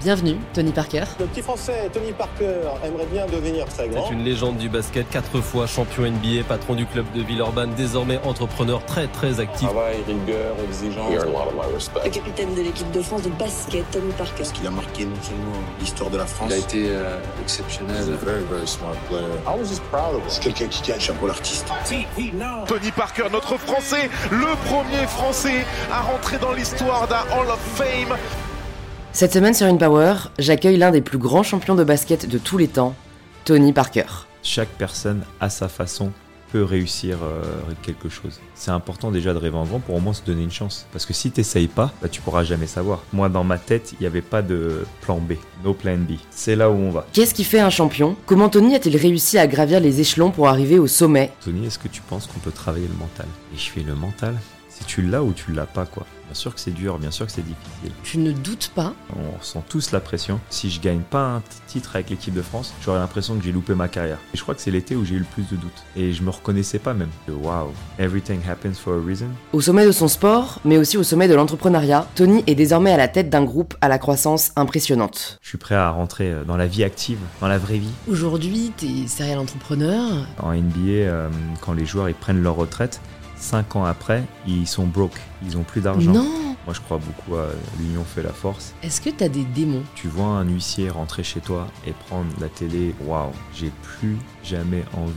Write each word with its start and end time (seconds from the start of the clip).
Bienvenue, 0.00 0.36
Tony 0.52 0.72
Parker. 0.72 1.04
Le 1.18 1.26
petit 1.26 1.40
français 1.40 1.90
Tony 1.92 2.12
Parker 2.12 2.60
aimerait 2.84 3.06
bien 3.06 3.26
devenir 3.26 3.64
très 3.66 3.88
grand. 3.88 4.06
C'est 4.06 4.12
une 4.12 4.24
légende 4.24 4.58
du 4.58 4.68
basket, 4.68 5.08
quatre 5.08 5.40
fois 5.40 5.66
champion 5.66 6.02
NBA, 6.02 6.44
patron 6.46 6.74
du 6.74 6.84
club 6.86 7.06
de 7.14 7.22
Villeurbanne, 7.22 7.72
désormais 7.74 8.20
entrepreneur 8.24 8.84
très 8.84 9.06
très 9.06 9.40
actif. 9.40 9.68
Travail, 9.68 9.96
rigueur, 10.06 10.54
exigence. 10.68 11.12
Le 12.04 12.10
capitaine 12.10 12.54
de 12.54 12.62
l'équipe 12.62 12.90
de 12.90 13.00
France 13.00 13.22
de 13.22 13.30
basket, 13.30 13.90
Tony 13.90 14.12
Parker. 14.12 14.34
Parce 14.36 14.52
qu'il 14.52 14.66
a 14.66 14.70
marqué 14.70 15.06
non 15.06 15.16
seulement 15.22 15.62
l'histoire 15.80 16.10
de 16.10 16.18
la 16.18 16.26
France. 16.26 16.50
Il 16.50 16.54
a 16.54 16.58
été 16.58 16.84
euh, 16.88 17.18
exceptionnel. 17.42 18.04
Very, 18.22 18.44
very 18.50 18.66
smart 18.66 18.96
player. 19.08 19.24
I 19.46 19.58
was 19.58 19.68
just 19.68 19.82
proud 19.84 20.14
of 20.14 20.22
him. 20.22 20.28
C'est 20.28 20.42
quelqu'un 20.42 20.66
qui 20.66 20.82
tient 20.82 20.96
le 20.96 21.00
chapeau 21.00 21.26
l'artiste. 21.26 21.66
Tony 22.66 22.90
Parker, 22.92 23.24
notre 23.32 23.56
Français, 23.56 24.10
le 24.30 24.54
premier 24.66 25.06
Français 25.06 25.64
à 25.90 26.02
rentrer 26.02 26.36
dans 26.38 26.52
l'histoire 26.52 27.08
d'un 27.08 27.22
Hall 27.34 27.48
of 27.48 27.60
Fame. 27.74 28.16
Cette 29.16 29.32
semaine 29.32 29.54
sur 29.54 29.66
InPower, 29.66 30.28
j'accueille 30.38 30.76
l'un 30.76 30.90
des 30.90 31.00
plus 31.00 31.16
grands 31.16 31.42
champions 31.42 31.74
de 31.74 31.84
basket 31.84 32.28
de 32.28 32.36
tous 32.36 32.58
les 32.58 32.68
temps, 32.68 32.94
Tony 33.46 33.72
Parker. 33.72 34.04
Chaque 34.42 34.68
personne, 34.68 35.22
à 35.40 35.48
sa 35.48 35.68
façon, 35.68 36.12
peut 36.52 36.62
réussir 36.62 37.20
euh, 37.22 37.42
quelque 37.80 38.10
chose. 38.10 38.40
C'est 38.54 38.72
important 38.72 39.10
déjà 39.10 39.32
de 39.32 39.38
rêver 39.38 39.56
en 39.56 39.64
grand 39.64 39.80
pour 39.80 39.94
au 39.94 40.00
moins 40.00 40.12
se 40.12 40.20
donner 40.20 40.42
une 40.42 40.50
chance. 40.50 40.86
Parce 40.92 41.06
que 41.06 41.14
si 41.14 41.30
t'essayes 41.30 41.66
pas, 41.66 41.94
bah, 42.02 42.10
tu 42.10 42.20
pourras 42.20 42.44
jamais 42.44 42.66
savoir. 42.66 43.04
Moi, 43.14 43.30
dans 43.30 43.42
ma 43.42 43.56
tête, 43.56 43.94
il 43.94 44.00
n'y 44.00 44.06
avait 44.06 44.20
pas 44.20 44.42
de 44.42 44.84
plan 45.00 45.16
B, 45.16 45.32
no 45.64 45.72
plan 45.72 45.96
B. 45.96 46.16
C'est 46.28 46.54
là 46.54 46.68
où 46.70 46.74
on 46.74 46.90
va. 46.90 47.06
Qu'est-ce 47.14 47.32
qui 47.32 47.44
fait 47.44 47.60
un 47.60 47.70
champion? 47.70 48.16
Comment 48.26 48.50
Tony 48.50 48.74
a-t-il 48.74 48.98
réussi 48.98 49.38
à 49.38 49.46
gravir 49.46 49.80
les 49.80 49.98
échelons 49.98 50.30
pour 50.30 50.46
arriver 50.46 50.78
au 50.78 50.88
sommet? 50.88 51.32
Tony, 51.42 51.64
est-ce 51.64 51.78
que 51.78 51.88
tu 51.88 52.02
penses 52.02 52.26
qu'on 52.26 52.40
peut 52.40 52.52
travailler 52.52 52.86
le 52.86 52.98
mental? 52.98 53.28
Et 53.54 53.56
je 53.56 53.70
fais 53.70 53.80
le 53.80 53.94
mental? 53.94 54.36
Si 54.68 54.84
tu 54.84 55.00
l'as 55.00 55.22
ou 55.22 55.32
tu 55.32 55.52
l'as 55.52 55.64
pas, 55.64 55.86
quoi. 55.86 56.04
Bien 56.26 56.34
sûr 56.34 56.54
que 56.54 56.60
c'est 56.60 56.72
dur, 56.72 56.98
bien 56.98 57.10
sûr 57.10 57.26
que 57.26 57.32
c'est 57.32 57.42
difficile. 57.42 57.92
Tu 58.02 58.18
ne 58.18 58.32
doutes 58.32 58.72
pas 58.74 58.94
On 59.16 59.38
ressent 59.38 59.64
tous 59.68 59.92
la 59.92 60.00
pression. 60.00 60.40
Si 60.50 60.70
je 60.70 60.80
gagne 60.80 61.00
pas 61.00 61.36
un 61.36 61.42
titre 61.68 61.94
avec 61.94 62.10
l'équipe 62.10 62.34
de 62.34 62.42
France, 62.42 62.74
j'aurais 62.82 62.98
l'impression 62.98 63.36
que 63.36 63.44
j'ai 63.44 63.52
loupé 63.52 63.74
ma 63.74 63.88
carrière. 63.88 64.18
Et 64.34 64.36
je 64.36 64.42
crois 64.42 64.54
que 64.54 64.60
c'est 64.60 64.72
l'été 64.72 64.96
où 64.96 65.04
j'ai 65.04 65.14
eu 65.14 65.20
le 65.20 65.24
plus 65.24 65.48
de 65.48 65.56
doutes. 65.56 65.84
Et 65.94 66.12
je 66.12 66.22
me 66.22 66.30
reconnaissais 66.30 66.80
pas 66.80 66.94
même. 66.94 67.10
Wow, 67.28 67.72
everything 67.98 68.40
happens 68.48 68.74
for 68.74 68.94
a 68.94 69.00
reason. 69.00 69.28
Au 69.52 69.60
sommet 69.60 69.86
de 69.86 69.92
son 69.92 70.08
sport, 70.08 70.60
mais 70.64 70.78
aussi 70.78 70.96
au 70.96 71.04
sommet 71.04 71.28
de 71.28 71.34
l'entrepreneuriat, 71.34 72.08
Tony 72.16 72.42
est 72.46 72.54
désormais 72.54 72.92
à 72.92 72.96
la 72.96 73.08
tête 73.08 73.30
d'un 73.30 73.44
groupe 73.44 73.74
à 73.80 73.88
la 73.88 73.98
croissance 73.98 74.50
impressionnante. 74.56 75.38
Je 75.42 75.48
suis 75.48 75.58
prêt 75.58 75.76
à 75.76 75.90
rentrer 75.90 76.32
euh, 76.32 76.44
dans 76.44 76.56
la 76.56 76.66
vie 76.66 76.84
active, 76.84 77.18
dans 77.40 77.48
la 77.48 77.58
vraie 77.58 77.78
vie. 77.78 77.92
Aujourd'hui, 78.08 78.72
t'es 78.76 79.06
serial 79.06 79.38
entrepreneur. 79.38 80.26
En 80.42 80.52
NBA, 80.52 80.88
euh, 80.88 81.28
quand 81.60 81.72
les 81.72 81.86
joueurs 81.86 82.08
ils 82.08 82.14
prennent 82.14 82.42
leur 82.42 82.56
retraite, 82.56 83.00
5 83.36 83.76
ans 83.76 83.84
après, 83.84 84.24
ils 84.46 84.66
sont 84.66 84.86
broke, 84.86 85.20
ils 85.44 85.56
ont 85.56 85.62
plus 85.62 85.80
d'argent. 85.80 86.12
Non 86.12 86.28
Moi 86.64 86.74
je 86.74 86.80
crois 86.80 86.98
beaucoup 86.98 87.36
à 87.36 87.48
l'union 87.78 88.04
fait 88.04 88.22
la 88.22 88.32
force. 88.32 88.74
Est-ce 88.82 89.00
que 89.00 89.10
t'as 89.10 89.28
des 89.28 89.44
démons? 89.44 89.82
Tu 89.94 90.08
vois 90.08 90.26
un 90.26 90.44
huissier 90.44 90.88
rentrer 90.90 91.22
chez 91.22 91.40
toi 91.40 91.68
et 91.86 91.92
prendre 91.92 92.30
la 92.40 92.48
télé, 92.48 92.94
waouh, 93.04 93.30
j'ai 93.54 93.70
plus 93.82 94.16
jamais 94.42 94.84
envie 94.94 95.12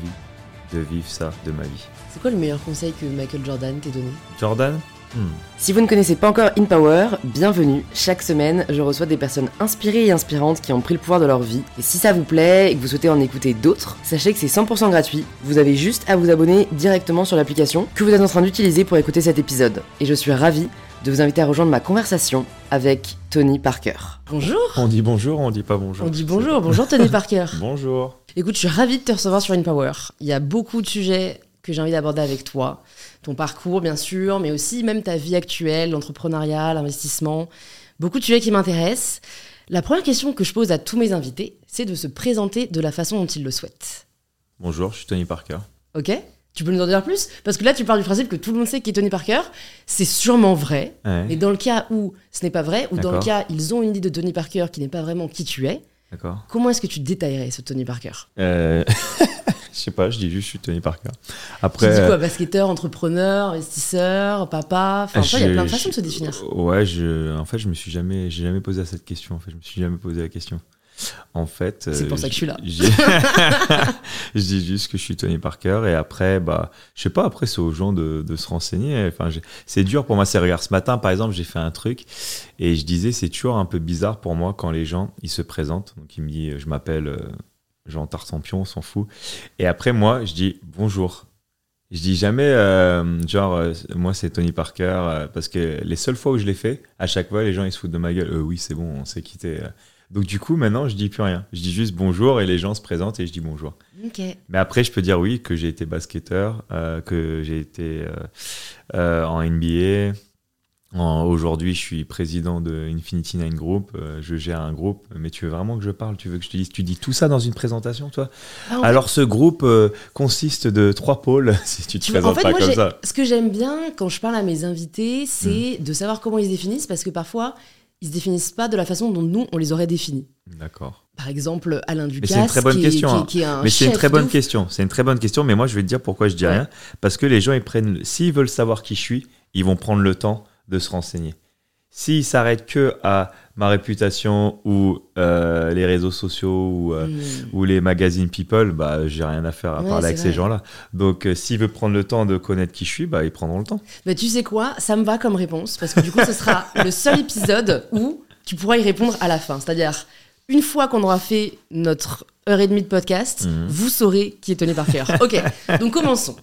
de 0.74 0.80
vivre 0.80 1.08
ça 1.08 1.32
de 1.46 1.52
ma 1.52 1.64
vie. 1.64 1.88
C'est 2.12 2.22
quoi 2.22 2.32
le 2.32 2.38
meilleur 2.38 2.64
conseil 2.64 2.94
que 2.94 3.06
Michael 3.06 3.46
Jordan 3.46 3.80
t'ait 3.80 3.90
donné? 3.90 4.12
Jordan? 4.40 4.80
Hmm. 5.16 5.28
Si 5.58 5.74
vous 5.74 5.82
ne 5.82 5.88
connaissez 5.88 6.16
pas 6.16 6.30
encore 6.30 6.52
InPower, 6.58 7.08
bienvenue. 7.24 7.84
Chaque 7.94 8.22
semaine, 8.22 8.66
je 8.70 8.82
reçois 8.82 9.06
des 9.06 9.18
personnes 9.18 9.50
inspirées 9.60 10.06
et 10.06 10.12
inspirantes 10.12 10.62
qui 10.62 10.72
ont 10.72 10.82
pris 10.82 10.94
le 10.94 11.00
pouvoir 11.00 11.20
de 11.20 11.26
leur 11.26 11.40
vie. 11.40 11.64
Et 11.78 11.82
si 11.82 11.98
ça 11.98 12.14
vous 12.14 12.24
plaît 12.24 12.72
et 12.72 12.76
que 12.76 12.82
vous 12.82 12.88
souhaitez 12.88 13.10
en 13.10 13.20
écouter 13.20 13.54
d'autres, 13.54 13.98
sachez 14.04 14.34
que 14.34 14.40
c'est 14.40 14.48
100% 14.48 14.90
gratuit. 14.90 15.26
Vous 15.44 15.58
avez 15.58 15.76
juste 15.76 16.06
à 16.08 16.16
vous 16.16 16.30
abonner 16.30 16.68
directement 16.72 17.26
sur 17.26 17.36
l'application 17.38 17.88
que 17.96 18.04
vous 18.04 18.12
êtes 18.12 18.22
en 18.22 18.28
train 18.28 18.42
d'utiliser 18.42 18.84
pour 18.84 18.98
écouter 18.98 19.22
cet 19.22 19.40
épisode. 19.40 19.82
Et 20.00 20.06
je 20.06 20.14
suis 20.14 20.32
ravie 20.32 20.70
de 21.04 21.12
vous 21.12 21.22
inviter 21.22 21.42
à 21.42 21.46
rejoindre 21.46 21.72
ma 21.72 21.80
conversation 21.80 22.46
avec 22.72 23.16
Tony 23.30 23.58
Parker. 23.58 23.96
Bonjour 24.30 24.60
On 24.76 24.88
dit 24.88 25.02
bonjour, 25.02 25.40
on 25.40 25.50
dit 25.50 25.64
pas 25.64 25.78
bonjour. 25.78 26.06
On 26.06 26.10
dit 26.10 26.24
bonjour, 26.24 26.62
bonjour 26.62 26.88
Tony 26.88 27.08
Parker. 27.08 27.46
Bonjour. 27.60 28.20
Écoute, 28.36 28.54
je 28.54 28.60
suis 28.60 28.68
ravie 28.68 29.00
de 29.00 29.04
te 29.04 29.12
recevoir 29.14 29.42
sur 29.42 29.56
InPower. 29.56 29.92
Il 30.20 30.28
y 30.28 30.34
a 30.34 30.40
beaucoup 30.40 30.82
de 30.82 30.88
sujets 30.88 31.40
que 31.64 31.74
j'ai 31.74 31.82
envie 31.82 31.92
d'aborder 31.92 32.22
avec 32.22 32.44
toi. 32.44 32.84
Ton 33.30 33.36
parcours, 33.36 33.80
bien 33.80 33.96
sûr, 33.96 34.40
mais 34.40 34.50
aussi 34.50 34.84
même 34.84 35.04
ta 35.04 35.16
vie 35.16 35.36
actuelle, 35.36 35.92
l'entrepreneuriat, 35.92 36.74
l'investissement. 36.74 37.48
Beaucoup 38.00 38.18
de 38.18 38.24
sujets 38.24 38.40
qui 38.40 38.50
m'intéressent. 38.50 39.22
La 39.70 39.84
première 39.84 40.02
question 40.02 40.34
que 40.34 40.44
je 40.44 40.52
pose 40.52 40.72
à 40.72 40.80
tous 40.80 40.98
mes 40.98 41.14
invités, 41.14 41.60
c'est 41.68 41.86
de 41.86 41.94
se 41.94 42.08
présenter 42.08 42.66
de 42.66 42.82
la 42.82 42.92
façon 42.92 43.20
dont 43.20 43.28
ils 43.28 43.44
le 43.44 43.52
souhaitent. 43.52 44.08
Bonjour, 44.60 44.94
je 44.94 44.98
suis 44.98 45.06
Tony 45.06 45.26
Parker. 45.26 45.60
Ok 45.94 46.12
Tu 46.56 46.64
peux 46.64 46.72
nous 46.72 46.82
en 46.82 46.88
dire 46.88 47.04
plus? 47.04 47.30
Parce 47.44 47.58
que 47.58 47.64
là, 47.66 47.76
tu 47.76 47.86
pars 47.86 48.00
du 48.00 48.04
principe 48.04 48.30
que 48.30 48.36
tout 48.36 48.52
le 48.52 48.58
monde 48.58 48.68
sait 48.68 48.82
qui 48.82 48.90
est 48.90 48.94
Tony 48.94 49.12
Parker. 49.12 49.42
C'est 49.86 50.06
sûrement 50.06 50.56
vrai. 50.56 50.96
Ouais. 51.06 51.26
Mais 51.26 51.36
dans 51.36 51.52
le 51.52 51.58
cas 51.58 51.86
où 51.92 52.16
ce 52.32 52.44
n'est 52.44 52.50
pas 52.50 52.64
vrai, 52.64 52.88
ou 52.92 52.98
dans 52.98 53.12
le 53.12 53.20
cas 53.20 53.46
ils 53.52 53.76
ont 53.76 53.84
une 53.84 53.92
idée 53.92 54.00
de 54.00 54.10
Tony 54.10 54.34
Parker 54.34 54.66
qui 54.74 54.82
n'est 54.82 54.88
pas 54.88 55.04
vraiment 55.04 55.28
qui 55.28 55.46
tu 55.46 55.68
es, 55.68 55.84
comment 56.48 56.72
est-ce 56.72 56.82
que 56.82 56.88
tu 56.88 57.00
détaillerais 57.00 57.52
ce 57.52 57.62
Tony 57.62 57.86
Parker? 57.86 58.12
Euh, 58.40 58.84
je 59.80 59.86
sais 59.86 59.92
pas, 59.92 60.10
je 60.10 60.20
dis 60.20 60.30
juste 60.30 60.46
je 60.46 60.50
suis 60.50 60.60
Tony 60.60 60.82
Parker. 60.82 61.10
Tu 61.26 61.34
Après. 61.62 62.00
dis 62.02 62.06
quoi 62.06 62.18
Basketteur, 62.18 62.70
entrepreneur, 62.70 63.50
investisseur, 63.50 64.50
papa? 64.50 65.04
Enfin, 65.06 65.22
tu 65.22 65.36
il 65.38 65.42
y 65.42 65.46
a 65.46 65.50
plein 65.50 65.64
de 65.64 65.70
façons 65.70 65.90
de 65.90 65.94
se 65.94 66.02
définir. 66.02 66.32
Ouais, 66.56 66.86
je, 66.86 67.36
en 67.38 67.46
fait, 67.46 67.58
je 67.58 67.68
me 67.68 67.74
suis 67.74 67.92
jamais, 67.92 68.30
j'ai 68.30 68.44
jamais 68.44 68.62
posé 68.62 68.82
à 68.82 68.86
cette 68.86 69.06
question. 69.06 69.36
En 69.36 69.40
fait, 69.40 69.52
je 69.52 69.56
me 69.56 69.62
suis 69.62 69.82
jamais 69.82 69.98
posé 69.98 70.22
la 70.22 70.30
question. 70.30 70.60
En 71.34 71.46
fait, 71.46 71.90
C'est 71.92 72.04
euh, 72.04 72.08
pour 72.08 72.20
ça 72.20 72.28
que 72.28 72.34
je 72.34 72.38
suis 72.38 72.46
là. 72.46 72.58
je 74.36 74.42
dis 74.42 74.66
juste 74.66 74.92
que 74.92 74.98
je 74.98 75.04
suis 75.04 75.16
Tony 75.16 75.38
Parker 75.38 75.84
et 75.88 75.94
après, 75.94 76.40
bah, 76.40 76.72
je 76.96 77.04
sais 77.04 77.10
pas. 77.10 77.26
Après, 77.26 77.46
c'est 77.46 77.60
aux 77.60 77.72
gens 77.72 77.94
de, 77.94 78.24
de 78.28 78.36
se 78.36 78.48
renseigner. 78.48 79.08
Enfin, 79.08 79.30
c'est 79.66 79.84
dur 79.84 80.06
pour 80.06 80.16
moi. 80.16 80.26
C'est 80.26 80.40
regarde, 80.40 80.62
ce 80.62 80.74
matin, 80.74 80.98
par 80.98 81.12
exemple, 81.12 81.34
j'ai 81.34 81.44
fait 81.46 81.60
un 81.60 81.72
truc 81.72 82.06
et 82.60 82.76
je 82.76 82.84
disais, 82.86 83.12
c'est 83.12 83.30
toujours 83.30 83.58
un 83.58 83.66
peu 83.66 83.80
bizarre 83.80 84.20
pour 84.20 84.36
moi 84.36 84.54
quand 84.58 84.72
les 84.72 84.86
gens 84.86 85.14
ils 85.22 85.30
se 85.30 85.42
présentent. 85.42 85.94
Donc, 85.98 86.18
il 86.18 86.24
me 86.24 86.30
dit, 86.30 86.52
je 86.58 86.68
m'appelle 86.68 87.08
euh, 87.08 87.18
Jean 87.86 88.08
Tartampion, 88.08 88.62
on 88.62 88.66
s'en 88.66 88.82
fout. 88.82 89.08
Et 89.58 89.68
après, 89.68 89.94
moi, 89.94 90.26
je 90.26 90.34
dis 90.34 90.60
bonjour. 90.64 91.26
Je 91.92 92.00
dis 92.02 92.16
jamais, 92.16 92.44
euh, 92.44 93.20
genre, 93.28 93.56
euh, 93.56 93.74
moi 93.96 94.14
c'est 94.14 94.30
Tony 94.30 94.52
Parker, 94.52 94.84
euh, 94.84 95.28
parce 95.28 95.48
que 95.48 95.80
les 95.84 95.96
seules 95.96 96.16
fois 96.16 96.34
où 96.34 96.38
je 96.38 96.46
l'ai 96.46 96.54
fait, 96.54 96.84
à 97.00 97.08
chaque 97.08 97.30
fois 97.30 97.42
les 97.42 97.52
gens 97.52 97.64
ils 97.64 97.72
se 97.72 97.80
foutent 97.80 97.90
de 97.90 97.98
ma 97.98 98.14
gueule. 98.14 98.30
Euh, 98.32 98.42
oui, 98.42 98.60
c'est 98.60 98.76
bon, 98.76 98.84
on 99.02 99.06
s'est 99.06 99.24
quitté. 99.24 99.58
Donc 100.12 100.26
du 100.26 100.40
coup, 100.40 100.56
maintenant 100.56 100.88
je 100.88 100.96
dis 100.96 101.10
plus 101.10 101.24
rien. 101.24 101.48
Je 101.52 101.62
dis 101.62 101.72
juste 101.74 101.96
bonjour 101.96 102.42
et 102.42 102.46
les 102.46 102.60
gens 102.60 102.76
se 102.76 102.82
présentent 102.82 103.20
et 103.20 103.26
je 103.26 103.32
dis 103.32 103.40
bonjour. 103.42 103.74
Mais 104.50 104.60
après, 104.60 104.84
je 104.84 104.92
peux 104.92 105.02
dire 105.02 105.20
oui, 105.20 105.42
que 105.42 105.56
j'ai 105.56 105.68
été 105.68 105.88
basketteur, 105.88 106.64
que 107.06 107.42
j'ai 107.44 107.60
été 107.60 108.06
en 108.94 109.44
NBA. 109.44 110.14
Aujourd'hui, 110.96 111.76
je 111.76 111.80
suis 111.80 112.04
président 112.04 112.62
de 112.62 112.90
Infinity 112.92 113.38
Nine 113.38 113.54
Group. 113.54 113.92
euh, 113.96 114.20
je 114.22 114.36
gère 114.38 114.62
un 114.62 114.74
groupe. 114.74 115.06
Mais 115.16 115.30
tu 115.30 115.46
veux 115.46 115.52
vraiment 115.52 115.78
que 115.78 115.84
je 115.84 115.92
parle? 115.92 116.18
Tu 116.18 116.30
veux 116.30 116.40
que 116.40 116.44
je 116.46 116.50
te 116.50 116.58
dise 116.58 116.70
Tu 116.70 116.82
dis 116.84 116.96
tout 116.98 117.14
ça 117.14 117.28
dans 117.28 117.38
une 117.40 117.54
présentation, 117.54 118.10
toi? 118.10 118.30
Ah, 118.72 118.80
Alors, 118.84 119.10
ce 119.10 119.22
groupe 119.22 119.62
euh, 119.64 119.90
consiste 120.14 120.68
de 120.68 120.92
trois 120.92 121.22
pôles. 121.22 121.56
si 121.66 121.86
tu 121.86 122.00
te 122.00 122.12
présentes 122.12 122.32
en 122.32 122.36
fait, 122.36 122.42
pas 122.42 122.50
moi, 122.52 122.60
comme 122.60 122.74
ça. 122.74 122.98
ce 123.04 123.14
que 123.14 123.24
j'aime 123.24 123.50
bien 123.52 123.78
quand 123.96 124.10
je 124.10 124.20
parle 124.20 124.36
à 124.36 124.42
mes 124.42 124.64
invités, 124.64 125.26
c'est 125.28 125.78
de 125.80 125.94
savoir 125.94 126.22
comment 126.22 126.40
ils 126.40 126.46
se 126.46 126.50
définissent, 126.50 126.88
parce 126.88 127.04
que 127.04 127.12
parfois, 127.12 127.54
ils 128.02 128.08
se 128.08 128.14
définissent 128.14 128.52
pas 128.52 128.68
de 128.68 128.76
la 128.78 128.86
façon 128.86 129.12
dont 129.12 129.22
nous, 129.22 129.46
on 129.52 129.58
les 129.58 129.72
aurait 129.72 129.88
définis. 129.88 130.26
D'accord. 130.60 131.06
Par 131.18 131.28
exemple, 131.28 131.82
Alain 131.88 132.08
Ducasse, 132.08 132.32
c'est 132.32 132.40
une 132.40 132.48
très 132.48 132.62
bonne 132.62 132.78
qui, 132.78 132.80
est- 132.80 132.90
question, 132.90 133.10
qui 133.10 133.14
est- 133.14 133.20
hein. 133.20 133.26
qui 133.28 133.42
est 133.42 133.46
un 133.46 133.62
Mais 133.64 133.70
c'est 133.70 133.86
une 133.86 133.92
très 133.92 134.10
bonne 134.10 134.28
question. 134.28 134.66
C'est 134.70 134.82
une 134.82 134.90
très 134.90 135.04
bonne 135.04 135.20
question. 135.20 135.44
Mais 135.44 135.54
moi, 135.54 135.68
je 135.68 135.76
vais 135.76 135.84
te 135.84 135.88
dire 135.88 136.02
pourquoi 136.02 136.30
je 136.30 136.36
dis 136.36 136.46
Ouais. 136.46 136.52
rien. 136.54 136.68
Parce 137.02 137.18
que 137.18 137.26
les 137.28 137.42
gens, 137.42 137.54
ils 137.54 137.62
prennent. 137.64 138.00
S'ils 138.04 138.34
veulent 138.34 138.50
savoir 138.50 138.82
qui 138.82 138.96
je 138.96 139.02
suis, 139.02 139.28
ils 139.54 139.66
vont 139.66 139.76
prendre 139.76 140.02
le 140.02 140.16
temps 140.16 140.46
de 140.70 140.80
se 140.80 140.90
renseigner. 140.90 141.36
S'ils 141.92 142.24
s'arrêtent 142.24 142.68
que 142.68 142.94
à 143.04 143.32
ma 143.56 143.68
réputation 143.68 144.60
ou 144.64 145.00
euh, 145.18 145.72
les 145.72 145.86
réseaux 145.86 146.12
sociaux 146.12 146.70
ou, 146.72 146.94
euh, 146.94 147.08
Hmm. 147.08 147.20
ou 147.52 147.66
les 147.66 147.82
magazines 147.82 148.30
People, 148.30 148.72
bah, 148.72 149.08
j'ai 149.08 149.24
rien 149.26 149.44
à 149.44 149.52
faire 149.52 149.74
à 149.74 149.82
Ouais, 149.82 149.90
parler 149.90 150.06
avec 150.06 150.18
ces 150.20 150.32
gens-là. 150.32 150.62
Donc, 150.94 151.26
euh, 151.26 151.34
s'ils 151.36 151.58
veulent 151.58 151.68
prendre 151.72 151.96
le 151.96 152.04
temps 152.04 152.26
de 152.28 152.38
connaître 152.38 152.72
qui 152.72 152.86
je 152.86 152.92
suis, 152.92 153.06
bah, 153.08 153.24
ils 153.26 153.32
prendront 153.32 153.58
le 153.58 153.66
temps. 153.66 153.82
Bah, 154.06 154.14
tu 154.14 154.28
sais 154.28 154.44
quoi? 154.44 154.76
Ça 154.78 154.96
me 154.96 155.04
va 155.04 155.18
comme 155.18 155.36
réponse, 155.36 155.78
parce 155.78 155.94
que 155.96 156.00
du 156.02 156.12
coup, 156.12 156.20
ce 156.26 156.32
sera 156.32 156.68
le 156.84 156.92
seul 156.92 157.20
épisode 157.20 157.88
où 157.92 158.24
tu 158.46 158.56
pourras 158.56 158.78
y 158.78 158.84
répondre 158.84 159.18
à 159.20 159.28
la 159.28 159.40
fin. 159.40 159.60
C'est-à-dire, 159.60 160.06
une 160.48 160.62
fois 160.62 160.88
qu'on 160.88 161.02
aura 161.04 161.20
fait 161.20 161.58
notre 161.72 162.26
heure 162.48 162.60
et 162.60 162.68
demie 162.68 162.84
de 162.84 162.88
podcast, 162.88 163.46
Mhm. 163.46 163.66
vous 163.68 163.90
saurez 163.90 164.38
qui 164.42 164.52
est 164.52 164.56
Tony 164.58 164.74
Parker. 164.76 165.04
Ok, 165.22 165.42
donc 165.80 165.92
commençons. 165.94 166.36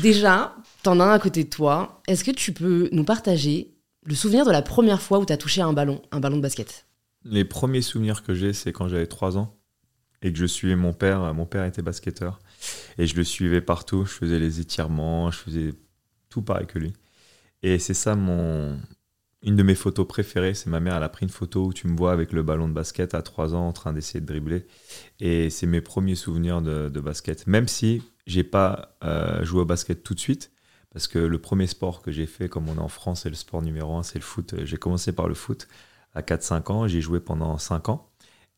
Déjà, 0.00 0.54
t'en 0.82 1.00
as 1.00 1.04
un 1.04 1.12
à 1.12 1.18
côté 1.18 1.44
de 1.44 1.48
toi. 1.48 2.02
Est-ce 2.08 2.24
que 2.24 2.30
tu 2.30 2.52
peux 2.52 2.88
nous 2.92 3.04
partager 3.04 3.74
le 4.04 4.14
souvenir 4.14 4.44
de 4.44 4.50
la 4.50 4.62
première 4.62 5.00
fois 5.00 5.18
où 5.18 5.24
t'as 5.24 5.36
touché 5.36 5.60
un 5.62 5.72
ballon, 5.72 6.02
un 6.10 6.20
ballon 6.20 6.36
de 6.36 6.42
basket? 6.42 6.86
Les 7.24 7.44
premiers 7.44 7.82
souvenirs 7.82 8.22
que 8.22 8.34
j'ai, 8.34 8.52
c'est 8.52 8.72
quand 8.72 8.88
j'avais 8.88 9.06
3 9.06 9.38
ans 9.38 9.56
et 10.22 10.32
que 10.32 10.38
je 10.38 10.46
suivais 10.46 10.76
mon 10.76 10.92
père. 10.92 11.32
Mon 11.34 11.46
père 11.46 11.64
était 11.64 11.82
basketteur 11.82 12.40
et 12.98 13.06
je 13.06 13.16
le 13.16 13.24
suivais 13.24 13.60
partout. 13.60 14.04
Je 14.04 14.12
faisais 14.12 14.38
les 14.38 14.60
étirements, 14.60 15.30
je 15.30 15.38
faisais 15.38 15.74
tout 16.28 16.42
pareil 16.42 16.66
que 16.66 16.78
lui. 16.78 16.92
Et 17.62 17.78
c'est 17.78 17.94
ça 17.94 18.16
mon. 18.16 18.78
Une 19.44 19.56
de 19.56 19.64
mes 19.64 19.74
photos 19.74 20.06
préférées, 20.06 20.54
c'est 20.54 20.70
ma 20.70 20.78
mère, 20.78 20.94
elle 20.94 21.02
a 21.02 21.08
pris 21.08 21.26
une 21.26 21.32
photo 21.32 21.66
où 21.66 21.72
tu 21.72 21.88
me 21.88 21.96
vois 21.96 22.12
avec 22.12 22.32
le 22.32 22.44
ballon 22.44 22.68
de 22.68 22.72
basket 22.72 23.12
à 23.12 23.22
3 23.22 23.56
ans 23.56 23.66
en 23.66 23.72
train 23.72 23.92
d'essayer 23.92 24.20
de 24.20 24.26
dribbler. 24.26 24.66
Et 25.18 25.50
c'est 25.50 25.66
mes 25.66 25.80
premiers 25.80 26.14
souvenirs 26.14 26.62
de, 26.62 27.00
basket. 27.00 27.48
Même 27.48 27.66
si 27.66 28.02
j'ai 28.24 28.44
pas 28.44 28.96
euh, 29.02 29.44
joué 29.44 29.62
au 29.62 29.64
basket 29.64 30.04
tout 30.04 30.14
de 30.14 30.20
suite, 30.20 30.51
parce 30.92 31.08
que 31.08 31.18
le 31.18 31.38
premier 31.38 31.66
sport 31.66 32.02
que 32.02 32.10
j'ai 32.10 32.26
fait, 32.26 32.48
comme 32.48 32.68
on 32.68 32.76
est 32.76 32.80
en 32.80 32.88
France, 32.88 33.22
c'est 33.22 33.28
le 33.28 33.34
sport 33.34 33.62
numéro 33.62 33.96
un, 33.96 34.02
c'est 34.02 34.18
le 34.18 34.24
foot. 34.24 34.54
J'ai 34.64 34.76
commencé 34.76 35.12
par 35.12 35.28
le 35.28 35.34
foot. 35.34 35.68
à 36.14 36.20
4-5 36.20 36.70
ans. 36.70 36.88
J'ai 36.88 37.00
joué 37.00 37.20
pendant 37.20 37.56
5 37.56 37.88
ans. 37.88 38.10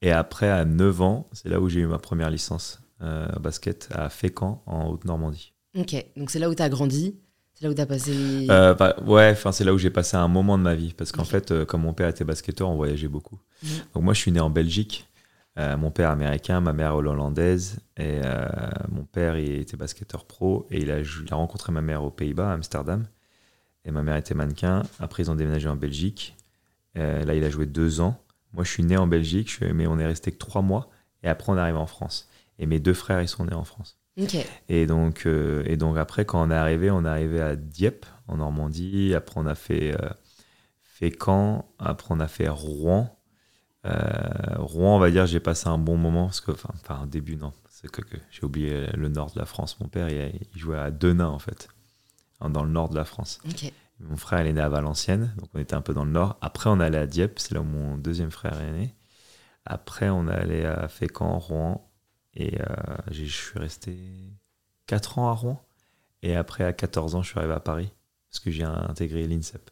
Et 0.03 0.11
après, 0.11 0.51
à 0.51 0.65
9 0.65 1.01
ans, 1.03 1.29
c'est 1.33 1.49
là 1.49 1.61
où 1.61 1.69
j'ai 1.69 1.81
eu 1.81 1.87
ma 1.87 1.99
première 1.99 2.31
licence 2.31 2.81
euh, 3.03 3.29
basket 3.39 3.89
à 3.93 4.09
Fécamp, 4.09 4.63
en 4.67 4.89
Haute-Normandie. 4.89 5.53
Ok, 5.79 5.95
donc 6.17 6.31
c'est 6.31 6.39
là 6.39 6.51
où 6.51 6.55
tu 6.55 6.63
as 6.63 6.69
grandi 6.69 7.17
c'est 7.55 7.65
là 7.65 7.71
où 7.71 7.75
tu 7.75 7.81
as 7.81 7.87
passé. 7.87 8.47
Euh, 8.51 8.75
bah, 8.75 8.97
ouais, 9.07 9.31
enfin 9.31 9.53
c'est 9.53 9.63
là 9.63 9.73
où 9.73 9.79
j'ai 9.79 9.91
passé 9.91 10.17
un 10.17 10.27
moment 10.27 10.59
de 10.59 10.65
ma 10.65 10.75
vie. 10.75 10.93
Parce 10.93 11.13
qu'en 11.13 11.25
fait, 11.25 11.53
euh, 11.53 11.65
comme 11.65 11.83
mon 11.83 11.95
père 11.95 12.09
était 12.09 12.25
basketteur, 12.25 12.69
on 12.69 12.75
voyageait 12.75 13.09
beaucoup. 13.09 13.39
Mhm. 13.63 13.71
Donc 13.95 14.03
moi, 14.03 14.15
je 14.15 14.19
suis 14.19 14.33
né 14.33 14.41
en 14.41 14.51
Belgique. 14.51 15.09
Euh, 15.57 15.77
mon 15.77 15.93
père 15.93 16.11
américain, 16.11 16.61
ma 16.61 16.73
mère 16.73 16.97
hollandaise. 16.97 17.79
Et 17.97 18.21
mon 19.05 19.07
père, 19.07 19.37
il 19.37 19.61
était 19.61 19.77
basketteur 19.77 20.25
pro. 20.25 20.67
Et 20.71 20.79
il 20.81 20.91
a, 20.91 21.01
il 21.01 21.27
a 21.31 21.37
rencontré 21.37 21.73
ma 21.73 21.83
mère 21.83 22.03
aux 22.05 22.11
Pays-Bas, 22.11 22.51
à 22.51 22.55
Amsterdam. 22.55 23.07
Et 23.85 23.91
ma 23.91 24.03
mère 24.03 24.17
était 24.17 24.35
mannequin. 24.35 24.83
Après, 24.99 25.23
ils 25.23 25.31
ont 25.31 25.35
déménagé 25.35 25.69
en 25.69 25.77
Belgique. 25.77 26.35
Euh, 26.97 27.23
là, 27.25 27.35
il 27.35 27.45
a 27.45 27.51
joué 27.51 27.67
deux 27.67 28.01
ans. 28.01 28.19
Moi, 28.55 28.65
je 28.65 28.71
suis 28.71 28.83
né 28.83 28.97
en 28.97 29.07
Belgique, 29.07 29.51
je 29.51 29.57
suis- 29.67 29.73
mais 29.75 29.87
on 29.87 29.99
est 29.99 30.07
resté 30.07 30.33
que 30.33 30.39
trois 30.39 30.63
mois. 30.63 30.89
Et 31.23 31.29
après, 31.29 31.53
on 31.53 31.57
est 31.57 31.61
arrivé 31.61 31.77
en 31.77 31.87
France. 31.87 32.29
Et 32.59 32.67
mes 32.67 32.79
deux 32.81 32.95
frères, 32.95 33.21
ils 33.21 33.29
sont 33.29 33.45
nés 33.45 33.53
en 33.55 33.65
France. 33.65 33.99
Et 34.69 34.87
donc, 34.87 35.27
euh, 35.27 35.63
et 35.67 35.77
donc 35.77 35.99
après, 35.99 36.25
quand 36.25 36.41
on 36.47 36.51
est 36.51 36.55
arrivé, 36.55 36.91
on 36.91 37.05
est 37.05 37.09
arrivé 37.09 37.41
à 37.43 37.57
Dieppe, 37.57 38.07
en 38.29 38.39
Normandie. 38.39 39.13
Après, 39.15 39.39
on 39.39 39.47
a 39.47 39.55
fait 39.57 39.93
euh, 40.01 40.09
Fécamp. 40.83 41.67
Après, 41.79 42.15
on 42.15 42.21
a 42.21 42.29
fait 42.29 42.49
Rouen. 42.49 43.14
Euh, 43.87 44.57
Rouen, 44.57 44.97
on 44.97 44.99
va 44.99 45.11
dire, 45.11 45.27
j'ai 45.27 45.41
passé 45.41 45.69
un 45.69 45.79
bon 45.79 45.97
moment. 45.97 46.27
Parce 46.27 46.41
que, 46.41 46.53
enfin, 46.53 47.03
au 47.03 47.07
début, 47.07 47.37
non. 47.37 47.53
C'est 47.69 47.91
que, 47.91 48.01
que 48.01 48.17
j'ai 48.31 48.45
oublié 48.45 48.87
le 48.95 49.09
nord 49.09 49.33
de 49.33 49.39
la 49.39 49.47
France. 49.47 49.79
Mon 49.81 49.89
père, 49.89 50.09
il, 50.09 50.41
il 50.55 50.59
jouait 50.59 50.79
à 50.79 50.91
Denain, 50.91 51.29
en 51.29 51.39
fait, 51.39 51.69
dans 52.41 52.65
le 52.65 52.71
nord 52.71 52.89
de 52.89 52.97
la 52.97 53.05
France. 53.05 53.41
Mon 54.01 54.17
frère, 54.17 54.41
il 54.41 54.49
est 54.49 54.53
né 54.55 54.61
à 54.61 54.69
Valenciennes, 54.69 55.33
donc 55.39 55.49
on 55.55 55.61
était 55.61 55.75
un 55.75 55.81
peu 55.81 55.95
dans 55.95 56.05
le 56.05 56.11
nord. 56.11 56.37
Après, 56.41 56.69
on 56.69 56.81
allait 56.81 56.99
à 56.99 57.07
Dieppe, 57.07 57.39
c'est 57.39 57.55
là 57.55 57.61
où 57.61 57.65
mon 57.65 57.97
deuxième 57.97 58.31
frère 58.31 58.61
est 58.61 58.73
né. 58.73 58.95
Après, 59.65 60.11
on 60.11 60.27
allé 60.29 60.65
à 60.65 60.89
Fécamp, 60.89 61.39
Rouen, 61.39 61.91
et 62.35 62.61
euh, 62.61 62.65
je 63.11 63.25
suis 63.25 63.59
resté 63.59 63.97
4 64.87 65.19
ans 65.19 65.29
à 65.29 65.33
Rouen. 65.33 65.65
Et 66.23 66.35
après, 66.37 66.65
à 66.65 66.73
14 66.73 67.15
ans, 67.15 67.23
je 67.23 67.31
suis 67.31 67.39
arrivé 67.39 67.55
à 67.55 67.61
Paris, 67.61 67.93
parce 68.31 68.41
que 68.41 68.51
j'ai 68.51 68.65
intégré 68.65 69.27
l'INSEP. 69.27 69.71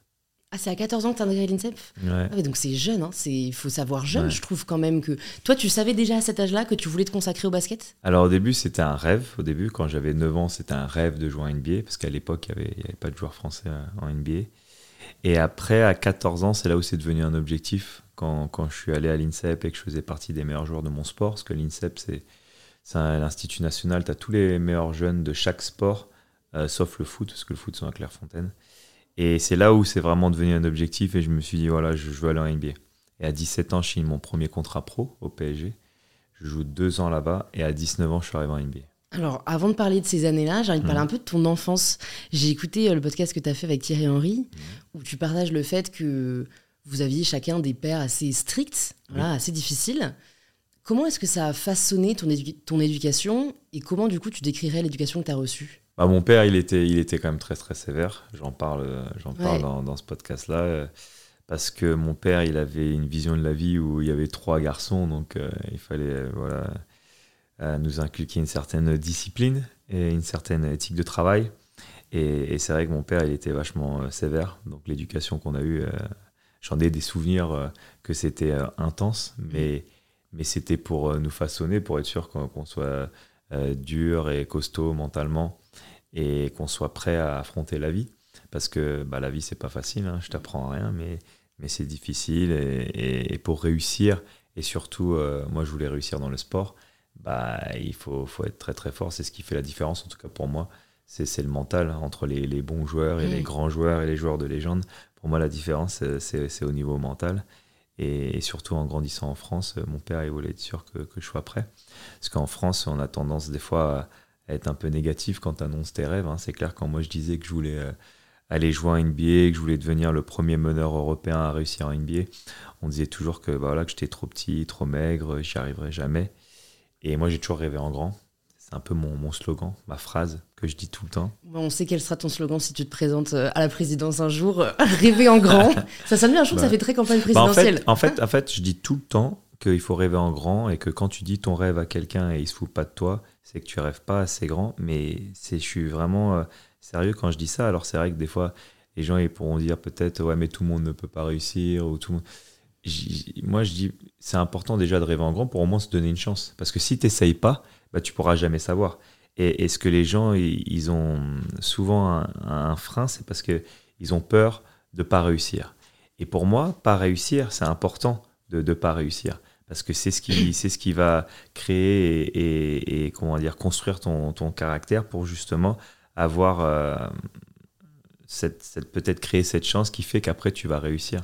Ah, 0.53 0.59
c'est 0.59 0.71
à 0.71 0.75
14 0.77 1.07
ans 1.07 1.13
que 1.13 1.17
tu 1.17 1.23
as 1.23 1.27
intégré 1.27 1.47
l'INSEP 1.47 1.75
Ouais. 2.05 2.29
Ah 2.31 2.43
donc 2.43 2.57
c'est 2.57 2.75
jeune, 2.75 3.03
hein. 3.03 3.11
il 3.27 3.55
faut 3.55 3.71
savoir 3.71 4.05
jeune, 4.05 4.25
Ouais. 4.27 4.31
je 4.31 4.43
trouve 4.43 4.67
quand 4.67 4.77
même 4.79 5.01
que... 5.01 5.17
Toi, 5.45 5.57
tu 5.57 5.69
savais 5.71 5.95
déjà 5.95 6.19
à 6.19 6.21
cet 6.21 6.39
âge-là 6.41 6.67
que 6.67 6.75
tu 6.75 6.89
voulais 6.91 7.07
te 7.07 7.11
consacrer 7.11 7.49
au 7.49 7.51
basket? 7.51 7.97
Alors 8.03 8.27
au 8.27 8.29
début, 8.29 8.53
c'était 8.53 8.83
un 8.83 8.95
rêve. 8.95 9.27
Au 9.39 9.43
début, 9.43 9.71
quand 9.71 9.89
j'avais 9.89 10.13
9 10.13 10.37
ans, 10.37 10.49
c'était 10.49 10.75
un 10.75 10.87
rêve 10.87 11.19
de 11.19 11.29
jouer 11.31 11.43
en 11.43 11.49
NBA, 11.55 11.83
parce 11.85 11.97
qu'à 11.97 12.11
l'époque, 12.11 12.49
il 12.49 12.55
n'y 12.57 12.63
avait, 12.63 12.95
pas 13.01 13.11
de 13.11 13.17
joueurs 13.17 13.35
français 13.35 13.69
euh, 13.69 13.83
en 14.01 14.11
NBA. 14.11 14.47
Et 15.25 15.39
après, 15.39 15.83
à 15.83 15.95
14 15.95 16.45
ans, 16.45 16.53
c'est 16.55 16.69
là 16.69 16.77
où 16.77 16.83
c'est 16.83 16.97
devenu 16.99 17.23
un 17.23 17.35
objectif. 17.35 18.03
Quand, 18.15 18.47
quand 18.49 18.69
je 18.69 18.77
suis 18.77 18.93
allé 18.93 19.09
à 19.09 19.17
l'INSEP 19.17 19.65
et 19.65 19.71
que 19.71 19.77
je 19.77 19.83
faisais 19.83 20.03
partie 20.03 20.33
des 20.35 20.45
meilleurs 20.45 20.67
joueurs 20.67 20.83
de 20.83 20.91
mon 20.91 21.03
sport, 21.03 21.31
parce 21.31 21.43
que 21.43 21.55
l'INSEP, 21.55 21.99
c'est 21.99 22.23
c'est 22.85 22.99
l'Institut 22.99 23.63
national, 23.63 24.05
tu 24.05 24.11
as 24.11 24.15
tous 24.15 24.33
les 24.33 24.59
meilleurs 24.59 24.93
jeunes 24.93 25.23
de 25.23 25.33
chaque 25.33 25.63
sport, 25.63 26.09
euh, 26.55 26.67
sauf 26.69 26.99
le 26.99 27.05
foot, 27.05 27.29
parce 27.29 27.45
que 27.45 27.53
le 27.53 27.59
foot, 27.59 27.77
sont 27.77 27.87
à 27.87 27.93
Clairefontaine. 27.93 28.51
Et 29.17 29.39
c'est 29.39 29.57
là 29.57 29.75
où 29.75 29.85
c'est 29.85 30.01
vraiment 30.01 30.31
devenu 30.31 30.53
un 30.55 30.65
objectif, 30.65 31.15
et 31.15 31.23
je 31.23 31.31
me 31.31 31.41
suis 31.41 31.59
dit, 31.59 31.69
voilà, 31.69 31.93
je, 31.95 32.05
je 32.11 32.21
veux 32.21 32.31
aller 32.31 32.41
en 32.41 32.47
NBA. 32.51 32.73
Et 33.21 33.25
à 33.27 33.33
17 33.33 33.73
ans, 33.75 33.83
je 33.83 33.91
signe 33.91 34.05
mon 34.07 34.19
premier 34.19 34.49
contrat 34.49 34.85
pro 34.85 35.17
au 35.21 35.29
PSG. 35.29 35.75
Je 36.41 36.47
joue 36.47 36.65
deux 36.65 37.01
ans 37.01 37.09
là-bas, 37.11 37.51
et 37.55 37.63
à 37.63 37.73
19 37.73 38.11
ans, 38.11 38.21
je 38.21 38.29
suis 38.29 38.37
arrivé 38.37 38.53
en 38.53 38.59
NBA. 38.59 38.81
Alors, 39.11 39.43
avant 39.45 39.69
de 39.69 39.75
parler 39.75 40.01
de 40.01 40.07
ces 40.07 40.25
années-là, 40.25 40.63
j'ai 40.63 40.73
envie 40.73 40.81
de 40.81 40.87
parler 40.87 41.01
Mhm. 41.01 41.05
un 41.05 41.09
peu 41.09 41.19
de 41.19 41.23
ton 41.23 41.45
enfance. 41.45 41.99
J'ai 42.33 42.49
écouté 42.49 42.89
euh, 42.89 42.95
le 42.95 43.01
podcast 43.03 43.35
que 43.35 43.41
tu 43.41 43.49
as 43.51 43.55
fait 43.55 43.67
avec 43.67 43.83
Thierry 43.83 44.09
Henry, 44.09 44.49
où 44.95 45.03
tu 45.03 45.19
partages 45.19 45.53
le 45.53 45.63
fait 45.63 45.91
que 45.91 46.47
vous 46.87 47.03
aviez 47.03 47.23
chacun 47.23 47.59
des 47.61 47.75
pères 47.75 48.01
assez 48.01 48.33
stricts, 48.33 48.95
voilà, 49.11 49.33
assez 49.33 49.53
difficiles. 49.53 50.15
Comment 50.83 51.05
est-ce 51.07 51.21
que 51.21 51.27
ça 51.27 51.47
a 51.49 51.53
façonné 51.53 52.15
ton, 52.17 52.29
édu- 52.29 52.57
ton 52.65 52.81
éducation 52.81 53.55
et 53.75 53.81
comment, 53.81 54.09
du 54.09 54.19
coup, 54.19 54.31
tu 54.31 54.41
décrirais 54.41 54.83
l'éducation 54.83 55.21
que 55.21 55.27
tu 55.27 55.31
as 55.31 55.37
reçue? 55.37 55.82
Bah, 55.99 56.07
mon 56.07 56.23
père, 56.23 56.45
il 56.45 56.57
était, 56.57 56.87
il 56.87 56.99
était 56.99 57.19
quand 57.19 57.29
même 57.31 57.39
très 57.39 57.57
très 57.57 57.75
sévère. 57.75 58.25
J'en 58.35 58.53
parle, 58.53 59.05
j'en 59.17 59.35
parle 59.35 59.61
dans, 59.61 59.83
dans 59.83 59.97
ce 59.97 60.03
podcast-là. 60.03 60.57
euh, 60.61 60.87
Parce 61.47 61.71
que 61.71 61.95
mon 61.95 62.15
père, 62.15 62.45
il 62.45 62.57
avait 62.57 62.93
une 62.95 63.07
vision 63.07 63.37
de 63.37 63.43
la 63.43 63.53
vie 63.53 63.79
où 63.79 64.01
il 64.01 64.09
y 64.09 64.11
avait 64.11 64.27
trois 64.29 64.59
garçons, 64.61 65.07
donc 65.07 65.37
euh, 65.37 65.51
il 65.71 65.79
fallait 65.79 66.05
euh, 66.05 66.31
voilà, 66.35 66.65
euh, 67.61 67.79
nous 67.79 68.01
inculquer 68.01 68.41
une 68.41 68.47
certaine 68.47 68.97
discipline 68.97 69.69
et 69.91 70.11
une 70.11 70.23
certaine 70.23 70.65
éthique 70.65 70.97
de 70.97 71.03
travail. 71.03 71.51
Et, 72.13 72.55
et 72.55 72.59
c'est 72.59 72.73
vrai 72.73 72.87
que 72.87 72.93
mon 72.93 73.03
père, 73.03 73.25
il 73.25 73.33
était 73.33 73.53
vachement 73.53 74.11
sévère. 74.11 74.59
Donc 74.67 74.89
l'éducation 74.89 75.39
qu'on 75.39 75.55
a 75.55 75.63
eue, 75.63 75.85
j'en 76.61 76.79
ai 76.81 76.91
des 76.91 77.01
souvenirs 77.01 77.73
que 78.03 78.15
c'était 78.15 78.55
intense, 78.79 79.35
mais, 79.39 79.85
mais 80.33 80.45
c'était 80.45 80.77
pour 80.77 81.19
nous 81.19 81.31
façonner, 81.31 81.81
pour 81.81 81.99
être 81.99 82.07
sûr 82.07 82.29
qu'on 82.29 82.65
soit 82.67 83.11
dur 83.77 84.31
et 84.31 84.47
costaud 84.47 84.93
mentalement 84.95 85.59
et 86.13 86.51
qu'on 86.57 86.67
soit 86.67 86.95
prêt 86.95 87.17
à 87.17 87.39
affronter 87.39 87.79
la 87.79 87.91
vie. 87.91 88.13
Parce 88.51 88.69
que 88.69 89.03
bah, 89.05 89.21
la 89.21 89.31
vie, 89.31 89.43
c'est 89.43 89.55
pas 89.59 89.69
facile, 89.69 90.07
hein, 90.07 90.19
je 90.23 90.29
t'apprends 90.31 90.69
rien, 90.69 90.93
mais, 90.93 91.19
mais 91.59 91.69
c'est 91.69 91.87
difficile. 91.87 92.51
Et, 92.53 92.91
et- 92.95 93.35
et 93.35 93.39
pour 93.39 93.63
réussir, 93.63 94.23
et 94.57 94.63
surtout, 94.63 95.15
euh, 95.15 95.47
moi, 95.51 95.65
je 95.65 95.71
voulais 95.71 95.89
réussir 95.89 96.19
dans 96.21 96.29
le 96.31 96.37
sport, 96.37 96.75
bah, 97.21 97.61
il 97.81 97.95
faut, 97.95 98.27
faut 98.27 98.45
être 98.45 98.59
très 98.59 98.75
très 98.75 98.93
fort. 98.93 99.13
C'est 99.13 99.23
ce 99.23 99.33
qui 99.33 99.43
fait 99.43 99.55
la 99.55 99.63
différence, 99.63 100.05
en 100.05 100.09
tout 100.09 100.19
cas 100.19 100.29
pour 100.29 100.49
moi. 100.49 100.69
C'est 101.07 101.43
le 101.43 101.49
mental 101.49 101.91
hein, 101.91 101.99
entre 101.99 102.27
les, 102.27 102.47
les 102.47 102.63
bons 102.63 102.87
joueurs 102.87 103.21
et 103.21 103.29
les 103.29 103.43
grands 103.43 103.69
joueurs 103.69 104.01
et 104.03 104.07
les 104.07 104.17
joueurs 104.17 104.39
de 104.39 104.47
légende. 104.47 104.85
Pour 105.17 105.29
moi, 105.29 105.39
la 105.39 105.49
différence, 105.49 106.03
c'est- 106.21 106.49
c'est 106.49 106.65
au 106.65 106.73
niveau 106.73 106.97
mental. 106.99 107.45
Et, 107.99 108.37
et 108.39 108.41
surtout 108.41 108.75
en 108.75 108.87
grandissant 108.87 109.29
en 109.31 109.35
France, 109.35 109.75
euh, 109.79 109.85
mon 109.87 109.99
père, 110.01 110.25
il 110.25 110.31
voulait 110.31 110.51
être 110.51 110.59
sûr 110.61 110.85
que, 110.87 111.01
que 111.01 111.21
je 111.21 111.27
sois 111.27 111.45
prêt. 111.45 111.69
Parce 112.19 112.29
qu'en 112.31 112.47
France, 112.47 112.87
on 112.87 112.99
a 113.01 113.09
tendance 113.09 113.51
des 113.51 113.59
fois 113.59 114.01
à 114.01 114.09
à 114.49 114.55
être 114.55 114.69
un 114.69 114.75
peu 114.75 114.89
négatif 114.89 115.39
quand 115.39 115.55
tu 115.55 115.65
annonces 115.65 115.93
tes 115.93 116.07
rêves. 116.07 116.27
hein. 116.27 116.37
C'est 116.39 116.53
clair, 116.53 116.75
quand 116.75 116.89
moi 116.89 117.01
je 117.03 117.09
disais 117.09 117.39
que 117.39 117.47
je 117.47 117.53
voulais 117.55 117.79
euh, 117.79 117.93
aller 118.51 118.73
jouer 118.73 118.91
en 118.91 118.99
NBA, 118.99 119.51
que 119.51 119.53
je 119.55 119.61
voulais 119.61 119.79
devenir 119.79 120.13
le 120.13 120.23
premier 120.23 120.57
meneur 120.57 120.95
européen 120.97 121.37
à 121.37 121.53
réussir 121.53 121.87
en 121.87 121.95
NBA, 121.95 122.23
on 122.83 122.89
disait 122.89 123.07
toujours 123.07 123.41
que, 123.41 123.53
bah, 123.53 123.69
voilà, 123.69 123.85
que 123.85 123.91
j'étais 123.91 124.09
trop 124.09 124.27
petit, 124.27 124.67
trop 124.67 124.85
maigre, 124.85 125.41
j'y 125.43 125.57
arriverais 125.59 125.93
jamais. 125.93 126.33
Et 127.03 127.17
moi, 127.17 127.29
j'ai 127.31 127.39
toujours 127.39 127.59
rêvé 127.59 127.79
en 127.79 127.91
grand. 127.91 128.13
C'est 128.59 128.75
un 128.75 128.81
peu 128.81 128.95
mon, 128.95 129.17
mon 129.17 129.33
slogan, 129.33 129.75
ma 129.87 129.97
phrase 129.97 130.41
que 130.57 130.67
je 130.69 130.77
dis 130.77 130.89
tout 130.89 131.05
le 131.05 131.11
temps. 131.11 131.33
Bon, 131.45 131.61
On 131.63 131.71
sait 131.71 131.85
quel 131.87 132.01
sera 132.01 132.17
ton 132.17 132.29
slogan 132.29 132.59
si 132.61 132.73
tu 132.73 132.85
te 132.85 132.91
présentes 132.91 133.35
euh, 133.35 133.51
à 133.55 133.61
la 133.61 133.69
présidence 133.69 134.21
un 134.21 134.29
jour. 134.29 134.61
euh, 134.61 134.71
Rêver 134.79 135.29
en 135.29 135.39
grand. 135.39 135.73
ça 136.07 136.17
sonne 136.17 136.33
bien, 136.33 136.45
je 136.45 136.51
trouve 136.51 136.59
que 136.59 136.63
ça 136.63 136.67
Bah. 136.69 136.71
fait 136.73 136.79
très 136.79 136.95
campagne 136.95 137.19
Bah, 137.19 137.43
en, 137.43 137.49
présidentielle. 137.53 137.79
fait, 137.79 137.85
en, 137.89 137.97
fait, 137.97 138.23
en 138.23 138.27
fait, 138.27 138.53
je 138.53 138.61
dis 138.63 138.77
tout 138.77 138.95
le 138.95 139.01
temps 139.01 139.45
qu'il 139.61 139.81
faut 139.81 139.95
rêver 139.95 140.17
en 140.17 140.31
grand 140.33 140.69
et 140.69 140.79
que 140.79 140.91
quand 140.91 141.09
tu 141.09 141.23
dis 141.25 141.39
ton 141.39 141.55
rêve 141.55 141.79
à 141.79 141.87
quelqu'un 141.87 142.33
et 142.33 142.41
il 142.41 142.49
se 142.49 142.55
fout 142.55 142.69
pas 142.69 142.85
de 142.85 142.91
toi, 142.95 143.23
c'est 143.43 143.61
que 143.61 143.67
tu 143.67 143.81
rêves 143.81 144.03
pas 144.03 144.21
assez 144.21 144.47
grand. 144.47 144.75
Mais 144.79 145.19
c'est, 145.35 145.59
je 145.59 145.65
suis 145.65 145.89
vraiment 145.89 146.37
euh, 146.37 146.45
sérieux 146.81 147.13
quand 147.13 147.31
je 147.31 147.39
dis 147.39 147.47
ça. 147.47 147.69
Alors 147.69 147.87
c'est 147.87 147.97
vrai 147.97 148.11
que 148.11 148.17
des 148.17 148.27
fois, 148.27 148.55
les 148.97 149.03
gens 149.03 149.17
ils 149.17 149.31
pourront 149.31 149.59
dire 149.59 149.79
peut-être 149.79 150.23
ouais 150.23 150.37
mais 150.37 150.49
tout 150.49 150.63
le 150.63 150.69
monde 150.69 150.83
ne 150.83 150.93
peut 150.93 151.09
pas 151.09 151.25
réussir 151.25 151.87
ou 151.87 151.99
tout. 151.99 152.21
Moi 153.43 153.65
je 153.65 153.73
dis 153.73 153.93
c'est 154.19 154.37
important 154.37 154.77
déjà 154.77 154.99
de 154.99 155.05
rêver 155.05 155.23
en 155.23 155.33
grand 155.33 155.47
pour 155.47 155.61
au 155.61 155.67
moins 155.67 155.79
se 155.79 155.89
donner 155.91 156.09
une 156.09 156.17
chance. 156.17 156.55
Parce 156.59 156.73
que 156.73 156.79
si 156.79 156.99
tu 156.99 157.07
n'essayes 157.07 157.35
pas, 157.35 157.63
bah, 157.93 158.01
tu 158.01 158.13
pourras 158.13 158.37
jamais 158.37 158.59
savoir. 158.59 158.99
Et, 159.37 159.65
et 159.65 159.69
ce 159.69 159.79
que 159.79 159.89
les 159.89 160.05
gens 160.05 160.35
ils, 160.35 160.91
ont 160.91 161.21
souvent 161.61 162.11
un, 162.11 162.31
un 162.43 162.77
frein, 162.77 163.07
c'est 163.07 163.25
parce 163.27 163.43
que 163.43 163.63
ils 163.99 164.13
ont 164.15 164.21
peur 164.21 164.63
de 164.93 165.03
pas 165.03 165.23
réussir. 165.23 165.75
Et 166.19 166.27
pour 166.27 166.45
moi, 166.47 166.79
pas 166.83 166.97
réussir, 166.97 167.53
c'est 167.53 167.65
important 167.65 168.23
de 168.51 168.63
ne 168.63 168.75
pas 168.75 168.93
réussir. 168.93 169.41
Parce 169.73 169.83
que 169.83 169.95
c'est 169.95 170.11
ce 170.11 170.21
qui, 170.21 170.53
c'est 170.53 170.69
ce 170.69 170.77
qui 170.77 170.93
va 170.93 171.27
créer 171.55 172.25
et, 172.25 172.77
et- 172.77 173.07
et, 173.07 173.11
comment 173.11 173.39
dire, 173.39 173.57
construire 173.57 174.01
ton, 174.01 174.35
ton 174.35 174.53
caractère 174.53 175.07
pour 175.09 175.25
justement 175.25 175.79
avoir 176.15 176.61
euh, 176.61 176.95
cette, 178.27 178.63
cette- 178.63 178.93
peut-être 178.93 179.19
créer 179.21 179.43
cette 179.43 179.65
chance 179.65 179.91
qui 179.91 180.03
fait 180.03 180.21
qu'après 180.21 180.53
tu 180.53 180.69
vas 180.69 180.79
réussir. 180.79 181.23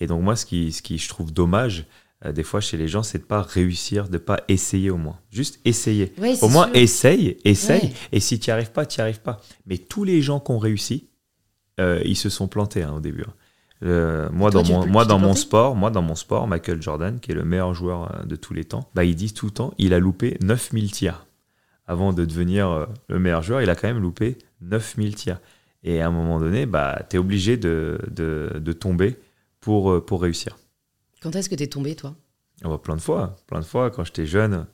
Et 0.00 0.08
donc 0.08 0.22
moi, 0.24 0.34
ce 0.34 0.44
qui, 0.44 0.72
ce 0.72 0.82
qui 0.82 0.98
je 0.98 1.08
trouve 1.08 1.32
dommage 1.32 1.86
euh, 2.24 2.32
des 2.32 2.42
fois 2.42 2.60
chez 2.60 2.76
les 2.76 2.88
gens, 2.88 3.04
c'est 3.04 3.18
de 3.18 3.24
pas 3.24 3.42
réussir, 3.42 4.08
de 4.08 4.18
pas 4.18 4.40
essayer 4.48 4.90
au 4.90 4.96
moins. 4.96 5.20
Juste 5.30 5.60
essayer. 5.64 6.12
Au 6.42 6.48
moins, 6.48 6.66
sûr. 6.66 6.76
essaye, 6.76 7.36
essaye. 7.44 7.80
Ouais. 7.82 7.92
Et 8.10 8.18
si 8.18 8.40
tu 8.40 8.50
n'y 8.50 8.52
arrives 8.54 8.72
pas, 8.72 8.86
tu 8.86 8.98
n'y 8.98 9.02
arrives 9.02 9.20
pas. 9.20 9.40
Mais 9.66 9.78
tous 9.78 10.02
les 10.02 10.20
gens 10.20 10.40
qui 10.40 10.50
ont 10.50 10.58
réussi, 10.58 11.08
euh, 11.78 12.02
ils 12.04 12.16
se 12.16 12.28
sont 12.28 12.48
plantés 12.48 12.82
hein, 12.82 12.94
au 12.96 13.00
début. 13.00 13.22
hein. 13.22 13.34
Euh, 13.84 14.30
moi, 14.32 14.50
Toi, 14.50 14.62
dans 14.62 14.66
tu- 14.66 14.72
mon, 14.72 14.82
tu 14.84 14.88
moi 14.88 15.02
t'es 15.04 15.08
dans 15.10 15.18
mon 15.18 15.26
planté 15.28 15.40
sport, 15.40 15.76
moi 15.76 15.90
dans 15.90 16.02
mon 16.02 16.14
sport, 16.14 16.46
Michael 16.48 16.80
Jordan, 16.80 17.20
qui 17.20 17.32
est 17.32 17.34
le 17.34 17.44
meilleur 17.44 17.74
joueur 17.74 18.14
euh, 18.14 18.24
de 18.24 18.34
tous 18.36 18.54
les 18.54 18.64
temps, 18.64 18.88
bah, 18.94 19.04
ils 19.04 19.14
disent 19.14 19.34
tout 19.34 19.46
le 19.46 19.52
temps, 19.52 19.74
il 19.78 19.92
a 19.92 19.98
loupé 19.98 20.38
9000 20.42 20.90
tirs. 20.90 21.26
Avant 21.86 22.14
de 22.14 22.24
devenir 22.24 22.70
euh, 22.70 22.86
le 23.08 23.18
meilleur 23.18 23.42
joueur, 23.42 23.60
il 23.60 23.68
a 23.68 23.74
quand 23.76 23.88
même 23.88 24.00
loupé 24.00 24.38
9000 24.62 25.14
tirs. 25.16 25.40
Et 25.82 26.00
à 26.00 26.06
un 26.06 26.10
moment 26.10 26.40
donné, 26.40 26.64
bah, 26.64 27.02
tu 27.10 27.16
es 27.16 27.18
obligé 27.18 27.58
de, 27.58 27.98
de, 28.10 28.52
de 28.58 28.72
tomber 28.72 29.18
pour, 29.60 30.02
pour 30.06 30.22
réussir. 30.22 30.56
Quand 31.22 31.36
est-ce 31.36 31.50
que 31.50 31.54
t'es 31.54 31.66
tombé, 31.66 31.94
toi? 31.94 32.14
On 32.64 32.68
voit 32.68 32.80
plein 32.80 32.96
de 32.96 33.00
fois, 33.02 33.36
plein 33.46 33.60
de 33.60 33.64
fois. 33.66 33.90
Quand 33.90 34.04
j'étais 34.04 34.24
jeune, 34.24 34.66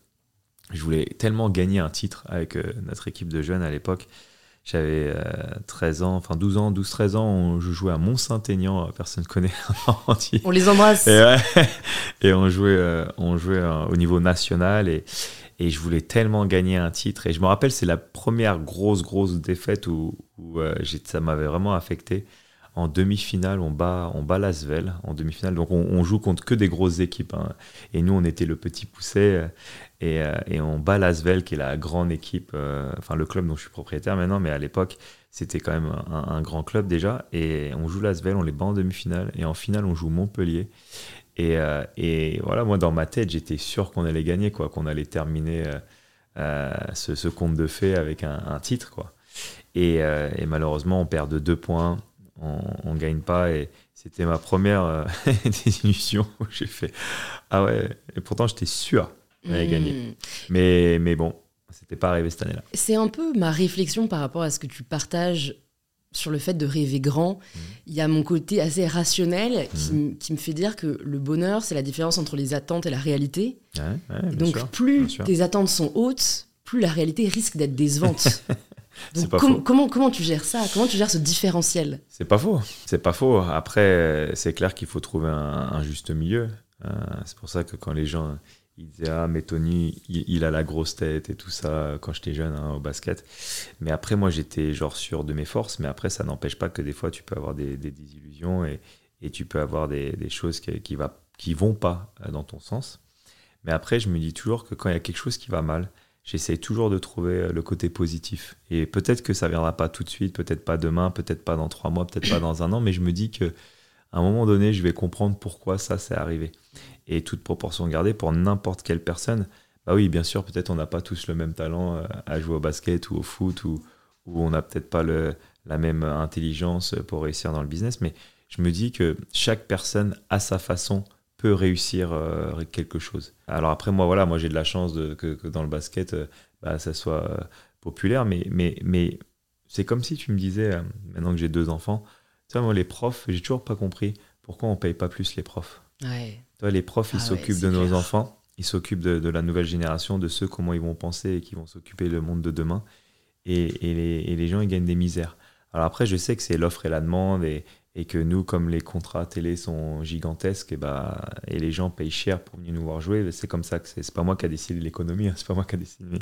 je 0.72 0.80
voulais 0.82 1.04
tellement 1.18 1.50
gagner 1.50 1.80
un 1.80 1.90
titre 1.90 2.22
avec 2.28 2.56
notre 2.86 3.08
équipe 3.08 3.28
de 3.28 3.42
jeunes 3.42 3.62
à 3.62 3.70
l'époque. 3.72 4.06
J'avais 4.70 5.12
euh, 5.14 5.22
13 5.66 6.02
ans, 6.02 6.16
enfin 6.16 6.36
12 6.36 6.56
ans, 6.56 6.70
12-13 6.70 7.16
ans, 7.16 7.24
on- 7.26 7.60
je 7.60 7.72
jouais 7.72 7.92
à 7.92 7.98
Mont-Saint-Aignan, 7.98 8.86
euh, 8.86 8.90
personne 8.96 9.24
ne 9.24 9.28
connaît. 9.28 9.52
On 10.44 10.50
les 10.50 10.68
embrasse. 10.68 11.06
Et, 11.06 11.10
ouais, 11.20 11.36
et 12.22 12.32
on 12.32 12.48
jouait, 12.48 12.70
euh, 12.76 13.04
on 13.18 13.36
jouait 13.36 13.56
euh, 13.58 13.84
au 13.86 13.96
niveau 13.96 14.20
national 14.20 14.88
et, 14.88 15.04
et 15.58 15.70
je 15.70 15.78
voulais 15.80 16.00
tellement 16.00 16.46
gagner 16.46 16.76
un 16.76 16.90
titre. 16.90 17.26
Et 17.26 17.32
je 17.32 17.40
me 17.40 17.46
rappelle, 17.46 17.70
c'est 17.72 17.86
la 17.86 17.96
première 17.96 18.58
grosse, 18.58 19.02
grosse 19.02 19.40
défaite 19.40 19.86
où, 19.86 20.16
euh, 20.56 20.74
ça 21.04 21.20
m'avait 21.20 21.46
vraiment 21.46 21.74
affecté. 21.74 22.24
En 22.76 22.86
demi-finale, 22.86 23.58
on 23.60 23.70
bat, 23.70 24.12
on 24.14 24.22
bat 24.22 24.38
Lasvel 24.38 24.94
en 25.02 25.12
demi-finale. 25.12 25.54
Donc 25.54 25.70
on, 25.72 25.86
on 25.90 26.04
joue 26.04 26.20
contre 26.20 26.44
que 26.44 26.54
des 26.54 26.68
grosses 26.68 27.00
équipes. 27.00 27.34
hein. 27.34 27.52
Et 27.94 28.02
nous, 28.02 28.12
on 28.12 28.22
était 28.24 28.46
le 28.46 28.56
petit 28.56 28.86
pousset. 28.86 29.34
euh, 29.36 29.48
Et, 30.00 30.22
euh, 30.22 30.34
et 30.46 30.60
on 30.60 30.78
bat 30.78 30.98
Lasvel, 30.98 31.42
qui 31.44 31.54
est 31.54 31.58
la 31.58 31.76
grande 31.76 32.12
équipe, 32.12 32.52
euh, 32.54 32.92
enfin 32.98 33.16
le 33.16 33.26
club 33.26 33.46
dont 33.46 33.56
je 33.56 33.62
suis 33.62 33.70
propriétaire 33.70 34.16
maintenant, 34.16 34.40
mais 34.40 34.50
à 34.50 34.58
l'époque, 34.58 34.98
c'était 35.30 35.60
quand 35.60 35.72
même 35.72 35.92
un, 36.10 36.42
grand 36.42 36.62
club 36.62 36.86
déjà. 36.86 37.26
Et 37.32 37.72
on 37.76 37.88
joue 37.88 38.00
Lasvel, 38.00 38.36
on 38.36 38.42
les 38.42 38.52
bat 38.52 38.66
en 38.66 38.72
demi-finale. 38.72 39.32
Et 39.36 39.44
en 39.44 39.54
finale, 39.54 39.84
on 39.84 39.94
joue 39.94 40.08
Montpellier. 40.08 40.68
Et, 41.36 42.40
voilà, 42.42 42.64
moi, 42.64 42.78
dans 42.78 42.92
ma 42.92 43.06
tête, 43.06 43.30
j'étais 43.30 43.56
sûr 43.56 43.92
qu'on 43.92 44.04
allait 44.04 44.24
gagner, 44.24 44.50
quoi, 44.50 44.68
qu'on 44.68 44.86
allait 44.86 45.06
terminer 45.06 45.64
ce, 46.36 47.14
ce 47.14 47.28
conte 47.28 47.54
de 47.54 47.66
fées 47.66 47.94
avec 47.94 48.24
un, 48.24 48.58
titre, 48.60 48.90
quoi. 48.90 49.14
Et, 49.74 49.96
et 49.98 50.46
malheureusement, 50.46 51.00
on 51.00 51.06
perd 51.06 51.30
de 51.30 51.38
deux 51.38 51.56
points, 51.56 51.98
on 52.40 52.94
ne 52.94 52.98
gagne 52.98 53.20
pas. 53.20 53.50
Et 53.52 53.68
c'était 53.94 54.24
ma 54.24 54.38
première 54.38 54.84
euh, 54.84 55.04
désillusion 55.64 56.26
où 56.40 56.44
j'ai 56.50 56.66
fait 56.66 56.92
Ah 57.50 57.62
ouais, 57.64 57.88
et 58.16 58.20
pourtant, 58.20 58.46
j'étais 58.46 58.66
sûr 58.66 59.10
qu'on 59.44 59.52
allait 59.52 59.66
gagner. 59.68 59.92
Hmm. 59.92 60.12
Mais, 60.50 60.98
mais 60.98 61.16
bon, 61.16 61.34
c'était 61.70 61.96
pas 61.96 62.10
arrivé 62.10 62.30
cette 62.30 62.42
année-là. 62.42 62.62
C'est 62.74 62.94
un 62.96 63.08
peu 63.08 63.32
ma 63.38 63.50
réflexion 63.50 64.06
par 64.08 64.20
rapport 64.20 64.42
à 64.42 64.50
ce 64.50 64.58
que 64.58 64.66
tu 64.66 64.82
partages 64.82 65.54
sur 66.12 66.32
le 66.32 66.38
fait 66.38 66.54
de 66.54 66.66
rêver 66.66 66.98
grand. 66.98 67.34
Mmh. 67.34 67.58
Il 67.86 67.94
y 67.94 68.00
a 68.00 68.08
mon 68.08 68.24
côté 68.24 68.60
assez 68.60 68.84
rationnel 68.86 69.68
qui, 69.72 69.90
m- 69.90 70.16
qui 70.18 70.32
me 70.32 70.38
fait 70.38 70.52
dire 70.54 70.74
que 70.74 70.98
le 71.04 71.18
bonheur, 71.20 71.62
c'est 71.62 71.76
la 71.76 71.82
différence 71.82 72.18
entre 72.18 72.34
les 72.36 72.52
attentes 72.52 72.84
et 72.86 72.90
la 72.90 72.98
réalité. 72.98 73.58
Ouais, 73.78 73.82
ouais, 74.16 74.22
bien 74.34 74.46
Donc 74.46 74.56
sûr, 74.58 74.68
plus 74.68 75.18
tes 75.24 75.40
attentes 75.40 75.68
sont 75.68 75.92
hautes, 75.94 76.48
plus 76.64 76.80
la 76.80 76.88
réalité 76.90 77.28
risque 77.28 77.56
d'être 77.56 77.76
décevante. 77.76 78.42
C'est 79.14 79.22
Donc 79.22 79.30
pas 79.30 79.38
com- 79.38 79.54
faux. 79.56 79.60
comment, 79.62 79.88
comment 79.88 80.10
tu 80.10 80.22
gères 80.22 80.44
ça? 80.44 80.62
Comment 80.72 80.86
tu 80.86 80.96
gères 80.96 81.10
ce 81.10 81.18
différentiel? 81.18 82.00
C'est 82.08 82.24
pas 82.24 82.38
faux. 82.38 82.60
C'est 82.86 82.98
pas 83.02 83.12
faux. 83.12 83.38
Après, 83.38 84.30
c'est 84.34 84.52
clair 84.54 84.74
qu'il 84.74 84.88
faut 84.88 85.00
trouver 85.00 85.28
un, 85.28 85.70
un 85.72 85.82
juste 85.82 86.10
milieu. 86.10 86.48
Euh, 86.84 86.88
c'est 87.24 87.36
pour 87.36 87.48
ça 87.48 87.64
que 87.64 87.76
quand 87.76 87.92
les 87.92 88.06
gens 88.06 88.38
ils 88.78 88.88
disaient 88.88 89.10
ah 89.10 89.26
mais 89.28 89.42
Tony 89.42 90.02
il, 90.08 90.24
il 90.26 90.44
a 90.44 90.50
la 90.50 90.62
grosse 90.64 90.96
tête 90.96 91.28
et 91.28 91.34
tout 91.34 91.50
ça 91.50 91.98
quand 92.00 92.14
j'étais 92.14 92.32
jeune 92.32 92.54
hein, 92.56 92.72
au 92.74 92.80
basket. 92.80 93.24
Mais 93.80 93.90
après 93.90 94.16
moi 94.16 94.30
j'étais 94.30 94.72
genre 94.72 94.96
sûr 94.96 95.24
de 95.24 95.34
mes 95.34 95.44
forces. 95.44 95.78
Mais 95.80 95.88
après 95.88 96.08
ça 96.08 96.24
n'empêche 96.24 96.56
pas 96.56 96.70
que 96.70 96.80
des 96.80 96.92
fois 96.92 97.10
tu 97.10 97.22
peux 97.22 97.36
avoir 97.36 97.54
des, 97.54 97.76
des 97.76 97.90
désillusions 97.90 98.64
et, 98.64 98.80
et 99.20 99.30
tu 99.30 99.44
peux 99.44 99.60
avoir 99.60 99.88
des, 99.88 100.12
des 100.12 100.30
choses 100.30 100.60
qui, 100.60 100.80
qui 100.80 100.94
va 100.96 101.20
qui 101.36 101.52
vont 101.52 101.74
pas 101.74 102.14
dans 102.32 102.44
ton 102.44 102.60
sens. 102.60 103.00
Mais 103.64 103.72
après 103.72 104.00
je 104.00 104.08
me 104.08 104.18
dis 104.18 104.32
toujours 104.32 104.64
que 104.64 104.74
quand 104.74 104.88
il 104.88 104.92
y 104.92 104.96
a 104.96 105.00
quelque 105.00 105.18
chose 105.18 105.36
qui 105.36 105.50
va 105.50 105.60
mal, 105.60 105.90
j'essaye 106.30 106.58
toujours 106.58 106.90
de 106.90 106.98
trouver 106.98 107.34
euh, 107.34 107.52
le 107.52 107.62
côté 107.62 107.90
positif. 107.90 108.56
Et 108.70 108.86
peut-être 108.86 109.22
que 109.22 109.34
ça 109.34 109.48
viendra 109.48 109.76
pas 109.76 109.88
tout 109.88 110.04
de 110.04 110.08
suite, 110.08 110.34
peut-être 110.34 110.64
pas 110.64 110.76
demain, 110.76 111.10
peut-être 111.10 111.44
pas 111.44 111.56
dans 111.56 111.68
trois 111.68 111.90
mois, 111.90 112.06
peut-être 112.06 112.30
pas 112.30 112.38
dans 112.38 112.62
un 112.62 112.72
an, 112.72 112.80
mais 112.80 112.92
je 112.92 113.00
me 113.00 113.12
dis 113.12 113.30
que 113.30 113.52
un 114.12 114.22
moment 114.22 114.46
donné, 114.46 114.72
je 114.72 114.82
vais 114.82 114.92
comprendre 114.92 115.38
pourquoi 115.38 115.78
ça 115.78 115.98
s'est 115.98 116.14
arrivé. 116.14 116.52
Et 117.06 117.22
toute 117.22 117.42
proportion 117.42 117.86
gardée 117.88 118.14
pour 118.14 118.32
n'importe 118.32 118.82
quelle 118.82 119.02
personne. 119.02 119.48
Bah 119.86 119.94
oui, 119.94 120.08
bien 120.08 120.22
sûr, 120.22 120.44
peut-être 120.44 120.70
on 120.70 120.76
n'a 120.76 120.86
pas 120.86 121.00
tous 121.00 121.26
le 121.26 121.34
même 121.34 121.54
talent 121.54 121.96
euh, 121.96 122.04
à 122.26 122.40
jouer 122.40 122.56
au 122.56 122.60
basket 122.60 123.10
ou 123.10 123.16
au 123.16 123.22
foot 123.22 123.64
ou, 123.64 123.82
on 124.26 124.50
n'a 124.50 124.62
peut-être 124.62 124.90
pas 124.90 125.02
la 125.02 125.78
même 125.78 126.04
intelligence 126.04 126.94
pour 127.08 127.24
réussir 127.24 127.52
dans 127.52 127.62
le 127.62 127.66
business, 127.66 128.00
mais 128.00 128.14
je 128.48 128.62
me 128.62 128.70
dis 128.70 128.92
que 128.92 129.16
chaque 129.32 129.66
personne, 129.66 130.14
à 130.28 130.38
sa 130.38 130.60
façon, 130.60 131.04
peut 131.40 131.54
réussir 131.54 132.12
euh, 132.12 132.64
quelque 132.70 132.98
chose. 132.98 133.34
Alors 133.46 133.70
après, 133.70 133.90
moi, 133.92 134.04
voilà, 134.04 134.26
moi 134.26 134.36
j'ai 134.36 134.50
de 134.50 134.54
la 134.54 134.64
chance 134.64 134.92
de, 134.92 135.14
que, 135.14 135.34
que 135.34 135.48
dans 135.48 135.62
le 135.62 135.68
basket, 135.68 136.12
euh, 136.12 136.26
bah, 136.60 136.78
ça 136.78 136.92
soit 136.92 137.30
euh, 137.30 137.38
populaire, 137.80 138.26
mais, 138.26 138.46
mais, 138.50 138.76
mais 138.84 139.18
c'est 139.66 139.86
comme 139.86 140.04
si 140.04 140.16
tu 140.16 140.32
me 140.32 140.38
disais, 140.38 140.70
maintenant 141.14 141.30
que 141.30 141.38
j'ai 141.38 141.48
deux 141.48 141.70
enfants, 141.70 142.04
tu 142.48 142.58
vois, 142.58 142.62
moi, 142.62 142.74
les 142.74 142.84
profs, 142.84 143.24
j'ai 143.28 143.40
toujours 143.40 143.64
pas 143.64 143.76
compris 143.76 144.14
pourquoi 144.42 144.68
on 144.68 144.76
paye 144.76 144.92
pas 144.92 145.08
plus 145.08 145.36
les 145.36 145.42
profs. 145.42 145.80
Ouais. 146.02 146.44
Tu 146.58 146.60
vois, 146.60 146.70
les 146.70 146.82
profs, 146.82 147.12
ils 147.14 147.20
Ah 147.20 147.26
s'occupent 147.26 147.60
de 147.60 147.70
nos 147.70 147.94
enfants, 147.94 148.42
ils 148.58 148.64
s'occupent 148.64 149.00
de, 149.00 149.18
de 149.18 149.28
la 149.30 149.40
nouvelle 149.40 149.64
génération, 149.64 150.18
de 150.18 150.28
ceux 150.28 150.48
comment 150.48 150.74
ils 150.74 150.80
vont 150.80 150.94
penser 150.94 151.36
et 151.36 151.40
qui 151.40 151.54
vont 151.54 151.66
s'occuper 151.66 152.08
le 152.08 152.20
monde 152.20 152.42
de 152.42 152.50
demain. 152.50 152.84
Et, 153.46 153.88
et 153.88 153.94
les, 153.94 154.24
et 154.30 154.36
les 154.36 154.48
gens, 154.48 154.60
ils 154.60 154.68
gagnent 154.68 154.84
des 154.84 154.94
misères. 154.94 155.38
Alors 155.72 155.86
après, 155.86 156.04
je 156.04 156.16
sais 156.16 156.36
que 156.36 156.42
c'est 156.42 156.58
l'offre 156.58 156.84
et 156.84 156.88
la 156.88 157.00
demande 157.00 157.44
et, 157.44 157.64
et 157.96 158.04
que 158.04 158.18
nous, 158.18 158.44
comme 158.44 158.68
les 158.68 158.80
contrats 158.80 159.26
télé 159.26 159.56
sont 159.56 160.04
gigantesques, 160.04 160.70
et, 160.70 160.76
bah, 160.76 161.28
et 161.48 161.58
les 161.58 161.72
gens 161.72 161.90
payent 161.90 162.10
cher 162.10 162.40
pour 162.40 162.56
venir 162.58 162.72
nous 162.72 162.82
voir 162.84 163.00
jouer, 163.00 163.32
c'est 163.32 163.48
comme 163.48 163.64
ça 163.64 163.80
que 163.80 163.88
c'est. 163.88 164.08
Pas 164.12 164.22
moi 164.22 164.36
qui 164.36 164.46
a 164.46 164.48
décidé 164.48 164.78
de 164.78 164.84
l'économie, 164.84 165.26
hein, 165.26 165.34
c'est 165.36 165.46
pas 165.46 165.54
moi 165.54 165.64
qui 165.64 165.74
a 165.74 165.78
décidé 165.78 166.18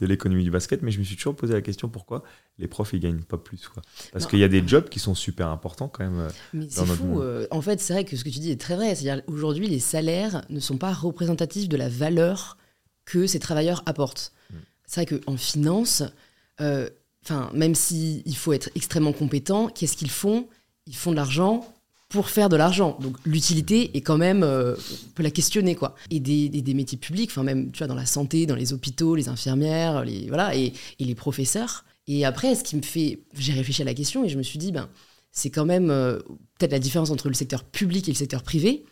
de 0.00 0.06
l'économie 0.06 0.42
du 0.42 0.50
basket, 0.50 0.82
mais 0.82 0.90
je 0.90 0.98
me 0.98 1.04
suis 1.04 1.14
toujours 1.14 1.36
posé 1.36 1.52
la 1.52 1.60
question 1.62 1.88
pourquoi 1.88 2.24
les 2.58 2.66
profs 2.66 2.92
ils 2.92 2.98
gagnent 2.98 3.22
pas 3.22 3.38
plus 3.38 3.68
quoi? 3.68 3.82
Parce 4.12 4.26
qu'il 4.26 4.40
y 4.40 4.44
a 4.44 4.48
des 4.48 4.66
jobs 4.66 4.88
qui 4.88 4.98
sont 4.98 5.14
super 5.14 5.48
importants 5.48 5.88
quand 5.88 6.02
même. 6.04 6.18
euh, 6.18 6.28
Mais 6.54 6.66
c'est 6.68 6.84
fou. 6.86 7.20
euh, 7.20 7.46
en 7.52 7.62
fait, 7.62 7.80
c'est 7.80 7.92
vrai 7.92 8.04
que 8.04 8.16
ce 8.16 8.24
que 8.24 8.28
tu 8.30 8.40
dis 8.40 8.50
est 8.50 8.60
très 8.60 8.74
vrai. 8.74 8.94
C'est-à-dire 8.94 9.22
aujourd'hui, 9.28 9.68
les 9.68 9.78
salaires 9.80 10.44
ne 10.50 10.58
sont 10.58 10.76
pas 10.76 10.92
représentatifs 10.92 11.68
de 11.68 11.76
la 11.76 11.88
valeur 11.88 12.56
que 13.04 13.28
ces 13.28 13.38
travailleurs 13.38 13.82
apportent. 13.86 14.32
Mm. 14.50 14.54
C'est 14.86 15.08
vrai 15.08 15.20
qu'en 15.20 15.36
finance, 15.36 16.02
euh, 16.60 16.90
enfin, 17.24 17.48
même 17.54 17.76
s'il 17.76 18.22
il 18.26 18.36
faut 18.36 18.52
être 18.52 18.70
extrêmement 18.74 19.12
compétent, 19.12 19.68
qu'est-ce 19.68 19.96
qu'ils 19.96 20.10
font? 20.10 20.48
Ils 20.86 20.96
font 20.96 21.10
de 21.10 21.16
l'argent 21.16 21.66
pour 22.08 22.28
faire 22.28 22.48
de 22.48 22.56
l'argent. 22.56 22.98
Donc 23.00 23.16
l'utilité 23.24 23.96
est 23.96 24.02
quand 24.02 24.18
même, 24.18 24.42
euh, 24.42 24.74
on 24.76 25.10
peut 25.14 25.22
la 25.22 25.30
questionner 25.30 25.74
quoi. 25.74 25.94
Et 26.10 26.20
des, 26.20 26.74
métiers 26.74 26.98
publics, 26.98 27.30
enfin 27.30 27.42
même 27.42 27.72
tu 27.72 27.78
vois 27.78 27.86
dans 27.86 27.94
la 27.94 28.06
santé, 28.06 28.46
dans 28.46 28.54
les 28.54 28.72
hôpitaux, 28.72 29.14
les 29.14 29.28
infirmières, 29.28 30.04
les 30.04 30.28
voilà 30.28 30.54
et, 30.54 30.72
et 30.98 31.04
les 31.04 31.14
professeurs. 31.14 31.84
Et 32.06 32.24
après, 32.24 32.54
ce 32.54 32.64
qui 32.64 32.76
me 32.76 32.82
fait, 32.82 33.20
j'ai 33.34 33.52
réfléchi 33.52 33.82
à 33.82 33.84
la 33.84 33.94
question 33.94 34.24
et 34.24 34.28
je 34.28 34.36
me 34.36 34.42
suis 34.42 34.58
dit 34.58 34.72
ben 34.72 34.88
c'est 35.32 35.50
quand 35.50 35.64
même 35.64 35.90
euh, 35.90 36.18
peut-être 36.58 36.72
la 36.72 36.78
différence 36.78 37.10
entre 37.10 37.28
le 37.28 37.34
secteur 37.34 37.64
public 37.64 38.08
et 38.08 38.12
le 38.12 38.16
secteur 38.16 38.42
privé. 38.42 38.84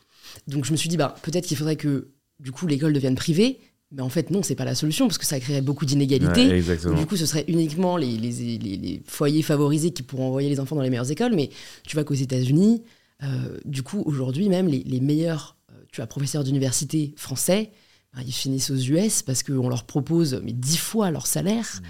Donc 0.48 0.64
je 0.64 0.72
me 0.72 0.76
suis 0.76 0.88
dit 0.88 0.96
bah 0.96 1.14
peut-être 1.22 1.46
qu'il 1.46 1.56
faudrait 1.56 1.76
que 1.76 2.08
du 2.38 2.52
coup 2.52 2.66
l'école 2.66 2.92
devienne 2.92 3.14
privée. 3.16 3.60
Mais 3.92 4.02
en 4.02 4.08
fait 4.08 4.30
non, 4.30 4.42
c'est 4.42 4.54
pas 4.54 4.64
la 4.64 4.74
solution 4.76 5.06
parce 5.08 5.18
que 5.18 5.26
ça 5.26 5.40
créerait 5.40 5.62
beaucoup 5.62 5.84
d'inégalités. 5.84 6.46
ouais. 6.90 6.96
Du 7.00 7.06
coup, 7.06 7.16
ce 7.16 7.26
serait 7.26 7.44
uniquement 7.48 7.96
les, 7.96 8.16
les- 8.16 8.58
les- 8.58 8.76
les 8.76 9.02
foyers 9.06 9.42
favorisés 9.42 9.90
qui 9.90 10.02
pourront 10.02 10.28
envoyer 10.28 10.48
les 10.48 10.60
enfants 10.60 10.76
dans 10.76 10.82
les 10.82 10.90
meilleures 10.90 11.10
écoles. 11.10 11.34
Mais 11.34 11.50
tu 11.86 11.96
vois 11.96 12.04
qu'aux 12.04 12.14
États-Unis, 12.14 12.82
euh, 13.24 13.58
du 13.64 13.82
coup, 13.82 14.02
aujourd'hui 14.06 14.48
même, 14.48 14.68
les, 14.68 14.84
les 14.84 15.00
meilleurs 15.00 15.56
euh, 15.70 15.74
tu 15.92 16.00
vois, 16.00 16.06
professeurs 16.06 16.44
d'université 16.44 17.12
français, 17.16 17.72
ben, 18.14 18.22
ils 18.26 18.32
finissent 18.32 18.70
aux 18.70 18.76
US 18.76 19.22
parce 19.22 19.42
qu'on 19.42 19.68
leur 19.68 19.84
propose 19.84 20.40
mais 20.44 20.52
dix 20.52 20.76
fois 20.78 21.10
leur 21.10 21.26
salaire 21.26 21.80
Mmh. 21.82 21.86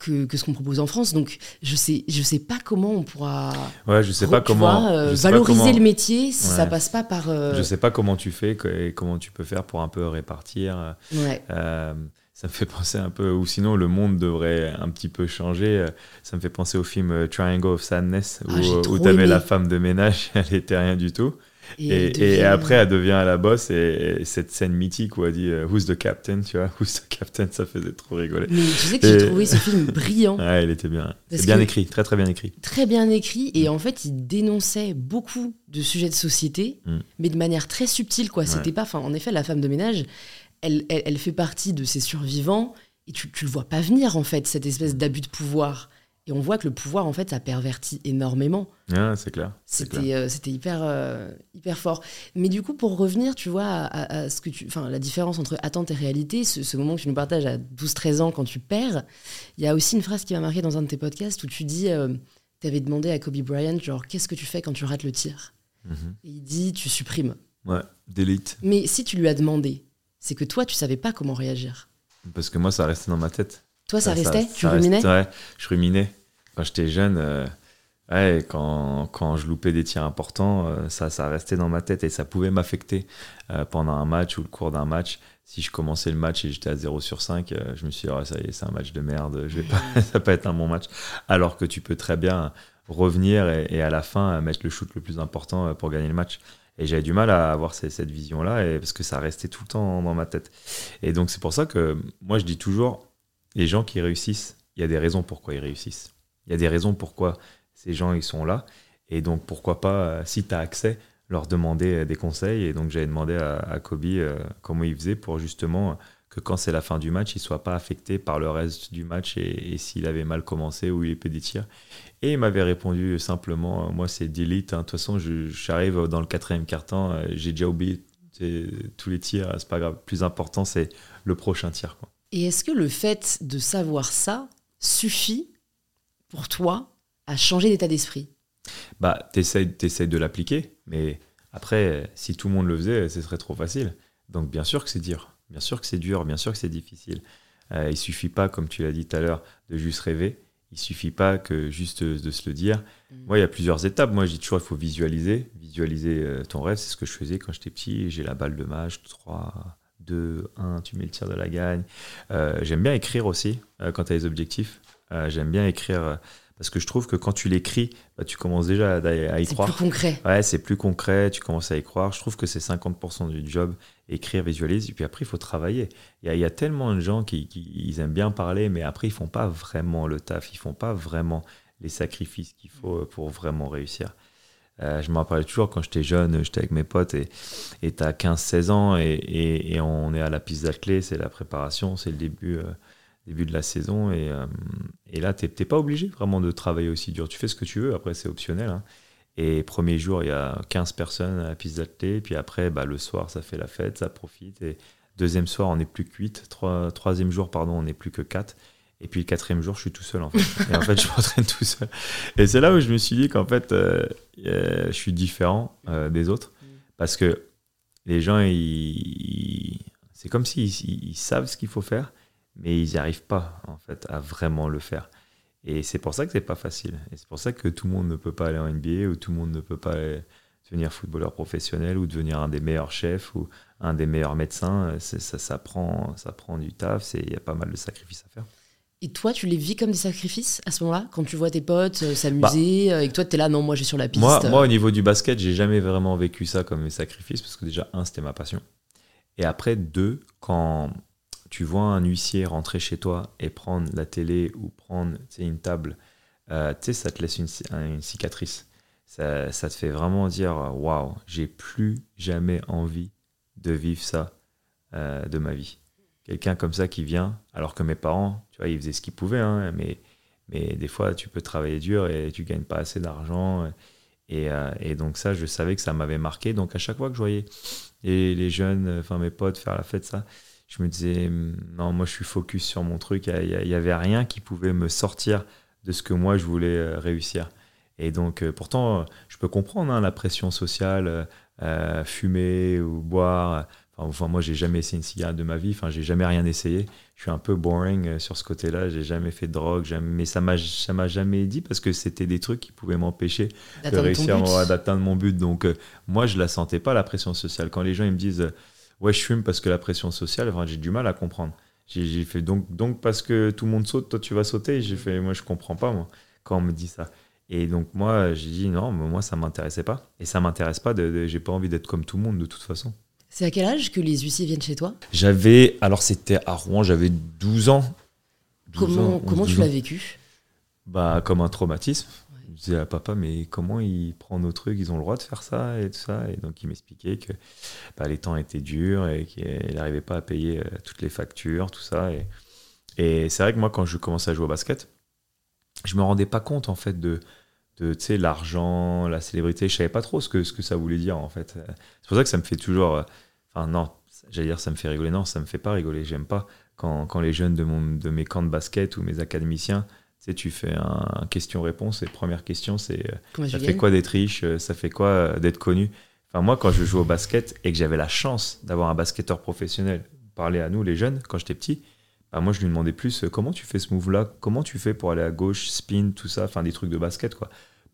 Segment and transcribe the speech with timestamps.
[0.00, 1.12] Que, que ce qu'on propose en France.
[1.14, 3.52] Donc, je sais, je sais pas comment on pourra
[3.86, 4.80] Ouais, je sais re- pas tu comment.
[4.82, 6.56] vois, euh, je sais pas valoriser comment- le métier si Ouais.
[6.56, 7.28] ça passe pas par.
[7.28, 10.06] euh, Je sais pas comment tu fais et comment tu peux faire pour un peu
[10.08, 10.76] répartir.
[10.76, 10.92] euh,
[11.24, 11.42] ouais.
[11.50, 11.94] Euh,
[12.34, 15.66] ça me fait penser un peu, ou sinon le monde devrait un petit peu changer.
[15.78, 15.86] Euh,
[16.22, 19.08] Ça me fait penser au film euh, Triangle of Sadness, Ah, où, trop où tu
[19.08, 21.34] avais la femme de ménage, elle était rien du tout.
[21.78, 24.72] Et, Et, elle et devient- après, elle devient à la bosse, et, et cette scène
[24.72, 27.48] mythique où elle dit euh, Who's the captain Tu vois, Who's the captain?
[27.50, 28.46] Ça faisait trop rigoler.
[28.50, 30.36] Mais tu sais que j'ai trouvé ce film brillant.
[30.38, 31.14] Ouais, elle était bien.
[31.30, 32.52] C'est bien écrit, très très bien écrit.
[32.62, 36.98] très bien écrit et en fait il dénonçait beaucoup de sujets de société Mm.
[37.18, 40.04] mais de manière très subtile quoi c'était pas enfin en effet la femme de ménage
[40.62, 42.74] elle, elle, elle fait partie de ces survivants
[43.06, 45.90] et tu, tu le vois pas venir en fait cette espèce d'abus de pouvoir
[46.26, 49.52] et on voit que le pouvoir en fait ça pervertit énormément Ouais, c'est clair.
[49.66, 52.02] c'était euh, c'était hyper euh, hyper fort
[52.34, 55.38] mais du coup pour revenir tu vois à, à- à ce que tu la différence
[55.38, 58.30] entre attente et réalité ce, ce moment que tu nous partages à 12 13 ans
[58.32, 59.04] quand tu perds
[59.58, 61.46] il y a aussi une phrase qui m'a marqué dans un de tes podcasts où
[61.46, 61.88] tu dis
[62.60, 65.12] tu avais demandé à Kobe Bryant genre qu'est-ce que tu fais quand tu rates le
[65.12, 65.54] tir?
[65.86, 66.14] Mhm.
[66.24, 67.34] et il dit tu supprimes
[67.64, 68.58] Ouais, delete.
[68.62, 69.84] mais si tu lui as demandé
[70.18, 71.88] c'est que toi tu savais pas comment réagir
[72.34, 73.64] Parce que moi, ça restait dans ma tête.
[73.98, 74.46] Toi ça, restait?
[74.54, 75.04] Tu ça ruminais?
[75.04, 75.26] ouais,
[75.58, 76.12] je ruminais.
[76.56, 77.46] quand j'étais jeune, euh,
[78.10, 82.04] ouais, quand, quand je loupais des tirs importants, euh, ça, ça restait dans ma tête
[82.04, 83.06] et ça pouvait m'affecter
[83.50, 85.18] euh, pendant un match ou le cours d'un match.
[85.44, 88.06] Si je commençais le match et j'étais à 0 sur 5, euh, je me suis
[88.08, 90.20] dit, oh, ça y est, c'est un match de merde, je vais pas, ça va
[90.20, 90.84] pas être un bon match.
[91.28, 92.52] Alors que tu peux très bien
[92.88, 96.14] revenir et, et à la fin mettre le shoot le plus important pour gagner le
[96.14, 96.40] match.
[96.78, 99.68] Et j'avais du mal à avoir ces- cette vision-là parce que ça restait tout le
[99.68, 100.50] temps dans ma tête.
[101.02, 103.06] Et donc c'est pour ça que moi je dis toujours,
[103.54, 106.14] les gens qui réussissent, il y a des raisons pourquoi ils réussissent.
[106.46, 107.38] Il y a des raisons pourquoi
[107.74, 108.66] ces gens ils sont là.
[109.08, 112.64] Et donc pourquoi pas, euh, si tu as accès, leur demander euh, des conseils.
[112.64, 116.70] Et donc j'avais demandé à, Kobe euh, comment il faisait pour justement que quand c'est
[116.70, 120.06] la fin du match, il soit pas affecté par le reste du match et, s'il
[120.06, 121.66] avait mal commencé ou il épée des tirs.
[122.22, 124.78] Et il m'avait répondu simplement, moi c'est delete, hein.
[124.78, 128.04] de toute façon j'arrive dans le quatrième quart-temps, j'ai déjà oublié
[128.96, 129.94] tous les tirs, c'est pas grave.
[129.94, 130.90] Le plus important c'est
[131.24, 131.96] le prochain tir.
[132.32, 135.50] Et est-ce que le fait de savoir ça suffit
[136.28, 136.96] pour toi
[137.26, 138.28] à changer d'état d'esprit?
[139.00, 141.18] Bah t'essayes, t'essayes de l'appliquer, mais
[141.52, 143.96] après si tout le monde le faisait, ce serait trop facile.
[144.28, 146.68] Donc bien sûr que c'est dur, bien sûr que c'est dur, bien sûr que c'est
[146.68, 147.22] difficile.
[147.72, 150.42] Euh, il suffit pas, comme tu l'as dit tout à l'heure, de juste rêver.
[150.72, 152.82] Il suffit pas que juste de se le dire.
[153.26, 154.12] Moi, il y a plusieurs étapes.
[154.12, 155.50] Moi, je dis toujours, il faut visualiser.
[155.56, 158.08] Visualiser euh, ton rêve, c'est ce que je faisais quand j'étais petit.
[158.08, 159.78] J'ai la balle de match, 3,
[160.10, 161.82] 2, 1, tu mets le tir de la gagne.
[162.30, 164.80] Euh, J'aime bien écrire aussi euh, quand tu as les objectifs.
[165.12, 166.18] Euh, J'aime bien écrire
[166.58, 167.88] parce que je trouve que quand tu l'écris,
[168.18, 169.68] bah, tu commences déjà à, à y C'est croire.
[169.74, 170.20] plus concret.
[170.26, 172.12] Ouais, c'est plus concret, tu commences à y croire.
[172.12, 173.74] Je trouve que c'est 50% du job,
[174.08, 174.90] écrire, visualiser.
[174.90, 175.88] Et puis après, il faut travailler.
[176.22, 178.68] Il y a, il y a tellement de gens qui, qui- ils aiment bien parler,
[178.68, 181.42] mais après, ils font pas vraiment le taf, ils font pas vraiment
[181.80, 184.14] les sacrifices qu'il faut pour vraiment réussir.
[184.82, 187.28] Euh, je me rappelle toujours quand j'étais jeune, j'étais avec mes potes et
[187.82, 191.96] et tu as 15-16 ans et, on est à la piste d'athlée, c'est la préparation,
[191.96, 192.72] c'est le début, euh,
[193.26, 194.10] de la saison.
[194.10, 194.46] Et, euh,
[195.12, 197.28] et là, tu n'es pas obligé vraiment de travailler aussi dur.
[197.28, 198.70] Tu fais ce que tu veux, après, c'est optionnel.
[198.70, 198.82] hein.
[199.36, 202.20] Et premier jour, il y a 15 personnes à la piste d'athlée.
[202.20, 204.60] Puis après, bah, le soir, ça fait la fête, ça profite.
[204.62, 204.76] Et
[205.16, 206.48] deuxième soir, on n'est plus que 8.
[206.50, 208.56] Trois, troisième jour, pardon, on n'est plus que 4.
[209.00, 210.72] Et puis le quatrième jour, je suis tout seul en fait.
[210.72, 211.88] Et en fait, je m'entraîne tout seul.
[212.36, 214.06] Et c'est là où je me suis dit qu'en fait, euh,
[214.46, 216.52] euh, je suis différent euh, des autres.
[216.96, 217.44] Parce que
[218.06, 219.78] les gens, ils,
[220.12, 220.66] c'est comme s'ils
[221.10, 222.12] ils- savent ce qu'il faut faire,
[222.56, 225.10] mais ils n'y arrivent pas en fait à vraiment le faire.
[225.64, 226.98] Et c'est pour ça que c'est pas facile.
[227.10, 229.16] Et c'est pour ça que tout le monde ne peut pas aller en NBA ou
[229.16, 229.94] tout le monde ne peut pas
[230.64, 233.48] devenir footballeur professionnel ou devenir un des meilleurs chefs ou
[233.80, 234.98] un des meilleurs médecins.
[234.98, 238.28] Ça, ça, prend, ça prend du taf, il y a pas mal de sacrifices à
[238.28, 238.44] faire.
[239.02, 241.62] Et toi, tu les vis comme des sacrifices à ce moment-là Quand tu vois tes
[241.62, 243.96] potes euh, s'amuser euh, et que toi, tu es là, non, moi, je suis sur
[243.96, 244.20] la piste.
[244.20, 247.40] Moi, euh, moi, au niveau du basket, j'ai jamais vraiment vécu ça comme un sacrifice
[247.40, 248.60] parce que déjà, un, c'était ma passion.
[249.38, 250.92] Et après, deux, quand
[251.48, 255.96] tu vois un huissier rentrer chez toi et prendre la télé ou prendre une table,
[256.50, 258.68] euh, ça te laisse une, une cicatrice.
[259.06, 263.10] Ça, ça te fait vraiment dire waouh, j'ai plus jamais envie
[263.56, 264.32] de vivre ça
[264.94, 265.78] euh, de ma vie.
[266.24, 269.72] Quelqu'un comme ça qui vient, alors que mes parents, ils faisaient ce qu'ils pouvaient, hein,
[269.72, 269.98] mais,
[270.48, 273.70] mais des fois, tu peux travailler dur et tu gagnes pas assez d'argent.
[274.30, 276.52] Et, euh, et donc ça, je savais que ça m'avait marqué.
[276.54, 277.44] Donc à chaque fois que je voyais
[278.04, 280.24] les, les jeunes, enfin mes potes faire la fête, ça,
[280.68, 283.26] je me disais, hum, non, moi je suis focus sur mon truc.
[283.26, 285.44] Il n'y avait rien qui pouvait me sortir
[285.84, 287.50] de ce que moi je voulais euh, réussir.
[287.98, 291.28] Et donc euh, pourtant, je peux comprendre hein, la pression sociale,
[292.04, 293.66] fumer ou boire.
[294.02, 295.70] Enfin, moi, j'ai jamais essayé une cigarette de ma vie.
[295.70, 296.86] Enfin, j'ai jamais rien essayé.
[297.16, 298.88] Je suis un peu boring euh, sur ce côté-là.
[298.88, 299.84] J'ai jamais fait de drogue.
[299.84, 300.08] Jamais...
[300.10, 303.48] Mais ça m'a, ça m'a jamais dit parce que c'était des trucs qui pouvaient m'empêcher
[303.90, 305.36] de réussir ouais, d'atteindre mon but.
[305.36, 305.74] Donc, euh,
[306.08, 307.70] moi, je la sentais pas, la pression sociale.
[307.70, 308.50] Quand les gens ils me disent, euh,
[309.00, 311.52] ouais, je fume parce que la pression sociale, enfin, j'ai du mal à comprendre.
[311.86, 314.80] J'ai, j'ai fait donc, donc parce que tout le monde saute, toi, tu vas sauter.
[314.82, 316.08] J'ai fait, moi, je comprends pas, moi,
[316.44, 317.10] quand on me dit ça.
[317.48, 320.10] Et donc, moi, j'ai dit, non, mais moi, ça m'intéressait pas.
[320.20, 322.46] Et ça m'intéresse pas, de, de- j'ai pas envie d'être comme tout le monde, de
[322.46, 322.94] toute façon.
[323.30, 324.94] C'est à quel âge que les huissiers viennent chez toi?
[325.12, 327.84] J'avais, alors c'était à Rouen, j'avais 12 ans.
[328.68, 329.64] 12 Comment, ans, comment 11, tu 12 ans.
[329.64, 330.18] l'as vécu?
[330.86, 332.08] Bah, comme un traumatisme.
[332.48, 334.78] Je disais à papa, mais comment il prend nos trucs?
[334.78, 336.28] Ils ont le droit de faire ça et tout ça.
[336.30, 337.32] Et donc, il m'expliquait que
[337.96, 341.70] bah, les temps étaient durs et qu'il n'arrivait pas à payer euh, toutes les factures,
[341.70, 342.12] tout ça.
[342.12, 342.26] Et,
[342.98, 344.88] et c'est vrai que moi, quand je commençais à jouer au basket,
[345.84, 347.20] je me rendais pas compte, en fait, de,
[347.80, 349.68] de tu sais, l'argent, la célébrité.
[349.68, 351.54] Je savais pas trop ce que, ce que ça voulait dire, en fait.
[352.02, 352.96] C'est pour ça que ça me fait toujours.
[352.96, 353.02] euh,
[353.52, 353.90] Enfin, non,
[354.30, 355.10] j'allais dire ça me fait rigoler.
[355.10, 356.04] Non, ça me fait pas rigoler.
[356.04, 359.18] J'aime pas quand, quand les jeunes de, mon, de mes camps de basket ou mes
[359.18, 359.86] académiciens
[360.20, 363.90] tu sais, tu fais un, question-réponse et première question, c'est euh, Comment ça fait quoi
[363.90, 365.90] d'être riche euh, Ça fait quoi euh, d'être connu?
[366.28, 369.40] Enfin, moi, quand je jouais au basket et que j'avais la chance d'avoir un basketteur
[369.40, 371.82] professionnel parler à nous, les jeunes, quand j'étais petit,
[372.32, 374.78] bah, moi je lui demandais plus euh, comment tu fais ce move là, comment tu
[374.78, 377.48] fais pour aller à gauche, spin, tout ça, enfin des trucs de basket quoi.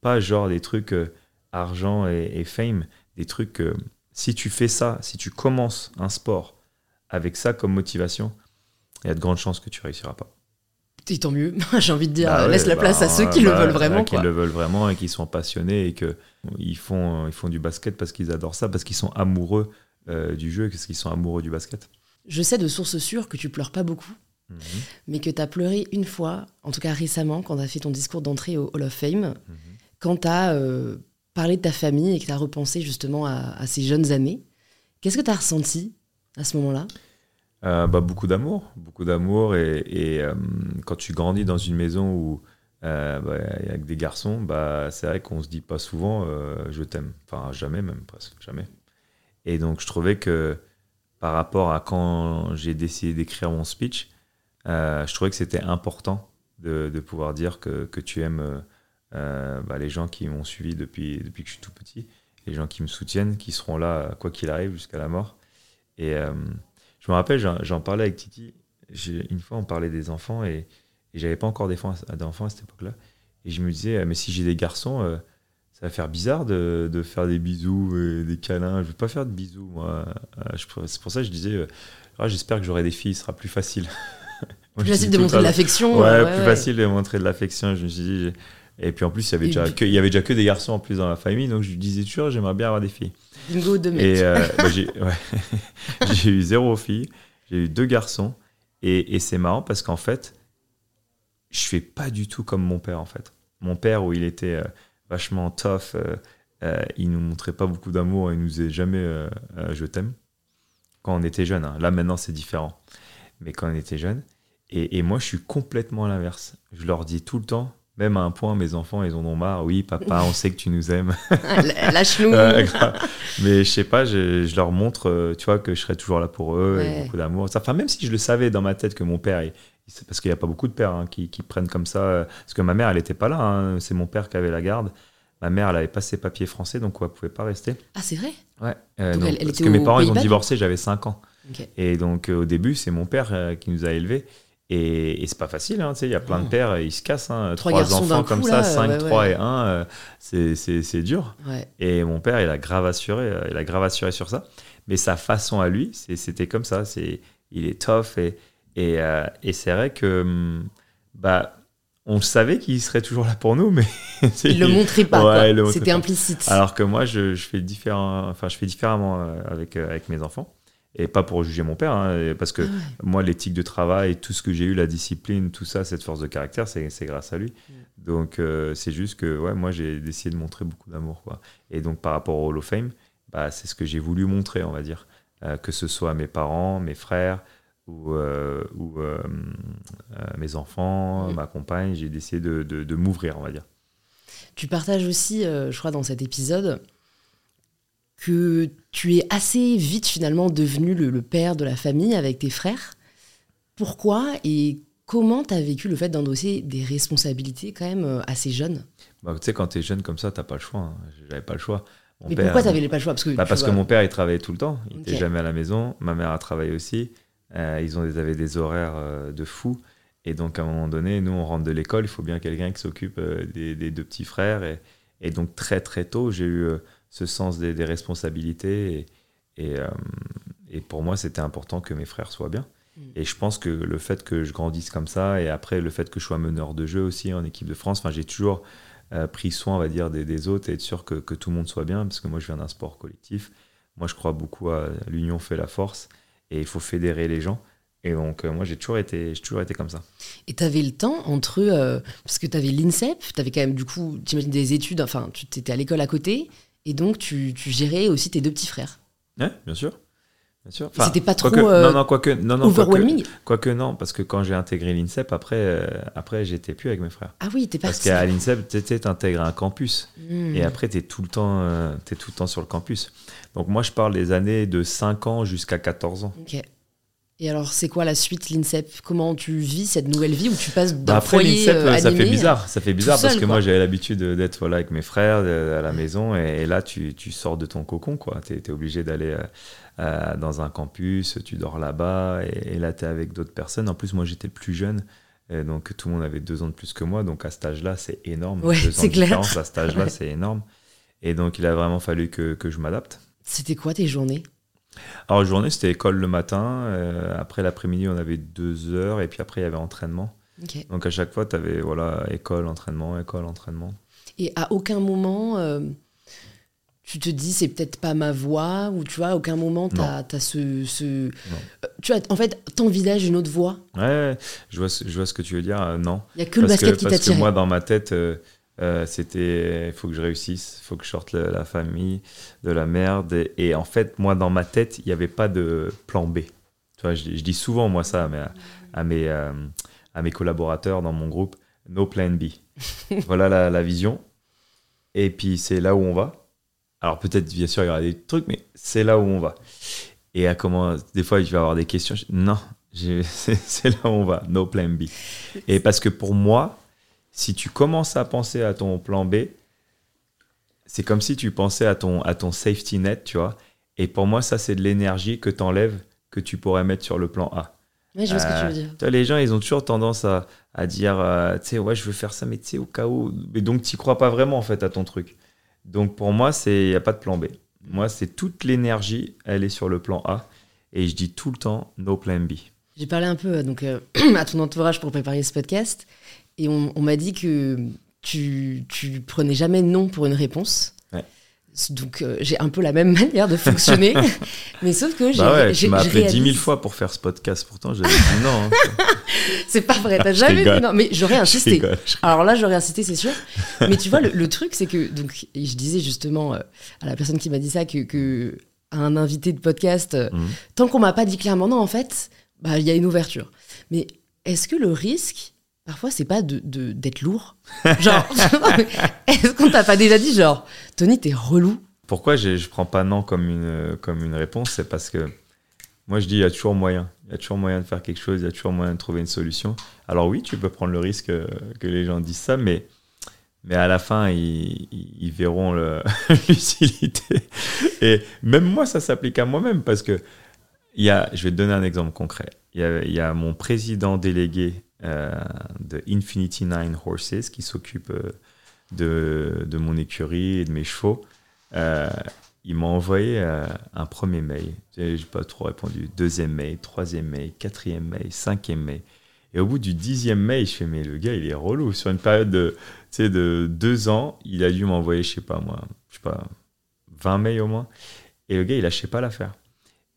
[0.06, 1.12] Pas genre des trucs euh,
[1.50, 3.74] argent et, et fame, des trucs euh,
[4.12, 6.54] si tu fais ça, si tu commences un sport
[7.08, 8.30] avec ça comme motivation,
[9.02, 10.32] il y a de grandes chances que tu réussiras pas.
[11.08, 13.28] Et tant mieux, j'ai envie de dire, Bah ouais, laisse la bah, place à ceux
[13.30, 13.98] qui le bah, veulent vraiment.
[13.98, 16.16] bah, Qui le veulent vraiment et qui sont passionnés et que
[16.58, 19.72] ils font, ils font du basket parce qu'ils adorent ça, parce qu'ils sont amoureux
[20.08, 21.88] euh, du jeu, parce qu'ils sont amoureux du basket.
[22.28, 24.12] Je sais de source sûre que tu pleures pas beaucoup,
[24.48, 24.58] Mhm,
[25.08, 27.80] mais que tu as pleuré une fois, en tout cas récemment, quand tu as fait
[27.80, 29.56] ton discours d'entrée au Hall of Fame, mhm.
[29.98, 30.54] Quand tu as
[31.36, 34.42] parlé de ta famille et que tu as repensé justement à, ces jeunes années.
[35.00, 35.94] Qu'est-ce que tu as ressenti
[36.36, 36.86] à ce moment-là?
[37.64, 40.34] Euh, bah, beaucoup d'amour, beaucoup d'amour et, euh,
[40.84, 42.42] quand tu grandis dans une maison où
[42.84, 43.34] euh, bah,
[43.68, 47.52] avec des garçons, bah, c'est vrai qu'on se dit pas souvent euh, je t'aime, enfin
[47.52, 48.66] jamais même presque jamais.
[49.44, 50.58] Et donc je trouvais que
[51.18, 54.10] par rapport à quand j'ai décidé d'écrire mon speech,
[54.66, 58.60] euh, je trouvais que c'était important de, pouvoir dire que, tu aimes euh, euh,
[59.12, 62.06] bah, les gens qui m'ont suivi depuis, depuis que je suis tout petit,
[62.46, 65.36] les gens qui me soutiennent, qui seront là quoi qu'il arrive jusqu'à la mort.
[65.98, 66.32] Et euh,
[67.00, 68.54] je me rappelle, j'en parlais avec Titi.
[69.30, 70.66] Une fois, on parlait des enfants et,
[71.14, 72.94] et j'avais pas encore d'enfants à, cette époque-là.
[73.44, 75.16] Et je me disais, euh, mais si j'ai des garçons, euh,
[75.72, 78.82] ça va faire bizarre de, de faire des bisous et des câlins.
[78.82, 80.06] Je veux pas faire de bisous, moi.
[80.38, 81.66] Euh, C'est pour ça que je disais, euh,
[82.18, 83.88] Ah, j'espère que j'aurai des filles, ce sera plus facile.
[84.76, 85.98] Plus facile de montrer de l'affection.
[86.00, 87.74] Ouais, euh, plus facile de montrer de l'affection.
[87.74, 88.32] Je me suis dit.
[88.78, 90.44] Et puis en plus, il y avait déjà que, il y avait déjà que des
[90.44, 92.88] garçons en plus dans la famille, donc je lui disais toujours, j'aimerais bien avoir des
[92.88, 93.12] filles.
[93.48, 94.02] Bingo de mecs.
[94.02, 96.26] Et euh, bah, j'ai ouais.
[96.30, 97.08] Eu zéro fille,
[97.50, 98.34] j'ai eu deux garçons.
[98.82, 100.34] Et, et c'est marrant parce qu'en fait,
[101.50, 103.32] je fais pas du tout comme mon père en fait.
[103.60, 104.64] Mon père, où il était euh,
[105.08, 106.16] vachement tough, euh,
[106.62, 110.14] euh, il nous montrait pas beaucoup d'amour, il nous disait jamais euh, euh, je t'aime.
[111.02, 111.76] Quand on était jeune, hein.
[111.80, 112.80] là maintenant c'est différent.
[113.40, 114.22] Mais quand on était jeune,
[114.70, 116.56] et, et moi je suis complètement à l'inverse.
[116.72, 119.36] Je leur dis tout le temps, même à un point, mes enfants ils en ont
[119.36, 119.64] marre.
[119.64, 121.14] Oui, papa, on sait que tu nous aimes.
[121.92, 122.30] Lâche-nous.
[123.42, 126.20] Mais je sais pas, je, je leur montre, euh, tu vois, que je serai toujours
[126.20, 127.00] là pour eux, Ouais.
[127.00, 127.48] et beaucoup d'amour.
[127.54, 129.52] Enfin, même si je le savais dans ma tête que mon père, il-
[129.88, 132.00] il- parce qu'il n'y a pas beaucoup de pères hein, qui, qui prennent comme ça,
[132.00, 134.50] euh, parce que ma mère, elle n'était pas là, hein, c'est mon père qui avait
[134.50, 134.90] la garde.
[135.42, 137.74] Ma mère, elle avait pas ses papiers français, donc elle pouvait pas rester.
[137.94, 138.32] Ah, c'est vrai?
[138.62, 138.74] Ouais.
[139.00, 141.06] Euh, Donc non, elle- elle parce était que mes parents, ils ont divorcé, j'avais 5
[141.06, 141.20] ans.
[141.76, 144.24] Et donc, euh, au début, c'est mon père qui nous a élevés.
[144.68, 146.48] Et, et c'est pas facile, hein, tu sais, il y a plein de Non.
[146.50, 147.30] pères, ils se cassent.
[147.30, 149.30] Hein, Trois trois enfants comme coup, ça, là, 5, ouais, 3 ouais.
[149.32, 149.86] et 1,
[150.18, 151.36] c'est c'est- dur.
[151.46, 151.68] Ouais.
[151.78, 154.44] Et mon père, il a grave assuré, euh, il a grave assuré sur ça.
[154.88, 156.84] Mais sa façon à lui, c'était comme ça.
[156.84, 157.20] C'est,
[157.52, 158.36] il est tough et
[158.74, 160.68] et, euh, et c'est vrai que hum,
[161.14, 161.52] bah
[162.04, 163.84] on savait qu'il serait toujours là pour nous, mais
[164.44, 165.44] Il le montrait pas.
[165.72, 166.44] C'était implicite.
[166.48, 170.08] Alors que moi, je, je fais différent, enfin je fais différemment euh, avec euh, avec
[170.08, 170.52] mes enfants.
[170.98, 172.80] Et pas pour juger mon père, hein, parce que Ah ouais.
[173.02, 176.20] moi, l'éthique de travail, tout ce que j'ai eu, la discipline, tout ça, cette force
[176.20, 177.52] de caractère, c'est grâce à lui.
[177.68, 177.72] Mm.
[177.98, 181.22] Donc, euh, c'est juste que ouais, moi, j'ai essayé de montrer beaucoup d'amour.
[181.70, 182.92] Et donc, par rapport au Hall of Fame,
[183.30, 185.06] bah, c'est ce que j'ai voulu montrer, on va dire.
[185.42, 187.42] Euh, que ce soit mes parents, mes frères
[187.86, 188.98] ou, euh, ou
[190.38, 191.34] mes enfants, Mm.
[191.34, 193.66] ma compagne, j'ai essayé de, de- de m'ouvrir, on va dire.
[194.54, 196.80] Tu partages aussi, je crois, dans cet épisode,
[198.16, 202.50] que tu es assez vite finalement devenu le, le père de la famille avec tes
[202.50, 202.94] frères.
[203.74, 208.50] Pourquoi et comment tu as vécu le fait d'endosser des responsabilités quand même euh, assez
[208.50, 208.84] jeunes?
[209.22, 210.80] Bah, tu sais, quand tu es jeune comme ça, tu pas le choix.
[210.80, 210.96] hein.
[211.28, 211.84] J'avais pas le choix.
[212.22, 213.12] Mon Mais père- pourquoi tu pas le choix?
[213.12, 214.78] Parce que, Bah, que mon père, il travaillait tout le temps.
[214.90, 215.94] Il n'était jamais à la maison.
[216.00, 217.12] Ma mère a travaillé aussi.
[217.54, 219.76] Euh, ils, ont, ils avaient des horaires euh, de fou.
[220.24, 222.04] Et donc, à un moment donné, nous, on rentre de l'école.
[222.06, 224.64] Il faut bien quelqu'un qui s'occupe euh, des, des deux petits frères.
[224.64, 224.80] Et,
[225.20, 226.70] et donc, très, très tôt, j'ai eu
[227.16, 229.06] ce sens des, des responsabilités.
[229.56, 229.88] Et, et, euh,
[230.68, 232.66] et pour moi, c'était important que mes frères soient bien.
[232.96, 233.00] Mm.
[233.14, 236.10] Et je pense que le fait que je grandisse comme ça, et après le fait
[236.10, 238.62] que je sois meneur de jeu aussi en équipe de France, j'ai toujours
[239.12, 241.50] euh, pris soin, on va dire, des, des autres et être sûr que, que tout
[241.50, 243.50] le monde soit bien, parce que moi, je viens d'un sport collectif.
[243.96, 246.10] Moi, je crois beaucoup à l'union fait la force,
[246.50, 247.58] et il faut fédérer les gens.
[248.04, 250.02] Et donc, euh, moi, j'ai toujours été, toujours été comme ça.
[250.46, 251.60] Et tu avais le temps entre.
[251.60, 255.00] euh, parce que tu avais l'INSEP, tu avais quand même, du coup, j'imagine des études,
[255.00, 256.48] enfin, tu étais à l'école à côté,
[256.86, 259.00] et donc tu, tu gérais aussi tes deux petits frères.
[259.38, 259.98] Ouais, bien sûr.
[260.64, 260.90] Bien sûr.
[260.98, 264.22] C'était pas trop, quoique- euh, non, non, quoique, non, non, Overwhelming quoique non, parce que
[264.22, 267.34] quand j'ai intégré l'INSEP, après, euh, après j'étais plus avec mes frères.
[267.38, 268.08] Ah oui, t'es Parce parti.
[268.08, 270.08] qu'à l'INSEP, tu intègres un campus.
[270.28, 270.56] Hmm.
[270.56, 273.12] Et après, tu es, tout le temps, euh, t'es tout le temps sur le campus.
[273.54, 276.32] Donc moi, je parle des années de 5 ans jusqu'à 14 ans.
[276.40, 276.60] Ok.
[277.38, 278.88] Et alors, c'est quoi la suite, l'INSEP?
[279.04, 281.98] Comment tu vis cette nouvelle vie où tu passes d'un Bah après foyer l'INSEP, euh,
[281.98, 282.66] ça fait bizarre.
[282.68, 283.56] Ça fait bizarre parce seul, que quoi.
[283.56, 286.80] moi j'avais l'habitude de- d'être voilà, avec mes frères à la maison et, et là
[286.80, 288.18] tu, tu sors de ton cocon.
[288.46, 289.36] Tu es, obligé d'aller
[289.98, 293.90] euh, dans un campus, tu dors là-bas et, et là tu es avec d'autres personnes.
[293.90, 295.02] En plus, moi j'étais le plus jeune.
[295.50, 297.22] et donc tout le monde avait deux ans de plus que moi.
[297.22, 298.64] Donc à cet âge-là, c'est énorme.
[298.64, 299.26] Ouais, Deux ans c'est de clair.
[299.26, 300.10] différence, À cet âge-là, Ouais.
[300.10, 300.62] c'est énorme.
[301.20, 303.20] Et donc il a vraiment fallu que, que je m'adapte.
[303.44, 304.42] C'était quoi tes journées?
[305.28, 306.84] Alors, journée, c'était école le matin.
[306.86, 309.20] euh, après l'après-midi, on avait deux heures.
[309.20, 310.34] Et puis après, il y avait entraînement.
[310.90, 313.92] Donc, à chaque fois, tu avais voilà, école, entraînement, école, entraînement.
[314.38, 315.80] Et à aucun moment, euh,
[317.02, 320.00] tu te dis c'est peut-être pas ma voix, ou tu vois, à aucun moment, tu
[320.00, 320.84] as, ce.
[320.84, 323.78] ce- Euh, tu vois, en fait, t'envisages une autre voie?
[323.96, 324.36] Ouais,
[324.70, 325.80] je vois, ce- je vois ce que tu veux dire.
[325.80, 326.22] euh, non.
[326.34, 328.12] Il y a que le basket qui parce que moi, dans ma tête,
[328.80, 332.20] euh, c'était il faut que je réussisse, il faut que je sorte la, la famille
[332.62, 333.32] de la merde.
[333.32, 336.40] Et, et en fait, moi, dans ma tête, il n'y avait pas de plan B.
[336.40, 338.44] Tu vois, je, je dis souvent, moi, ça à mes,
[338.92, 339.52] à mes, euh,
[340.14, 341.56] à mes collaborateurs dans mon groupe
[341.88, 342.44] no plan B.
[343.26, 344.20] voilà la, la vision.
[345.14, 346.32] Et puis, c'est là où on va.
[347.00, 349.54] Alors, peut-être, bien sûr, il y aura des trucs, mais c'est là où on va.
[350.34, 352.14] Et à comment, des fois, je vais avoir des questions.
[352.14, 352.58] Je- non,
[352.92, 355.04] c'est là où on va, no plan B.
[355.68, 356.78] Et parce que pour moi,
[357.38, 359.34] si tu commences à penser à ton plan B,
[360.86, 363.56] c'est comme si tu pensais à ton, à ton safety net, tu vois.
[363.98, 365.98] Et pour moi, ça, c'est de l'énergie que tu enlèves,
[366.30, 367.76] que tu pourrais mettre sur le plan A.
[368.14, 368.90] Ouais, je vois ce que tu Euh, veux dire.
[368.98, 371.94] tu vois, les gens, ils ont toujours tendance à, à dire, euh, tu sais, ouais,
[371.94, 373.30] je veux faire ça, mais tu sais, au cas où.
[373.52, 375.36] Mais donc, tu crois pas vraiment, en fait, à ton truc.
[375.84, 377.46] Donc, pour moi, il n'y a pas de plan B.
[377.88, 380.48] Moi, c'est toute l'énergie, elle est sur le plan A.
[380.94, 382.52] Et je dis tout le temps, no plan B.
[382.96, 384.00] J'ai parlé un peu euh, donc, euh,
[384.36, 386.06] à ton entourage pour préparer ce podcast,
[386.58, 387.76] et on, on m'a dit que
[388.22, 390.94] tu, tu prenais jamais non pour une réponse.
[391.12, 391.24] Ouais.
[391.90, 394.14] Donc euh, j'ai un peu la même manière de fonctionner,
[394.82, 396.94] mais sauf que j'ai Bah ouais, j'ai- tu m'as appelé 10 000 réalise- fois pour
[396.94, 398.50] faire ce podcast, pourtant, j'avais dit non.
[398.50, 398.70] hein.
[399.68, 401.80] C'est pas vrai, t'as jamais dit non, mais j'aurais insisté.
[402.22, 403.30] Alors là, j'aurais insisté, c'est sûr.
[403.80, 406.58] Mais tu vois, le, le truc, c'est que donc je disais justement euh,
[407.02, 408.56] à la personne qui m'a dit ça que, que
[408.90, 410.48] à un invité de podcast, euh, Mhm.
[410.76, 412.30] tant qu'on m'a pas dit clairement non, en fait,
[412.62, 413.50] bah il y a une ouverture.
[413.90, 414.06] Mais
[414.46, 415.52] est-ce que le risque,
[415.86, 417.56] parfois, c'est pas de de- d'être lourd
[418.00, 418.26] Genre,
[419.26, 421.80] est-ce qu'on t'a pas déjà dit genre, Tony, t'es relou?
[422.06, 424.70] Pourquoi je je prends pas non comme une, comme une réponse?
[424.70, 425.26] C'est parce que
[426.08, 427.10] moi je dis il y a toujours moyen.
[427.26, 428.98] Il y a toujours moyen de faire quelque chose, il y a toujours moyen de
[428.98, 429.74] trouver une solution.
[430.06, 431.46] Alors oui, tu peux prendre le risque euh,
[431.80, 432.86] que les gens disent ça, mais,
[433.64, 435.74] mais à la fin, ils, ils- verront
[436.48, 437.48] l'utilité.
[438.00, 440.20] Et même moi, ça s'applique à moi-même parce que
[440.94, 442.50] y a, je vais te donner un exemple concret.
[442.74, 448.32] Il y a, mon président délégué de Infinity Nine Horses qui s'occupe euh,
[448.92, 451.24] de, de mon écurie et de mes chevaux.
[451.74, 452.08] Euh,
[452.64, 454.74] il m'a envoyé euh, un premier mail.
[454.96, 456.08] J'ai j'ai pas trop répondu.
[456.16, 459.02] Deuxième mail, troisième mail, quatrième mail, cinquième mail.
[459.54, 461.92] Et au bout du dixième mail, je fais, mais le gars, il est relou.
[461.92, 462.76] Sur une période de,
[463.18, 466.44] de deux ans, il a dû m'envoyer, je sais pas moi, je sais pas,
[467.22, 467.88] 20 mails au moins.
[468.48, 469.54] Et le gars, il lâchait pas l'affaire.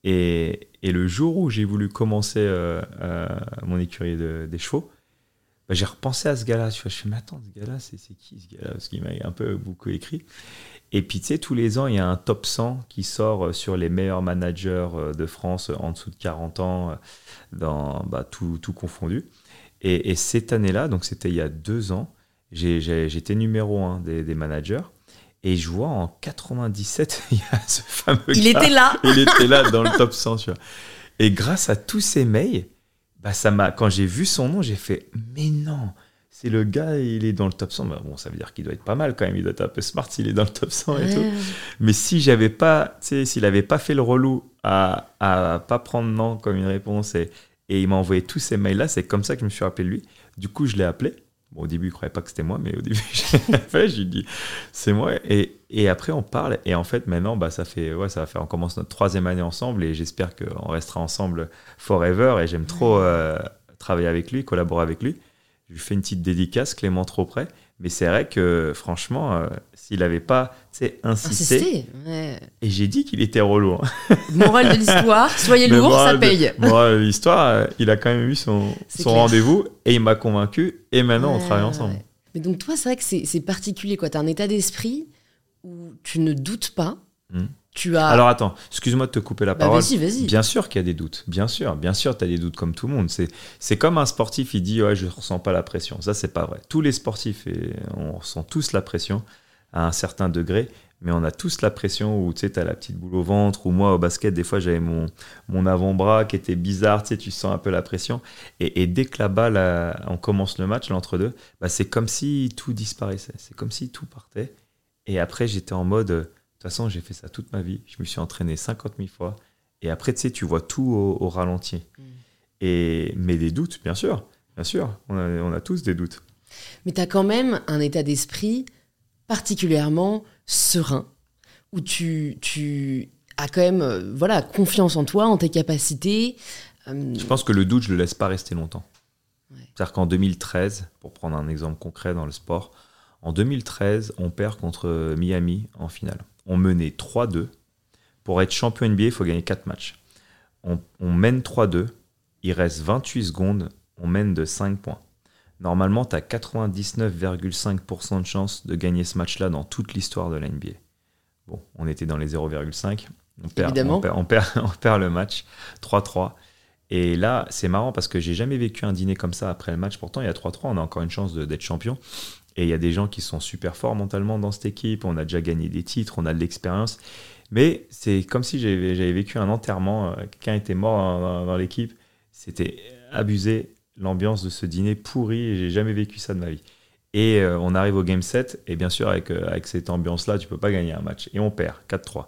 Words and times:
Et, 0.03 0.69
le 0.83 1.07
jour 1.07 1.37
où 1.37 1.49
j'ai 1.49 1.65
voulu 1.65 1.89
commencer 1.89 2.39
euh, 2.39 2.81
euh, 3.01 3.27
mon 3.63 3.79
écurie 3.79 4.15
de- 4.15 4.47
des 4.49 4.57
chevaux, 4.57 4.89
bah, 5.67 5.75
j'ai 5.75 5.85
repensé 5.85 6.29
à 6.29 6.35
ce 6.35 6.45
gars-là. 6.45 6.69
Je 6.69 6.81
me 6.85 6.89
suis 6.89 7.03
dit, 7.03 7.09
mais 7.09 7.17
attends, 7.17 7.41
ce 7.43 7.59
gars-là, 7.59 7.79
c'est 7.79 7.97
qui 7.97 8.39
ce 8.39 8.55
gars-là? 8.55 8.71
Parce 8.71 8.87
qu'il 8.87 9.03
m'a 9.03 9.09
un 9.23 9.31
peu 9.31 9.55
beaucoup 9.55 9.89
écrit. 9.89 10.23
Et 10.91 11.01
puis, 11.01 11.19
tu 11.19 11.27
sais, 11.27 11.37
tous 11.37 11.53
les 11.53 11.77
ans, 11.77 11.87
il 11.87 11.95
y 11.95 11.99
a 11.99 12.07
un 12.07 12.15
top 12.15 12.45
100 12.45 12.79
qui 12.89 13.03
sort 13.03 13.47
euh, 13.47 13.53
sur 13.53 13.77
les 13.77 13.89
meilleurs 13.89 14.21
managers 14.21 14.89
de 15.17 15.25
France 15.25 15.71
en 15.77 15.91
dessous 15.91 16.11
de 16.11 16.15
40 16.15 16.59
ans, 16.59 16.97
dans 17.53 18.03
bah, 18.05 18.23
tout, 18.23 18.59
confondu. 18.73 19.25
Et, 19.81 20.11
et 20.11 20.15
cette 20.15 20.53
année-là, 20.53 20.87
donc 20.87 21.05
c'était 21.05 21.29
il 21.29 21.35
y 21.35 21.41
a 21.41 21.49
deux 21.49 21.91
ans, 21.91 22.13
j'étais 22.51 23.35
numéro 23.35 23.83
un 23.83 23.99
des 24.01 24.35
managers. 24.35 24.81
Et 25.43 25.55
je 25.55 25.69
vois 25.69 25.87
en 25.87 26.07
97, 26.21 27.23
il 27.31 27.37
y 27.37 27.41
a 27.51 27.59
ce 27.67 27.81
fameux 27.81 28.19
Il 28.29 28.43
gars. 28.53 28.59
était 28.61 28.69
là 28.69 28.97
Il 29.03 29.19
était 29.19 29.47
là 29.47 29.69
dans 29.71 29.83
le 29.83 29.89
top 29.97 30.13
100. 30.13 30.35
Tu 30.37 30.49
vois. 30.51 30.59
Et 31.19 31.31
grâce 31.31 31.69
à 31.69 31.75
tous 31.75 32.01
ces 32.01 32.25
mails, 32.25 32.65
bah 33.21 33.33
ça 33.33 33.51
m'a, 33.51 33.71
quand 33.71 33.89
j'ai 33.89 34.05
vu 34.05 34.25
son 34.25 34.49
nom, 34.49 34.61
j'ai 34.61 34.75
fait 34.75 35.09
Mais 35.35 35.49
non, 35.49 35.91
c'est 36.29 36.49
le 36.49 36.63
gars, 36.63 36.97
il 36.97 37.25
est 37.25 37.33
dans 37.33 37.47
le 37.47 37.53
top 37.53 37.71
100. 37.71 37.85
Bah, 37.85 38.01
bon, 38.03 38.17
ça 38.17 38.29
veut 38.29 38.37
dire 38.37 38.53
qu'il 38.53 38.65
doit 38.65 38.73
être 38.73 38.83
pas 38.83 38.95
mal 38.95 39.15
quand 39.15 39.25
même. 39.25 39.35
Il 39.35 39.43
doit 39.43 39.51
être 39.51 39.61
un 39.61 39.67
peu 39.69 39.81
smart 39.81 40.09
s'il 40.11 40.27
est 40.27 40.33
dans 40.33 40.43
le 40.43 40.49
top 40.49 40.71
100 40.71 40.97
et 40.99 41.13
tout. 41.15 41.23
Mais 41.79 41.93
si 41.93 42.19
j'avais 42.21 42.49
pas, 42.49 42.97
tu 43.01 43.07
sais, 43.07 43.25
s'il 43.25 43.45
avait 43.45 43.63
pas 43.63 43.77
fait 43.77 43.93
le 43.93 44.01
relou 44.01 44.51
à, 44.63 45.15
à 45.19 45.59
pas 45.59 45.79
prendre 45.79 46.09
non 46.09 46.37
comme 46.37 46.55
une 46.57 46.65
réponse 46.67 47.15
et, 47.15 47.31
et 47.69 47.81
il 47.81 47.87
m'a 47.87 47.95
envoyé 47.95 48.21
tous 48.23 48.39
ces 48.39 48.57
mails-là, 48.57 48.87
c'est 48.87 49.03
comme 49.03 49.23
ça 49.23 49.35
que 49.35 49.41
je 49.41 49.45
me 49.45 49.49
suis 49.49 49.63
rappelé 49.63 49.85
de 49.85 49.89
lui. 49.93 50.01
Du 50.37 50.47
coup, 50.49 50.65
je 50.65 50.75
l'ai 50.75 50.83
appelé. 50.85 51.13
Bon, 51.51 51.63
au 51.63 51.67
début, 51.67 51.87
il 51.87 51.91
croyait 51.91 52.11
pas 52.11 52.21
que 52.21 52.29
c'était 52.29 52.43
moi, 52.43 52.59
mais 52.61 52.75
au 52.77 52.81
début, 52.81 53.03
j'ai 53.11 53.87
je 53.87 53.97
lui 53.97 54.05
dit, 54.05 54.25
c'est 54.71 54.93
moi. 54.93 55.13
Et, 55.23 55.59
et 55.69 55.89
après, 55.89 56.11
on 56.11 56.21
parle. 56.21 56.59
Et 56.65 56.75
en 56.75 56.83
fait, 56.83 57.07
maintenant, 57.07 57.37
bah, 57.37 57.49
ça 57.49 57.65
fait, 57.65 57.93
ouais, 57.93 58.09
ça 58.09 58.21
va 58.21 58.25
faire, 58.27 58.43
on 58.43 58.47
commence 58.47 58.77
notre 58.77 58.89
troisième 58.89 59.25
année 59.25 59.41
ensemble 59.41 59.83
et 59.83 59.93
j'espère 59.93 60.35
qu'on 60.35 60.71
restera 60.71 60.99
ensemble 60.99 61.49
forever. 61.77 62.37
Et 62.41 62.47
j'aime 62.47 62.65
trop 62.65 62.99
euh, 62.99 63.39
travailler 63.79 64.07
avec 64.07 64.31
lui, 64.31 64.45
collaborer 64.45 64.83
avec 64.83 65.01
lui. 65.01 65.17
Je 65.69 65.73
lui 65.73 65.79
fais 65.79 65.95
une 65.95 66.01
petite 66.01 66.21
dédicace, 66.21 66.73
Clément 66.75 67.05
trop 67.05 67.25
près. 67.25 67.47
Mais 67.81 67.87
c'est 67.89 68.07
vrai 68.07 68.27
que, 68.27 68.73
franchement, 68.75 69.33
euh, 69.37 69.47
s'il 69.73 70.03
avait 70.03 70.19
pas, 70.19 70.53
tu 70.77 70.85
insisté, 71.03 71.55
Insisté. 71.55 71.85
Ouais. 72.05 72.37
et 72.61 72.69
j'ai 72.69 72.87
dit 72.89 73.05
qu'il 73.05 73.21
était 73.21 73.39
relou. 73.39 73.75
hein. 73.75 74.15
Morale 74.33 74.69
de 74.73 74.75
l'histoire, 74.77 75.29
soyez 75.39 75.67
lourd, 75.69 75.93
ça 75.93 76.13
de- 76.13 76.17
paye. 76.19 76.51
morale 76.57 76.95
de 76.99 77.03
l'histoire, 77.05 77.47
euh, 77.47 77.67
il 77.79 77.89
a 77.89 77.95
quand 77.95 78.09
même 78.09 78.27
eu 78.29 78.35
son, 78.35 78.73
rendez-vous 79.05 79.65
et 79.85 79.93
il 79.95 80.01
m'a 80.01 80.15
convaincu. 80.15 80.81
Et 80.91 81.03
maintenant, 81.03 81.35
on 81.35 81.39
travaille 81.39 81.63
ensemble. 81.63 81.93
ouais. 81.93 82.05
Mais 82.35 82.41
donc 82.41 82.57
toi, 82.59 82.75
c'est 82.75 82.89
vrai 82.89 82.95
que 82.97 83.03
c'est 83.03 83.41
particulier, 83.41 83.95
quoi. 83.97 84.09
T'as 84.09 84.19
un 84.19 84.27
état 84.27 84.47
d'esprit 84.47 85.07
où 85.63 85.93
tu 86.03 86.19
ne 86.19 86.33
doutes 86.33 86.71
pas. 86.71 86.97
Hmm. 87.33 87.45
Tu 87.75 87.95
as. 87.97 88.07
Alors 88.07 88.27
attends, 88.27 88.55
excuse-moi 88.71 89.05
de 89.05 89.11
te 89.11 89.19
couper 89.19 89.45
la 89.45 89.53
bah, 89.53 89.65
parole. 89.65 89.81
vas-y, 89.81 89.97
vas-y. 89.97 90.25
Bien 90.25 90.41
sûr 90.41 90.69
qu'il 90.69 90.79
y 90.79 90.83
a 90.83 90.83
des 90.83 90.93
doutes, 90.93 91.23
bien 91.27 91.47
sûr, 91.47 91.75
bien 91.75 91.93
sûr, 91.93 92.17
tu 92.17 92.23
as 92.23 92.27
des 92.27 92.37
doutes 92.37 92.55
comme 92.55 92.73
tout 92.73 92.87
le 92.87 92.95
monde. 92.95 93.09
C'est, 93.09 93.77
comme 93.77 93.97
un 93.97 94.05
sportif, 94.05 94.53
il 94.53 94.63
dit 94.63 94.81
ouais, 94.81 94.95
je 94.95 95.05
ressens 95.05 95.39
pas 95.39 95.51
la 95.51 95.63
pression. 95.63 96.01
Ça, 96.01 96.13
c'est 96.13 96.33
pas 96.33 96.45
vrai. 96.45 96.61
Tous 96.67 96.81
les 96.81 96.91
sportifs, 96.91 97.45
et 97.47 97.73
on 97.95 98.13
ressent 98.13 98.43
tous 98.43 98.71
la 98.71 98.81
pression 98.81 99.23
à 99.71 99.85
un 99.85 99.91
certain 99.91 100.29
degré, 100.29 100.67
mais 101.01 101.11
on 101.11 101.23
a 101.23 101.31
tous 101.31 101.61
la 101.61 101.69
pression 101.69 102.25
où 102.25 102.33
tu 102.33 102.41
sais, 102.41 102.57
as 102.57 102.63
la 102.63 102.73
petite 102.73 102.97
boule 102.97 103.15
au 103.15 103.21
ventre, 103.21 103.67
ou 103.67 103.71
moi 103.71 103.93
au 103.93 103.99
basket, 103.99 104.33
des 104.33 104.43
fois 104.43 104.59
j'avais 104.59 104.79
mon, 104.79 105.05
mon 105.47 105.67
avant-bras 105.67 106.25
qui 106.25 106.35
était 106.35 106.55
bizarre, 106.55 107.03
tu 107.03 107.09
sais, 107.09 107.17
tu 107.17 107.29
sens 107.29 107.53
un 107.53 107.59
peu 107.59 107.69
la 107.69 107.83
pression. 107.83 108.19
Et, 108.59 108.87
dès 108.87 109.05
que 109.05 109.19
la 109.19 109.27
balle, 109.27 109.95
on 110.07 110.17
commence 110.17 110.57
le 110.57 110.65
match, 110.65 110.89
l'entre-deux, 110.89 111.33
bah, 111.61 111.69
c'est 111.69 111.85
comme 111.85 112.07
si 112.07 112.49
tout 112.57 112.73
disparaissait, 112.73 113.35
c'est 113.37 113.55
comme 113.55 113.71
si 113.71 113.89
tout 113.89 114.07
partait. 114.07 114.55
Et 115.05 115.19
après, 115.19 115.47
j'étais 115.47 115.73
en 115.73 115.85
mode, 115.85 116.07
de 116.07 116.31
toute 116.59 116.71
façon, 116.71 116.89
j'ai 116.89 116.99
fait 116.99 117.13
ça 117.13 117.29
toute 117.29 117.53
ma 117.53 117.61
vie, 117.61 117.81
je 117.85 117.95
me 117.99 118.05
suis 118.05 118.19
entraîné 118.19 118.57
50 118.57 118.95
000 118.97 119.07
fois. 119.07 119.37
Et 119.81 119.89
après, 119.89 120.13
tu 120.13 120.19
sais, 120.19 120.31
tu 120.31 120.43
vois 120.43 120.59
tout 120.59 121.17
au, 121.19 121.29
ralenti. 121.29 121.77
Mm. 121.97 122.03
Et, 122.59 123.13
mais 123.15 123.37
des 123.37 123.51
doutes, 123.51 123.81
bien 123.81 123.95
sûr, 123.95 124.25
bien 124.55 124.65
sûr, 124.65 124.99
on 125.07 125.17
a, 125.17 125.25
on 125.41 125.53
a 125.53 125.61
tous 125.61 125.83
des 125.83 125.95
doutes. 125.95 126.21
Mais 126.85 126.91
tu 126.91 126.99
as 126.99 127.07
quand 127.07 127.23
même 127.23 127.61
un 127.67 127.79
état 127.79 128.03
d'esprit 128.03 128.65
particulièrement 129.27 130.25
serein, 130.45 131.07
où 131.71 131.79
tu, 131.79 132.37
tu 132.41 133.09
as 133.37 133.47
quand 133.47 133.61
même 133.61 133.81
euh, 133.81 134.13
voilà, 134.13 134.41
confiance 134.41 134.97
en 134.97 135.05
toi, 135.05 135.27
en 135.27 135.37
tes 135.37 135.49
capacités. 135.49 136.35
Euh, 136.89 137.13
je 137.17 137.25
pense 137.25 137.45
que 137.45 137.53
le 137.53 137.63
doute, 137.63 137.83
je 137.83 137.89
ne 137.89 137.95
le 137.95 138.01
laisse 138.01 138.15
pas 138.15 138.27
rester 138.27 138.53
longtemps. 138.53 138.83
C'est-à-dire 139.51 139.93
qu'en 139.93 140.05
2013, 140.05 140.89
pour 140.99 141.13
prendre 141.13 141.37
un 141.37 141.47
exemple 141.47 141.79
concret 141.79 142.13
dans 142.13 142.25
le 142.25 142.31
sport, 142.33 142.71
en 143.21 143.31
2013, 143.31 144.13
on 144.17 144.29
perd 144.29 144.59
contre 144.59 145.15
Miami 145.17 145.67
en 145.77 145.87
finale. 145.87 146.19
On 146.49 146.57
menait 146.57 146.89
3-2. 146.89 147.47
Pour 148.25 148.41
être 148.41 148.51
champion 148.51 148.89
NBA, 148.89 149.03
il 149.03 149.11
faut 149.11 149.23
gagner 149.23 149.43
4 149.43 149.67
matchs. 149.67 149.95
On, 150.63 150.79
on 150.99 151.13
mène 151.13 151.39
3-2. 151.39 151.87
Il 152.43 152.51
reste 152.51 152.81
28 152.81 153.23
secondes. 153.23 153.69
On 154.01 154.07
mène 154.07 154.33
de 154.33 154.43
5 154.43 154.79
points. 154.79 154.99
Normalement, 155.61 156.05
tu 156.05 156.15
as 156.15 156.21
99,5% 156.21 158.21
de 158.21 158.25
chance 158.25 158.65
de 158.65 158.75
gagner 158.75 159.03
ce 159.03 159.17
match-là 159.17 159.49
dans 159.49 159.63
toute 159.63 159.93
l'histoire 159.93 160.29
de 160.29 160.37
la 160.37 160.49
NBA. 160.49 160.73
Bon, 161.47 161.61
on 161.77 161.87
était 161.87 162.05
dans 162.05 162.17
les 162.17 162.35
0,5. 162.35 163.07
On 163.43 163.47
perd, 163.47 163.77
on, 163.77 164.01
perd, 164.01 164.17
on, 164.17 164.25
perd, 164.25 164.45
on 164.55 164.69
perd 164.69 164.99
le 164.99 165.09
match 165.09 165.45
3-3. 165.81 166.33
Et 166.91 167.15
là, 167.15 167.45
c'est 167.49 167.67
marrant 167.67 167.91
parce 167.91 168.07
que 168.07 168.19
j'ai 168.19 168.33
jamais 168.33 168.57
vécu 168.57 168.85
un 168.85 168.93
dîner 168.93 169.15
comme 169.15 169.33
ça 169.33 169.49
après 169.49 169.71
le 169.71 169.77
match. 169.77 169.97
Pourtant, 169.97 170.21
il 170.21 170.25
y 170.25 170.29
a 170.29 170.33
3-3, 170.33 170.59
on 170.63 170.77
a 170.77 170.81
encore 170.81 171.03
une 171.03 171.11
chance 171.11 171.35
d'être 171.35 171.61
champion. 171.61 171.97
Et 172.55 172.63
il 172.63 172.69
y 172.69 172.73
a 172.73 172.77
des 172.77 172.91
gens 172.91 173.07
qui 173.07 173.21
sont 173.21 173.39
super 173.39 173.75
forts 173.75 173.95
mentalement 173.95 174.39
dans 174.39 174.51
cette 174.51 174.65
équipe. 174.65 175.05
On 175.05 175.17
a 175.17 175.23
déjà 175.23 175.41
gagné 175.41 175.69
des 175.69 175.83
titres, 175.83 176.15
on 176.17 176.25
a 176.25 176.33
de 176.33 176.39
l'expérience. 176.39 176.99
Mais 177.51 177.87
c'est 177.89 178.23
comme 178.23 178.43
si 178.43 178.59
j'avais 178.59 179.11
vécu 179.11 179.37
un 179.37 179.49
enterrement. 179.49 180.15
Quelqu'un 180.31 180.55
était 180.55 180.75
mort 180.75 181.45
dans, 181.45 181.57
l'équipe. 181.57 181.93
C'était 182.31 182.77
abusé 183.11 183.73
l'ambiance 183.97 184.43
de 184.43 184.49
ce 184.49 184.65
dîner 184.65 184.95
pourri 184.95 185.57
j'ai 185.57 185.69
jamais 185.69 185.93
vécu 185.93 186.19
ça 186.19 186.33
de 186.33 186.39
ma 186.39 186.49
vie. 186.49 186.63
Et 187.13 187.39
euh, 187.41 187.57
on 187.59 187.73
arrive 187.75 187.95
au 187.95 188.03
game 188.03 188.21
7 188.21 188.63
et 188.67 188.75
bien 188.75 188.89
sûr 188.89 189.09
avec, 189.09 189.31
euh, 189.31 189.47
avec 189.47 189.67
cette 189.67 189.89
ambiance-là, 189.89 190.37
tu 190.37 190.47
peux 190.47 190.57
pas 190.57 190.71
gagner 190.71 190.93
un 190.93 191.01
match. 191.01 191.29
Et 191.33 191.39
on 191.39 191.49
perd 191.51 191.75
4-3. 191.89 192.27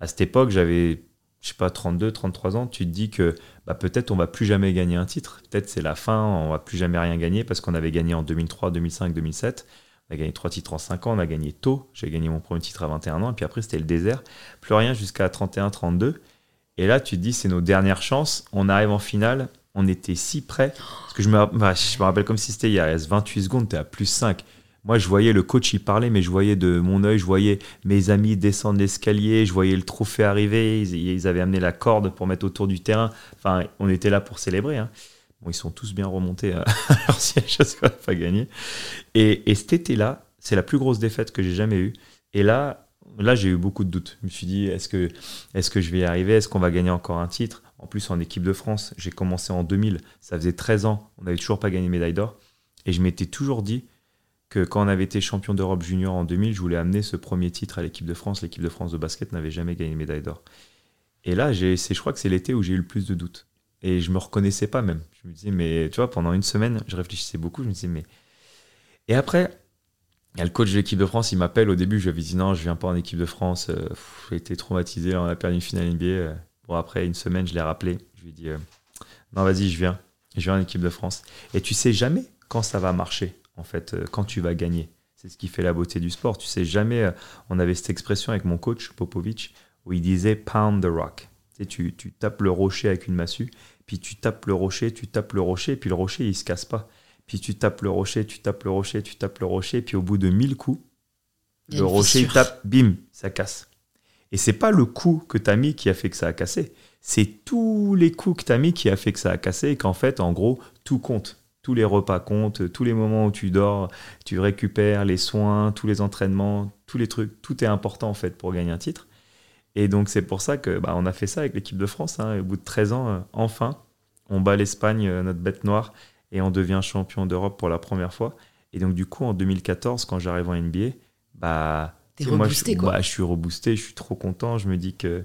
À 0.00 0.06
cette 0.06 0.20
époque, 0.20 0.50
j'avais, 0.50 1.02
je 1.42 1.48
sais 1.48 1.54
pas, 1.54 1.68
32, 1.68 2.10
33 2.12 2.56
ans. 2.56 2.66
Tu 2.66 2.86
te 2.86 2.90
dis 2.90 3.10
que 3.10 3.34
bah, 3.66 3.74
peut-être 3.74 4.10
on 4.10 4.16
va 4.16 4.26
plus 4.26 4.46
jamais 4.46 4.72
gagner 4.72 4.96
un 4.96 5.04
titre. 5.04 5.42
Peut-être 5.50 5.68
c'est 5.68 5.82
la 5.82 5.94
fin, 5.94 6.22
on 6.22 6.50
va 6.50 6.58
plus 6.58 6.78
jamais 6.78 6.98
rien 6.98 7.16
gagner 7.18 7.44
parce 7.44 7.60
qu'on 7.60 7.74
avait 7.74 7.90
gagné 7.90 8.14
en 8.14 8.22
2003, 8.22 8.70
2005, 8.70 9.12
2007. 9.12 9.66
On 10.08 10.14
a 10.14 10.16
gagné 10.16 10.32
trois 10.32 10.50
titres 10.50 10.72
en 10.72 10.78
5 10.78 11.06
ans, 11.06 11.12
on 11.16 11.18
a 11.18 11.26
gagné 11.26 11.52
tôt. 11.52 11.90
J'ai 11.92 12.10
gagné 12.10 12.30
mon 12.30 12.40
premier 12.40 12.60
titre 12.60 12.82
à 12.82 12.86
21 12.86 13.22
ans 13.22 13.32
et 13.32 13.34
puis 13.34 13.44
après 13.44 13.60
c'était 13.60 13.78
le 13.78 13.84
désert. 13.84 14.22
Plus 14.62 14.74
rien 14.74 14.94
jusqu'à 14.94 15.28
31, 15.28 15.70
32. 15.70 16.22
Et 16.78 16.86
là, 16.86 17.00
tu 17.00 17.16
te 17.16 17.20
dis, 17.20 17.34
c'est 17.34 17.48
nos 17.48 17.60
dernières 17.60 18.00
chances. 18.00 18.46
On 18.52 18.70
arrive 18.70 18.90
en 18.90 18.98
finale 18.98 19.50
on 19.74 19.88
était 19.88 20.14
si 20.14 20.42
près. 20.42 20.74
Parce 20.76 21.14
que 21.14 21.22
je 21.22 21.28
me, 21.28 21.46
bah, 21.58 21.74
je 21.74 21.98
me 21.98 22.04
rappelle 22.04 22.24
comme 22.24 22.36
si 22.36 22.52
c'était 22.52 22.68
il 22.68 22.74
y 22.74 22.80
a 22.80 22.96
28 22.96 23.42
secondes, 23.42 23.68
tu 23.68 23.76
es 23.76 23.78
à 23.78 23.84
plus 23.84 24.06
5. 24.06 24.44
Moi, 24.84 24.98
je 24.98 25.06
voyais 25.06 25.32
le 25.32 25.44
coach, 25.44 25.72
il 25.74 25.78
parlait, 25.78 26.10
mais 26.10 26.22
je 26.22 26.30
voyais 26.30 26.56
de 26.56 26.80
mon 26.80 27.04
œil, 27.04 27.18
je 27.18 27.24
voyais 27.24 27.60
mes 27.84 28.10
amis 28.10 28.36
descendre 28.36 28.80
l'escalier, 28.80 29.46
je 29.46 29.52
voyais 29.52 29.76
le 29.76 29.82
trophée 29.82 30.24
arriver. 30.24 30.82
Ils, 30.82 31.28
avaient 31.28 31.40
amené 31.40 31.60
la 31.60 31.70
corde 31.70 32.12
pour 32.14 32.26
mettre 32.26 32.44
autour 32.44 32.66
du 32.66 32.80
terrain. 32.80 33.10
Enfin, 33.36 33.64
on 33.78 33.88
était 33.88 34.10
là 34.10 34.20
pour 34.20 34.40
célébrer. 34.40 34.78
Hein. 34.78 34.90
Bon, 35.40 35.50
ils 35.50 35.54
sont 35.54 35.70
tous 35.70 35.94
bien 35.94 36.06
remontés 36.06 36.52
à 36.52 36.64
leur 37.08 37.20
siège 37.20 37.58
parce 37.58 37.76
qu'on 37.76 37.86
n'a 37.86 37.90
pas 37.90 38.14
gagné. 38.16 38.48
Et, 39.14 39.48
et 39.50 39.54
cet 39.54 39.72
été-là, 39.72 40.26
c'est 40.40 40.56
la 40.56 40.64
plus 40.64 40.78
grosse 40.78 40.98
défaite 40.98 41.30
que 41.30 41.42
j'ai 41.42 41.54
jamais 41.54 41.78
eue. 41.78 41.92
Et 42.34 42.42
là, 42.42 42.88
là 43.18 43.36
j'ai 43.36 43.50
eu 43.50 43.56
beaucoup 43.56 43.84
de 43.84 43.90
doutes. 43.90 44.18
Je 44.20 44.26
me 44.26 44.30
suis 44.30 44.46
dit, 44.48 44.66
est-ce 44.66 44.88
que, 44.88 45.08
est 45.54 45.70
que 45.70 45.80
je 45.80 45.90
vais 45.90 46.00
y 46.00 46.04
arriver? 46.04 46.34
Est-ce 46.34 46.48
qu'on 46.48 46.58
va 46.58 46.72
gagner 46.72 46.90
encore 46.90 47.18
un 47.18 47.28
titre? 47.28 47.62
En 47.78 47.86
plus, 47.86 48.10
en 48.10 48.18
équipe 48.18 48.42
de 48.42 48.52
France, 48.52 48.94
j'ai 48.96 49.10
commencé 49.10 49.52
en 49.52 49.62
2000, 49.62 50.00
ça 50.20 50.36
faisait 50.36 50.52
13 50.52 50.86
ans, 50.86 51.10
on 51.18 51.24
n'avait 51.24 51.36
toujours 51.36 51.58
pas 51.58 51.70
gagné 51.70 51.88
médaille 51.88 52.12
d'or. 52.12 52.38
Et 52.86 52.92
je 52.92 53.00
m'étais 53.00 53.26
toujours 53.26 53.62
dit 53.62 53.84
quand 54.60 54.84
on 54.84 54.88
avait 54.88 55.04
été 55.04 55.20
champion 55.20 55.54
d'Europe 55.54 55.82
junior 55.82 56.14
en 56.14 56.24
2000, 56.24 56.52
je 56.54 56.60
voulais 56.60 56.76
amener 56.76 57.02
ce 57.02 57.16
premier 57.16 57.50
titre 57.50 57.78
à 57.78 57.82
l'équipe 57.82 58.06
de 58.06 58.14
France. 58.14 58.42
L'équipe 58.42 58.62
de 58.62 58.68
France 58.68 58.92
de 58.92 58.98
basket 58.98 59.32
n'avait 59.32 59.50
jamais 59.50 59.76
gagné 59.76 59.94
médaille 59.94 60.22
d'or. 60.22 60.42
Et 61.24 61.34
là, 61.34 61.52
je 61.52 61.98
crois 62.00 62.12
que 62.12 62.18
c'est 62.18 62.28
l'été 62.28 62.54
où 62.54 62.62
j'ai 62.62 62.74
eu 62.74 62.76
le 62.76 62.86
plus 62.86 63.06
de 63.06 63.14
doutes. 63.14 63.46
Et 63.82 64.00
je 64.00 64.10
me 64.10 64.18
reconnaissais 64.18 64.66
pas 64.66 64.82
même. 64.82 65.00
Je 65.22 65.28
me 65.28 65.32
disais, 65.32 65.50
mais 65.50 65.88
tu 65.90 65.96
vois, 65.96 66.10
pendant 66.10 66.32
une 66.32 66.42
semaine, 66.42 66.80
je 66.86 66.96
réfléchissais 66.96 67.38
beaucoup. 67.38 67.62
Je 67.62 67.68
me 67.68 67.72
disais, 67.72 67.88
mais. 67.88 68.04
Et 69.08 69.14
après, 69.14 69.58
le 70.38 70.48
coach 70.48 70.70
de 70.70 70.76
l'équipe 70.76 70.98
de 70.98 71.06
France, 71.06 71.32
il 71.32 71.38
m'appelle. 71.38 71.68
Au 71.68 71.74
début, 71.74 71.98
je 71.98 72.04
lui 72.04 72.10
avais 72.10 72.22
dit, 72.22 72.36
non, 72.36 72.54
je 72.54 72.62
viens 72.62 72.76
pas 72.76 72.88
en 72.88 72.94
équipe 72.94 73.18
de 73.18 73.26
France. 73.26 73.68
Euh, 73.70 73.88
j'ai 74.30 74.36
été 74.36 74.56
traumatisé. 74.56 75.16
On 75.16 75.24
a 75.24 75.36
perdu 75.36 75.56
une 75.56 75.60
finale 75.60 75.90
NBA. 75.90 76.34
Bon, 76.68 76.74
après 76.74 77.04
une 77.06 77.14
semaine, 77.14 77.46
je 77.46 77.54
l'ai 77.54 77.60
rappelé. 77.60 77.98
Je 78.16 78.22
lui 78.22 78.30
ai 78.30 78.32
dit 78.32 78.48
euh, 78.48 78.58
Non, 79.34 79.42
vas-y, 79.44 79.68
je 79.68 79.78
viens. 79.78 79.98
Je 80.36 80.42
viens 80.42 80.56
en 80.56 80.60
équipe 80.60 80.80
de 80.80 80.88
France. 80.88 81.22
Et 81.54 81.60
tu 81.60 81.74
sais 81.74 81.92
jamais 81.92 82.24
quand 82.48 82.62
ça 82.62 82.78
va 82.78 82.92
marcher, 82.92 83.34
en 83.56 83.64
fait, 83.64 83.94
euh, 83.94 84.04
quand 84.10 84.24
tu 84.24 84.40
vas 84.40 84.54
gagner. 84.54 84.90
C'est 85.16 85.28
ce 85.28 85.38
qui 85.38 85.46
fait 85.46 85.62
la 85.62 85.72
beauté 85.72 86.00
du 86.00 86.10
sport. 86.10 86.36
Tu 86.36 86.48
sais 86.48 86.64
jamais. 86.64 87.02
Euh, 87.02 87.10
on 87.48 87.58
avait 87.58 87.74
cette 87.74 87.90
expression 87.90 88.32
avec 88.32 88.44
mon 88.44 88.58
coach, 88.58 88.90
Popovic, 88.90 89.54
où 89.84 89.92
il 89.92 90.00
disait 90.00 90.36
Pound 90.36 90.82
the 90.82 90.88
rock. 90.88 91.28
Tu, 91.54 91.62
sais, 91.62 91.66
tu, 91.66 91.94
tu 91.94 92.12
tapes 92.12 92.42
le 92.42 92.50
rocher 92.50 92.88
avec 92.88 93.06
une 93.06 93.14
massue, 93.14 93.50
puis 93.86 93.98
tu 93.98 94.16
tapes 94.16 94.46
le 94.46 94.54
rocher, 94.54 94.92
tu 94.92 95.06
tapes 95.06 95.34
le 95.34 95.40
rocher, 95.40 95.76
puis 95.76 95.90
le 95.90 95.94
rocher, 95.94 96.26
il 96.26 96.34
se 96.34 96.44
casse 96.44 96.64
pas. 96.64 96.88
Puis 97.26 97.40
tu 97.40 97.54
tapes 97.54 97.82
le 97.82 97.90
rocher, 97.90 98.26
tu 98.26 98.40
tapes 98.40 98.64
le 98.64 98.70
rocher, 98.70 99.02
tu 99.02 99.16
tapes 99.16 99.38
le 99.38 99.46
rocher, 99.46 99.82
puis 99.82 99.96
au 99.96 100.02
bout 100.02 100.18
de 100.18 100.28
mille 100.28 100.56
coups, 100.56 100.80
le 101.68 101.84
rocher, 101.84 102.20
il 102.20 102.28
tape, 102.28 102.60
bim, 102.66 102.96
ça 103.12 103.30
casse. 103.30 103.70
Et 104.32 104.36
c'est 104.36 104.52
pas 104.54 104.70
le 104.70 104.86
coup 104.86 105.22
que 105.28 105.38
tu 105.38 105.50
as 105.50 105.56
mis 105.56 105.74
qui 105.74 105.90
a 105.90 105.94
fait 105.94 106.10
que 106.10 106.16
ça 106.16 106.28
a 106.28 106.32
cassé. 106.32 106.72
C'est 107.00 107.44
tous 107.44 107.94
les 107.94 108.12
coups 108.12 108.42
que 108.42 108.46
tu 108.46 108.52
as 108.52 108.58
mis 108.58 108.72
qui 108.72 108.88
a 108.88 108.96
fait 108.96 109.12
que 109.12 109.18
ça 109.18 109.30
a 109.30 109.36
cassé 109.36 109.68
et 109.68 109.76
qu'en 109.76 109.92
fait, 109.92 110.20
en 110.20 110.32
gros, 110.32 110.58
tout 110.84 110.98
compte. 110.98 111.41
Tous 111.62 111.74
les 111.74 111.84
repas 111.84 112.20
comptent, 112.20 112.72
tous 112.72 112.84
les 112.84 112.92
moments 112.92 113.26
où 113.26 113.30
tu 113.30 113.50
dors, 113.50 113.88
tu 114.24 114.40
récupères, 114.40 115.04
les 115.04 115.16
soins, 115.16 115.72
tous 115.72 115.86
les 115.86 116.00
entraînements, 116.00 116.72
tous 116.86 116.98
les 116.98 117.06
trucs, 117.06 117.40
tout 117.40 117.62
est 117.62 117.68
important 117.68 118.10
en 118.10 118.14
fait 118.14 118.36
pour 118.36 118.52
gagner 118.52 118.72
un 118.72 118.78
titre. 118.78 119.06
Et 119.74 119.88
donc 119.88 120.08
c'est 120.08 120.22
pour 120.22 120.40
ça 120.40 120.58
que 120.58 120.78
bah, 120.78 120.94
on 120.96 121.06
a 121.06 121.12
fait 121.12 121.26
ça 121.26 121.40
avec 121.40 121.54
l'équipe 121.54 121.78
de 121.78 121.86
France. 121.86 122.20
Hein. 122.20 122.40
au 122.40 122.42
bout 122.42 122.56
de 122.56 122.64
13 122.64 122.92
ans, 122.92 123.08
euh, 123.08 123.20
enfin, 123.32 123.78
on 124.28 124.40
bat 124.40 124.56
l'Espagne, 124.56 125.06
euh, 125.06 125.22
notre 125.22 125.38
bête 125.38 125.64
noire, 125.64 125.92
et 126.32 126.40
on 126.40 126.50
devient 126.50 126.80
champion 126.82 127.26
d'Europe 127.26 127.58
pour 127.58 127.68
la 127.68 127.78
première 127.78 128.12
fois. 128.12 128.36
Et 128.72 128.78
donc 128.78 128.94
du 128.94 129.06
coup, 129.06 129.24
en 129.24 129.34
2014, 129.34 130.04
quand 130.04 130.18
j'arrive 130.18 130.48
en 130.48 130.54
NBA, 130.54 130.96
bah 131.34 131.94
moi, 132.30 132.48
je, 132.48 132.76
quoi. 132.76 132.92
Bah, 132.92 133.00
je 133.00 133.08
suis 133.08 133.22
reboosté, 133.22 133.76
je 133.76 133.82
suis 133.82 133.94
trop 133.94 134.14
content. 134.14 134.58
Je 134.58 134.68
me 134.68 134.76
dis 134.76 134.94
que, 134.94 135.24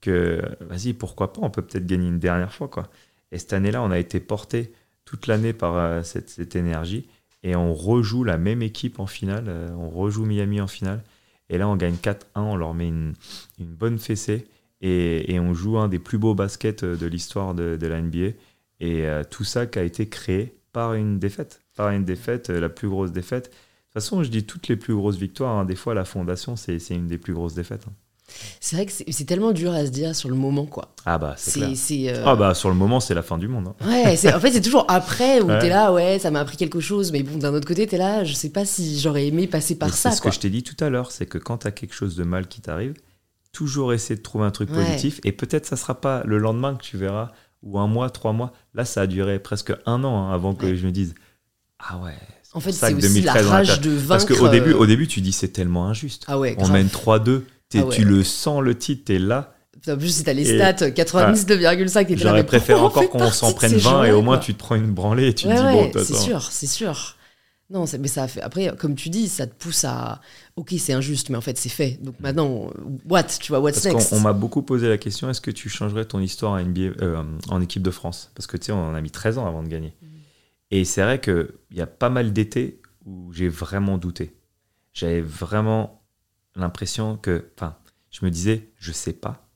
que 0.00 0.42
vas-y, 0.60 0.92
pourquoi 0.92 1.32
pas, 1.32 1.40
on 1.42 1.50
peut 1.50 1.62
peut-être 1.62 1.86
gagner 1.86 2.08
une 2.08 2.18
dernière 2.18 2.52
fois. 2.52 2.68
quoi. 2.68 2.88
Et 3.32 3.38
cette 3.38 3.52
année-là, 3.52 3.82
on 3.82 3.90
a 3.90 3.98
été 3.98 4.20
porté 4.20 4.72
toute 5.06 5.26
l'année 5.26 5.54
par 5.54 5.76
euh, 5.78 6.02
cette, 6.02 6.54
énergie. 6.54 7.08
Et 7.42 7.56
on 7.56 7.72
rejoue 7.72 8.24
la 8.24 8.36
même 8.36 8.60
équipe 8.60 9.00
en 9.00 9.06
finale. 9.06 9.46
Euh, 9.48 9.70
on 9.78 9.88
rejoue 9.88 10.26
Miami 10.26 10.60
en 10.60 10.66
finale. 10.66 11.02
Et 11.48 11.56
là, 11.56 11.66
on 11.66 11.76
gagne 11.76 11.94
4-1. 11.94 12.18
On 12.34 12.56
leur 12.56 12.74
met 12.74 12.88
une, 12.88 13.14
bonne 13.58 13.98
fessée. 13.98 14.46
Et, 14.82 15.40
on 15.40 15.54
joue 15.54 15.78
un 15.78 15.88
des 15.88 15.98
plus 15.98 16.18
beaux 16.18 16.34
baskets 16.34 16.84
euh, 16.84 16.96
de 16.96 17.06
l'histoire 17.06 17.54
de, 17.54 17.78
de, 17.80 17.86
la 17.86 18.02
NBA. 18.02 18.36
Et 18.80 19.06
tout 19.30 19.44
ça 19.44 19.64
qui 19.64 19.78
a 19.78 19.82
été 19.82 20.06
créé 20.06 20.58
par 20.74 20.92
une 20.92 21.18
défaite. 21.18 21.62
Par 21.76 21.88
une 21.88 22.04
défaite, 22.04 22.50
la 22.50 22.68
plus 22.68 22.90
grosse 22.90 23.10
défaite 23.10 23.50
toute 23.96 24.02
façon, 24.02 24.22
je 24.22 24.28
dis 24.28 24.44
toutes 24.44 24.68
les 24.68 24.76
plus 24.76 24.94
grosses 24.94 25.16
victoires. 25.16 25.56
Hein. 25.56 25.64
Des 25.64 25.74
fois, 25.74 25.94
la 25.94 26.04
fondation, 26.04 26.54
c'est 26.54 26.76
une 26.90 27.06
des 27.06 27.16
plus 27.16 27.32
grosses 27.32 27.54
défaites. 27.54 27.86
Hein. 27.88 27.94
C'est 28.60 28.76
vrai 28.76 28.86
que 28.86 28.92
c'est 28.92 29.24
tellement 29.24 29.52
dur 29.52 29.72
à 29.72 29.86
se 29.86 29.90
dire 29.90 30.14
sur 30.14 30.28
le 30.28 30.34
moment, 30.34 30.66
quoi. 30.66 30.94
Ah 31.04 31.18
bah, 31.18 31.34
c'est 31.36 31.60
euh, 32.10 32.22
Ah 32.26 32.34
bah, 32.34 32.54
sur 32.54 32.68
le 32.68 32.74
moment, 32.74 33.00
c'est 33.00 33.14
la 33.14 33.22
fin 33.22 33.38
du 33.38 33.48
monde. 33.48 33.68
Hein. 33.68 33.88
Ouais, 33.88 34.34
en 34.34 34.40
fait, 34.40 34.50
c'est 34.50 34.60
toujours 34.60 34.84
après 34.88 35.40
où 35.40 35.46
t'es 35.46 35.68
là, 35.68 35.92
ouais, 35.92 36.18
ça 36.18 36.30
m'a 36.30 36.40
appris 36.40 36.56
quelque 36.56 36.80
chose. 36.80 37.12
Mais 37.12 37.22
bon, 37.22 37.38
d'un 37.38 37.54
autre 37.54 37.66
côté, 37.66 37.86
t'es 37.86 37.98
là, 37.98 38.24
je 38.24 38.34
sais 38.34 38.50
pas 38.50 38.64
si 38.64 38.98
j'aurais 38.98 39.26
aimé 39.26 39.46
passer 39.46 39.76
par 39.76 39.94
ça. 39.94 40.10
C'est 40.10 40.16
ce 40.16 40.22
que 40.22 40.30
je 40.30 40.40
t'ai 40.40 40.50
dit 40.50 40.62
tout 40.62 40.76
à 40.84 40.90
l'heure, 40.90 41.12
c'est 41.12 41.26
que 41.26 41.38
quand 41.38 41.58
t'as 41.58 41.70
quelque 41.70 41.94
chose 41.94 42.16
de 42.16 42.24
mal 42.24 42.48
qui 42.48 42.60
t'arrive, 42.60 42.94
toujours 43.52 43.92
essayer 43.94 44.16
de 44.16 44.22
trouver 44.22 44.44
un 44.44 44.50
truc 44.50 44.70
positif. 44.70 45.20
Et 45.24 45.32
peut-être 45.32 45.66
ça 45.66 45.76
sera 45.76 46.00
pas 46.00 46.22
le 46.24 46.38
lendemain 46.38 46.74
que 46.74 46.82
tu 46.82 46.96
verras, 46.96 47.30
ou 47.62 47.78
un 47.78 47.86
mois, 47.86 48.10
trois 48.10 48.32
mois. 48.32 48.52
Là, 48.74 48.84
ça 48.84 49.02
a 49.02 49.06
duré 49.06 49.38
presque 49.38 49.72
un 49.86 50.04
an 50.04 50.30
avant 50.30 50.54
que 50.54 50.74
je 50.74 50.86
me 50.86 50.92
dise, 50.92 51.14
ah 51.78 51.98
ouais, 51.98 52.14
en 52.52 52.60
fait, 52.60 52.72
c'est 52.72 52.94
aussi 52.94 53.22
la 53.22 53.34
rage 53.34 53.80
de 53.80 53.90
vaincre. 53.90 54.08
Parce 54.08 54.24
qu'au 54.24 54.48
début, 54.48 54.72
au 54.72 54.86
début, 54.86 55.06
tu 55.06 55.20
dis 55.20 55.32
c'est 55.32 55.48
tellement 55.48 55.88
injuste. 55.88 56.24
Ah 56.26 56.38
ouais, 56.38 56.56
on 56.58 56.68
mène 56.68 56.88
3-2, 56.88 57.42
ah 57.74 57.82
tu 57.90 58.04
le 58.04 58.22
sens 58.22 58.62
le 58.62 58.76
titre, 58.76 59.04
t'es 59.06 59.18
là. 59.18 59.54
En 59.88 59.96
plus, 59.96 60.16
si 60.16 60.24
t'as 60.24 60.32
les 60.32 60.44
stats, 60.44 60.90
99,5, 60.90 62.06
t'es 62.06 62.16
J'aurais 62.16 62.46
préféré 62.46 62.80
encore 62.80 63.08
qu'on 63.08 63.30
s'en 63.30 63.52
prenne 63.52 63.76
20 63.76 64.04
et 64.04 64.12
au 64.12 64.22
moins 64.22 64.38
tu 64.38 64.54
te 64.54 64.58
prends 64.58 64.74
une 64.74 64.92
branlée 64.92 65.28
et 65.28 65.34
tu 65.34 65.46
te 65.46 65.52
dis 65.52 65.62
bon, 65.62 65.90
C'est 66.02 66.16
sûr, 66.16 66.42
c'est 66.42 66.66
sûr. 66.66 67.16
Non, 67.68 67.84
mais 67.98 68.06
ça 68.06 68.28
fait. 68.28 68.40
Après, 68.42 68.72
comme 68.78 68.94
tu 68.94 69.08
dis, 69.10 69.28
ça 69.28 69.46
te 69.46 69.54
pousse 69.54 69.84
à. 69.84 70.20
Ok, 70.54 70.72
c'est 70.78 70.92
injuste, 70.92 71.30
mais 71.30 71.36
en 71.36 71.40
fait, 71.40 71.58
c'est 71.58 71.68
fait. 71.68 71.98
Donc 72.00 72.14
maintenant, 72.20 72.70
what 73.08 73.24
Tu 73.24 73.50
vois, 73.50 73.58
what's 73.58 73.82
Parce 73.82 73.92
next? 73.92 74.12
on 74.12 74.20
m'a 74.20 74.32
beaucoup 74.32 74.62
posé 74.62 74.88
la 74.88 74.98
question 74.98 75.28
est-ce 75.28 75.40
que 75.40 75.50
tu 75.50 75.68
changerais 75.68 76.04
ton 76.04 76.20
histoire 76.20 76.52
en, 76.52 76.60
NBA, 76.60 77.02
euh, 77.02 77.24
en 77.48 77.60
équipe 77.60 77.82
de 77.82 77.90
France? 77.90 78.30
Parce 78.36 78.46
que 78.46 78.56
tu 78.56 78.66
sais, 78.66 78.72
on 78.72 78.94
a 78.94 79.00
mis 79.00 79.10
13 79.10 79.38
ans 79.38 79.46
avant 79.46 79.64
de 79.64 79.68
gagner. 79.68 79.94
Mm. 80.00 80.06
Et 80.70 80.84
c'est 80.84 81.02
vrai 81.02 81.20
qu'il 81.20 81.48
y 81.72 81.80
a 81.80 81.88
pas 81.88 82.08
mal 82.08 82.32
d'étés 82.32 82.80
où 83.04 83.32
j'ai 83.32 83.48
vraiment 83.48 83.98
douté. 83.98 84.36
J'avais 84.92 85.20
vraiment 85.20 86.05
l'impression 86.56 87.16
que. 87.16 87.50
Enfin, 87.56 87.76
je 88.10 88.24
me 88.24 88.30
disais 88.30 88.70
je 88.78 88.92
sais 88.92 89.12
pas 89.12 89.48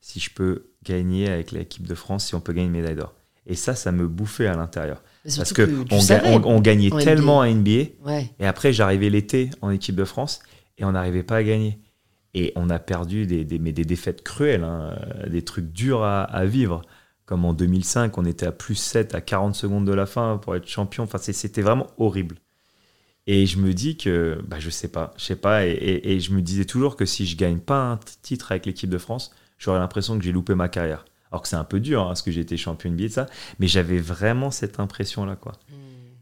si 0.00 0.20
je 0.20 0.30
peux 0.30 0.70
gagner 0.84 1.28
avec 1.30 1.50
l'équipe 1.52 1.86
de 1.86 1.94
France, 1.94 2.26
si 2.26 2.34
on 2.34 2.40
peut 2.40 2.52
gagner 2.52 2.66
une 2.66 2.72
médaille 2.72 2.96
d'or. 2.96 3.14
Et 3.46 3.54
ça, 3.56 3.74
ça 3.74 3.92
me 3.92 4.06
bouffait 4.08 4.46
à 4.46 4.56
l'intérieur. 4.56 5.02
Parce 5.36 5.52
que, 5.52 5.62
on, 5.90 5.96
ga- 5.96 6.00
savais. 6.00 6.28
on- 6.34 6.46
on 6.46 6.60
gagnait 6.60 6.88
NBA. 6.88 7.02
tellement 7.04 7.40
à 7.42 7.48
NBA. 7.48 7.70
Ouais. 8.04 8.30
Et 8.38 8.46
après, 8.46 8.72
j'arrivais 8.72 9.10
l'été 9.10 9.50
en 9.62 9.70
équipe 9.70 9.96
de 9.96 10.04
France 10.04 10.40
et 10.78 10.84
on 10.84 10.92
n'arrivait 10.92 11.22
pas 11.22 11.36
à 11.36 11.42
gagner. 11.42 11.78
Et 12.34 12.52
on 12.56 12.68
a 12.70 12.78
perdu 12.78 13.26
des, 13.26 13.44
des, 13.44 13.58
mais 13.58 13.72
des 13.72 13.84
défaites 13.84 14.22
cruelles, 14.24 14.64
hein, 14.64 14.96
euh, 15.24 15.28
des 15.28 15.42
trucs 15.42 15.72
durs 15.72 16.02
à, 16.02 16.22
à 16.24 16.44
vivre. 16.46 16.82
Comme 17.26 17.44
en 17.44 17.52
2005, 17.54 18.16
on 18.18 18.24
était 18.24 18.46
à 18.46 18.52
plus 18.52 18.74
7 18.74 19.14
à 19.14 19.20
40 19.20 19.54
secondes 19.54 19.86
de 19.86 19.92
la 19.92 20.04
fin 20.06 20.36
pour 20.38 20.54
être 20.56 20.66
champion. 20.66 21.04
Enfin, 21.04 21.18
c'était 21.18 21.62
vraiment 21.62 21.86
horrible. 21.96 22.36
Et 23.26 23.46
je 23.46 23.58
me 23.58 23.72
dis 23.72 23.96
que, 23.96 24.38
bah, 24.46 24.58
je 24.60 24.68
sais 24.70 24.88
pas, 24.88 25.14
je 25.16 25.24
sais 25.24 25.36
pas. 25.36 25.66
Et, 25.66 25.70
et- 25.72 26.12
et 26.12 26.20
je 26.20 26.32
me 26.32 26.42
disais 26.42 26.64
toujours 26.66 26.96
que 26.96 27.06
si 27.06 27.26
je 27.26 27.36
gagne 27.36 27.58
pas 27.58 27.80
un 27.92 27.98
titre 28.22 28.52
avec 28.52 28.66
l'équipe 28.66 28.90
de 28.90 28.98
France, 28.98 29.34
j'aurais 29.58 29.78
l'impression 29.78 30.18
que 30.18 30.24
j'ai 30.24 30.32
loupé 30.32 30.54
ma 30.54 30.68
carrière. 30.68 31.04
Alors 31.32 31.42
que 31.42 31.48
c'est 31.48 31.56
un 31.56 31.64
peu 31.64 31.80
dur, 31.80 32.02
hein, 32.02 32.06
parce 32.08 32.22
que 32.22 32.30
j'ai 32.30 32.42
été 32.42 32.56
champion 32.56 32.90
de 32.92 33.08
ça. 33.08 33.26
Mais 33.58 33.66
j'avais 33.66 33.98
vraiment 33.98 34.50
cette 34.50 34.78
impression-là, 34.78 35.36
quoi. 35.36 35.52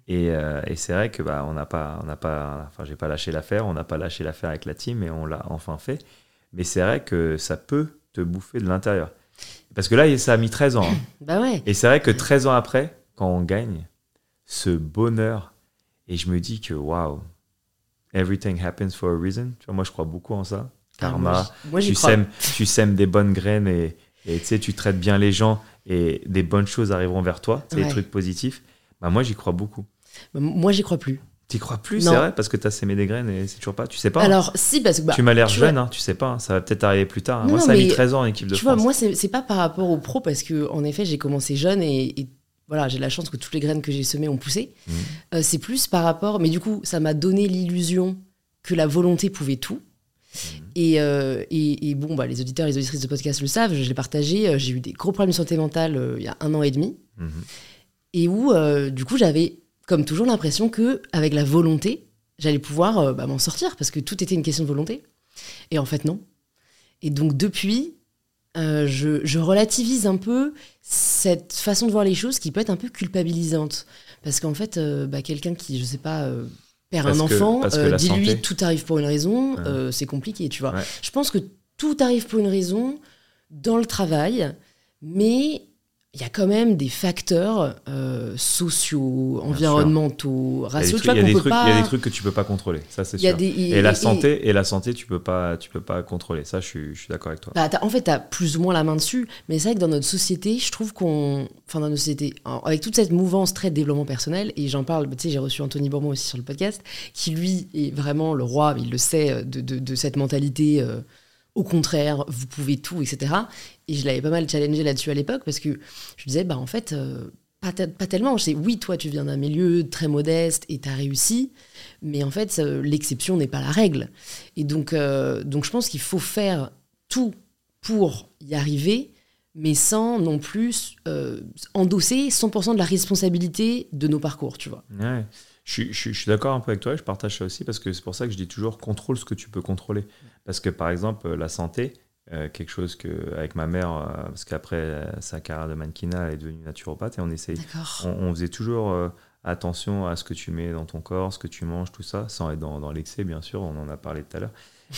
Et, 0.09 0.31
euh, 0.31 0.61
et 0.67 0.77
c'est 0.77 0.93
vrai 0.93 1.11
que 1.11 1.23
bah, 1.23 1.45
on 1.49 1.53
n'a 1.55 1.67
pas, 1.67 1.99
on 2.03 2.07
n'a 2.07 2.17
pas, 2.17 2.67
enfin 2.69 2.85
j'ai 2.85 2.97
pas 2.97 3.09
lâché 3.09 3.31
l'affaire, 3.33 3.67
on 3.67 3.73
n'a 3.75 3.85
pas 3.85 3.99
lâché 3.99 4.25
l'affaire 4.25 4.51
avec 4.51 4.65
la 4.65 4.75
team 4.75 5.03
et 5.03 5.11
on 5.11 5.27
l'a 5.27 5.45
enfin 5.51 5.79
fait. 5.79 6.05
Mais 6.53 6.65
c'est 6.65 6.81
vrai 6.83 7.03
que 7.05 7.37
ça 7.37 7.57
peut 7.57 7.87
te 8.13 8.21
bouffer 8.21 8.59
de 8.59 8.67
l'intérieur. 8.69 9.11
Parce 9.75 9.89
que 9.89 9.95
là, 9.95 10.17
ça 10.19 10.33
a 10.35 10.37
mis 10.37 10.51
13 10.51 10.77
ans. 10.77 10.85
hein. 10.91 10.97
Bah 11.21 11.41
ouais. 11.41 11.63
Et 11.67 11.75
c'est 11.75 11.87
vrai 11.87 12.01
que 12.01 12.11
13 12.11 12.47
ans 12.47 12.53
après, 12.53 12.97
quand 13.17 13.29
on 13.29 13.43
gagne, 13.43 13.87
ce 14.45 14.71
bonheur, 14.71 15.52
et 16.09 16.17
je 16.17 16.29
me 16.31 16.41
dis 16.41 16.61
que 16.61 16.75
waouh, 16.75 17.21
everything 18.15 18.61
happens 18.63 18.91
for 18.95 19.11
a 19.11 19.19
reason. 19.19 19.53
Tu 19.59 19.67
vois, 19.67 19.75
moi, 19.75 19.85
je 19.85 19.91
crois 19.91 20.05
beaucoup 20.05 20.35
en 20.35 20.45
ça. 20.45 20.71
Ah, 20.99 21.09
Karma, 21.09 21.33
moi, 21.33 21.47
moi, 21.73 21.81
tu 21.81 21.95
sèmes, 21.95 22.27
tu 22.57 22.67
sèmes 22.67 22.95
des 22.95 23.07
bonnes 23.07 23.33
graines 23.33 23.67
et 23.69 23.97
et 24.25 24.39
tu 24.39 24.45
sais, 24.45 24.59
tu 24.61 24.73
traites 24.73 25.01
bien 25.01 25.19
les 25.19 25.33
gens 25.33 25.61
et 25.85 26.23
des 26.27 26.45
bonnes 26.45 26.69
choses 26.69 26.93
arriveront 26.93 27.23
vers 27.23 27.41
toi, 27.41 27.65
c'est 27.69 27.75
des 27.77 27.83
Ouais. 27.83 27.89
trucs 27.89 28.09
positifs. 28.09 28.63
Bah, 29.01 29.11
moi, 29.11 29.25
j'y 29.25 29.35
crois 29.35 29.53
beaucoup. 29.53 29.85
Bah, 30.33 30.39
Moi, 30.39 30.71
j'y 30.71 30.83
crois 30.83 30.99
plus. 30.99 31.21
T'y 31.49 31.59
crois 31.59 31.79
plus, 31.79 32.01
c'est 32.03 32.15
vrai, 32.15 32.33
parce 32.33 32.49
que 32.49 32.57
t'as 32.57 32.71
sémé 32.71 32.95
des 32.95 33.07
graines 33.09 33.29
et 33.29 33.47
c'est 33.49 33.59
toujours 33.59 33.75
pas. 33.75 33.87
Tu 33.89 33.99
sais 33.99 34.11
pas. 34.11 34.23
hein. 34.23 34.27
Alors, 34.27 34.53
si, 34.55 34.81
parce 34.81 35.01
que. 35.01 35.07
bah, 35.07 35.13
tu 35.15 35.23
m'as 35.23 35.35
l'air 35.35 35.49
tu 35.49 35.59
jeune, 35.59 35.75
vois- 35.75 35.83
hein, 35.85 35.89
tu 35.91 35.99
sais 36.01 36.15
pas. 36.15 36.29
hein, 36.29 36.39
ça 36.39 36.55
va 36.55 36.61
peut-être 36.61 36.85
arriver 36.85 37.05
plus 37.05 37.23
tard. 37.23 37.41
hein. 37.41 37.45
Non, 37.47 37.51
moi, 37.51 37.59
non, 37.61 37.67
ça 37.67 37.73
a 37.73 37.75
mis 37.75 37.83
mais 37.89 37.89
13 37.91 38.15
ans 38.15 38.21
en 38.21 38.25
équipe 38.27 38.47
de 38.47 38.55
Tu 38.55 38.61
France. 38.65 38.75
vois, 38.77 38.83
moi, 38.83 38.93
c'est 38.95 39.29
pas 39.29 39.43
par 39.43 39.57
rapport 39.57 39.91
au 39.91 39.99
pro, 39.99 40.21
parce 40.21 40.45
que, 40.45 40.71
en 40.71 40.85
effet, 40.85 41.05
j'ai 41.05 41.19
commencé 41.19 41.57
jeune 41.57 41.83
et, 41.83 42.21
et 42.21 42.29
voilà, 42.73 42.89
j'ai 42.89 42.99
la 42.99 43.11
chance 43.11 43.29
que 43.29 43.37
toutes 43.37 43.53
les 43.53 43.61
graines 43.61 43.83
que 43.83 43.93
j'ai 43.93 44.03
semées 44.03 44.31
ont 44.31 44.39
poussé. 44.39 44.73
Mhm. 44.89 44.95
Euh, 45.35 45.41
c'est 45.43 45.59
plus 45.59 45.87
par 45.87 46.05
rapport. 46.05 46.41
Mais 46.41 46.49
du 46.49 46.59
coup, 46.59 46.81
ça 46.85 47.01
m'a 47.01 47.13
donné 47.13 47.47
l'illusion 47.47 48.17
que 48.63 48.75
la 48.75 48.87
volonté 48.87 49.29
pouvait 49.29 49.57
tout. 49.57 49.83
Et, 50.75 50.99
euh, 50.99 51.45
et, 51.51 51.91
et 51.91 51.95
bon, 51.95 52.15
bah, 52.15 52.27
les 52.27 52.41
auditeurs 52.41 52.67
et 52.67 52.71
les 52.71 52.79
auditrices 52.79 53.03
de 53.03 53.07
podcast 53.09 53.43
le 53.43 53.47
savent, 53.47 53.75
je 53.75 53.87
l'ai 53.87 53.93
partagé. 53.93 54.49
euh, 54.49 54.57
J'ai 54.59 54.73
eu 54.73 54.81
des 54.81 54.93
gros 54.95 55.13
problèmes 55.13 55.33
de 55.33 55.37
santé 55.37 55.59
mentale 55.59 55.99
euh, 55.99 56.15
il 56.17 56.23
y 56.25 56.29
a 56.29 56.37
un 56.41 56.55
an 56.55 56.63
et 56.63 56.71
demi. 56.71 56.97
Mhm. 57.19 57.31
Et 58.15 58.27
où, 58.29 58.53
du 58.91 59.05
coup, 59.05 59.19
j'avais, 59.19 59.59
comme 59.87 60.07
toujours, 60.07 60.25
l'impression 60.25 60.71
que 60.71 61.03
avec 61.13 61.35
la 61.35 61.45
volonté, 61.45 62.07
j'allais 62.39 62.59
pouvoir 62.59 63.15
bah, 63.15 63.27
m'en 63.27 63.39
sortir, 63.39 63.77
parce 63.77 63.91
que 63.91 64.01
tout 64.01 64.23
était 64.25 64.35
une 64.35 64.43
question 64.43 64.65
de 64.65 64.69
volonté. 64.69 65.03
Et 65.71 65.79
en 65.79 65.85
fait, 65.85 66.07
non. 66.07 66.21
Et 67.03 67.11
donc, 67.11 67.37
depuis, 67.37 67.97
euh, 68.57 68.87
je, 68.87 69.21
je 69.25 69.39
relativise 69.39 70.07
un 70.07 70.17
peu 70.17 70.53
cette 70.83 71.53
façon 71.53 71.87
de 71.87 71.93
voir 71.93 72.05
les 72.05 72.15
choses 72.15 72.39
qui 72.39 72.51
peut 72.51 72.61
être 72.61 72.71
un 72.71 72.77
peu 72.77 72.89
culpabilisante. 72.89 73.87
Parce 74.23 74.41
qu'en 74.41 74.55
fait, 74.55 74.77
euh, 74.77 75.07
bah, 75.07 75.23
quelqu'un 75.23 75.55
qui, 75.55 75.79
je 75.79 75.85
sais 75.85 75.99
pas, 75.99 76.23
euh, 76.25 76.45
perd 76.91 77.07
Parce 77.07 77.19
un 77.19 77.21
enfant, 77.23 77.63
dis-lui 77.97 78.41
tout 78.41 78.57
arrive 78.61 78.85
pour 78.85 78.99
une 78.99 79.07
raison, 79.07 79.55
Ouais. 79.57 79.67
euh, 79.67 79.91
c'est 79.91 80.07
compliqué, 80.07 80.49
tu 80.49 80.61
vois. 80.63 80.75
Ouais. 80.75 80.83
Je 81.03 81.11
pense 81.11 81.31
que 81.31 81.39
tout 81.79 81.97
arrive 82.01 82.27
pour 82.27 82.39
une 82.39 82.47
raison 82.49 82.99
dans 83.51 83.77
le 83.79 83.87
travail, 83.87 84.55
mais 85.01 85.63
il 86.15 86.21
y 86.21 86.25
a 86.25 86.29
quand 86.29 86.47
même 86.47 86.77
des 86.77 86.91
facteurs 86.91 87.75
euh, 87.89 88.35
sociaux, 88.37 89.41
environnementaux, 89.45 90.67
raciaux, 90.69 90.99
il 91.03 91.07
y 91.07 91.11
a 91.11 91.23
des 91.23 91.33
trucs- 91.33 91.49
pas. 91.49 91.69
y 91.71 91.73
a 91.73 91.81
des 91.81 91.87
trucs 91.87 92.03
que 92.03 92.11
tu 92.11 92.23
peux 92.23 92.31
pas 92.33 92.45
contrôler, 92.45 92.81
ça 92.91 93.03
c'est 93.03 93.17
a 93.17 93.19
sûr. 93.31 93.37
des- 93.39 93.47
Et, 93.47 93.81
la 93.81 93.95
santé, 93.95 94.47
et 94.47 94.53
la 94.53 94.63
santé, 94.63 94.93
tu 94.93 95.07
peux 95.07 95.21
pas, 95.23 95.57
tu 95.57 95.71
peux 95.71 95.81
pas 95.81 96.03
contrôler. 96.03 96.45
Ça, 96.45 96.61
je 96.61 96.67
suis, 96.67 96.95
je 96.95 96.99
suis 97.01 97.09
d'accord 97.09 97.29
avec 97.29 97.41
toi. 97.41 97.53
Bah, 97.55 97.71
en 97.81 97.89
fait, 97.89 98.03
tu 98.03 98.11
as 98.11 98.19
plus 98.19 98.59
ou 98.59 98.61
moins 98.61 98.75
la 98.75 98.85
main 98.85 98.95
dessus, 98.97 99.27
mais 99.49 99.59
c'est 99.59 99.69
vrai 99.69 99.75
que 99.77 99.81
dans 99.81 99.89
notre 99.89 100.05
société, 100.07 100.59
je 100.59 100.71
trouve 100.71 100.93
qu'on. 100.93 101.49
Enfin, 101.67 101.81
dans 101.81 101.89
notre 101.89 102.01
société, 102.01 102.35
avec 102.65 102.83
toute 102.83 102.95
cette 102.97 103.11
mouvance 103.11 103.55
très 103.55 103.71
développement 103.71 104.05
personnel, 104.05 104.53
et 104.57 104.69
j'en 104.69 104.85
parle, 104.85 105.09
tu 105.09 105.15
sais, 105.19 105.31
j'ai 105.31 105.39
reçu 105.39 105.63
Anthony 105.63 105.89
Bourbon 105.89 106.09
aussi 106.11 106.27
sur 106.29 106.37
le 106.37 106.45
podcast, 106.45 106.83
qui 107.15 107.31
lui 107.31 107.69
est 107.73 107.95
vraiment 107.95 108.35
le 108.35 108.45
roi, 108.45 108.75
il 108.79 108.91
le 108.91 108.99
sait, 108.99 109.45
de, 109.45 109.63
de- 109.63 109.79
de 109.79 109.95
cette 109.95 110.17
mentalité. 110.17 110.83
euh, 110.83 111.01
au 111.55 111.65
contraire, 111.65 112.25
vous 112.29 112.47
pouvez 112.47 112.79
tout, 112.79 113.03
etc. 113.03 113.35
Et 113.89 113.95
je 113.95 114.07
l'avais 114.07 114.23
pas 114.23 114.31
mal 114.31 114.49
challengé 114.49 114.83
là-dessus 114.83 115.11
à 115.11 115.15
l'époque 115.15 115.43
parce 115.45 115.61
que 115.61 115.79
je 116.17 116.25
disais, 116.25 116.45
bah 116.45 116.57
en 116.57 116.67
fait, 116.67 116.93
euh, 116.93 117.31
pas, 117.61 117.73
te- 117.73 117.87
pas 117.87 118.07
tellement. 118.07 118.37
Je 118.39 118.45
sais, 118.45 118.55
oui, 118.55 118.79
toi, 118.79 118.97
tu 118.97 119.09
viens 119.11 119.25
d'un 119.27 119.37
milieu 119.37 119.89
très 119.89 120.09
modeste 120.09 120.65
et 120.69 120.79
tu 120.81 120.89
as 120.89 120.95
réussi, 120.95 121.53
mais 122.01 122.23
en 122.25 122.31
fait, 122.31 122.59
euh, 122.59 122.81
l'exception 122.83 123.37
n'est 123.37 123.47
pas 123.49 123.61
la 123.61 123.71
règle. 123.71 124.09
Et 124.57 124.65
donc, 124.65 124.93
euh, 124.93 125.45
donc 125.45 125.65
je 125.65 125.71
pense 125.71 125.89
qu'il 125.89 126.01
faut 126.01 126.19
faire 126.19 126.71
tout 127.09 127.35
pour 127.83 128.31
y 128.41 128.55
arriver, 128.55 129.13
mais 129.55 129.75
sans 129.75 130.19
non 130.19 130.39
plus 130.39 130.97
endosser 131.75 132.29
100% 132.31 132.73
de 132.73 132.79
la 132.79 132.85
responsabilité 132.85 133.89
de 133.93 134.09
nos 134.09 134.19
parcours, 134.21 134.57
tu 134.57 134.69
vois. 134.69 134.85
Je, 135.65 135.73
suis- 135.73 135.93
je 135.93 135.99
suis- 135.99 136.13
je 136.15 136.19
suis 136.21 136.29
d'accord 136.29 136.55
un 136.55 136.61
peu 136.61 136.73
avec 136.73 136.81
toi, 136.81 136.97
je 136.97 137.03
partage 137.03 137.39
ça 137.39 137.45
aussi 137.45 137.65
parce 137.65 137.79
que 137.79 137.93
c'est 137.93 138.03
pour 138.03 138.15
ça 138.15 138.27
que 138.27 138.33
je 138.33 138.37
dis 138.37 138.49
toujours 138.49 138.79
contrôle 138.79 139.17
ce 139.17 139.25
que 139.25 139.35
tu 139.35 139.49
peux 139.49 139.63
contrôler. 139.63 140.05
Parce 140.45 140.59
que 140.61 140.71
par 140.71 140.91
exemple, 140.91 141.27
euh, 141.29 141.37
la 141.37 141.49
santé, 141.49 141.93
euh, 142.33 142.49
quelque 142.49 142.71
chose 142.71 142.97
que, 142.97 143.33
avec 143.37 143.55
ma 143.55 143.67
mère, 143.67 143.93
euh, 143.93 144.07
parce 144.25 144.45
qu'après 144.45 144.77
euh, 144.77 145.21
sa 145.21 145.41
carrière 145.41 145.69
de 145.69 145.75
mannequinat, 145.75 146.29
elle 146.29 146.35
est 146.35 146.37
devenue 146.39 146.65
naturopathe 146.65 147.19
et 147.19 147.21
on 147.21 147.31
essaye, 147.31 147.57
on, 148.05 148.09
on 148.11 148.31
faisait 148.35 148.49
toujours 148.49 149.11
attention 149.45 150.07
à 150.07 150.17
ce 150.17 150.25
que 150.25 150.35
tu 150.35 150.51
mets 150.51 150.73
dans 150.73 150.85
ton 150.85 151.01
corps, 151.01 151.33
ce 151.33 151.39
que 151.39 151.49
tu 151.49 151.65
manges, 151.65 151.91
tout 151.93 152.03
ça, 152.03 152.29
sans 152.29 152.51
être 152.51 152.59
dans, 152.61 152.81
dans 152.81 152.93
l'excès, 152.93 153.25
bien 153.25 153.43
sûr, 153.43 153.61
on 153.63 153.77
en 153.77 153.89
a 153.89 153.97
parlé 153.97 154.23
tout 154.23 154.37
à 154.37 154.41
l'heure. 154.41 154.53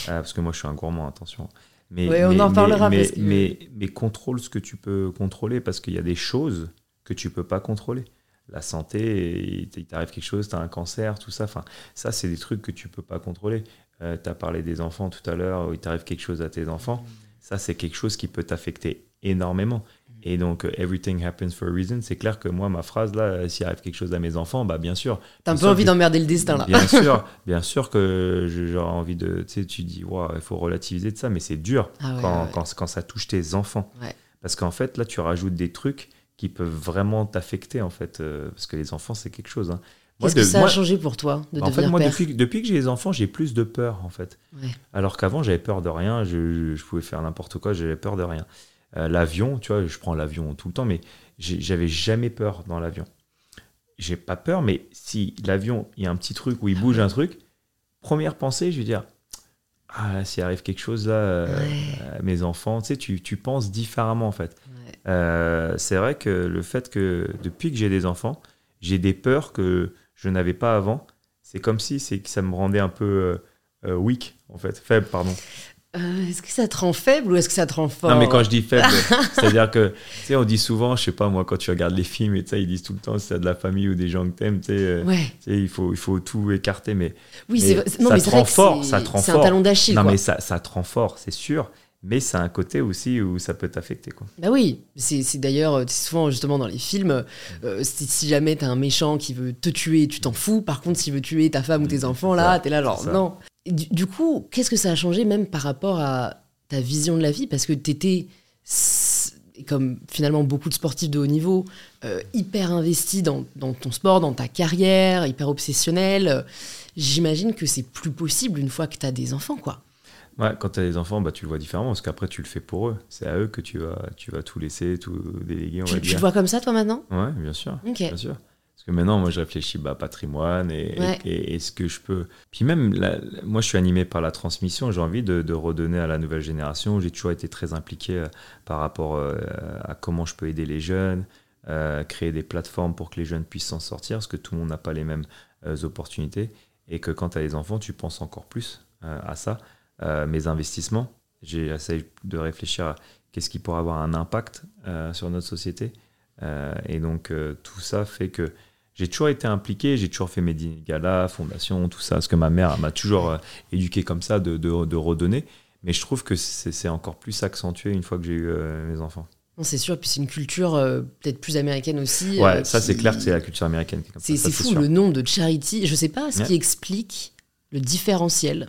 Parce 0.06 0.32
que 0.32 0.40
moi, 0.40 0.52
je 0.52 0.58
suis 0.58 0.68
un 0.68 0.74
gourmand, 0.74 1.06
attention. 1.06 1.48
Mais, 1.90 2.08
Ouais, 2.08 2.24
on 2.24 2.30
mais- 2.30 2.40
en 2.40 2.52
parlera 2.52 2.88
Mais, 2.90 2.98
parce 2.98 3.10
que- 3.12 3.20
mais, 3.20 3.58
mais 3.74 3.88
contrôle 3.88 4.40
ce 4.40 4.48
que 4.50 4.58
tu 4.58 4.76
peux 4.76 5.12
contrôler 5.16 5.60
parce 5.60 5.80
qu'il 5.80 5.94
y 5.94 5.98
a 5.98 6.02
des 6.02 6.14
choses 6.14 6.70
que 7.04 7.12
tu 7.14 7.30
peux 7.30 7.44
pas 7.44 7.60
contrôler. 7.60 8.04
La 8.50 8.60
santé, 8.62 9.42
il 9.42 9.68
il 9.76 9.86
t'arrive 9.86 10.10
quelque 10.10 10.24
chose, 10.24 10.48
tu 10.48 10.54
as 10.54 10.58
un 10.60 10.68
cancer, 10.68 11.18
tout 11.18 11.30
ça. 11.30 11.44
Enfin, 11.44 11.64
ça, 11.94 12.12
c'est 12.12 12.28
des 12.28 12.36
trucs 12.36 12.62
que 12.62 12.70
tu 12.70 12.88
peux 12.88 13.02
pas 13.02 13.18
contrôler. 13.18 13.64
tu 14.00 14.28
as 14.28 14.34
parlé 14.34 14.62
des 14.62 14.80
enfants 14.80 15.08
tout 15.08 15.28
à 15.28 15.34
l'heure, 15.34 15.68
où 15.68 15.72
il 15.72 15.78
t'arrive 15.78 16.04
quelque 16.04 16.20
chose 16.20 16.42
à 16.42 16.48
tes 16.50 16.68
enfants. 16.68 17.04
Ça, 17.40 17.58
c'est 17.58 17.74
quelque 17.74 17.96
chose 17.96 18.16
qui 18.16 18.28
peut 18.28 18.42
t'affecter 18.42 19.06
énormément. 19.22 19.84
Et 20.26 20.38
donc, 20.38 20.64
euh, 20.64 20.72
everything 20.78 21.22
happens 21.22 21.50
for 21.50 21.68
a 21.68 21.70
reason. 21.70 21.98
C'est 22.00 22.16
clair 22.16 22.38
que 22.38 22.48
moi, 22.48 22.70
ma 22.70 22.82
phrase, 22.82 23.14
là, 23.14 23.24
euh, 23.24 23.48
s'il 23.48 23.66
arrive 23.66 23.82
quelque 23.82 23.94
chose 23.94 24.14
à 24.14 24.18
mes 24.18 24.36
enfants, 24.38 24.64
bah, 24.64 24.78
bien 24.78 24.94
sûr. 24.94 25.20
T'as 25.44 25.52
un 25.52 25.54
bien 25.54 25.60
peu 25.60 25.66
sûr 25.66 25.68
envie 25.68 25.84
d'emmerder 25.84 26.18
le 26.18 26.24
destin, 26.24 26.56
là. 26.56 26.64
Bien 26.64 26.86
sûr, 26.86 27.24
bien 27.46 27.60
sûr 27.60 27.90
que 27.90 28.46
j'aurais 28.48 28.86
envie 28.90 29.16
de. 29.16 29.42
Tu 29.42 29.60
sais, 29.60 29.66
tu 29.66 29.82
dis, 29.82 30.02
il 30.02 30.40
faut 30.40 30.56
relativiser 30.56 31.12
de 31.12 31.18
ça, 31.18 31.28
mais 31.28 31.40
c'est 31.40 31.58
dur 31.58 31.90
Ah 32.00 32.14
ouais, 32.14 32.22
quand, 32.22 32.44
ouais. 32.44 32.50
Quand, 32.54 32.74
quand 32.74 32.86
ça 32.86 33.02
touche 33.02 33.28
tes 33.28 33.54
enfants. 33.54 33.92
Ouais. 34.00 34.14
Parce 34.40 34.56
qu'en 34.56 34.70
fait, 34.70 34.96
là, 34.96 35.04
tu 35.04 35.20
rajoutes 35.20 35.54
des 35.54 35.72
trucs 35.72 36.08
qui 36.36 36.48
peuvent 36.48 36.68
vraiment 36.68 37.26
t'affecter, 37.26 37.80
en 37.82 37.90
fait. 37.90 38.20
euh, 38.20 38.50
parce 38.50 38.66
que 38.66 38.76
les 38.76 38.92
enfants, 38.94 39.14
c'est 39.14 39.30
quelque 39.30 39.48
chose. 39.48 39.70
hein. 39.70 39.80
Qu'est-ce 40.20 40.34
que 40.36 40.42
ça 40.44 40.58
moi- 40.60 40.68
a 40.68 40.70
changé 40.70 40.96
pour 40.96 41.16
toi 41.16 41.42
de 41.52 41.60
en 41.60 41.70
fait, 41.72 41.88
moi, 41.88 41.98
père 41.98 42.08
depuis, 42.10 42.34
depuis 42.34 42.62
que 42.62 42.68
j'ai 42.68 42.74
les 42.74 42.86
enfants, 42.88 43.10
j'ai 43.12 43.26
plus 43.26 43.52
de 43.52 43.64
peur, 43.64 44.04
en 44.04 44.08
fait. 44.10 44.38
Ouais. 44.52 44.68
Alors 44.92 45.16
qu'avant, 45.16 45.42
j'avais 45.42 45.58
peur 45.58 45.82
de 45.82 45.88
rien, 45.88 46.22
je, 46.24 46.80
pouvais 46.84 47.02
faire 47.02 47.20
n'importe 47.22 47.58
quoi, 47.58 47.72
j'avais 47.72 47.96
peur 47.96 48.16
de 48.16 48.22
rien. 48.22 48.46
Euh, 48.96 49.08
l'avion, 49.08 49.58
tu 49.58 49.72
vois, 49.72 49.84
je 49.84 49.98
prends 49.98 50.14
l'avion 50.14 50.54
tout 50.54 50.68
le 50.68 50.74
temps, 50.74 50.84
mais 50.84 51.00
j'avais 51.38 51.88
jamais 51.88 52.30
peur 52.30 52.62
dans 52.68 52.78
l'avion. 52.78 53.04
J'ai 53.98 54.16
pas 54.16 54.36
peur, 54.36 54.62
mais 54.62 54.86
si 54.92 55.34
l'avion, 55.44 55.88
il 55.96 56.04
y 56.04 56.06
a 56.06 56.10
un 56.10 56.16
petit 56.16 56.34
truc 56.34 56.62
où 56.62 56.68
il 56.68 56.78
bouge 56.80 57.00
un 57.00 57.08
truc, 57.08 57.38
première 58.00 58.36
pensée, 58.36 58.70
je 58.70 58.78
vais 58.78 58.84
dire, 58.84 59.02
ah, 59.88 60.24
s'il 60.24 60.42
arrive 60.44 60.62
quelque 60.62 60.80
chose 60.80 61.08
là, 61.08 61.14
euh, 61.14 61.58
Ouais. 61.58 62.22
mes 62.22 62.42
enfants, 62.44 62.80
tu 62.80 62.88
sais, 62.88 62.96
tu, 62.96 63.20
tu 63.20 63.36
penses 63.36 63.70
différemment, 63.72 64.28
en 64.28 64.32
fait. 64.32 64.56
Euh, 65.06 65.74
c'est 65.76 65.96
vrai 65.96 66.14
que 66.14 66.30
le 66.30 66.62
fait 66.62 66.88
que 66.90 67.28
depuis 67.42 67.70
que 67.70 67.76
j'ai 67.76 67.88
des 67.88 68.06
enfants, 68.06 68.40
j'ai 68.80 68.98
des 68.98 69.14
peurs 69.14 69.52
que 69.52 69.92
je 70.14 70.28
n'avais 70.28 70.54
pas 70.54 70.76
avant. 70.76 71.06
C'est 71.42 71.60
comme 71.60 71.78
si 71.80 72.00
c'est 72.00 72.18
que 72.20 72.28
ça 72.28 72.42
me 72.42 72.54
rendait 72.54 72.80
un 72.80 72.88
peu 72.88 73.04
euh, 73.04 73.36
euh, 73.86 73.94
weak, 73.96 74.36
en 74.48 74.58
fait, 74.58 74.78
faible, 74.78 75.06
pardon. 75.06 75.34
Euh, 75.96 76.28
est-ce 76.28 76.42
que 76.42 76.48
ça 76.48 76.66
te 76.66 76.76
rend 76.78 76.92
faible 76.92 77.30
ou 77.30 77.36
est-ce 77.36 77.48
que 77.48 77.54
ça 77.54 77.66
te 77.66 77.74
rend 77.74 77.88
fort? 77.88 78.10
Non, 78.10 78.18
mais 78.18 78.28
quand 78.28 78.42
je 78.42 78.50
dis 78.50 78.62
faible, 78.62 78.88
c'est-à-dire 79.34 79.70
que, 79.70 79.88
tu 79.90 79.94
sais, 80.24 80.34
on 80.34 80.42
dit 80.42 80.58
souvent, 80.58 80.96
je 80.96 81.04
sais 81.04 81.12
pas, 81.12 81.28
moi, 81.28 81.44
quand 81.44 81.56
tu 81.56 81.70
regardes 81.70 81.94
les 81.94 82.02
films 82.02 82.34
et 82.34 82.44
ça, 82.44 82.56
ils 82.58 82.66
disent 82.66 82.82
tout 82.82 82.94
le 82.94 82.98
temps, 82.98 83.16
si 83.18 83.28
t'as 83.28 83.38
de 83.38 83.44
la 83.44 83.54
famille 83.54 83.88
ou 83.88 83.94
des 83.94 84.08
gens 84.08 84.24
que 84.24 84.32
t'aimes, 84.32 84.58
tu 84.58 84.76
sais, 84.76 85.02
Ouais. 85.04 85.18
tu 85.44 85.52
sais, 85.52 85.56
il 85.58 85.68
faut, 85.68 85.92
il 85.92 85.96
faut 85.96 86.18
tout 86.18 86.50
écarter, 86.50 86.94
mais, 86.94 87.14
Oui, 87.48 87.60
mais 87.62 87.84
c'est 87.84 88.02
ça 88.02 88.18
te 88.18 88.30
rend 88.30 88.44
fort, 88.44 88.84
ça 88.84 89.00
te 89.02 89.08
rend 89.08 89.18
C'est 89.18 89.30
un 89.30 89.34
fort. 89.34 89.44
talon 89.44 89.60
d'Achille. 89.60 89.94
non, 89.94 90.02
quoi. 90.02 90.10
mais 90.10 90.16
ça, 90.16 90.40
ça 90.40 90.58
te 90.58 90.68
rend 90.70 90.82
fort, 90.82 91.16
c'est 91.18 91.30
sûr, 91.30 91.70
mais 92.04 92.20
c'est 92.20 92.36
un 92.36 92.48
côté 92.50 92.80
aussi 92.82 93.20
où 93.20 93.38
ça 93.38 93.54
peut 93.54 93.68
t'affecter, 93.68 94.10
quoi. 94.10 94.26
Bah 94.38 94.48
oui, 94.50 94.80
c'est 94.94 95.22
c'est 95.22 95.38
d'ailleurs 95.38 95.74
euh, 95.74 95.84
c'est 95.88 96.08
souvent 96.08 96.30
justement 96.30 96.58
dans 96.58 96.66
les 96.66 96.78
films, 96.78 97.24
euh, 97.64 97.82
si, 97.82 98.06
si 98.06 98.28
jamais 98.28 98.56
t'as 98.56 98.68
un 98.68 98.76
méchant 98.76 99.16
qui 99.16 99.32
veut 99.32 99.54
te 99.54 99.70
tuer, 99.70 100.06
tu 100.06 100.20
t'en 100.20 100.32
fous. 100.32 100.60
Par 100.60 100.82
contre, 100.82 101.00
s'il 101.00 101.14
veut 101.14 101.22
tuer 101.22 101.50
ta 101.50 101.62
femme 101.62 101.84
ou 101.84 101.86
tes 101.86 102.04
enfants, 102.04 102.32
c'est 102.32 102.36
là, 102.36 102.52
ça, 102.54 102.60
t'es 102.60 102.70
là 102.70 102.82
genre 102.82 103.04
non. 103.06 103.32
Du, 103.66 103.86
du 103.86 104.06
coup, 104.06 104.46
qu'est-ce 104.50 104.68
que 104.68 104.76
ça 104.76 104.92
a 104.92 104.94
changé 104.94 105.24
même 105.24 105.46
par 105.46 105.62
rapport 105.62 105.98
à 105.98 106.42
ta 106.68 106.80
vision 106.80 107.16
de 107.16 107.22
la 107.22 107.30
vie? 107.30 107.46
Parce 107.46 107.64
que 107.64 107.72
t'étais, 107.72 108.26
comme 109.66 109.98
finalement 110.10 110.44
beaucoup 110.44 110.68
de 110.68 110.74
sportifs 110.74 111.08
de 111.08 111.18
haut 111.18 111.26
niveau, 111.26 111.64
euh, 112.04 112.20
hyper 112.34 112.72
investi 112.72 113.22
dans, 113.22 113.46
dans 113.56 113.72
ton 113.72 113.90
sport, 113.90 114.20
dans 114.20 114.34
ta 114.34 114.48
carrière, 114.48 115.26
hyper 115.26 115.48
obsessionnel. 115.48 116.44
J'imagine 116.96 117.54
que 117.54 117.64
c'est 117.64 117.82
plus 117.82 118.10
possible 118.10 118.60
une 118.60 118.68
fois 118.68 118.86
que 118.86 118.96
t'as 118.96 119.12
des 119.12 119.32
enfants, 119.32 119.56
quoi. 119.56 119.82
Ouais, 120.38 120.52
quand 120.58 120.70
tu 120.70 120.80
as 120.80 120.82
des 120.82 120.96
enfants, 120.96 121.20
bah, 121.20 121.30
tu 121.32 121.44
le 121.44 121.48
vois 121.48 121.58
différemment 121.58 121.90
parce 121.90 122.00
qu'après, 122.00 122.26
tu 122.28 122.42
le 122.42 122.46
fais 122.48 122.60
pour 122.60 122.88
eux. 122.88 122.96
C'est 123.08 123.26
à 123.26 123.38
eux 123.38 123.46
que 123.46 123.60
tu 123.60 123.78
vas, 123.78 124.08
tu 124.16 124.30
vas 124.32 124.42
tout 124.42 124.58
laisser, 124.58 124.98
tout 124.98 125.16
déléguer, 125.44 125.82
on 125.82 125.86
Tu, 125.86 125.94
va 125.94 126.00
tu 126.00 126.14
te 126.14 126.20
vois 126.20 126.32
comme 126.32 126.46
ça, 126.48 126.60
toi, 126.60 126.72
maintenant? 126.72 127.04
Ouais, 127.10 127.30
bien 127.32 127.52
sûr. 127.52 127.78
Bien 127.84 128.16
sûr. 128.16 128.34
Parce 128.34 128.84
que 128.86 128.90
maintenant, 128.90 129.18
moi, 129.20 129.30
je 129.30 129.38
réfléchis 129.40 129.78
bah, 129.78 129.94
patrimoine 129.94 130.70
et, 130.72 130.98
Ouais. 130.98 131.18
et, 131.24 131.54
et 131.54 131.58
ce 131.60 131.70
que 131.70 131.86
je 131.86 132.00
peux. 132.00 132.26
Puis 132.50 132.64
même, 132.64 132.92
la- 132.94 133.18
moi, 133.44 133.60
je 133.60 133.68
suis 133.68 133.78
animé 133.78 134.04
par 134.04 134.20
la 134.20 134.32
transmission. 134.32 134.90
J'ai 134.90 135.00
envie 135.00 135.22
de, 135.22 135.40
de 135.42 135.52
redonner 135.54 135.98
à 136.00 136.08
la 136.08 136.18
nouvelle 136.18 136.40
génération. 136.42 136.98
J'ai 137.00 137.12
toujours 137.12 137.30
été 137.30 137.46
très 137.48 137.72
impliqué 137.72 138.18
euh, 138.18 138.26
par 138.64 138.80
rapport 138.80 139.14
euh, 139.14 139.36
à 139.84 139.94
comment 139.94 140.26
je 140.26 140.34
peux 140.34 140.48
aider 140.48 140.66
les 140.66 140.80
jeunes, 140.80 141.24
euh, 141.68 142.02
créer 142.02 142.32
des 142.32 142.42
plateformes 142.42 142.94
pour 142.96 143.10
que 143.10 143.20
les 143.20 143.24
jeunes 143.24 143.44
puissent 143.44 143.66
s'en 143.68 143.80
sortir, 143.80 144.16
parce 144.16 144.26
que 144.26 144.36
tout 144.36 144.54
le 144.56 144.60
monde 144.62 144.70
n'a 144.70 144.78
pas 144.78 144.92
les 144.92 145.04
mêmes 145.04 145.24
euh, 145.64 145.76
opportunités. 145.84 146.50
Et 146.88 146.98
que 146.98 147.12
quand 147.12 147.30
tu 147.30 147.38
as 147.38 147.42
des 147.42 147.54
enfants, 147.54 147.78
tu 147.78 147.92
penses 147.92 148.20
encore 148.20 148.44
plus 148.46 148.84
à 149.00 149.36
ça. 149.36 149.58
Euh, 150.02 150.26
mes 150.26 150.46
investissements, 150.46 151.12
j'essaie 151.42 152.04
de 152.24 152.38
réfléchir 152.38 152.86
à 152.86 152.94
qu'est-ce 153.32 153.48
qui 153.50 153.58
pourrait 153.58 153.78
avoir 153.78 153.98
un 153.98 154.14
impact 154.14 154.64
euh, 154.86 155.12
sur 155.12 155.30
notre 155.30 155.46
société. 155.46 155.92
Euh, 156.42 156.74
et 156.88 156.98
donc, 156.98 157.32
tout 157.62 157.80
ça 157.80 158.04
fait 158.04 158.28
que 158.28 158.52
j'ai 158.94 159.08
toujours 159.08 159.28
été 159.28 159.46
impliqué, 159.46 159.96
j'ai 159.96 160.08
toujours 160.08 160.30
fait 160.30 160.40
mes 160.40 160.54
dîners 160.54 160.76
de 160.80 160.84
gala, 160.84 161.28
fondation, 161.28 161.88
tout 161.88 162.00
ça, 162.00 162.16
parce 162.16 162.28
que 162.28 162.36
ma 162.36 162.50
mère 162.50 162.78
m'a 162.78 162.90
toujours 162.92 163.38
éduqué 163.72 164.02
comme 164.04 164.22
ça, 164.22 164.38
de, 164.40 164.56
de, 164.56 164.84
de 164.84 164.96
redonner. 164.96 165.44
Mais 165.82 165.92
je 165.92 166.00
trouve 166.00 166.24
que 166.24 166.34
c'est 166.36 166.88
encore 166.88 167.16
plus 167.16 167.42
accentué 167.42 167.90
une 167.92 168.02
fois 168.02 168.18
que 168.18 168.24
j'ai 168.24 168.32
eu 168.34 168.52
mes 168.88 169.00
enfants. 169.00 169.26
C'est 169.62 169.78
sûr, 169.78 169.98
puis 170.00 170.08
c'est 170.08 170.18
une 170.20 170.26
culture 170.26 170.74
euh, 170.74 171.02
peut-être 171.20 171.40
plus 171.40 171.56
américaine 171.56 172.00
aussi. 172.00 172.40
Ouais, 172.40 172.56
euh, 172.60 172.64
ça 172.64 172.80
qui- 172.80 172.86
c'est 172.86 172.96
clair 172.96 173.14
que 173.16 173.22
c'est 173.22 173.30
la 173.30 173.40
culture 173.40 173.66
américaine. 173.66 174.02
C'est 174.18 174.36
fou 174.50 174.74
le 174.74 174.88
nombre 174.88 175.12
de 175.12 175.24
charity. 175.24 175.86
Je 175.86 175.94
sais 175.94 176.08
pas 176.08 176.32
ce 176.32 176.40
Ouais. 176.40 176.46
qui 176.46 176.54
explique 176.54 177.34
le 177.70 177.78
différentiel. 177.80 178.68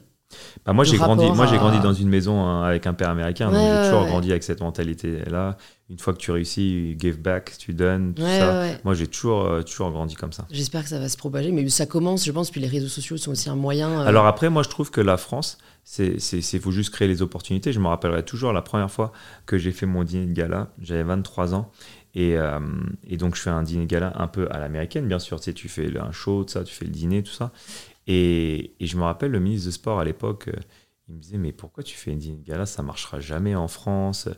Bah, 0.65 0.73
moi, 0.73 0.83
j'ai 0.83 0.97
grandi, 0.97 1.25
moi, 1.31 1.45
j'ai 1.45 1.57
grandi 1.57 1.79
dans 1.79 1.93
une 1.93 2.09
maison 2.09 2.43
hein, 2.43 2.63
avec 2.63 2.88
un 2.88 2.93
père 2.93 3.09
américain, 3.09 3.51
donc 3.51 3.59
j'ai 3.59 3.83
toujours 3.89 4.03
ouais. 4.03 4.09
grandi 4.09 4.31
avec 4.31 4.43
cette 4.43 4.61
mentalité-là. 4.61 5.57
Une 5.89 5.99
fois 5.99 6.13
que 6.13 6.17
tu 6.17 6.31
réussis, 6.31 6.95
give 6.99 7.19
back, 7.19 7.53
tu 7.59 7.73
donnes, 7.73 8.15
tout 8.15 8.23
ça. 8.23 8.65
Moi, 8.83 8.95
j'ai 8.95 9.05
toujours, 9.05 9.45
euh, 9.45 9.61
toujours 9.61 9.91
grandi 9.91 10.15
comme 10.15 10.33
ça. 10.33 10.47
J'espère 10.49 10.81
que 10.83 10.89
ça 10.89 10.97
va 10.99 11.07
se 11.09 11.17
propager, 11.17 11.51
mais 11.51 11.67
ça 11.69 11.86
commence, 11.86 12.25
je 12.25 12.31
pense, 12.31 12.49
puis 12.49 12.59
les 12.59 12.67
réseaux 12.67 12.88
sociaux 12.88 13.17
sont 13.17 13.31
aussi 13.31 13.49
un 13.49 13.55
moyen. 13.55 13.89
euh, 14.01 14.07
Alors 14.07 14.25
après, 14.25 14.49
moi, 14.49 14.63
je 14.63 14.69
trouve 14.69 14.89
que 14.89 15.01
la 15.01 15.17
France, 15.17 15.59
c'est, 15.83 16.19
c'est, 16.19 16.59
faut 16.59 16.71
juste 16.71 16.89
créer 16.89 17.07
les 17.07 17.21
opportunités. 17.21 17.71
Je 17.71 17.79
me 17.79 17.88
rappellerai 17.88 18.23
toujours 18.23 18.51
la 18.51 18.63
première 18.63 18.89
fois 18.89 19.11
que 19.45 19.59
j'ai 19.59 19.71
fait 19.71 19.86
mon 19.86 20.03
dîner 20.03 20.25
de 20.25 20.33
gala. 20.33 20.69
J'avais 20.81 21.03
23 21.03 21.53
ans. 21.53 21.69
Et, 22.15 22.38
euh, 22.38 22.59
et 23.07 23.17
donc, 23.17 23.36
je 23.36 23.41
fais 23.41 23.49
un 23.51 23.61
dîner 23.61 23.86
de 23.86 23.89
gala 23.91 24.13
un 24.15 24.27
peu 24.27 24.47
à 24.49 24.57
l'américaine, 24.57 25.07
bien 25.07 25.19
sûr. 25.19 25.38
Tu 25.39 25.45
sais, 25.45 25.53
tu 25.53 25.69
fais 25.69 25.91
un 25.99 26.11
show, 26.11 26.43
tout 26.45 26.53
ça, 26.53 26.63
tu 26.63 26.73
fais 26.73 26.86
le 26.86 26.91
dîner, 26.91 27.21
tout 27.21 27.33
ça. 27.33 27.51
Et, 28.08 28.76
je 28.80 28.97
me 28.97 29.03
rappelle, 29.03 29.32
le 29.32 29.39
ministre 29.39 29.68
de 29.68 29.72
Sport 29.72 29.99
à 29.99 30.06
l'époque, 30.06 30.47
euh, 30.47 30.60
il 31.08 31.16
me 31.16 31.20
disait, 31.20 31.38
mais 31.38 31.51
pourquoi 31.51 31.84
tu 31.84 31.95
fais 31.97 32.12
un 32.12 32.16
dîner 32.16 32.38
de 32.38 32.43
gala? 32.43 32.66
Ça 32.66 32.84
marchera 32.84 33.20
jamais 33.20 33.56
en 33.56 33.68
France. 33.68 34.30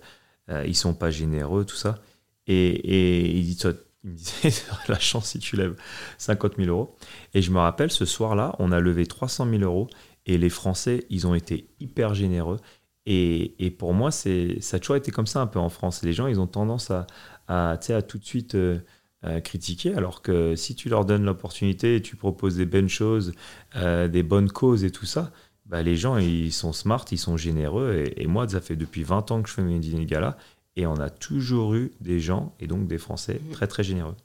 Euh, 0.50 0.64
ils 0.66 0.76
sont 0.76 0.94
pas 0.94 1.12
généreux, 1.12 1.66
tout 1.66 1.76
ça. 1.76 2.00
Et, 2.48 3.38
il, 3.38 3.44
dit, 3.46 3.58
toi, 3.58 3.74
il 4.04 4.12
me 4.12 4.16
disait, 4.16 4.54
la 4.88 5.00
chance 5.00 5.32
si 5.32 5.40
tu 5.40 5.56
lèves 5.56 5.76
50 6.18 6.58
000 6.58 6.70
euros. 6.70 6.96
Et 7.34 7.42
je 7.42 7.52
me 7.52 7.60
rappelle, 7.60 7.92
ce 7.92 8.06
soir-là, 8.06 8.56
on 8.60 8.72
a 8.72 8.80
levé 8.80 9.06
300 9.06 9.50
000 9.50 9.64
euros 9.64 9.90
et 10.26 10.38
les 10.38 10.50
Français, 10.50 11.06
ils 11.10 11.26
ont 11.26 11.36
été 11.36 11.70
hyper 11.80 12.14
généreux. 12.14 12.60
Et, 13.06 13.74
pour 13.80 13.94
moi, 13.94 14.12
ça 14.12 14.30
a 14.30 14.80
toujours 14.80 14.98
été 14.98 15.12
comme 15.12 15.28
ça 15.28 15.40
un 15.40 15.48
peu 15.48 15.60
en 15.60 15.70
France. 15.70 16.04
Les 16.04 16.12
gens, 16.12 16.28
ils 16.28 16.42
ont 16.42 16.48
tendance 16.48 16.92
à, 16.92 17.08
à, 17.48 17.72
à 17.72 18.02
tout 18.02 18.18
de 18.18 18.26
suite 18.26 18.56
euh, 18.56 18.80
euh, 19.26 19.40
critiquer, 19.40 19.96
alors 19.96 20.22
que 20.22 20.56
si 20.56 20.76
tu 20.76 20.90
leur 20.90 21.04
donnes 21.04 21.24
l'opportunité 21.24 21.96
et 21.96 22.02
tu 22.02 22.16
proposes 22.16 22.56
des 22.56 22.68
bonnes 22.68 22.90
choses, 22.90 23.34
euh, 23.76 24.08
des 24.08 24.22
bonnes 24.22 24.52
causes 24.52 24.84
et 24.84 24.92
tout 24.92 25.08
ça, 25.08 25.32
bah, 25.66 25.82
les 25.82 25.98
gens, 25.98 26.18
ils 26.18 26.54
sont 26.54 26.72
smart, 26.72 27.04
ils 27.12 27.18
sont 27.18 27.36
généreux. 27.36 28.06
Et, 28.06 28.24
et 28.24 28.28
moi, 28.28 28.48
ça 28.48 28.62
fait 28.62 28.76
depuis 28.76 29.04
20 29.04 29.32
ans 29.32 29.42
que 29.42 29.50
je 29.50 29.56
fais 29.56 29.64
mes 29.64 29.80
dîners 29.80 30.06
gala. 30.06 30.38
Et 30.76 30.86
on 30.86 30.98
a 30.98 31.10
toujours 31.10 31.74
eu 31.74 31.92
des 32.00 32.20
gens, 32.20 32.54
et 32.60 32.68
donc 32.68 32.88
des 32.88 33.00
Français, 33.00 33.42
très 33.52 33.66
très 33.66 33.84
généreux. 33.84 34.16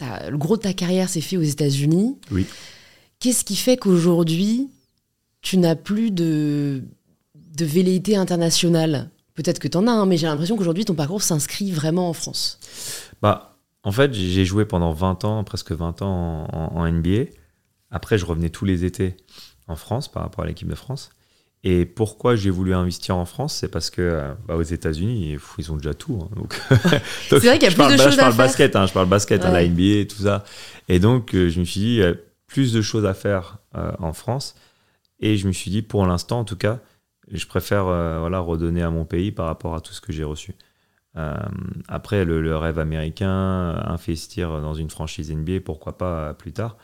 le 0.00 0.36
gros 0.38 0.56
de 0.56 0.62
ta 0.62 0.72
carrière 0.72 1.10
s'est 1.10 1.20
fait 1.20 1.36
aux 1.36 1.42
États-Unis. 1.42 2.16
Oui. 2.30 2.46
Qu'est-ce 3.18 3.44
qui 3.44 3.56
fait 3.56 3.76
qu'aujourd'hui, 3.76 4.70
tu 5.42 5.58
n'as 5.58 5.76
plus 5.76 6.10
de, 6.10 6.82
de 7.34 7.64
velléité 7.66 8.16
internationale? 8.16 9.10
Peut-être 9.34 9.58
que 9.58 9.68
t'en 9.68 9.86
as, 9.86 9.92
hein, 9.92 10.06
mais 10.06 10.16
j'ai 10.16 10.26
l'impression 10.26 10.56
qu'aujourd'hui, 10.56 10.86
ton 10.86 10.94
parcours 10.94 11.20
s'inscrit 11.22 11.70
vraiment 11.70 12.08
en 12.08 12.14
France. 12.14 12.58
Bah, 13.20 13.49
en 13.82 13.92
fait, 13.92 14.12
j'ai 14.12 14.44
joué 14.44 14.64
pendant 14.64 14.92
20 14.92 15.24
ans, 15.24 15.44
presque 15.44 15.72
20 15.72 16.02
ans 16.02 16.46
en, 16.52 16.90
NBA. 16.90 17.30
Après, 17.90 18.18
je 18.18 18.26
revenais 18.26 18.50
tous 18.50 18.64
les 18.64 18.84
étés 18.84 19.16
en 19.68 19.76
France 19.76 20.10
par 20.10 20.22
rapport 20.22 20.44
à 20.44 20.46
l'équipe 20.46 20.68
de 20.68 20.74
France. 20.74 21.10
Et 21.62 21.84
pourquoi 21.84 22.36
j'ai 22.36 22.48
voulu 22.48 22.74
investir 22.74 23.16
en 23.16 23.26
France 23.26 23.54
C'est 23.54 23.68
parce 23.68 23.90
que 23.90 24.00
euh, 24.00 24.32
bah, 24.46 24.56
aux 24.56 24.62
États-Unis, 24.62 25.36
ils 25.58 25.72
ont 25.72 25.76
déjà 25.76 25.92
tout. 25.92 26.18
hein. 26.22 26.34
donc, 26.34 26.58
C'est 27.28 27.38
vrai 27.38 27.58
qu'il 27.58 27.64
y 27.64 27.66
a 27.66 27.68
plus 27.68 27.76
parle, 27.76 27.92
de 27.92 27.98
bah, 27.98 28.04
choses 28.04 28.12
je 28.14 28.18
parle 28.18 28.32
à 28.32 28.36
faire. 28.36 28.46
basket, 28.46 28.76
hein, 28.76 28.86
je 28.86 28.92
parle 28.92 29.08
basket, 29.08 29.44
hein, 29.44 29.52
la 29.52 29.66
NBA 29.66 29.82
et 29.82 30.06
tout 30.06 30.22
ça. 30.22 30.44
Et 30.88 30.98
donc, 30.98 31.34
euh, 31.34 31.50
je 31.50 31.60
me 31.60 31.64
suis 31.64 31.80
dit, 31.80 31.86
il 31.86 31.96
y 31.96 32.04
a 32.04 32.14
plus 32.46 32.72
de 32.72 32.80
choses 32.80 33.04
à 33.04 33.14
faire 33.14 33.58
euh, 33.76 33.92
en 33.98 34.12
France. 34.12 34.54
Et 35.20 35.36
je 35.36 35.46
me 35.46 35.52
suis 35.52 35.70
dit, 35.70 35.82
pour 35.82 36.06
l'instant, 36.06 36.40
en 36.40 36.44
tout 36.44 36.56
cas, 36.56 36.80
je 37.30 37.46
préfère 37.46 37.86
euh, 37.86 38.18
voilà, 38.20 38.40
redonner 38.40 38.82
à 38.82 38.90
mon 38.90 39.04
pays 39.04 39.32
par 39.32 39.46
rapport 39.46 39.74
à 39.74 39.80
tout 39.80 39.92
ce 39.92 40.00
que 40.00 40.12
j'ai 40.12 40.24
reçu. 40.24 40.54
Euh, 41.16 41.34
après, 41.88 42.24
le, 42.24 42.40
le 42.40 42.56
rêve 42.56 42.78
américain, 42.78 43.30
euh, 43.30 43.80
investir 43.84 44.60
dans 44.60 44.74
une 44.74 44.90
franchise 44.90 45.32
NBA, 45.32 45.60
pourquoi 45.64 45.98
pas 45.98 46.28
euh, 46.28 46.32
plus 46.32 46.52
tard. 46.52 46.76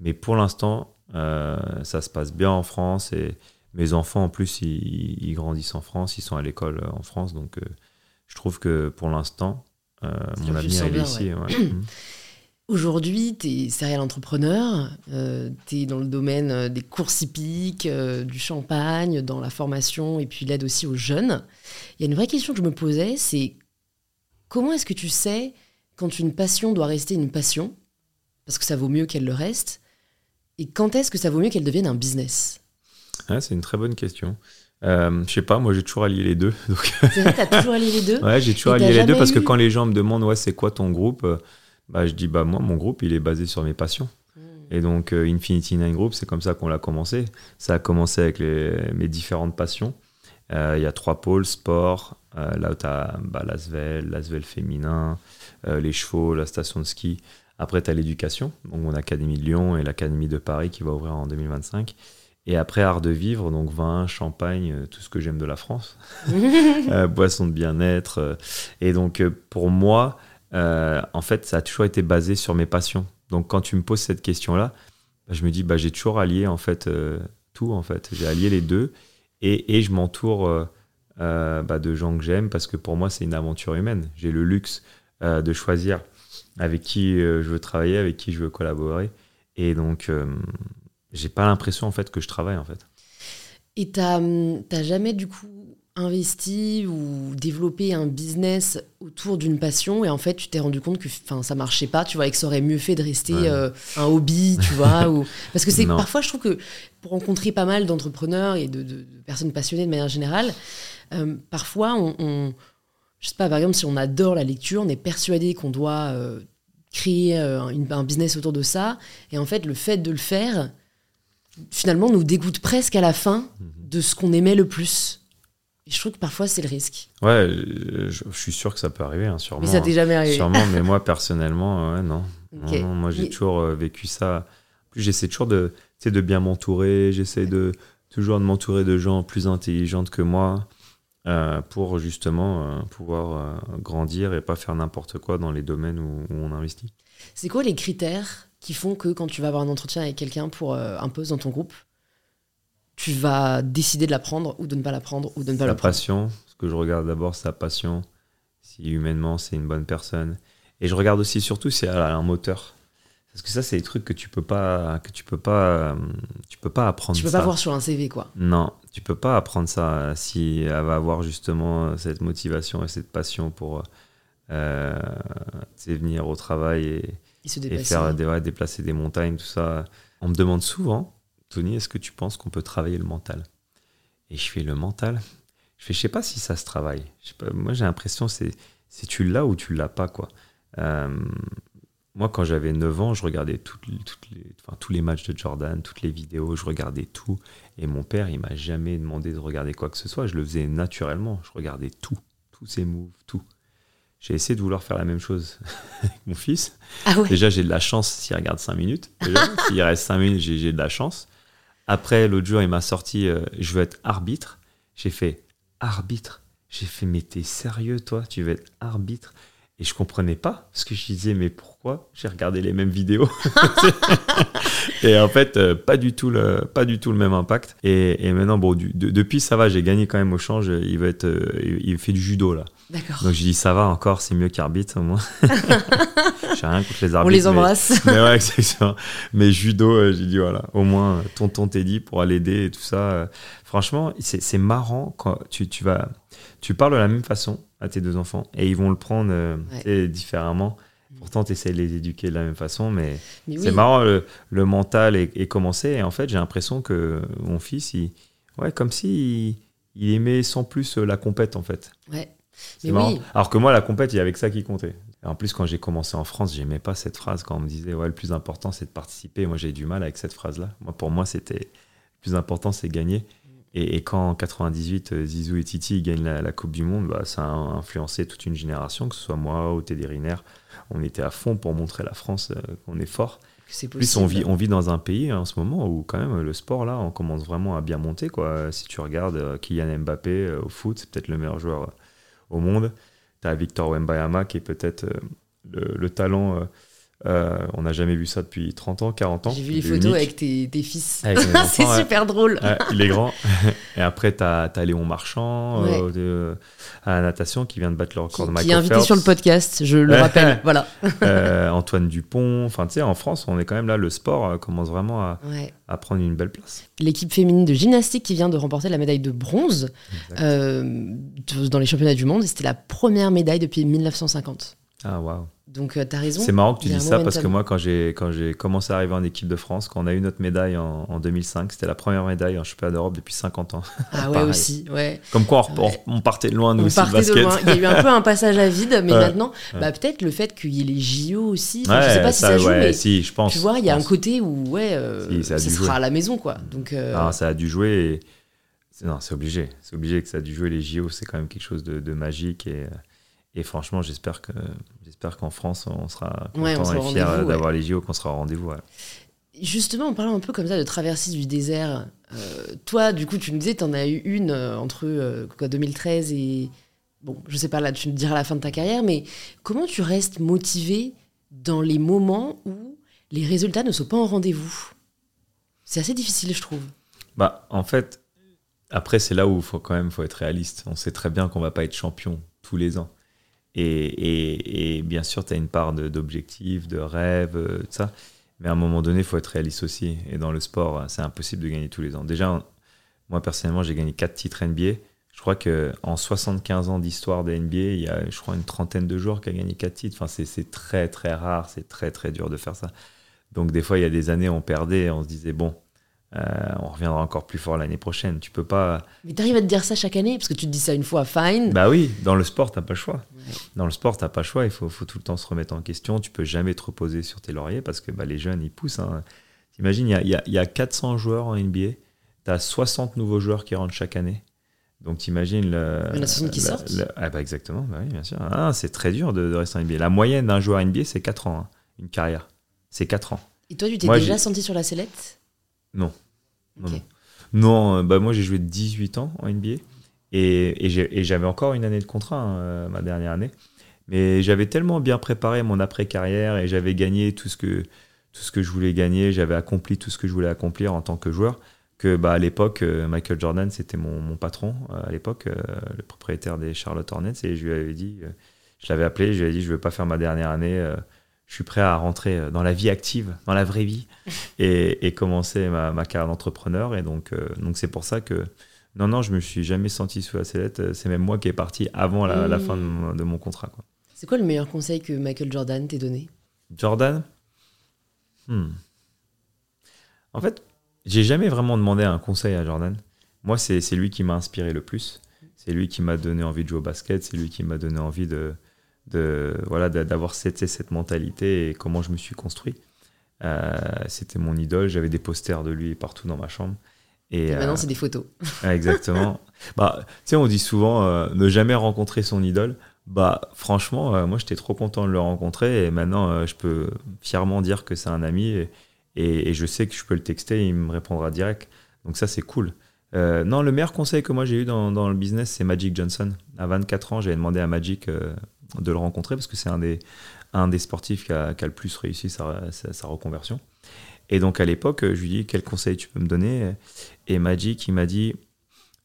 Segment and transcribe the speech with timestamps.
[0.00, 3.36] Mais pour l'instant, euh, ça se passe bien en France et
[3.74, 7.02] mes enfants, en plus, ils, ils grandissent en France, ils sont à l'école euh, en
[7.02, 7.34] France.
[7.34, 7.62] Donc, euh,
[8.28, 9.64] je trouve que pour l'instant,
[10.04, 10.10] euh,
[10.46, 11.32] mon avenir est ici.
[11.34, 11.58] ouais.
[11.58, 11.82] Mhm.
[12.68, 14.88] Aujourd'hui, tu es serial entrepreneur,
[15.66, 20.20] tu es dans le domaine euh, des courses hippiques, euh, du champagne, dans la formation
[20.20, 21.42] et puis l'aide aussi aux jeunes.
[21.98, 23.56] Il y a une vraie question que je me posais, c'est
[24.52, 25.54] comment est-ce que tu sais
[25.96, 27.74] quand une passion doit rester une passion,
[28.44, 29.80] parce que ça vaut mieux qu'elle le reste,
[30.58, 32.60] et quand est-ce que ça vaut mieux qu'elle devienne un business?
[33.30, 34.36] Ouais, c'est une très bonne question.
[34.84, 36.52] Euh, je sais pas, moi j'ai toujours allié les deux.
[36.68, 38.92] Donc, C'est vrai que tu as toujours allié les deux ouais, j'ai toujours t'as allié
[38.98, 41.38] les deux parce que quand les gens me demandent ouais, c'est quoi ton groupe, euh,
[41.88, 44.08] bah, je dis bah moi mon groupe il est basé sur mes passions.
[44.70, 47.24] Et donc euh, Infinity Nine Group, c'est comme ça qu'on l'a commencé.
[47.58, 49.94] Ça a commencé avec les- mes différentes passions.
[50.52, 54.42] Euh, Il y a trois pôles, sport, euh, là où tu as bah, l'Asvel, l'Asvel
[54.42, 55.18] féminin,
[55.66, 57.18] euh, les chevaux, la station de ski.
[57.58, 60.92] Après, tu as l'éducation, donc mon Académie de Lyon et l'Académie de Paris qui va
[60.92, 61.94] ouvrir en 2025.
[62.46, 65.56] Et après, art de vivre, donc vin, champagne, euh, tout ce que j'aime de la
[65.56, 65.96] France,
[66.32, 68.18] euh, boisson de bien-être.
[68.18, 68.34] euh.
[68.80, 70.18] et donc, pour moi,
[70.52, 73.06] en fait, ça a toujours été basé sur mes passions.
[73.30, 74.74] Donc, quand tu me poses cette question-là,
[75.26, 76.90] bah, je me dis, bah, j'ai toujours allié en fait
[77.54, 77.72] tout.
[77.72, 78.92] En fait, j'ai allié les deux.
[79.40, 80.68] Et, et je m'entoure
[81.20, 84.08] euh, bah, de gens que j'aime parce que pour moi, c'est une aventure humaine.
[84.16, 84.82] J'ai le luxe
[85.22, 86.00] euh, de choisir
[86.58, 89.10] avec qui euh, je veux travailler, avec qui je veux collaborer.
[89.56, 90.10] Et donc,
[91.12, 92.86] j'ai pas l'impression en fait que je travaille en fait.
[93.76, 95.46] Et t'as hum, t'as jamais du coup
[95.94, 100.96] investi ou développé un business autour d'une passion et en fait tu t'es rendu compte
[100.96, 103.34] que enfin ça marchait pas tu vois et que ça aurait mieux fait de rester
[103.34, 103.48] Ouais.
[103.50, 106.56] euh, un hobby tu vois ou parce que c'est parfois je trouve que
[107.02, 110.54] pour rencontrer pas mal d'entrepreneurs et de, de- de personnes passionnées de manière générale
[111.12, 112.54] euh, parfois on, on-
[113.20, 116.10] je sais pas par exemple si on adore la lecture on est persuadé qu'on doit
[116.12, 116.40] euh,
[116.92, 118.98] créer euh, une- un business autour de ça
[119.30, 120.70] et en fait le fait de le faire
[121.70, 123.72] finalement nous dégoûte presque à la fin Mhm.
[123.90, 125.20] de ce qu'on aimait le plus.
[125.86, 127.10] Et je trouve que parfois c'est le risque.
[127.22, 129.62] Ouais, je, je suis sûr que ça peut arriver, hein, sûrement.
[129.62, 130.34] Mais ça t'est jamais arrivé.
[130.36, 132.22] Sûrement, mais moi personnellement, ouais, non.
[132.54, 132.72] Ok.
[132.72, 134.46] Non, non, moi j'ai Mais- toujours vécu ça.
[134.94, 135.72] J'essaie toujours de,
[136.04, 137.12] de bien m'entourer.
[137.12, 137.72] J'essaie de
[138.10, 140.68] toujours de m'entourer de gens plus intelligents que moi
[141.28, 146.00] euh, pour justement euh, pouvoir euh, grandir et pas faire n'importe quoi dans les domaines
[146.00, 146.92] où, où on investit.
[147.34, 150.48] C'est quoi les critères qui font que quand tu vas avoir un entretien avec quelqu'un
[150.48, 151.72] pour un poste dans ton groupe,
[152.96, 155.56] tu vas décider de la prendre ou de ne pas la prendre ou de ne
[155.56, 155.82] pas la prendre?
[155.82, 158.02] passion, ce que je regarde d'abord, sa passion.
[158.60, 160.38] Si humainement c'est une bonne personne.
[160.80, 162.74] Et je regarde aussi surtout si elle a un moteur.
[163.32, 165.96] Parce que ça, c'est des trucs que tu peux pas, que tu peux pas, euh,
[166.48, 167.16] tu peux pas apprendre.
[167.16, 167.38] Tu peux ça.
[167.38, 168.30] pas voir sur un CV quoi.
[168.36, 172.88] Non, tu peux pas apprendre ça si elle va avoir justement euh, cette motivation et
[172.88, 173.84] cette passion pour
[174.50, 174.98] euh,
[175.86, 177.14] venir au travail et,
[177.44, 179.86] et faire des, ouais, déplacer des montagnes, tout ça.
[180.20, 181.18] On me demande souvent,
[181.48, 183.44] Tony, est-ce que tu penses qu'on peut travailler le mental?
[184.28, 185.20] Et je fais le mental?
[185.78, 187.04] Je fais, je sais pas si ça se travaille.
[187.22, 188.50] Je sais pas, moi, j'ai l'impression c'est
[188.90, 190.28] c'est tu l'as ou tu l'as pas quoi.
[190.76, 191.08] Euh,
[192.14, 195.24] moi, quand j'avais 9 ans, je regardais toutes les- toutes les, enfin, tous les matchs
[195.28, 197.38] de Jordan, toutes les vidéos, je regardais tout.
[197.78, 200.26] Et mon père, il m'a jamais demandé de regarder quoi que ce soit.
[200.26, 201.40] Je le faisais naturellement.
[201.42, 202.18] Je regardais tout,
[202.50, 203.42] tous ses moves, tout.
[204.20, 205.58] J'ai essayé de vouloir faire la même chose
[206.02, 206.78] avec mon fils.
[207.06, 207.28] Ah ouais.
[207.28, 209.10] Déjà, j'ai de la chance s'il regarde 5 minutes.
[209.68, 211.28] S'il reste 5 minutes, j'ai j'ai de la chance.
[211.86, 214.58] Après, l'autre jour, il m'a sorti euh, Je veux être arbitre.
[214.94, 215.42] J'ai fait
[215.80, 218.22] Arbitre J'ai fait Mais t'es sérieux, toi?
[218.28, 219.34] Tu veux être arbitre?
[219.82, 220.68] Et je comprenais pas.
[220.72, 223.28] Parce que je disais Mais pourquoi J'ai regardé les mêmes vidéos.
[225.02, 227.76] et en fait, euh, pas, du tout le, pas du tout le même impact.
[227.82, 229.68] Et, et maintenant, bon, du- de- depuis, ça va.
[229.68, 230.68] J'ai gagné quand même au change.
[230.68, 232.64] Il, va être, euh, il fait du judo, là.
[232.92, 233.22] D'accord.
[233.22, 235.20] Donc, je dis Ça va encore, c'est mieux qu'arbitre, au moins.
[235.42, 237.26] J'ai rien contre les arbitres.
[237.26, 238.02] On les embrasse.
[238.06, 238.94] mais ouais, exactement.
[239.32, 242.80] Mais judo, euh, j'ai dit voilà, au moins euh, tonton Teddy pourra l'aider et tout
[242.80, 242.96] ça.
[242.96, 243.26] euh.
[243.64, 246.08] franchement, c'est marrant quand tu, tu vas,
[246.60, 249.32] tu parles de la même façon à tes deux enfants et ils vont le prendre
[249.86, 250.08] Ouais.
[250.08, 250.76] différemment.
[251.18, 253.16] Pourtant, tu essaies de les éduquer de la même façon, mais
[253.46, 253.62] Mais oui.
[253.62, 255.90] c'est marrant, le, le mental est, est commencé.
[255.90, 258.10] Et en fait, j'ai l'impression que mon fils, il,
[258.58, 259.56] ouais, comme si
[259.94, 261.92] il, il aimait sans plus la compète, en fait.
[262.10, 262.28] Ouais.
[262.84, 263.20] Mais oui.
[263.34, 264.96] Alors que moi, la compète, il y avait que ça qui comptait.
[265.22, 267.42] Et en plus, quand j'ai commencé en France, j'aimais pas cette phrase.
[267.42, 269.46] Quand on me disait, ouais, le plus important, c'est de participer.
[269.46, 270.70] Moi, j'ai du mal avec cette phrase-là.
[270.80, 273.24] Moi, pour moi, c'était le plus important, c'est gagner.
[273.74, 277.08] Et, et quand en 98, euh, Zizou et Titi gagnent la, la Coupe du Monde,
[277.08, 280.34] bah, ça a influencé toute une génération, que ce soit moi ou Teddy Riner.
[280.90, 283.40] On était à fond pour montrer à la France euh, qu'on est fort.
[283.68, 286.18] C'est plus, on vit, on vit dans un pays hein, en ce moment où quand
[286.18, 288.70] même le sport là, on commence vraiment à bien monter quoi.
[288.70, 291.90] Si tu regardes euh, Kylian Mbappé au foot, c'est peut-être le meilleur joueur
[292.52, 292.92] au monde.
[293.42, 295.20] Tu as Victor Wembanyama qui est peut-être euh,
[295.70, 296.68] le, le talent.
[297.26, 299.50] Euh, euh, on n'a jamais vu ça depuis 30 ans, 40 ans.
[299.50, 300.16] J'ai vu les photos unique.
[300.16, 301.22] avec tes, tes fils.
[301.66, 301.98] C'est ouais.
[301.98, 302.58] super drôle.
[302.62, 303.32] Ouais, il est grand.
[303.96, 306.00] Et après, tu as, Léon Marchand Ouais.
[306.02, 306.56] euh, de-
[307.04, 309.06] à la natation qui vient de battre le record de Michael qui est invité Phelps.
[309.06, 310.60] sur le podcast, je le rappelle.
[310.64, 310.86] Voilà.
[311.22, 312.64] Euh, Antoine Dupont.
[312.64, 315.22] Enfin, tu sais, en France, on est quand même là, le sport euh, commence vraiment
[315.22, 315.40] à,
[315.88, 316.84] à prendre une belle place.
[316.98, 319.90] L'équipe féminine de gymnastique qui vient de remporter la médaille de bronze
[320.40, 321.14] euh,
[321.70, 322.42] dans les championnats du monde.
[322.42, 324.76] C'était la première médaille depuis 1950.
[325.04, 325.46] Ah, waouh.
[325.68, 326.42] Donc, tu as raison.
[326.44, 328.96] C'est marrant que tu dis ça parce que moi, quand j'ai quand j'ai commencé à
[328.96, 331.86] arriver en équipe de France, quand on a eu notre médaille en, en 2005, c'était
[331.86, 333.82] la première médaille en championnat d'Europe depuis 50 ans.
[334.12, 334.84] Ah ouais, aussi.
[334.90, 335.20] Ouais.
[335.32, 336.02] Comme quoi, on, Ouais.
[336.06, 337.56] on partait de loin nous On aussi partait de loin.
[337.62, 339.18] Il y a eu un peu un passage à vide, mais Ouais.
[339.20, 341.84] maintenant, bah, peut-être le fait qu'il y ait les JO aussi.
[341.86, 343.52] Enfin, je sais pas si ça joue, mais si, je pense.
[343.52, 345.94] tu vois, il y a un côté où, ouais, euh, Si, ça ça, sera jouer.
[345.94, 346.58] à la maison, quoi.
[346.70, 348.20] Donc, euh, Ah, ça a dû jouer.
[349.00, 349.06] Et...
[349.06, 349.70] Non, c'est obligé.
[349.80, 350.68] C'est obligé que ça a dû jouer.
[350.68, 352.66] Les JO, c'est quand même quelque chose de, de magique.
[352.66, 352.88] Et, euh,
[353.54, 354.52] et franchement, j'espère que
[355.04, 358.30] j'espère qu'en France, on sera content Ouais, sera et fier d'avoir les JO, qu'on sera
[358.30, 358.70] au rendez-vous.
[358.70, 358.78] ouais.
[359.60, 363.36] Justement, en parlant un peu comme ça de traversée du désert, euh, toi, du coup,
[363.36, 366.70] tu me disais, tu en as eu une euh, entre euh, quoi, 2013 et.
[367.22, 369.22] Bon, je sais pas, là, tu me diras la fin de ta carrière, mais
[369.62, 371.14] comment tu restes motivé
[371.52, 372.96] dans les moments où
[373.30, 374.90] les résultats ne sont pas en rendez-vous?
[375.84, 376.82] C'est assez difficile, je trouve.
[377.36, 378.24] Bah, en fait,
[378.90, 380.82] après, c'est là où il faut quand même faut être réaliste.
[380.86, 383.08] On sait très bien qu'on va pas être champion tous les ans.
[383.74, 388.12] Et, bien sûr, tu as une part d'objectifs, de, rêves, euh, tout ça.
[388.60, 390.18] Mais à un moment donné, il faut être réaliste aussi.
[390.30, 392.24] Et dans le sport, c'est impossible de gagner tous les ans.
[392.24, 392.64] Déjà,
[393.28, 394.98] moi, personnellement, j'ai gagné 4 titres NBA.
[395.34, 399.06] Je crois qu'en 75 ans d'histoire des NBA, il y a, je crois, une trentaine
[399.08, 400.16] de joueurs qui ont gagné 4 titres.
[400.20, 401.68] Enfin, c'est très, très rare.
[401.68, 402.88] C'est très, très dur de faire ça.
[403.52, 405.10] Donc, des fois, il y a des années, on perdait.
[405.10, 405.74] On se disait, bon,
[406.34, 406.40] euh,
[406.80, 408.40] on reviendra encore plus fort l'année prochaine.
[408.40, 409.06] Tu peux pas.
[409.24, 411.02] Mais t'arrives à te dire ça chaque année Parce que tu te dis ça une
[411.02, 411.72] fois, fine.
[411.72, 413.22] Bah oui, dans le sport, t'as pas le choix.
[413.76, 414.64] Dans le sport, t'as pas le choix.
[414.64, 416.18] Il faut, faut, tout le temps se remettre en question.
[416.18, 418.98] Tu peux jamais te reposer sur tes lauriers parce que bah, les jeunes, ils poussent.
[418.98, 419.22] Hein.
[419.72, 421.92] T'imagines, il y a, y a, 400 joueurs en NBA.
[422.44, 424.42] T'as 60 nouveaux joueurs qui rentrent chaque année.
[425.02, 426.02] Donc t'imagines le.
[426.12, 428.38] Il y en a 60 qui sortent Ah bah exactement, bah oui, bien sûr.
[428.40, 429.98] Ah, c'est très dur de, rester en NBA.
[429.98, 431.68] La moyenne d'un joueur NBA, c'est 4 ans, hein,
[431.98, 432.48] une carrière.
[432.90, 433.40] C'est 4 ans.
[433.70, 435.40] Et toi, tu t'es déjà senti sur la sellette?
[435.94, 436.12] Non.
[436.76, 437.02] Non,
[437.52, 437.96] non.
[437.98, 439.80] Euh, bah moi j'ai joué 18 ans en NBA
[440.32, 443.50] et, et j'avais encore une année de contrat, hein, euh, ma dernière année.
[444.08, 447.82] Mais j'avais tellement bien préparé mon après-carrière et j'avais gagné tout ce, que,
[448.32, 451.02] tout ce que je voulais gagner, j'avais accompli tout ce que je voulais accomplir en
[451.02, 451.60] tant que joueur,
[451.98, 456.58] que bah, à l'époque, euh, Michael Jordan, c'était mon, mon, patron à l'époque, le propriétaire
[456.58, 458.20] des Charlotte Hornets, et je lui avais dit,
[458.78, 460.94] je l'avais appelé, je lui avais dit, je ne veux pas faire ma dernière année
[461.52, 464.06] je suis prêt à rentrer euh, dans la vie active, dans la vraie vie,
[464.58, 466.96] et, commencer ma, carrière d'entrepreneur.
[466.96, 468.46] Et donc, euh, donc c'est pour ça que
[468.96, 470.94] non, non, je me suis jamais senti sous la sellette.
[470.94, 473.70] C'est même moi qui est parti avant la, fin de mon, contrat.
[474.14, 476.30] C'est quoi le meilleur conseil que Michael Jordan t'ait donné?
[476.74, 477.22] Jordan?
[478.48, 478.70] Hmm.
[480.32, 480.62] En fait,
[481.04, 482.96] j'ai jamais vraiment demandé un conseil à Jordan.
[483.42, 485.20] Moi, c'est lui qui m'a inspiré le plus.
[485.56, 487.22] C'est lui qui m'a donné envie de jouer au basket.
[487.22, 488.54] C'est lui qui m'a donné envie de,
[489.08, 492.74] de voilà d'avoir cette, cette mentalité et comment je me suis construit.
[493.44, 493.72] Euh,
[494.06, 496.74] c'était mon idole, j'avais des posters de lui partout dans ma chambre.
[497.30, 498.24] Et, maintenant, euh, c'est des photos.
[498.64, 499.40] exactement.
[499.76, 502.76] bah, tu sais, on dit souvent euh, ne jamais rencontrer son idole.
[503.06, 506.90] Bah, franchement, moi, j'étais trop content de le rencontrer et maintenant, je peux
[507.20, 508.68] fièrement dire que c'est un ami et,
[509.16, 511.68] et, je sais que je peux le texter et il me répondra direct.
[512.04, 512.74] Donc ça, c'est cool.
[513.12, 516.30] non, le meilleur conseil que moi j'ai eu dans, dans, le business, c'est Magic Johnson.
[516.58, 518.08] À 24 ans, j'avais demandé à Magic
[518.80, 519.98] de le rencontrer parce que c'est un des,
[520.52, 523.60] un des sportifs qui a, le plus réussi sa, sa, reconversion.
[524.30, 526.74] Et donc à l'époque, je lui dis quel conseil tu peux me donner?
[527.26, 528.34] Et Magic, il m'a dit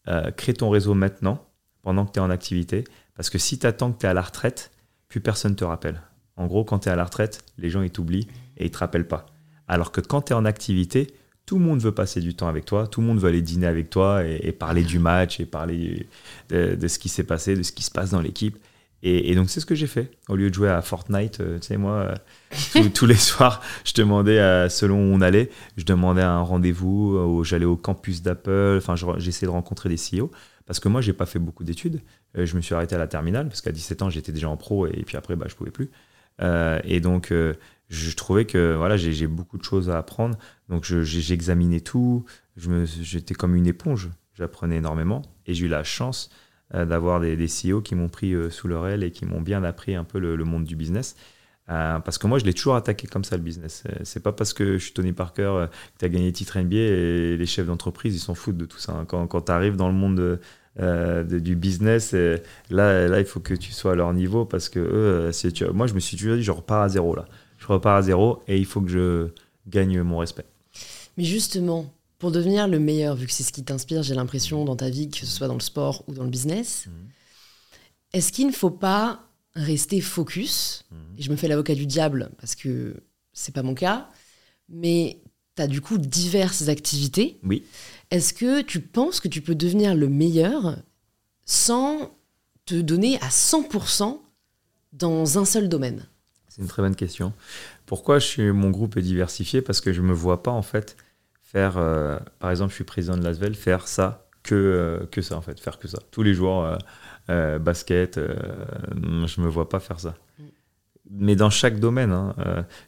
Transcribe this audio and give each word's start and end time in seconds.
euh, 0.07 0.32
crée 0.32 0.53
ton 0.53 0.70
réseau 0.70 0.93
maintenant, 0.93 1.45
pendant 1.82 2.05
que 2.05 2.11
tu 2.11 2.20
es 2.20 2.22
en 2.22 2.30
activité, 2.30 2.86
parce 3.15 3.30
que 3.30 3.38
si 3.38 3.59
tu 3.59 3.68
attends 3.68 3.91
que 3.91 3.99
tu 3.99 4.05
es 4.05 4.09
à 4.09 4.13
la 4.13 4.22
retraite, 4.22 4.72
plus 5.09 5.20
personne 5.20 5.55
te 5.55 5.63
rappelle. 5.63 6.01
En 6.38 6.47
gros, 6.47 6.63
quand 6.63 6.80
tu 6.80 6.89
es 6.89 6.91
à 6.91 6.95
la 6.95 7.03
retraite, 7.03 7.43
les 7.57 7.70
gens 7.70 7.82
ils 7.82 7.91
t'oublient 7.91 8.28
et 8.57 8.65
ils 8.65 8.72
te 8.72 8.78
rappellent 8.78 9.07
pas. 9.07 9.26
Alors 9.68 9.91
que 9.91 10.01
quand 10.01 10.24
tu 10.24 10.34
es 10.34 10.36
en 10.36 10.45
activité, 10.45 11.07
tout 11.45 11.57
le 11.57 11.65
monde 11.65 11.80
veut 11.80 11.93
passer 11.93 12.22
du 12.22 12.36
temps 12.36 12.47
avec 12.47 12.65
toi, 12.65 12.88
tout 12.88 13.01
le 13.01 13.07
monde 13.07 13.20
veut 13.20 13.30
aller 13.30 13.41
dîner 13.41 13.68
avec 13.68 13.89
toi 13.89 14.24
et, 14.26 14.51
parler 14.51 14.84
du 14.84 14.99
match 14.99 15.39
et 15.39 15.45
parler 15.45 16.07
de 16.49 16.88
ce 16.88 16.99
qui 16.99 17.09
s'est 17.09 17.24
passé, 17.24 17.55
de 17.55 17.63
ce 17.63 17.72
qui 17.72 17.84
se 17.84 17.91
passe 17.91 18.11
dans 18.11 18.22
l'équipe. 18.22 18.57
Et, 19.04 19.36
donc 19.36 19.50
c'est 19.50 19.60
ce 19.60 19.66
que 19.66 19.76
j'ai 19.76 19.88
fait. 19.88 20.12
Au 20.28 20.36
lieu 20.36 20.50
de 20.50 20.56
jouer 20.56 20.70
à 20.70 20.82
Fortnite, 20.82 21.39
euh, 21.39 21.60
tu 21.60 21.68
sais, 21.68 21.78
moi, 21.78 22.18
euh, 22.76 22.89
tous, 22.93 23.06
les 23.06 23.16
soirs, 23.16 23.62
je 23.86 23.93
demandais, 23.93 24.39
à, 24.39 24.70
selon 24.70 24.98
où 24.98 25.16
on 25.16 25.22
allait, 25.22 25.50
je 25.78 25.86
demandais 25.86 26.24
un 26.24 26.41
rendez-vous, 26.41 27.16
euh, 27.16 27.43
j'allais 27.43 27.66
au 27.66 27.78
campus 27.78 28.24
d'Apple, 28.24 28.78
enfin 28.78 28.95
j'essayais 29.18 29.48
de 29.48 29.52
rencontrer 29.52 29.89
des 29.89 29.98
CEO. 29.98 30.32
Parce 30.66 30.80
que 30.80 30.89
moi, 30.89 31.00
j'ai 31.00 31.14
pas 31.14 31.26
fait 31.26 31.39
beaucoup 31.39 31.64
d'études. 31.64 32.02
je 32.36 32.56
me 32.58 32.62
suis 32.62 32.76
arrêté 32.76 32.93
à 32.95 32.98
la 32.98 33.08
terminale, 33.08 33.48
parce 33.48 33.62
qu'à 33.62 33.72
17 33.72 34.02
ans, 34.02 34.10
j'étais 34.10 34.34
déjà 34.34 34.50
en 34.50 34.58
pro, 34.58 34.86
et 34.86 35.04
puis 35.06 35.16
après, 35.16 35.38
bah, 35.38 35.45
je 35.48 35.56
pouvais 35.56 35.72
plus. 35.72 35.89
et 36.41 37.00
donc, 37.00 37.32
je 37.89 38.16
trouvais 38.16 38.43
que 38.43 38.76
voilà, 38.76 38.98
j'ai 38.98 39.28
beaucoup 39.28 39.58
de 39.58 39.64
choses 39.64 39.89
à 39.89 39.98
apprendre. 39.98 40.38
Donc 40.68 40.84
j'examinais 40.84 41.80
tout, 41.80 42.26
j'étais 42.58 43.34
comme 43.34 43.56
une 43.56 43.66
éponge, 43.66 44.10
j'apprenais 44.34 44.76
énormément, 44.76 45.22
et 45.45 45.54
j'ai 45.54 45.68
eu 45.68 45.70
la 45.70 45.86
chance 45.86 46.30
euh, 46.32 46.36
d'avoir 46.74 47.20
des, 47.20 47.36
des, 47.36 47.47
CEO 47.47 47.82
qui 47.82 47.95
m'ont 47.95 48.09
pris 48.09 48.34
euh, 48.34 48.49
sous 48.49 48.68
leur 48.68 48.88
aile 48.88 49.03
et 49.03 49.11
qui 49.11 49.26
m'ont 49.26 49.41
bien 49.41 49.63
appris 49.63 49.95
un 49.95 50.03
peu 50.03 50.20
le, 50.20 50.43
monde 50.43 50.65
du 50.65 50.76
business. 50.76 51.15
Euh, 51.70 51.99
parce 51.99 52.18
que 52.18 52.28
moi, 52.28 52.39
je 52.39 52.45
l'ai 52.45 52.53
toujours 52.53 52.76
attaqué 52.76 53.07
comme 53.07 53.24
ça, 53.24 53.36
le 53.36 53.43
business. 53.43 53.84
C'est 54.03 54.22
pas 54.22 54.32
parce 54.32 54.53
que 54.53 54.78
je 54.78 54.84
suis 54.84 54.93
Tony 54.93 55.11
Parker 55.11 55.68
que 55.93 55.99
tu 55.99 56.05
as 56.05 56.09
gagné 56.09 56.28
le 56.28 56.34
titre 56.34 56.59
NBA 56.59 56.76
et 56.76 57.38
les 57.38 57.45
chefs 57.45 57.68
d'entreprise, 57.68 58.15
ils 58.15 58.20
s'en 58.20 58.36
foutent 58.36 58.57
de 58.57 58.65
tout 58.65 58.80
ça. 58.80 58.93
Hein. 58.93 59.05
Quand, 59.05 59.28
quand 59.28 59.41
tu 59.41 59.51
arrives 59.51 59.76
dans 59.76 59.88
le 59.88 59.93
monde 59.93 60.39
du 61.41 61.55
business, 61.55 62.13
là, 62.13 63.07
là, 63.07 63.20
il 63.20 63.26
faut 63.26 63.39
que 63.39 63.53
tu 63.53 63.72
sois 63.72 63.93
à 63.93 63.95
leur 63.95 64.13
niveau 64.13 64.45
parce 64.45 64.70
que 64.70 64.80
eux, 64.80 65.72
moi, 65.74 65.88
je 65.88 65.93
me 65.93 65.99
suis 65.99 66.15
toujours 66.15 66.38
dit, 66.38 66.43
je 66.43 66.51
repars 66.51 66.84
à 66.84 66.89
zéro 66.89 67.15
là. 67.15 67.26
Je 67.57 67.68
repars 67.68 67.95
à 67.95 68.01
zéro 68.01 68.41
et 68.47 68.57
il 68.57 68.65
faut 68.65 68.82
que 68.82 68.89
je 68.89 69.28
gagne 69.68 70.01
mon 70.03 70.20
respect. 70.20 70.45
Mais 71.18 71.24
justement, 71.24 71.91
pour 72.20 72.32
devenir 72.32 72.68
le 72.68 72.80
meilleur, 72.80 73.15
vu 73.15 73.28
que 73.28 73.32
c'est 73.32 73.43
ce 73.43 73.51
qui 73.51 73.63
t'inspire, 73.63 74.03
j'ai 74.03 74.15
l'impression, 74.15 74.65
dans 74.65 74.76
ta 74.76 74.89
vie, 74.89 75.09
que 75.09 75.20
ce 75.20 75.26
soit 75.26 75.47
dans 75.47 75.53
le 75.53 75.59
sport 75.59 76.03
ou 76.07 76.13
dans 76.13 76.24
le 76.24 76.30
business, 76.30 76.88
mhm. 76.88 77.09
est-ce 78.13 78.32
qu'il 78.32 78.47
ne 78.47 78.51
faut 78.51 78.72
pas 78.72 79.24
rester 79.55 80.01
focus 80.01 80.86
mhm. 80.91 80.97
Et 81.18 81.22
je 81.22 81.32
me 81.32 81.36
fais 81.36 81.47
l'avocat 81.47 81.76
du 81.76 81.86
diable 81.86 82.32
parce 82.39 82.55
que 82.55 82.95
c'est 83.34 83.53
pas 83.53 83.63
mon 83.63 83.76
cas, 83.76 84.09
mais 84.70 85.22
tu 85.55 85.61
as 85.61 85.68
du 85.68 85.82
coup 85.82 85.97
diverses 85.97 86.70
activités. 86.70 87.39
Oui. 87.43 87.63
Est-ce 88.09 88.34
que 88.34 88.61
tu 88.61 88.80
penses 88.80 89.20
que 89.20 89.28
tu 89.28 89.41
peux 89.41 89.55
devenir 89.55 89.95
le 89.95 90.09
meilleur 90.09 90.78
sans 91.45 92.11
te 92.65 92.76
donner 92.76 93.20
à 93.22 93.30
100% 93.30 94.20
dans 94.93 95.38
un 95.38 95.45
seul 95.45 95.70
domaine? 95.70 96.05
C'est 96.47 96.61
une 96.61 96.68
très 96.68 96.82
bonne 96.82 96.95
question. 96.95 97.34
Pourquoi 97.86 98.18
je 98.18 98.26
suis, 98.26 98.51
mon 98.51 98.72
groupe 98.72 98.97
est 98.97 99.01
diversifié? 99.01 99.61
Parce 99.61 99.82
que 99.82 99.93
je 99.93 100.01
me 100.01 100.13
vois 100.13 100.41
pas 100.41 100.51
en 100.51 100.63
fait 100.63 100.97
faire, 101.48 101.78
euh, 101.78 102.18
par 102.39 102.52
exemple, 102.52 102.72
je 102.72 102.76
suis 102.76 102.84
président 102.84 103.16
de 103.16 103.24
l'ASVEL, 103.24 103.56
faire 103.56 103.88
ça 103.88 104.28
que, 104.43 104.54
euh, 104.54 105.06
que 105.08 105.22
ça, 105.22 105.38
en 105.38 105.41
fait, 105.41 105.60
faire 105.60 105.80
que 105.80 105.88
ça. 105.88 106.00
Tous 106.12 106.22
les 106.22 106.34
jours, 106.34 106.70
euh, 107.30 107.58
basket, 107.58 108.20
je 108.20 109.41
me 109.41 109.48
vois 109.48 109.70
pas 109.70 109.80
faire 109.80 110.00
ça. 110.00 110.16
Mais 111.10 111.38
dans 111.38 111.50
chaque 111.50 111.80
domaine, 111.80 112.12
hein, 112.12 112.36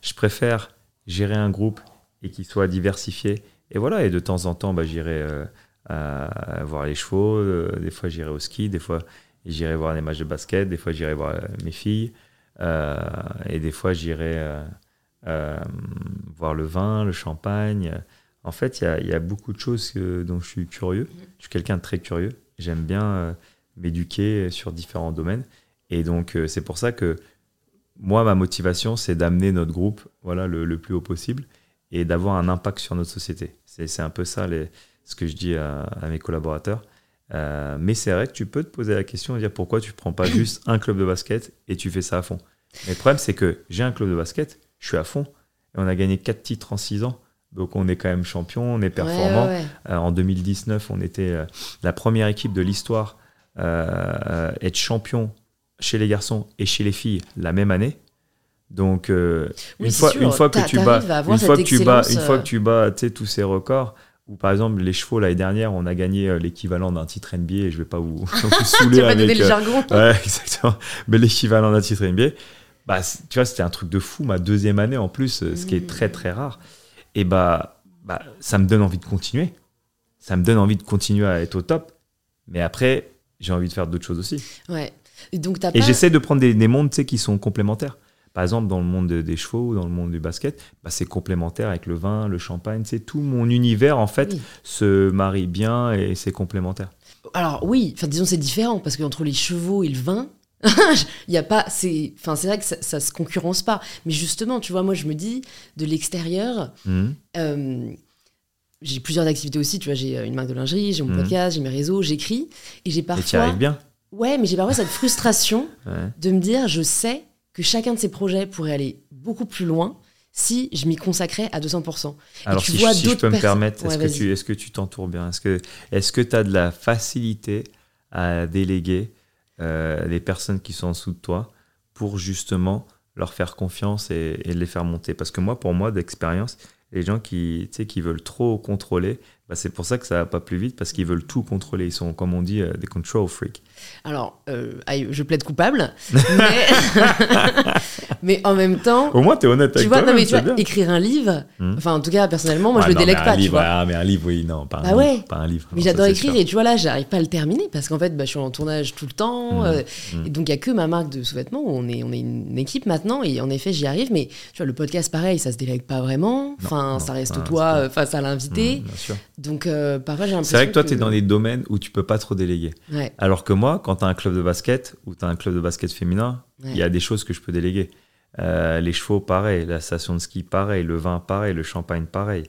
je 0.02 0.14
préfère 0.14 0.72
gérer 1.08 1.36
un 1.36 1.50
groupe 1.50 1.80
et 2.22 2.30
qu'il 2.30 2.44
soit 2.46 2.68
diversifié. 2.68 3.44
Et 3.72 3.78
voilà, 3.78 4.04
et 4.04 4.10
de 4.10 4.20
temps 4.20 4.46
en 4.46 4.56
temps, 4.56 4.74
bah, 4.74 4.84
j'irai 4.84 5.26
voir 5.88 6.86
les 6.86 6.96
chevaux, 6.96 7.42
des 7.78 7.92
fois 7.92 8.10
j'irai 8.10 8.30
au 8.30 8.40
ski, 8.40 8.68
des 8.68 8.80
fois 8.80 9.00
j'irai 9.46 9.76
voir 9.78 9.94
les 9.94 10.02
matchs 10.02 10.20
de 10.20 10.26
basket, 10.26 10.68
des 10.68 10.76
fois 10.76 10.92
j'irai 10.92 11.14
voir 11.14 11.36
mes 11.64 11.72
filles, 11.72 12.12
et 12.60 13.60
des 13.60 13.72
fois 13.72 13.94
j'irai 13.94 14.66
voir 15.24 16.54
le 16.54 16.64
vin, 16.64 17.06
le 17.06 17.14
champagne. 17.14 18.04
En 18.44 18.52
fait, 18.52 18.82
il 18.82 19.08
y, 19.08 19.14
a, 19.14 19.20
beaucoup 19.20 19.52
de 19.52 19.60
choses 19.60 19.94
dont 19.96 20.40
je 20.40 20.48
suis 20.48 20.68
curieux. 20.68 21.08
Je 21.38 21.44
suis 21.44 21.50
quelqu'un 21.50 21.78
de 21.78 21.82
très 21.82 22.00
curieux. 22.00 22.32
J'aime 22.58 22.84
bien 22.84 23.04
euh, 23.04 23.34
m'éduquer 23.76 24.50
sur 24.50 24.72
différents 24.72 25.12
domaines. 25.12 25.44
Et 25.90 26.04
donc, 26.04 26.36
euh, 26.36 26.48
c'est 26.48 26.62
pour 26.62 26.78
ça 26.78 26.92
que 26.92 27.18
moi, 28.00 28.24
ma 28.24 28.36
motivation, 28.36 28.96
c'est 28.96 29.16
d'amener 29.16 29.52
notre 29.52 29.74
groupe 29.74 30.02
voilà, 30.22 30.48
le, 30.48 30.78
plus 30.78 30.94
haut 30.94 31.02
possible 31.02 31.44
et 31.92 32.06
d'avoir 32.06 32.36
un 32.36 32.48
impact 32.48 32.80
sur 32.80 32.96
notre 32.96 33.10
société. 33.10 33.56
C'est 33.66 34.02
un 34.02 34.10
peu 34.10 34.24
ça, 34.24 34.48
ce 35.04 35.16
que 35.16 35.28
je 35.28 35.36
dis 35.36 35.56
à, 35.56 35.82
à 35.82 36.08
mes 36.08 36.20
collaborateurs. 36.20 36.82
Euh, 37.34 37.78
mais 37.80 37.94
c'est 37.94 38.12
vrai 38.12 38.28
que 38.28 38.32
tu 38.32 38.46
peux 38.46 38.64
te 38.64 38.70
poser 38.70 38.96
la 38.96 39.04
question 39.04 39.36
et 39.36 39.40
dire 39.40 39.52
pourquoi 39.52 39.82
tu 39.82 39.94
prends 39.94 40.14
pas 40.14 40.26
juste 40.30 40.64
un 40.68 40.80
club 40.80 40.98
de 40.98 41.06
basket 41.06 41.54
et 41.68 41.76
tu 41.76 41.90
fais 41.90 42.02
ça 42.02 42.20
à 42.20 42.22
fond. 42.22 42.38
Mais 42.86 42.94
le 42.94 42.98
problème, 42.98 43.18
c'est 43.18 43.34
que 43.34 43.60
j'ai 43.70 43.84
un 43.84 43.92
club 43.92 44.10
de 44.10 44.16
basket, 44.16 44.60
je 44.80 44.88
suis 44.88 44.98
à 44.98 45.04
fond, 45.04 45.24
et 45.24 45.80
on 45.80 45.88
a 45.88 45.96
gagné 45.96 46.18
4 46.18 46.42
titres 46.42 46.74
en 46.74 46.78
6 46.78 47.04
ans. 47.04 47.20
Donc 47.52 47.76
on 47.76 47.88
est 47.88 47.96
quand 47.96 48.10
même 48.10 48.24
champion, 48.24 48.64
on 48.64 48.82
est 48.82 48.90
performant. 48.90 49.46
Ouais, 49.46 49.50
ouais, 49.50 49.62
ouais. 49.62 49.92
Euh, 49.92 49.98
en 49.98 50.12
2019, 50.12 50.92
on 50.92 51.02
était 51.02 51.30
euh, 51.30 51.46
la 51.84 51.94
première 51.94 52.28
équipe 52.28 52.54
de 52.54 52.62
l'histoire 52.62 53.18
euh, 53.58 54.52
être 54.62 54.78
champion 54.78 55.32
chez 55.80 55.98
les 55.98 56.08
garçons 56.08 56.48
et 56.60 56.66
chez 56.66 56.84
les 56.84 56.92
filles 56.92 57.22
la 57.36 57.52
même 57.52 57.72
année. 57.72 57.98
Donc 58.70 59.10
euh, 59.10 59.50
Oui, 59.80 59.88
une 59.88 59.92
fois 59.92 60.12
sûr, 60.12 60.22
une 60.22 60.32
fois 60.32 60.50
que 60.50 60.60
tu 60.66 60.78
une 60.78 60.84
fois 60.84 61.00
que 61.02 61.84
bats 61.84 62.02
excellence, 62.02 62.12
une 62.12 62.20
fois 62.20 62.38
que 62.38 62.44
tu 62.44 62.60
bats 62.60 62.92
tu 62.92 63.08
sais, 63.08 63.12
tous 63.12 63.26
ces 63.26 63.42
records 63.42 63.96
ou 64.28 64.36
par 64.36 64.52
exemple 64.52 64.82
les 64.82 64.94
chevaux 64.94 65.20
l'année 65.20 65.34
dernière 65.34 65.74
on 65.74 65.88
a 65.88 65.96
gagné 65.96 66.38
l'équivalent 66.38 66.92
d'un 66.92 67.08
titre 67.08 67.36
NBA 67.36 67.56
et 67.56 67.72
je 67.72 67.80
vais 67.80 67.86
pas 67.86 67.98
vous, 67.98 68.18
vous 68.26 68.50
saouler 68.64 69.02
pas 69.02 69.10
avec 69.10 69.36
le 69.38 69.46
jargon 69.46 69.82
exactement. 70.24 70.76
Mais 71.08 71.18
l'équivalent 71.18 71.72
d'un 71.72 71.82
titre 71.82 72.06
NBA, 72.06 72.36
bah, 72.86 73.02
tu 73.30 73.40
vois, 73.40 73.46
c'était 73.46 73.64
un 73.64 73.70
truc 73.70 73.90
de 73.90 74.00
fou, 74.00 74.24
ma 74.24 74.38
deuxième 74.38 74.78
année 74.78 74.98
en 74.98 75.10
plus, 75.10 75.44
ce 75.56 75.66
qui 75.66 75.76
est 75.76 75.88
très 75.88 76.10
très 76.10 76.32
rare. 76.32 76.60
Et 77.16 77.24
bah, 77.24 77.82
bah, 78.04 78.22
ça 78.40 78.58
me 78.58 78.66
donne 78.66 78.82
envie 78.82 78.98
de 78.98 79.06
continuer. 79.06 79.54
Ça 80.20 80.36
me 80.38 80.44
donne 80.44 80.58
envie 80.58 80.76
de 80.76 80.84
continuer 80.84 81.26
à 81.26 81.42
être 81.42 81.56
au 81.56 81.62
top. 81.62 81.92
Mais 82.48 82.62
après, 82.62 83.12
j'ai 83.40 83.54
envie 83.54 83.68
de 83.68 83.74
faire 83.74 83.88
d'autres 83.88 84.06
choses 84.06 84.20
aussi. 84.20 84.44
Ouais. 84.68 84.92
Et 85.32 85.40
donc, 85.40 85.58
Et 85.58 85.60
pas... 85.60 85.72
j'essaie 85.80 86.10
de 86.10 86.18
prendre 86.18 86.42
des, 86.42 86.54
des 86.54 86.68
mondes 86.68 86.90
tu 86.90 86.96
sais, 86.98 87.06
qui 87.06 87.18
sont 87.18 87.38
complémentaires. 87.38 87.98
Par 88.34 88.44
exemple, 88.44 88.68
dans 88.68 88.80
le 88.80 88.86
monde 88.86 89.08
de- 89.08 89.22
des 89.22 89.36
chevaux 89.38 89.70
ou 89.70 89.76
dans 89.76 89.84
le 89.86 89.90
monde 89.90 90.12
du 90.12 90.20
basket, 90.20 90.62
bah, 90.84 90.90
c'est 90.92 91.06
complémentaire 91.06 91.70
avec 91.70 91.86
le 91.88 91.96
vin, 91.96 92.28
le 92.28 92.38
champagne. 92.38 92.84
C'est 92.86 93.00
tout 93.00 93.20
mon 93.22 93.50
univers, 93.50 93.98
en 93.98 94.08
fait, 94.08 94.34
Oui. 94.34 94.42
se 94.64 95.10
marie 95.10 95.48
bien 95.48 95.92
et 95.94 96.16
c'est 96.16 96.32
complémentaire. 96.32 96.90
Alors 97.34 97.64
oui, 97.66 97.94
enfin 97.98 98.08
disons 98.08 98.26
c'est 98.26 98.38
différent 98.38 98.80
parce 98.80 98.98
qu'entre 98.98 99.24
les 99.24 99.34
chevaux 99.34 99.84
et 99.84 99.90
le 99.90 100.00
vin, 100.00 100.30
il 101.28 101.34
y 101.34 101.38
a 101.38 101.44
pas, 101.44 101.66
c'est, 101.70 102.14
enfin 102.20 102.36
c'est 102.36 102.48
vrai 102.48 102.58
que 102.60 102.66
ça, 102.66 102.76
ça 102.82 103.00
se 103.00 103.12
concurrence 103.12 103.62
pas. 103.64 103.80
Mais 104.06 104.12
justement, 104.12 104.60
tu 104.60 104.72
vois, 104.72 104.84
moi 104.84 104.94
je 104.94 105.06
me 105.06 105.14
dis 105.16 105.42
de 105.78 105.86
l'extérieur, 105.86 106.74
Mhm. 106.86 107.16
euh, 107.38 107.92
j'ai 108.82 109.00
plusieurs 109.00 109.28
activités 109.28 109.60
aussi. 109.60 109.80
Tu 109.80 109.86
vois, 109.90 109.96
j'ai 109.96 110.18
euh, 110.18 110.26
une 110.26 110.36
marque 110.36 110.50
de 110.50 110.54
lingerie, 110.54 110.94
j'ai 110.94 111.04
mon 111.04 111.10
Mhm. 111.10 111.18
podcast, 111.18 111.56
j'ai 111.56 111.62
mes 111.62 111.70
réseaux, 111.70 112.02
j'écris 112.02 112.50
et 112.86 112.92
j'ai 112.92 113.00
Et 113.00 113.04
tu 113.04 113.08
y 113.08 113.14
parfois, 113.22 113.40
arrives 113.42 113.58
bien. 113.58 113.80
ouais, 114.12 114.38
mais 114.38 114.46
j'ai 114.48 114.56
parfois 114.58 114.74
cette 114.74 114.88
frustration 114.88 115.68
Ouais. 115.86 116.10
de 116.18 116.32
me 116.32 116.40
dire, 116.40 116.68
je 116.68 116.82
sais 116.82 117.24
que 117.54 117.64
chacun 117.64 117.94
de 117.94 118.00
ces 118.00 118.10
projets 118.10 118.46
pourrait 118.46 118.74
aller 118.74 119.00
beaucoup 119.12 119.46
plus 119.46 119.66
loin 119.66 119.98
si 120.32 120.70
je 120.72 120.86
m'y 120.86 120.96
consacrais 120.96 121.50
à 121.52 121.60
200%. 121.60 122.16
Alors, 122.46 122.64
tu 122.64 122.72
si, 122.72 122.78
vois 122.78 122.94
je, 122.94 123.00
si 123.00 123.10
je 123.10 123.16
peux 123.16 123.30
me 123.30 123.40
permettre, 123.40 123.86
est-ce 123.86 123.98
que, 123.98 124.08
tu, 124.08 124.32
est 124.32 124.44
que 124.44 124.54
tu 124.54 124.72
t'entoures 124.72 125.08
bien? 125.08 125.28
Est-ce 125.30 125.42
que 125.42 125.60
est 125.92 126.30
tu 126.30 126.36
as 126.36 126.44
de 126.44 126.54
la 126.54 126.72
facilité 126.72 127.64
à 128.12 128.46
déléguer 128.48 129.12
euh, 129.62 130.06
les 130.08 130.20
personnes 130.20 130.60
qui 130.60 130.74
sont 130.74 130.88
en 130.88 130.92
dessous 130.92 131.12
de 131.12 131.18
toi 131.18 131.52
pour 131.94 132.18
justement 132.18 132.88
leur 133.16 133.34
faire 133.34 133.56
confiance 133.56 134.12
et, 134.12 134.38
les 134.46 134.66
faire 134.66 134.86
monter 134.86 135.14
Parce 135.14 135.32
que 135.32 135.42
moi, 135.42 135.60
pour 135.60 135.74
moi, 135.74 135.92
d'expérience, 135.92 136.58
les 136.92 137.02
gens 137.02 137.20
qui, 137.20 137.70
qui 137.70 138.02
veulent 138.02 138.22
trop 138.22 138.58
contrôler, 138.58 139.20
bah, 139.48 139.56
c'est 139.56 139.70
pour 139.70 139.86
ça 139.86 139.98
que 139.98 140.08
ça 140.08 140.16
va 140.16 140.26
pas 140.26 140.40
plus 140.40 140.58
vite, 140.58 140.76
parce 140.76 140.94
qu'ils 140.94 141.06
veulent 141.06 141.26
tout 141.26 141.44
contrôler. 141.44 141.86
Ils 141.86 141.92
sont, 141.92 142.14
comme 142.14 142.34
on 142.34 142.42
dit, 142.42 142.62
euh, 142.62 142.74
des 142.74 142.88
control 142.88 143.28
freaks. 143.28 143.62
Alors, 144.04 144.40
euh, 144.50 144.74
je 145.12 145.24
plaide 145.24 145.44
coupable, 145.44 145.92
mais, 146.14 146.20
mais 148.24 148.42
en 148.44 148.56
même 148.56 148.80
temps, 148.80 149.12
Au 149.14 149.22
moins, 149.22 149.38
tu 149.38 149.46
es 149.46 149.50
honnête 149.50 149.72
tu 149.72 149.80
avec 149.80 149.88
vois, 149.90 149.98
non, 150.00 150.04
toi-même, 150.06 150.22
mais 150.22 150.26
tu 150.26 150.32
vois, 150.34 150.42
bien. 150.42 150.56
écrire 150.56 150.90
un 150.90 151.00
livre, 151.00 151.44
Hmm. 151.60 151.74
enfin 151.78 151.94
en 151.94 152.00
tout 152.00 152.12
cas 152.12 152.28
personnellement, 152.28 152.72
moi 152.72 152.82
Ah 152.84 152.88
je 152.88 152.90
le 152.90 152.94
non, 152.96 153.00
mais 153.02 153.06
délègue 153.08 153.24
pas, 153.26 153.34
tu 153.36 153.42
livre, 153.42 153.52
vois. 153.54 153.64
ah, 153.66 153.86
mais 153.86 153.94
un 153.96 154.04
livre, 154.04 154.24
oui, 154.28 154.46
non, 154.48 154.66
pas 154.66 154.78
un 154.78 154.82
Bah 154.82 154.88
livre. 154.90 154.98
ouais. 155.00 155.20
Pas 155.28 155.36
un 155.38 155.48
livre. 155.48 155.68
Mais 155.74 155.82
j'adore 155.82 156.06
écrire 156.06 156.32
sûr. 156.32 156.42
et 156.42 156.46
tu 156.46 156.56
vois 156.56 156.64
là, 156.64 156.78
j'arrive 156.78 157.06
pas 157.06 157.18
à 157.18 157.22
le 157.22 157.28
terminer 157.28 157.68
parce 157.72 157.90
qu'en 157.90 158.00
fait, 158.00 158.16
bah, 158.16 158.26
je 158.26 158.30
suis 158.30 158.40
en 158.40 158.50
tournage 158.52 158.96
tout 158.96 159.06
le 159.06 159.12
temps. 159.12 159.62
Hmm. 159.62 159.66
euh, 159.66 159.82
Hmm. 160.14 160.26
Et 160.26 160.30
donc 160.30 160.50
il 160.50 160.52
y 160.52 160.56
a 160.56 160.58
que 160.58 160.72
ma 160.72 160.88
marque 160.88 161.10
de 161.10 161.24
sous-vêtements 161.24 161.62
on 161.66 161.88
est, 161.88 162.04
on 162.04 162.12
est 162.12 162.20
une 162.20 162.58
équipe 162.58 162.86
maintenant 162.86 163.22
et 163.24 163.42
en 163.42 163.50
effet 163.50 163.74
j'y 163.74 163.86
arrive. 163.88 164.12
Mais 164.12 164.28
tu 164.54 164.58
vois, 164.58 164.66
le 164.66 164.74
podcast 164.74 165.12
pareil, 165.12 165.40
ça 165.40 165.52
se 165.52 165.58
délègue 165.58 165.84
pas 165.84 166.02
vraiment. 166.02 166.56
Enfin, 166.64 166.94
non, 166.94 167.00
ça 167.00 167.14
reste 167.14 167.36
ah, 167.38 167.42
toi 167.42 167.64
euh, 167.76 167.90
face 167.90 168.14
à 168.16 168.22
l'invité. 168.22 168.78
Mmh, 168.78 168.84
bien 168.88 168.96
sûr. 168.96 169.16
Donc 169.38 169.68
euh, 169.68 170.00
parfois 170.00 170.26
j'ai 170.26 170.32
l'impression 170.32 170.52
C'est 170.52 170.58
vrai 170.58 170.68
que 170.68 170.74
toi, 170.74 170.84
tu 170.84 170.94
es 170.94 170.98
dans 170.98 171.10
des 171.10 171.22
domaines 171.22 171.64
où 171.70 171.78
tu 171.80 171.92
peux 171.92 172.04
pas 172.04 172.18
trop 172.18 172.36
déléguer. 172.36 172.72
Ouais, 172.92 173.12
Alors 173.18 173.44
que 173.44 173.54
moi, 173.54 173.69
quand 173.78 173.98
tu 173.98 174.06
as 174.06 174.08
un 174.08 174.14
club 174.16 174.36
de 174.36 174.42
basket 174.42 174.96
ou 175.06 175.14
tu 175.14 175.24
as 175.24 175.28
un 175.28 175.36
club 175.36 175.54
de 175.54 175.60
basket 175.60 175.92
féminin, 175.92 176.44
il 176.60 176.66
ouais. 176.66 176.76
y 176.78 176.82
a 176.84 176.90
des 176.90 177.00
choses 177.00 177.24
que 177.24 177.34
je 177.34 177.42
peux 177.42 177.52
déléguer. 177.52 177.92
Euh, 178.40 178.80
les 178.80 178.94
chevaux, 178.94 179.20
pareil. 179.20 179.66
La 179.66 179.80
station 179.82 180.14
de 180.14 180.20
ski, 180.20 180.44
pareil. 180.44 180.84
Le 180.84 180.96
vin, 180.98 181.20
pareil. 181.20 181.54
Le 181.54 181.64
champagne, 181.64 182.06
pareil. 182.06 182.46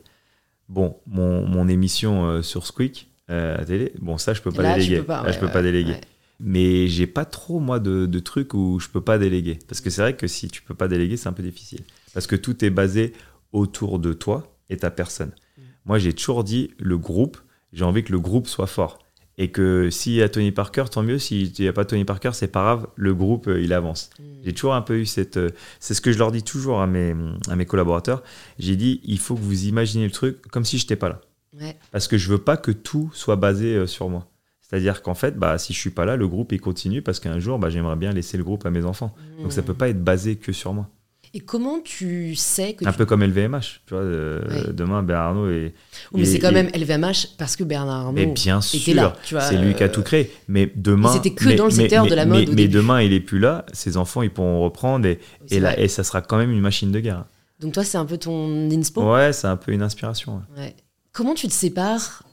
Bon, 0.69 0.97
mon, 1.07 1.47
mon 1.47 1.69
émission 1.69 2.27
euh, 2.27 2.43
sur 2.43 2.67
Squeak 2.67 3.11
euh, 3.31 3.57
à 3.59 3.65
télé, 3.65 3.93
bon, 4.01 4.19
ça, 4.19 4.35
je 4.35 4.41
peux 4.41 4.53
pas 4.53 4.63
Là, 4.63 4.75
déléguer. 4.75 4.99
peux 4.99 5.05
pas, 5.05 5.23
Là, 5.23 5.33
je 5.33 5.39
peux 5.39 5.47
ouais, 5.47 5.53
pas 5.53 5.63
déléguer. 5.63 5.97
Mais 6.39 6.87
j'ai 6.89 7.07
pas 7.07 7.25
trop, 7.25 7.61
moi, 7.61 7.81
de, 7.81 8.07
de 8.07 8.19
trucs 8.19 8.55
où 8.55 8.79
je 8.81 8.89
peux 8.89 9.01
pas 9.01 9.19
déléguer. 9.19 9.59
Parce 9.69 9.81
que 9.81 9.91
c'est 9.91 10.01
vrai 10.01 10.17
que 10.17 10.27
si 10.27 10.49
tu 10.49 10.63
peux 10.63 10.75
pas 10.75 10.89
déléguer, 10.89 11.17
c'est 11.17 11.29
un 11.29 11.33
peu 11.33 11.43
difficile. 11.43 11.83
Parce 12.15 12.27
que 12.27 12.37
tout 12.37 12.65
est 12.65 12.71
basé 12.71 13.13
autour 13.53 13.99
de 13.99 14.13
toi 14.13 14.57
et 14.69 14.77
ta 14.77 14.91
personne. 14.91 15.31
Mm. 15.31 15.63
Moi, 15.85 15.99
j'ai 15.99 16.13
toujours 16.13 16.45
dit, 16.45 16.71
le 16.79 16.99
groupe, 16.99 17.37
j'ai 17.73 17.85
envie 17.85 18.03
que 18.03 18.13
le 18.13 18.21
groupe 18.21 18.47
soit 18.47 18.67
fort. 18.67 18.99
Et 19.43 19.51
que 19.51 19.89
s'il 19.89 20.13
y 20.13 20.23
a 20.23 20.29
Tony 20.29 20.53
Parker, 20.53 20.85
tant 20.91 21.03
mieux. 21.03 21.19
S'il 21.19 21.51
n'y 21.59 21.67
a 21.67 21.73
pas 21.73 21.87
Tony 21.87 22.05
Parker, 22.05 22.31
c'est 22.35 22.49
pas 22.53 22.61
grave. 22.61 22.87
Le 22.97 23.15
groupe, 23.15 23.49
euh, 23.49 23.61
il 23.63 23.73
avance. 23.73 24.11
Hmm. 24.19 24.23
J'ai 24.45 24.53
toujours 24.53 24.75
un 24.75 24.83
peu 24.83 24.99
eu 24.99 25.07
cette. 25.07 25.39
euh, 25.39 25.49
C'est 25.79 25.95
ce 25.95 26.03
que 26.03 26.13
je 26.13 26.19
leur 26.19 26.31
dis 26.31 26.43
toujours 26.43 26.83
à 26.83 26.87
mes, 26.87 27.15
à 27.49 27.57
mes 27.57 27.65
collaborateurs. 27.65 28.23
J'ai 28.59 28.77
dit, 28.77 29.01
il 29.05 29.19
faut 29.19 29.35
que 29.35 29.41
vous 29.41 29.65
imaginez 29.65 30.05
le 30.05 30.11
truc 30.11 30.43
comme 30.49 30.67
si 30.67 30.77
je 30.77 30.85
n'étais 30.85 30.97
pas 30.97 31.09
là. 31.09 31.21
Ouais. 31.59 31.77
Parce 31.91 32.07
que 32.07 32.19
je 32.19 32.29
veux 32.29 32.39
pas 32.39 32.59
que 32.59 32.71
tout 32.71 33.11
soit 33.15 33.37
basé 33.37 33.75
euh, 33.77 33.87
sur 33.87 34.11
moi. 34.11 34.27
C'est-à-dire 34.61 35.01
qu'en 35.03 35.15
fait, 35.15 35.39
bah, 35.39 35.57
si 35.59 35.73
je 35.73 35.79
suis 35.79 35.91
pas 35.91 36.05
là, 36.05 36.17
le 36.17 36.29
groupe 36.29 36.53
il 36.53 36.61
continue 36.61 37.01
parce 37.03 37.19
qu'un 37.19 37.39
jour, 37.41 37.59
bah, 37.59 37.71
j'aimerais 37.71 37.97
bien 37.97 38.13
laisser 38.13 38.37
le 38.37 38.45
groupe 38.45 38.67
à 38.67 38.71
mes 38.71 38.85
enfants. 38.85 39.15
Donc 39.43 39.53
ça 39.53 39.63
Hmm. 39.63 39.65
peut 39.65 39.75
pas 39.75 39.89
être 39.89 40.05
basé 40.05 40.37
que 40.37 40.53
sur 40.53 40.75
moi. 40.75 40.89
Et 41.33 41.39
comment 41.41 41.79
tu 41.81 42.35
sais 42.35 42.75
que 42.75 42.85
Un 42.85 42.91
tu... 42.91 42.99
peu 42.99 43.07
comme 43.07 43.23
LVMH. 43.23 43.83
Tu 43.87 43.95
vois, 43.95 44.03
euh, 44.03 44.41
Ouais. 44.49 44.73
demain, 44.73 45.03
Bernard 45.05 45.29
Arnault 45.29 45.49
est. 45.51 45.75
Oui, 46.13 46.21
mais 46.21 46.23
et- 46.23 46.25
c'est 46.25 46.39
quand 46.41 46.51
même 46.51 46.69
LVMH 46.75 47.37
parce 47.39 47.55
que 47.55 47.63
Bernard 47.63 48.07
Arnault 48.07 48.13
Mais 48.13 48.27
bien 48.27 48.59
était 48.59 48.79
sûr, 48.79 48.95
là. 48.97 49.17
Tu 49.25 49.35
vois, 49.35 49.43
c'est 49.45 49.57
lui 49.57 49.75
qui 49.75 49.83
a 49.85 49.87
euh, 49.87 49.91
tout 49.93 50.03
créé. 50.03 50.33
Mais 50.49 50.73
demain. 50.75 51.13
C'était 51.13 51.31
que 51.31 51.45
mais- 51.45 51.55
dans 51.55 51.67
le 51.67 51.71
mais- 51.71 51.77
secteur 51.77 52.05
mais- 52.05 52.11
de 52.11 52.15
la 52.17 52.25
mais- 52.27 52.39
mode 52.41 52.49
au 52.49 52.53
Mais 52.55 52.67
demain, 52.67 53.01
il 53.03 53.13
est 53.13 53.21
plus 53.21 53.39
là. 53.39 53.65
Ses 53.73 53.97
enfants, 53.97 54.23
ils 54.23 54.31
pourront 54.31 54.61
reprendre 54.61 55.07
et, 55.07 55.21
et, 55.51 55.61
là, 55.61 55.79
et 55.79 55.87
ça 55.87 56.03
sera 56.03 56.21
quand 56.21 56.37
même 56.37 56.51
une 56.51 56.61
machine 56.61 56.91
de 56.91 56.99
guerre. 56.99 57.25
Donc 57.61 57.75
toi, 57.75 57.85
c'est 57.85 57.99
un 57.99 58.07
peu 58.07 58.19
ton 58.19 58.69
inspo? 58.71 59.13
Ouais, 59.15 59.33
c'est 59.33 59.47
un 59.47 59.57
peu 59.57 59.71
une 59.73 59.83
inspiration. 59.83 60.43
ouais. 60.57 60.63
Ouais. 60.65 60.75
Comment 61.13 61.35
tu 61.35 61.47
te 61.47 61.53
sépares? 61.53 62.25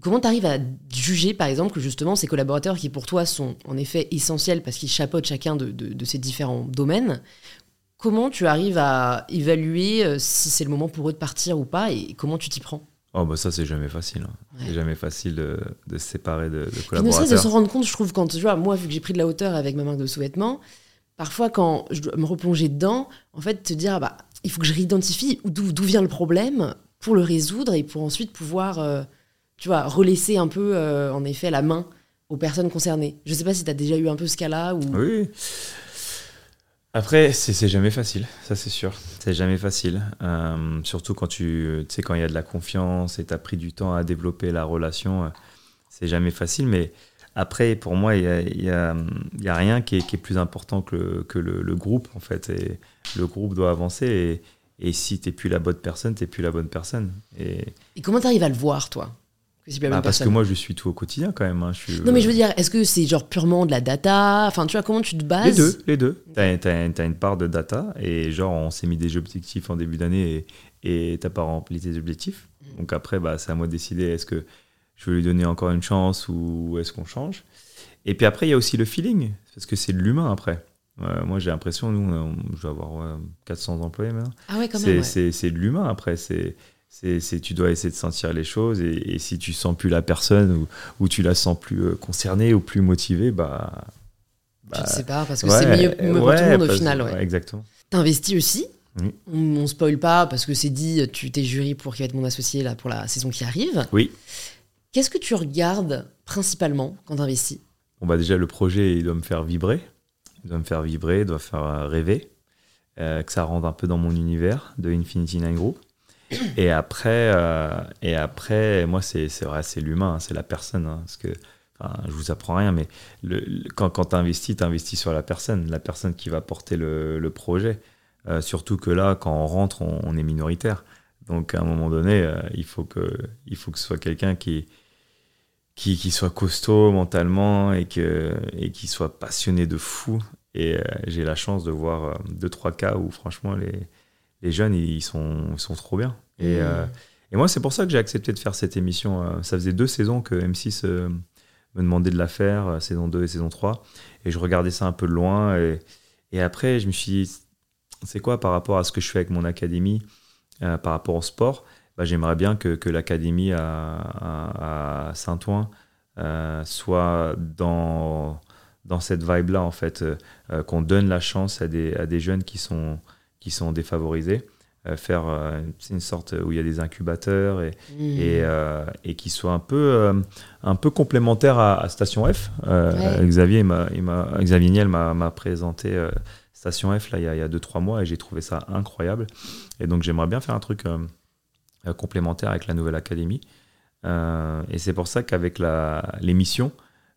Comment 0.00 0.20
tu 0.20 0.26
arrives 0.28 0.46
à 0.46 0.56
juger, 0.94 1.34
par 1.34 1.48
exemple, 1.48 1.72
que 1.74 1.80
justement 1.80 2.14
ces 2.14 2.28
collaborateurs 2.28 2.76
qui 2.78 2.88
pour 2.88 3.06
toi 3.06 3.26
sont 3.26 3.56
en 3.66 3.76
effet 3.76 4.06
essentiels 4.12 4.62
parce 4.62 4.76
qu'ils 4.76 4.88
chapeautent 4.88 5.26
chacun 5.26 5.56
de, 5.56 5.66
de- 5.66 5.92
de 5.92 6.04
ces 6.04 6.16
différents 6.18 6.62
domaines, 6.64 7.20
comment 8.00 8.30
tu 8.30 8.46
arrives 8.46 8.78
à 8.78 9.26
évaluer 9.28 10.04
euh, 10.04 10.16
si 10.18 10.50
c'est 10.50 10.64
le 10.64 10.70
moment 10.70 10.88
pour 10.88 11.08
eux 11.08 11.12
de 11.12 11.18
partir 11.18 11.58
ou 11.58 11.64
pas 11.64 11.90
et 11.92 12.14
comment 12.14 12.38
tu 12.38 12.48
t'y 12.48 12.60
prends? 12.60 12.86
Oh, 13.12 13.24
bah 13.24 13.36
ça, 13.36 13.50
c'est 13.50 13.66
jamais 13.66 13.88
facile. 13.88 14.22
hein. 14.22 14.30
Ouais. 14.56 14.64
C'est 14.68 14.74
jamais 14.74 14.94
facile 14.94 15.34
de, 15.34 15.58
de 15.88 15.98
se 15.98 16.06
séparer 16.06 16.48
de, 16.48 16.58
de 16.60 16.64
Puis 16.66 16.76
ne 16.78 16.82
de 16.82 16.86
collaborateurs. 16.88 17.42
se 17.42 17.48
rendre 17.48 17.68
compte, 17.68 17.84
je 17.84 17.92
trouve, 17.92 18.12
quand 18.12 18.26
tu 18.28 18.40
vois, 18.40 18.54
moi, 18.56 18.76
vu 18.76 18.86
que 18.86 18.92
j'ai 18.92 19.00
pris 19.00 19.12
de 19.12 19.18
la 19.18 19.26
hauteur 19.26 19.54
avec 19.56 19.74
ma 19.74 19.82
marque 19.84 19.98
de 19.98 20.06
sous-vêtements, 20.06 20.60
parfois 21.16 21.50
quand 21.50 21.86
je 21.90 22.00
dois 22.02 22.16
me 22.16 22.24
replonger 22.24 22.68
dedans, 22.68 23.08
en 23.32 23.40
fait, 23.40 23.62
te 23.64 23.72
dire, 23.72 23.94
ah 23.94 24.00
bah, 24.00 24.16
il 24.44 24.50
faut 24.50 24.60
que 24.60 24.66
je 24.66 24.72
réidentifie 24.74 25.40
d'où 25.44 25.72
d'où 25.72 25.82
vient 25.82 26.02
le 26.02 26.08
problème 26.08 26.74
pour 27.00 27.14
le 27.16 27.22
résoudre 27.22 27.74
et 27.74 27.82
pour 27.82 28.02
ensuite 28.04 28.32
pouvoir, 28.32 28.78
euh, 28.78 29.02
tu 29.56 29.66
vois, 29.68 29.82
relaisser 29.88 30.36
un 30.36 30.46
peu, 30.48 30.76
euh, 30.76 31.12
en 31.12 31.24
effet, 31.24 31.50
la 31.50 31.62
main 31.62 31.86
aux 32.28 32.36
personnes 32.36 32.70
concernées. 32.70 33.18
Je 33.26 33.34
sais 33.34 33.42
pas 33.44 33.54
si 33.54 33.64
tu 33.64 33.70
as 33.70 33.74
déjà 33.74 33.96
eu 33.96 34.08
un 34.08 34.14
peu 34.16 34.28
ce 34.28 34.36
cas-là 34.36 34.74
ou. 34.76 34.80
Oui. 34.94 35.28
Après, 36.92 37.32
c'est 37.32 37.68
jamais 37.68 37.92
facile, 37.92 38.26
ça 38.42 38.56
c'est 38.56 38.70
sûr. 38.70 38.92
C'est 39.20 39.32
jamais 39.32 39.56
facile. 39.58 40.02
Euh, 40.22 40.80
surtout 40.82 41.14
quand 41.14 41.28
tu, 41.28 41.84
sais, 41.88 42.02
quand 42.02 42.14
il 42.14 42.20
y 42.20 42.24
a 42.24 42.28
de 42.28 42.34
la 42.34 42.42
confiance 42.42 43.20
et 43.20 43.24
tu 43.24 43.32
as 43.32 43.38
pris 43.38 43.56
du 43.56 43.72
temps 43.72 43.94
à 43.94 44.02
développer 44.02 44.50
la 44.50 44.64
relation, 44.64 45.24
euh, 45.24 45.28
c'est 45.88 46.08
jamais 46.08 46.32
facile. 46.32 46.66
Mais 46.66 46.92
après, 47.36 47.76
pour 47.76 47.94
moi, 47.94 48.16
il 48.16 48.22
n'y 48.22 48.28
a, 48.28 48.40
y 48.42 48.70
a- 48.70 48.96
il 49.38 49.44
y 49.44 49.48
a 49.48 49.54
rien 49.54 49.82
qui 49.82 49.98
est, 49.98 50.02
qui 50.06 50.16
est 50.16 50.18
plus 50.18 50.36
important 50.36 50.82
que, 50.82 50.96
le, 50.96 51.22
que 51.22 51.38
le, 51.38 51.62
le 51.62 51.76
groupe, 51.76 52.08
en 52.16 52.20
fait. 52.20 52.50
Et 52.50 52.80
le 53.16 53.26
groupe 53.28 53.54
doit 53.54 53.70
avancer. 53.70 54.42
Et, 54.80 54.88
et 54.88 54.92
si 54.92 55.20
tu 55.20 55.28
n'es 55.28 55.32
plus 55.32 55.48
la 55.48 55.60
bonne 55.60 55.76
personne, 55.76 56.16
tu 56.16 56.24
n'es 56.24 56.26
plus 56.26 56.42
la 56.42 56.50
bonne 56.50 56.68
personne. 56.68 57.12
Et, 57.38 57.66
Et 57.94 58.02
comment 58.02 58.18
tu 58.18 58.26
arrives 58.26 58.42
à 58.42 58.48
le 58.48 58.54
voir, 58.56 58.90
toi? 58.90 59.14
Que 59.66 59.86
bah, 59.88 60.00
parce 60.02 60.18
que 60.20 60.28
moi, 60.28 60.42
je 60.44 60.54
suis 60.54 60.74
tout 60.74 60.88
au 60.88 60.92
quotidien 60.92 61.32
quand 61.32 61.44
même. 61.44 61.62
hein. 61.62 61.72
Je 61.72 61.78
suis, 61.92 62.00
Non, 62.02 62.12
mais 62.12 62.20
je 62.20 62.26
veux 62.28 62.32
dire, 62.34 62.52
est-ce 62.56 62.70
que 62.70 62.82
c'est 62.84 63.06
genre 63.06 63.28
purement 63.28 63.66
de 63.66 63.70
la 63.70 63.80
data? 63.80 64.46
Enfin, 64.46 64.66
tu 64.66 64.72
vois, 64.76 64.82
comment 64.82 65.00
tu 65.02 65.16
te 65.16 65.24
bases? 65.24 65.46
Les 65.46 65.52
deux, 65.54 65.78
les 65.86 65.96
deux. 65.96 66.24
Tu 66.34 66.40
as, 66.68 67.04
une 67.04 67.14
part 67.14 67.36
de 67.36 67.46
data 67.46 67.92
et 68.00 68.30
genre 68.32 68.52
on 68.52 68.70
s'est 68.70 68.86
mis 68.86 68.96
des 68.96 69.16
objectifs 69.16 69.70
en 69.70 69.76
début 69.76 69.96
d'année 69.96 70.46
et 70.82 71.18
tu 71.20 71.26
n'as 71.26 71.30
pas 71.30 71.42
rempli 71.42 71.78
tes 71.80 71.96
objectifs. 71.96 72.48
Donc 72.78 72.92
après, 72.92 73.20
bah, 73.20 73.38
c'est 73.38 73.52
à 73.52 73.54
moi 73.54 73.66
de 73.66 73.72
décider 73.72 74.04
est-ce 74.04 74.26
que 74.26 74.44
je 74.96 75.10
veux 75.10 75.16
lui 75.16 75.22
donner 75.22 75.44
encore 75.44 75.70
une 75.70 75.82
chance 75.82 76.28
ou 76.28 76.76
est-ce 76.80 76.92
qu'on 76.92 77.04
change? 77.04 77.44
Et 78.06 78.14
puis 78.14 78.26
après, 78.26 78.46
il 78.46 78.50
y 78.50 78.52
a 78.54 78.56
aussi 78.56 78.76
le 78.76 78.84
feeling 78.86 79.32
parce 79.54 79.66
que 79.66 79.76
c'est 79.76 79.92
de 79.92 79.98
l'humain 79.98 80.32
après. 80.32 80.64
Euh, 81.02 81.24
moi, 81.24 81.38
j'ai 81.38 81.50
l'impression, 81.50 81.90
nous, 81.92 82.12
on- 82.14 82.36
je 82.56 82.62
dois 82.62 82.70
avoir 82.70 82.92
ouais, 82.92 83.20
400 83.46 83.80
employés 83.80 84.12
maintenant. 84.12 84.32
Ah 84.48 84.58
ouais, 84.58 84.68
quand 84.68 84.80
même. 84.80 84.98
ouais. 84.98 85.02
c'est- 85.02 85.32
c'est 85.32 85.50
de 85.50 85.58
l'humain 85.58 85.84
après. 85.88 86.16
C'est 86.16 86.56
c'est, 86.90 87.40
tu 87.40 87.54
dois 87.54 87.70
essayer 87.70 87.90
de 87.90 87.94
sentir 87.96 88.32
les 88.34 88.44
choses 88.44 88.80
et, 88.80 89.14
et 89.14 89.18
si 89.18 89.38
tu 89.38 89.54
sens 89.54 89.74
plus 89.76 89.88
la 89.88 90.02
personne 90.02 90.52
ou, 90.52 90.68
ou 90.98 91.08
tu 91.08 91.22
la 91.22 91.34
sens 91.34 91.58
plus 91.58 91.82
euh, 91.82 91.94
concernée 91.94 92.52
ou 92.52 92.60
plus 92.60 92.82
motivée, 92.82 93.30
bah. 93.30 93.84
Tu 94.64 94.78
bah, 94.78 94.82
te 94.82 94.90
sépares 94.90 95.26
parce 95.26 95.42
que 95.42 95.46
ouais, 95.48 95.58
c'est 95.58 95.66
mieux, 95.66 95.94
mieux 96.00 96.18
pour 96.18 96.26
ouais, 96.26 96.36
tout 96.36 96.44
le 96.44 96.58
monde 96.58 96.68
au 96.68 96.72
final. 96.72 97.02
Ouais. 97.02 97.22
exactement. 97.22 97.64
T'investis 97.88 98.36
aussi. 98.36 98.66
Oui. 99.00 99.14
On, 99.32 99.56
on 99.56 99.66
spoil 99.66 99.98
pas 99.98 100.26
parce 100.26 100.44
que 100.46 100.52
c'est 100.52 100.68
dit, 100.68 101.08
tu 101.12 101.30
t'es 101.30 101.42
jury 101.44 101.74
pour 101.74 101.94
qui 101.94 102.02
va 102.02 102.06
être 102.06 102.14
mon 102.14 102.24
associé 102.24 102.62
là 102.62 102.74
pour 102.74 102.90
la 102.90 103.08
saison 103.08 103.30
qui 103.30 103.44
arrive. 103.44 103.86
Oui. 103.92 104.10
Qu'est-ce 104.92 105.10
que 105.10 105.18
tu 105.18 105.34
regardes 105.34 106.06
principalement 106.24 106.96
quand 107.04 107.16
t'investis? 107.16 107.60
Bon, 108.00 108.06
bah 108.06 108.16
déjà, 108.16 108.36
le 108.36 108.46
projet, 108.46 108.96
il 108.96 109.04
doit 109.04 109.14
me 109.14 109.22
faire 109.22 109.44
vibrer. 109.44 109.80
Il 110.44 110.50
doit 110.50 110.58
me 110.58 110.64
faire 110.64 110.82
vibrer, 110.82 111.20
il 111.20 111.26
doit 111.26 111.38
faire 111.38 111.62
euh, 111.62 111.86
rêver. 111.86 112.30
euh, 113.00 113.22
que 113.22 113.32
ça 113.32 113.44
rentre 113.44 113.66
un 113.66 113.72
peu 113.72 113.86
dans 113.86 113.98
mon 113.98 114.10
univers 114.10 114.74
de 114.78 114.92
Infinity 114.92 115.38
Nine 115.38 115.54
Group. 115.54 115.78
Et 116.56 116.70
après, 116.70 117.32
euh, 117.34 117.80
et 118.02 118.14
après 118.14 118.86
moi, 118.86 119.02
c'est 119.02 119.42
vrai, 119.42 119.62
c'est 119.62 119.80
l'humain, 119.80 120.14
hein, 120.14 120.18
c'est 120.20 120.34
la 120.34 120.42
personne. 120.42 120.86
hein, 120.86 120.98
parce 121.00 121.16
que, 121.16 121.28
je 122.06 122.12
vous 122.12 122.30
apprends 122.30 122.56
rien, 122.56 122.72
mais 122.72 122.88
quand, 123.74 123.90
quand 123.90 124.06
tu 124.06 124.16
investis, 124.16 124.56
tu 124.56 124.64
investis 124.64 125.00
sur 125.00 125.12
la 125.12 125.22
personne, 125.22 125.70
la 125.70 125.78
personne 125.78 126.14
qui 126.14 126.28
va 126.28 126.40
porter 126.40 126.76
le, 126.76 127.30
projet. 127.34 127.80
Euh, 128.28 128.40
surtout 128.42 128.76
que 128.76 128.90
là, 128.90 129.14
quand 129.14 129.32
on 129.32 129.46
rentre, 129.46 129.82
on, 129.82 130.16
est 130.16 130.22
minoritaire. 130.22 130.84
Donc, 131.26 131.54
à 131.54 131.60
un 131.60 131.64
moment 131.64 131.88
donné, 131.88 132.22
euh, 132.22 132.40
il, 132.54 132.64
faut 132.64 132.84
que, 132.84 133.08
il 133.46 133.56
faut 133.56 133.70
que 133.70 133.78
ce 133.78 133.86
soit 133.86 133.98
quelqu'un 133.98 134.34
qui, 134.34 134.66
qui, 135.74 135.96
qui 135.96 136.10
soit 136.10 136.30
costaud 136.30 136.92
mentalement 136.92 137.72
et, 137.72 137.86
que, 137.86 138.36
et 138.52 138.72
qui 138.72 138.86
soit 138.86 139.18
passionné 139.18 139.66
de 139.66 139.78
fou. 139.78 140.22
Et 140.54 140.76
j'ai 141.06 141.24
la 141.24 141.34
chance 141.36 141.64
de 141.64 141.70
voir 141.70 142.04
euh, 142.04 142.14
deux, 142.28 142.50
trois 142.50 142.72
cas 142.72 142.96
où, 142.96 143.10
franchement, 143.10 143.54
les, 143.54 143.88
les 144.42 144.52
jeunes, 144.52 144.74
ils 144.74 145.02
sont, 145.02 145.48
ils 145.52 145.60
sont 145.60 145.74
trop 145.74 145.96
bien. 145.96 146.16
Et, 146.38 146.56
Mmh. 146.56 146.58
euh, 146.60 146.86
et 147.32 147.36
moi, 147.36 147.48
c'est 147.48 147.60
pour 147.60 147.72
ça 147.72 147.84
que 147.84 147.90
j'ai 147.92 147.98
accepté 147.98 148.32
de 148.32 148.38
faire 148.38 148.54
cette 148.54 148.76
émission. 148.76 149.22
Euh, 149.22 149.42
Ça 149.42 149.56
faisait 149.56 149.72
deux 149.72 149.86
saisons 149.86 150.22
que 150.22 150.34
M6 150.34 150.82
euh, 150.84 151.08
me 151.74 151.82
demandait 151.82 152.10
de 152.10 152.18
la 152.18 152.28
faire, 152.28 152.80
saison 152.82 153.08
2 153.08 153.22
et 153.24 153.28
saison 153.28 153.48
3. 153.48 153.82
Et 154.24 154.30
je 154.30 154.38
regardais 154.38 154.70
ça 154.70 154.86
un 154.86 154.92
peu 154.92 155.06
de 155.06 155.12
loin. 155.12 155.56
Et, 155.58 155.78
et 156.32 156.40
après, 156.42 156.80
je 156.80 156.86
me 156.86 156.92
suis 156.92 157.12
dit, 157.24 157.30
c'est 158.04 158.20
quoi 158.20 158.40
par 158.40 158.52
rapport 158.52 158.78
à 158.78 158.84
ce 158.84 158.92
que 158.92 159.00
je 159.00 159.08
fais 159.10 159.18
avec 159.20 159.30
mon 159.30 159.44
académie, 159.44 160.02
euh, 160.62 160.78
par 160.78 160.92
rapport 160.92 161.16
au 161.16 161.22
sport? 161.22 161.64
Bah, 161.96 162.04
J'aimerais 162.04 162.36
bien 162.36 162.56
que, 162.56 162.74
que 162.76 162.90
l'académie 162.90 163.52
à, 163.52 163.96
à- 163.96 165.08
à 165.10 165.14
Saint-Ouen 165.14 165.70
soit 166.64 167.34
dans, 167.38 168.40
dans 168.84 169.00
cette 169.00 169.22
vibe-là, 169.22 169.62
en 169.62 169.70
fait, 169.70 170.04
qu'on 170.66 170.82
donne 170.82 171.08
la 171.08 171.20
chance 171.20 171.62
à 171.62 171.68
des, 171.68 171.94
à 171.94 172.06
des 172.06 172.20
jeunes 172.20 172.44
qui 172.44 172.58
sont, 172.58 172.98
qui 173.40 173.50
sont 173.50 173.72
défavorisés. 173.72 174.46
euh, 174.86 174.96
faire 174.96 175.24
euh, 175.28 175.60
une 175.90 176.00
sorte 176.00 176.34
où 176.42 176.52
il 176.52 176.56
y 176.56 176.58
a 176.58 176.62
des 176.62 176.80
incubateurs 176.80 177.60
et, 177.60 177.72
Mmh. 177.98 178.00
et, 178.00 178.40
euh, 178.42 178.86
et 179.04 179.14
qui 179.14 179.28
soit 179.28 179.52
un 179.52 179.58
peu, 179.58 180.22
un 180.62 180.74
peu 180.74 180.88
complémentaire 180.88 181.58
à, 181.58 181.78
à 181.82 181.88
Station 181.90 182.24
F. 182.32 182.50
Ouais. 182.66 183.26
Xavier, 183.26 183.60
il 183.60 184.02
Xavier 184.44 184.70
Niel 184.70 184.88
m'a 184.88 185.30
présenté 185.32 186.02
Station 186.54 186.98
F 186.98 187.10
là, 187.10 187.18
il 187.18 187.24
y 187.24 187.28
a- 187.28 187.34
il 187.34 187.38
y 187.38 187.42
a 187.42 187.48
2-3 187.48 187.80
mois 187.82 188.00
et 188.02 188.06
j'ai 188.06 188.16
trouvé 188.16 188.40
ça 188.40 188.60
incroyable. 188.68 189.26
Et 189.80 189.86
donc 189.86 190.02
j'aimerais 190.02 190.26
bien 190.26 190.40
faire 190.40 190.54
un 190.54 190.60
truc 190.60 190.84
complémentaire 191.96 192.50
avec 192.50 192.66
la 192.66 192.74
nouvelle 192.74 192.94
académie. 192.94 193.40
Euh, 194.06 194.62
et 194.70 194.78
c'est 194.78 194.92
pour 194.94 195.08
ça 195.08 195.22
qu'avec 195.22 195.58
la- 195.58 196.14
l'émission, 196.20 196.72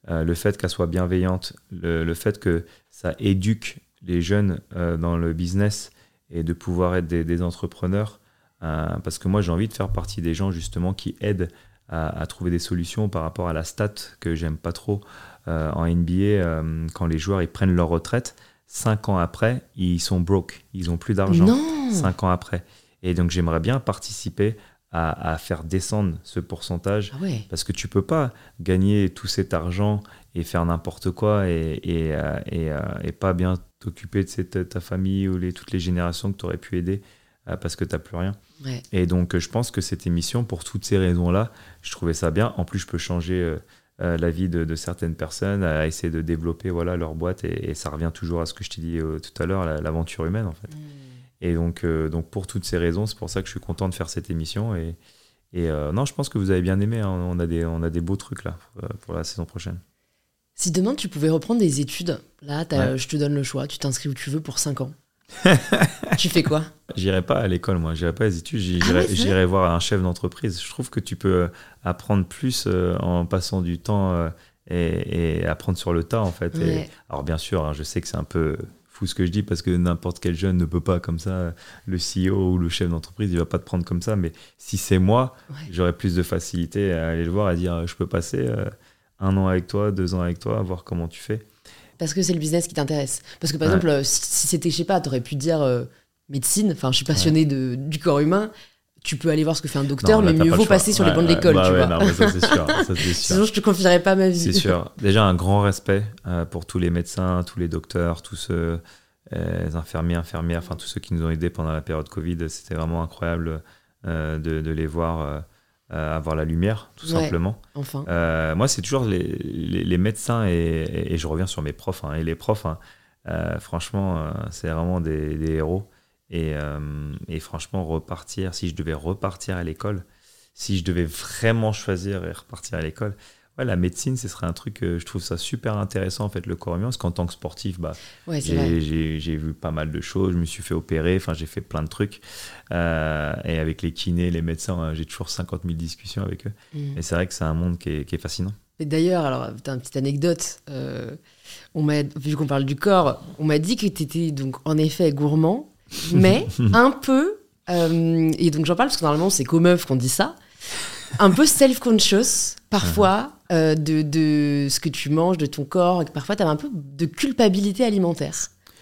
euh, 0.10 0.24
le 0.24 0.34
fait 0.34 0.58
qu'elle 0.58 0.70
soit 0.70 0.88
bienveillante, 0.88 1.54
le, 1.72 2.04
le 2.04 2.14
fait 2.14 2.40
que 2.40 2.66
ça 2.90 3.16
éduque 3.20 3.80
les 4.02 4.22
jeunes 4.22 4.60
euh, 4.76 4.98
dans 4.98 5.18
le 5.18 5.32
business 5.34 5.92
et 6.30 6.44
de 6.44 6.54
pouvoir 6.54 6.96
être 6.96 7.08
des, 7.08 7.24
des 7.24 7.42
entrepreneurs, 7.42 8.20
euh, 8.64 8.88
parce 9.04 9.18
que 9.18 9.28
moi 9.28 9.42
j'ai 9.42 9.52
envie 9.52 9.68
de 9.68 9.74
faire 9.74 9.90
partie 9.90 10.22
des 10.22 10.34
gens 10.34 10.52
justement 10.52 10.94
qui 10.94 11.16
aident 11.22 11.50
à, 11.90 12.08
à 12.22 12.26
trouver 12.28 12.50
des 12.52 12.60
solutions 12.60 13.10
par 13.10 13.24
rapport 13.24 13.50
à 13.50 13.54
la 13.54 13.64
stat 13.64 13.94
que 14.20 14.36
j'aime 14.36 14.58
pas 14.58 14.72
trop 14.72 15.02
euh, 15.48 15.70
en 15.74 15.86
NBA 15.88 16.14
euh, 16.14 16.88
quand 16.94 17.06
les 17.06 17.18
joueurs 17.18 17.42
ils 17.42 17.48
prennent 17.50 17.74
leur 17.76 17.90
retraite. 17.90 18.36
Cinq 18.66 19.10
ans 19.10 19.18
après, 19.18 19.62
ils 19.76 20.00
sont 20.00 20.20
broke, 20.22 20.66
ils 20.74 20.90
ont 20.90 20.98
plus 20.98 21.14
d'argent 21.16 21.46
Non 21.46 21.92
cinq 21.92 22.24
ans 22.24 22.30
après. 22.30 22.64
Et 23.04 23.14
donc 23.14 23.30
j'aimerais 23.30 23.60
bien 23.60 23.80
participer 23.82 24.56
à, 24.92 25.34
à 25.34 25.38
faire 25.38 25.64
descendre 25.64 26.18
ce 26.24 26.40
pourcentage 26.40 27.12
Ah 27.16 27.22
ouais. 27.22 27.46
parce 27.50 27.64
que 27.64 27.72
tu 27.74 27.88
peux 27.88 28.02
pas 28.02 28.32
gagner 28.62 29.10
tout 29.10 29.28
cet 29.28 29.54
argent 29.54 30.02
et 30.36 30.44
faire 30.44 30.66
n'importe 30.66 31.12
quoi 31.12 31.48
et, 31.48 31.80
et, 31.84 32.16
euh, 32.16 32.40
et, 32.48 32.72
euh, 32.72 32.80
et 33.04 33.12
pas 33.12 33.34
bien 33.34 33.54
t'occuper 33.80 34.24
de 34.24 34.64
ta 34.64 34.80
famille 34.80 35.28
ou 35.28 35.38
les, 35.38 35.54
toutes 35.54 35.72
les 35.72 35.80
générations 35.80 36.32
que 36.32 36.38
tu 36.38 36.46
aurais 36.46 36.58
pu 36.58 36.78
aider 36.78 37.02
euh, 37.48 37.56
parce 37.58 37.76
que 37.76 37.86
tu 37.86 37.94
n'as 37.94 38.00
plus 38.00 38.18
rien. 38.18 38.32
Ouais. 38.66 38.82
Et 38.92 39.06
donc 39.06 39.38
je 39.38 39.50
pense 39.50 39.70
que 39.70 39.80
cette 39.82 40.08
émission, 40.08 40.44
pour 40.44 40.64
toutes 40.64 40.86
ces 40.86 40.98
raisons-là, 40.98 41.52
je 41.82 41.92
trouvais 41.92 42.14
ça 42.16 42.32
bien. 42.32 42.54
En 42.58 42.66
plus, 42.66 42.80
je 42.80 42.88
peux 42.88 42.98
changer 42.98 43.58
euh, 44.02 44.18
la 44.18 44.30
vie 44.32 44.50
de, 44.50 44.64
de 44.64 44.76
certaines 44.76 45.14
personnes, 45.16 45.64
à 45.64 45.86
essayer 45.86 46.10
de 46.10 46.22
développer 46.22 46.72
voilà, 46.72 46.96
leur 46.98 47.14
boîte 47.14 47.44
et, 47.44 47.70
et 47.70 47.74
ça 47.76 47.92
revient 47.92 48.12
toujours 48.12 48.42
à 48.42 48.48
ce 48.48 48.56
que 48.56 48.64
je 48.64 48.70
t'ai 48.72 48.82
dit 48.82 48.98
euh, 48.98 49.20
tout 49.20 49.44
à 49.44 49.46
l'heure, 49.46 49.66
la- 49.66 49.82
l'aventure 49.82 50.26
humaine 50.26 50.48
en 50.48 50.54
fait. 50.54 50.74
Mmh. 50.74 50.80
Et 51.42 51.54
donc, 51.54 51.84
euh, 51.84 52.10
donc 52.10 52.30
pour 52.32 52.48
toutes 52.48 52.66
ces 52.66 52.78
raisons, 52.78 53.06
c'est 53.06 53.18
pour 53.18 53.30
ça 53.30 53.42
que 53.42 53.48
je 53.48 53.52
suis 53.52 53.60
content 53.60 53.88
de 53.90 53.94
faire 53.94 54.10
cette 54.10 54.30
émission. 54.32 54.76
Et, 54.76 54.96
et 55.52 55.70
non, 55.70 56.06
je 56.06 56.14
pense 56.16 56.30
que 56.30 56.38
vous 56.40 56.50
avez 56.50 56.62
bien 56.64 56.80
aimé. 56.80 57.02
hein. 57.02 57.10
On, 57.10 57.38
a 57.38 57.46
des, 57.46 57.66
on 57.66 57.84
a 57.84 57.90
des 57.92 58.02
beaux 58.02 58.16
trucs 58.16 58.44
là 58.46 58.58
pour 59.02 59.14
la 59.14 59.24
saison 59.24 59.46
prochaine. 59.46 59.78
Si 60.56 60.72
demain 60.72 60.96
tu 60.96 61.08
pouvais 61.08 61.30
reprendre 61.30 61.60
des 61.60 61.82
études, 61.82 62.20
là 62.42 62.64
Ouais. 62.72 62.98
je 62.98 63.08
te 63.08 63.18
donne 63.18 63.34
le 63.36 63.44
choix, 63.44 63.68
tu 63.68 63.78
t'inscris 63.80 64.10
où 64.10 64.14
tu 64.14 64.30
veux 64.30 64.40
pour 64.42 64.60
5 64.60 64.82
ans. 64.82 64.92
tu 66.18 66.30
fais 66.30 66.44
quoi? 66.44 66.64
J'irai 66.96 67.22
pas 67.24 67.40
à 67.40 67.48
l'école, 67.48 67.80
moi. 67.80 67.96
J'irai 67.96 68.14
pas 68.14 68.28
aux 68.28 68.30
études. 68.30 68.84
Ah 68.94 69.02
J'irai 69.10 69.40
ouais, 69.40 69.46
voir 69.46 69.74
un 69.74 69.80
chef 69.80 70.02
d'entreprise. 70.02 70.62
Je 70.62 70.70
trouve 70.70 70.90
que 70.92 71.00
tu 71.00 71.16
peux 71.16 71.34
euh, 71.34 71.48
apprendre 71.84 72.26
plus 72.26 72.66
euh, 72.68 72.96
en 73.00 73.26
passant 73.26 73.62
du 73.62 73.80
temps 73.80 74.14
euh, 74.14 74.30
et, 74.70 75.40
et 75.42 75.46
apprendre 75.48 75.78
sur 75.78 75.92
le 75.94 76.04
tas, 76.04 76.22
en 76.22 76.32
fait. 76.32 76.56
Et- 76.60 76.88
alors, 77.10 77.24
bien 77.24 77.38
sûr, 77.40 77.66
hein, 77.66 77.74
je 77.74 77.82
sais 77.82 78.00
que 78.02 78.08
c'est 78.08 78.18
un 78.18 78.24
peu 78.26 78.58
fou 78.86 79.08
ce 79.08 79.16
que 79.16 79.26
je 79.26 79.32
dis 79.32 79.42
parce 79.42 79.64
que 79.64 79.72
n'importe 79.76 80.20
quel 80.20 80.36
jeune 80.36 80.58
ne 80.58 80.66
peut 80.66 80.82
pas 80.82 81.00
comme 81.00 81.18
ça. 81.18 81.56
Le 81.88 81.98
CEO 81.98 82.52
ou 82.54 82.58
le 82.60 82.70
chef 82.70 82.90
d'entreprise, 82.90 83.32
il 83.32 83.40
va 83.40 83.46
pas 83.46 83.58
te 83.58 83.64
prendre 83.66 83.86
comme 83.86 84.04
ça. 84.04 84.16
Mais 84.16 84.34
si 84.60 84.78
c'est 84.78 85.00
moi, 85.00 85.36
Ouais. 85.50 85.56
j'aurais 85.72 85.94
plus 85.94 86.14
de 86.16 86.22
facilité 86.22 86.94
à 86.94 87.08
aller 87.10 87.24
le 87.24 87.32
voir 87.32 87.50
et 87.50 87.56
dire 87.56 87.88
je 87.88 87.96
peux 87.96 88.06
passer 88.08 88.46
un 89.24 89.36
an 89.38 89.48
avec 89.48 89.68
toi, 89.68 89.92
deux 89.92 90.14
ans 90.14 90.22
avec 90.22 90.40
toi, 90.40 90.62
voir 90.62 90.84
comment 90.84 91.08
tu 91.08 91.20
fais. 91.20 91.42
Parce 91.98 92.14
que 92.14 92.22
c'est 92.22 92.34
le 92.34 92.40
business 92.40 92.68
qui 92.68 92.74
t'intéresse. 92.74 93.22
Parce 93.40 93.52
que 93.54 93.58
par 93.58 93.68
Ouais. 93.70 93.76
exemple, 93.76 93.90
euh, 93.90 94.04
si, 94.04 94.22
si 94.24 94.48
c'était, 94.48 94.70
je 94.70 94.76
sais 94.78 94.84
pas, 94.86 95.00
t'aurais 95.00 95.22
pu 95.22 95.36
dire 95.36 95.62
euh, 95.62 95.86
médecine, 96.30 96.72
enfin 96.72 96.92
je 96.92 96.98
suis 96.98 97.06
passionné 97.06 97.46
de, 97.46 97.76
du 97.78 98.00
corps 98.00 98.20
humain, 98.20 98.52
tu 99.04 99.18
peux 99.18 99.30
aller 99.30 99.44
voir 99.44 99.56
ce 99.56 99.62
que 99.62 99.68
fait 99.68 99.80
un 99.80 99.84
docteur, 99.84 100.20
Non, 100.22 100.26
là, 100.28 100.34
mais 100.34 100.44
mieux 100.46 100.52
pas 100.52 100.58
vaut 100.58 100.66
passer 100.66 100.92
sur 100.94 101.06
les 101.06 101.12
bancs 101.12 101.24
de 101.24 101.30
l'école, 101.34 101.56
bah 101.56 101.68
tu 101.70 101.76
vois. 101.76 101.88
non, 101.88 102.00
ça, 102.14 102.30
c'est 102.32 102.46
sûr. 102.46 102.68
ça, 102.68 102.84
sûr. 102.96 103.16
Sinon, 103.16 103.44
je 103.46 103.52
te 103.54 103.60
confierais 103.60 104.02
pas 104.02 104.16
ma 104.16 104.30
vie. 104.30 104.40
C'est 104.40 104.54
sûr. 104.54 104.92
Déjà, 105.02 105.24
un 105.26 105.36
grand 105.36 105.62
respect 105.62 106.04
euh, 106.26 106.46
pour 106.46 106.66
tous 106.66 106.80
les 106.80 106.90
médecins, 106.90 107.44
tous 107.44 107.60
les 107.60 107.68
docteurs, 107.68 108.22
tous 108.22 108.36
ceux, 108.38 108.80
euh, 109.34 109.66
les 109.66 109.76
infirmiers, 109.76 110.16
infirmières, 110.16 110.60
enfin 110.60 110.76
tous 110.76 110.88
ceux 110.88 111.00
qui 111.02 111.14
nous 111.14 111.26
ont 111.26 111.30
aidés 111.30 111.50
pendant 111.50 111.72
la 111.74 111.82
période 111.82 112.08
Covid. 112.10 112.38
C'était 112.50 112.76
vraiment 112.76 113.04
incroyable 113.04 113.62
de, 114.06 114.38
de 114.40 114.72
les 114.72 114.88
voir 114.88 115.44
euh, 115.94 116.16
avoir 116.16 116.36
la 116.36 116.44
lumière, 116.46 116.92
tout 116.96 117.06
Ouais. 117.08 117.22
simplement. 117.22 117.62
Enfin. 117.76 118.04
Euh, 118.08 118.56
moi, 118.56 118.68
c'est 118.68 118.82
toujours 118.82 119.06
les, 119.06 119.20
les- 119.20 119.84
les 119.84 119.98
médecins 119.98 120.46
et, 120.48 120.52
et- 120.52 121.14
et 121.14 121.18
je 121.18 121.28
reviens 121.28 121.46
sur 121.48 121.62
mes 121.62 121.74
profs. 121.74 122.04
hein, 122.04 122.14
et 122.16 122.24
les 122.24 122.36
profs, 122.36 122.66
hein, 122.66 122.80
euh, 123.28 123.60
franchement, 123.60 124.34
c'est 124.52 124.70
vraiment 124.70 125.00
des, 125.02 125.36
des 125.38 125.54
héros. 125.54 125.90
Et, 126.30 126.54
et 127.28 127.40
franchement, 127.40 127.86
repartir, 127.86 128.56
si 128.56 128.68
je 128.70 128.76
devais 128.76 128.94
repartir 128.94 129.56
à 129.56 129.64
l'école, 129.64 130.04
si 130.56 130.78
je 130.80 130.84
devais 130.84 131.06
vraiment 131.06 131.72
choisir 131.74 132.26
et 132.26 132.32
repartir 132.32 132.80
à 132.80 132.82
l'école, 132.82 133.16
ouais, 133.58 133.66
la 133.66 133.76
médecine, 133.76 134.18
ce 134.18 134.28
serait 134.28 134.48
un 134.48 134.54
truc, 134.54 134.80
je 134.82 135.04
trouve 135.06 135.22
ça 135.22 135.38
super 135.38 135.78
intéressant, 135.78 136.26
en 136.26 136.30
fait, 136.30 136.46
le 136.46 136.56
corps 136.56 136.76
humain, 136.76 136.86
parce 136.86 136.98
qu'en 136.98 137.12
tant 137.12 137.26
que 137.26 137.34
sportif, 137.34 137.80
bah, 137.80 137.94
Ouais, 138.28 138.42
j'ai- 138.42 139.36
vu 139.38 139.54
pas 139.54 139.72
mal 139.72 139.92
de 139.92 140.02
choses, 140.02 140.34
je 140.34 140.38
me 140.38 140.46
suis 140.46 140.64
fait 140.64 140.74
opérer, 140.74 141.16
enfin 141.18 141.34
j'ai 141.34 141.46
fait 141.46 141.62
plein 141.62 141.84
de 141.84 141.88
trucs. 141.88 142.22
Euh, 142.72 143.34
et 143.46 143.60
avec 143.60 143.82
les 143.82 143.92
kinés, 143.94 144.32
les 144.32 144.42
médecins, 144.42 144.80
euh, 144.82 144.94
j'ai 144.94 145.06
toujours 145.06 145.30
50 145.30 145.62
000 145.64 145.76
discussions 145.76 146.24
avec 146.24 146.48
eux. 146.48 146.52
Mm. 146.74 146.98
Et 146.98 147.02
c'est 147.02 147.16
vrai 147.16 147.28
que 147.28 147.34
c'est 147.34 147.44
un 147.44 147.54
monde 147.54 147.78
qui 147.78 147.90
est, 147.90 148.06
qui 148.06 148.16
est 148.16 148.20
fascinant. 148.20 148.52
Et 148.80 148.86
d'ailleurs, 148.86 149.26
alors, 149.26 149.44
une 149.46 149.80
petite 149.80 149.98
anecdote. 149.98 150.60
euh, 150.70 151.12
on 151.76 151.84
m'a, 151.84 152.02
vu 152.04 152.36
qu'on 152.36 152.48
parle 152.48 152.66
du 152.66 152.76
corps, 152.76 153.22
on 153.40 153.46
m'a 153.46 153.60
dit 153.60 153.76
que 153.76 153.86
t'étais 153.88 154.32
donc 154.32 154.56
en 154.66 154.78
effet 154.78 155.12
gourmand, 155.12 155.70
mais 156.14 156.48
un 156.74 156.92
peu. 156.92 157.36
euh, 157.70 158.32
et 158.38 158.50
donc 158.52 158.66
j'en 158.66 158.76
parle 158.76 158.90
parce 158.90 158.98
que 158.98 159.04
normalement 159.06 159.30
c'est 159.30 159.44
qu'aux 159.44 159.60
meufs 159.60 159.86
qu'on 159.86 159.96
dit 159.96 160.10
ça. 160.10 160.36
Un 161.20 161.30
peu 161.30 161.46
self-conscious, 161.46 162.56
parfois, 162.72 163.34
euh, 163.54 163.76
de, 163.76 164.02
de 164.02 164.68
ce 164.70 164.80
que 164.80 164.90
tu 164.90 165.10
manges, 165.10 165.38
de 165.38 165.46
ton 165.46 165.64
corps, 165.64 166.02
et 166.02 166.06
que 166.06 166.12
parfois 166.12 166.36
t'avais 166.36 166.50
un 166.50 166.56
peu 166.56 166.70
de 166.74 167.06
culpabilité 167.06 167.86
alimentaire. 167.86 168.36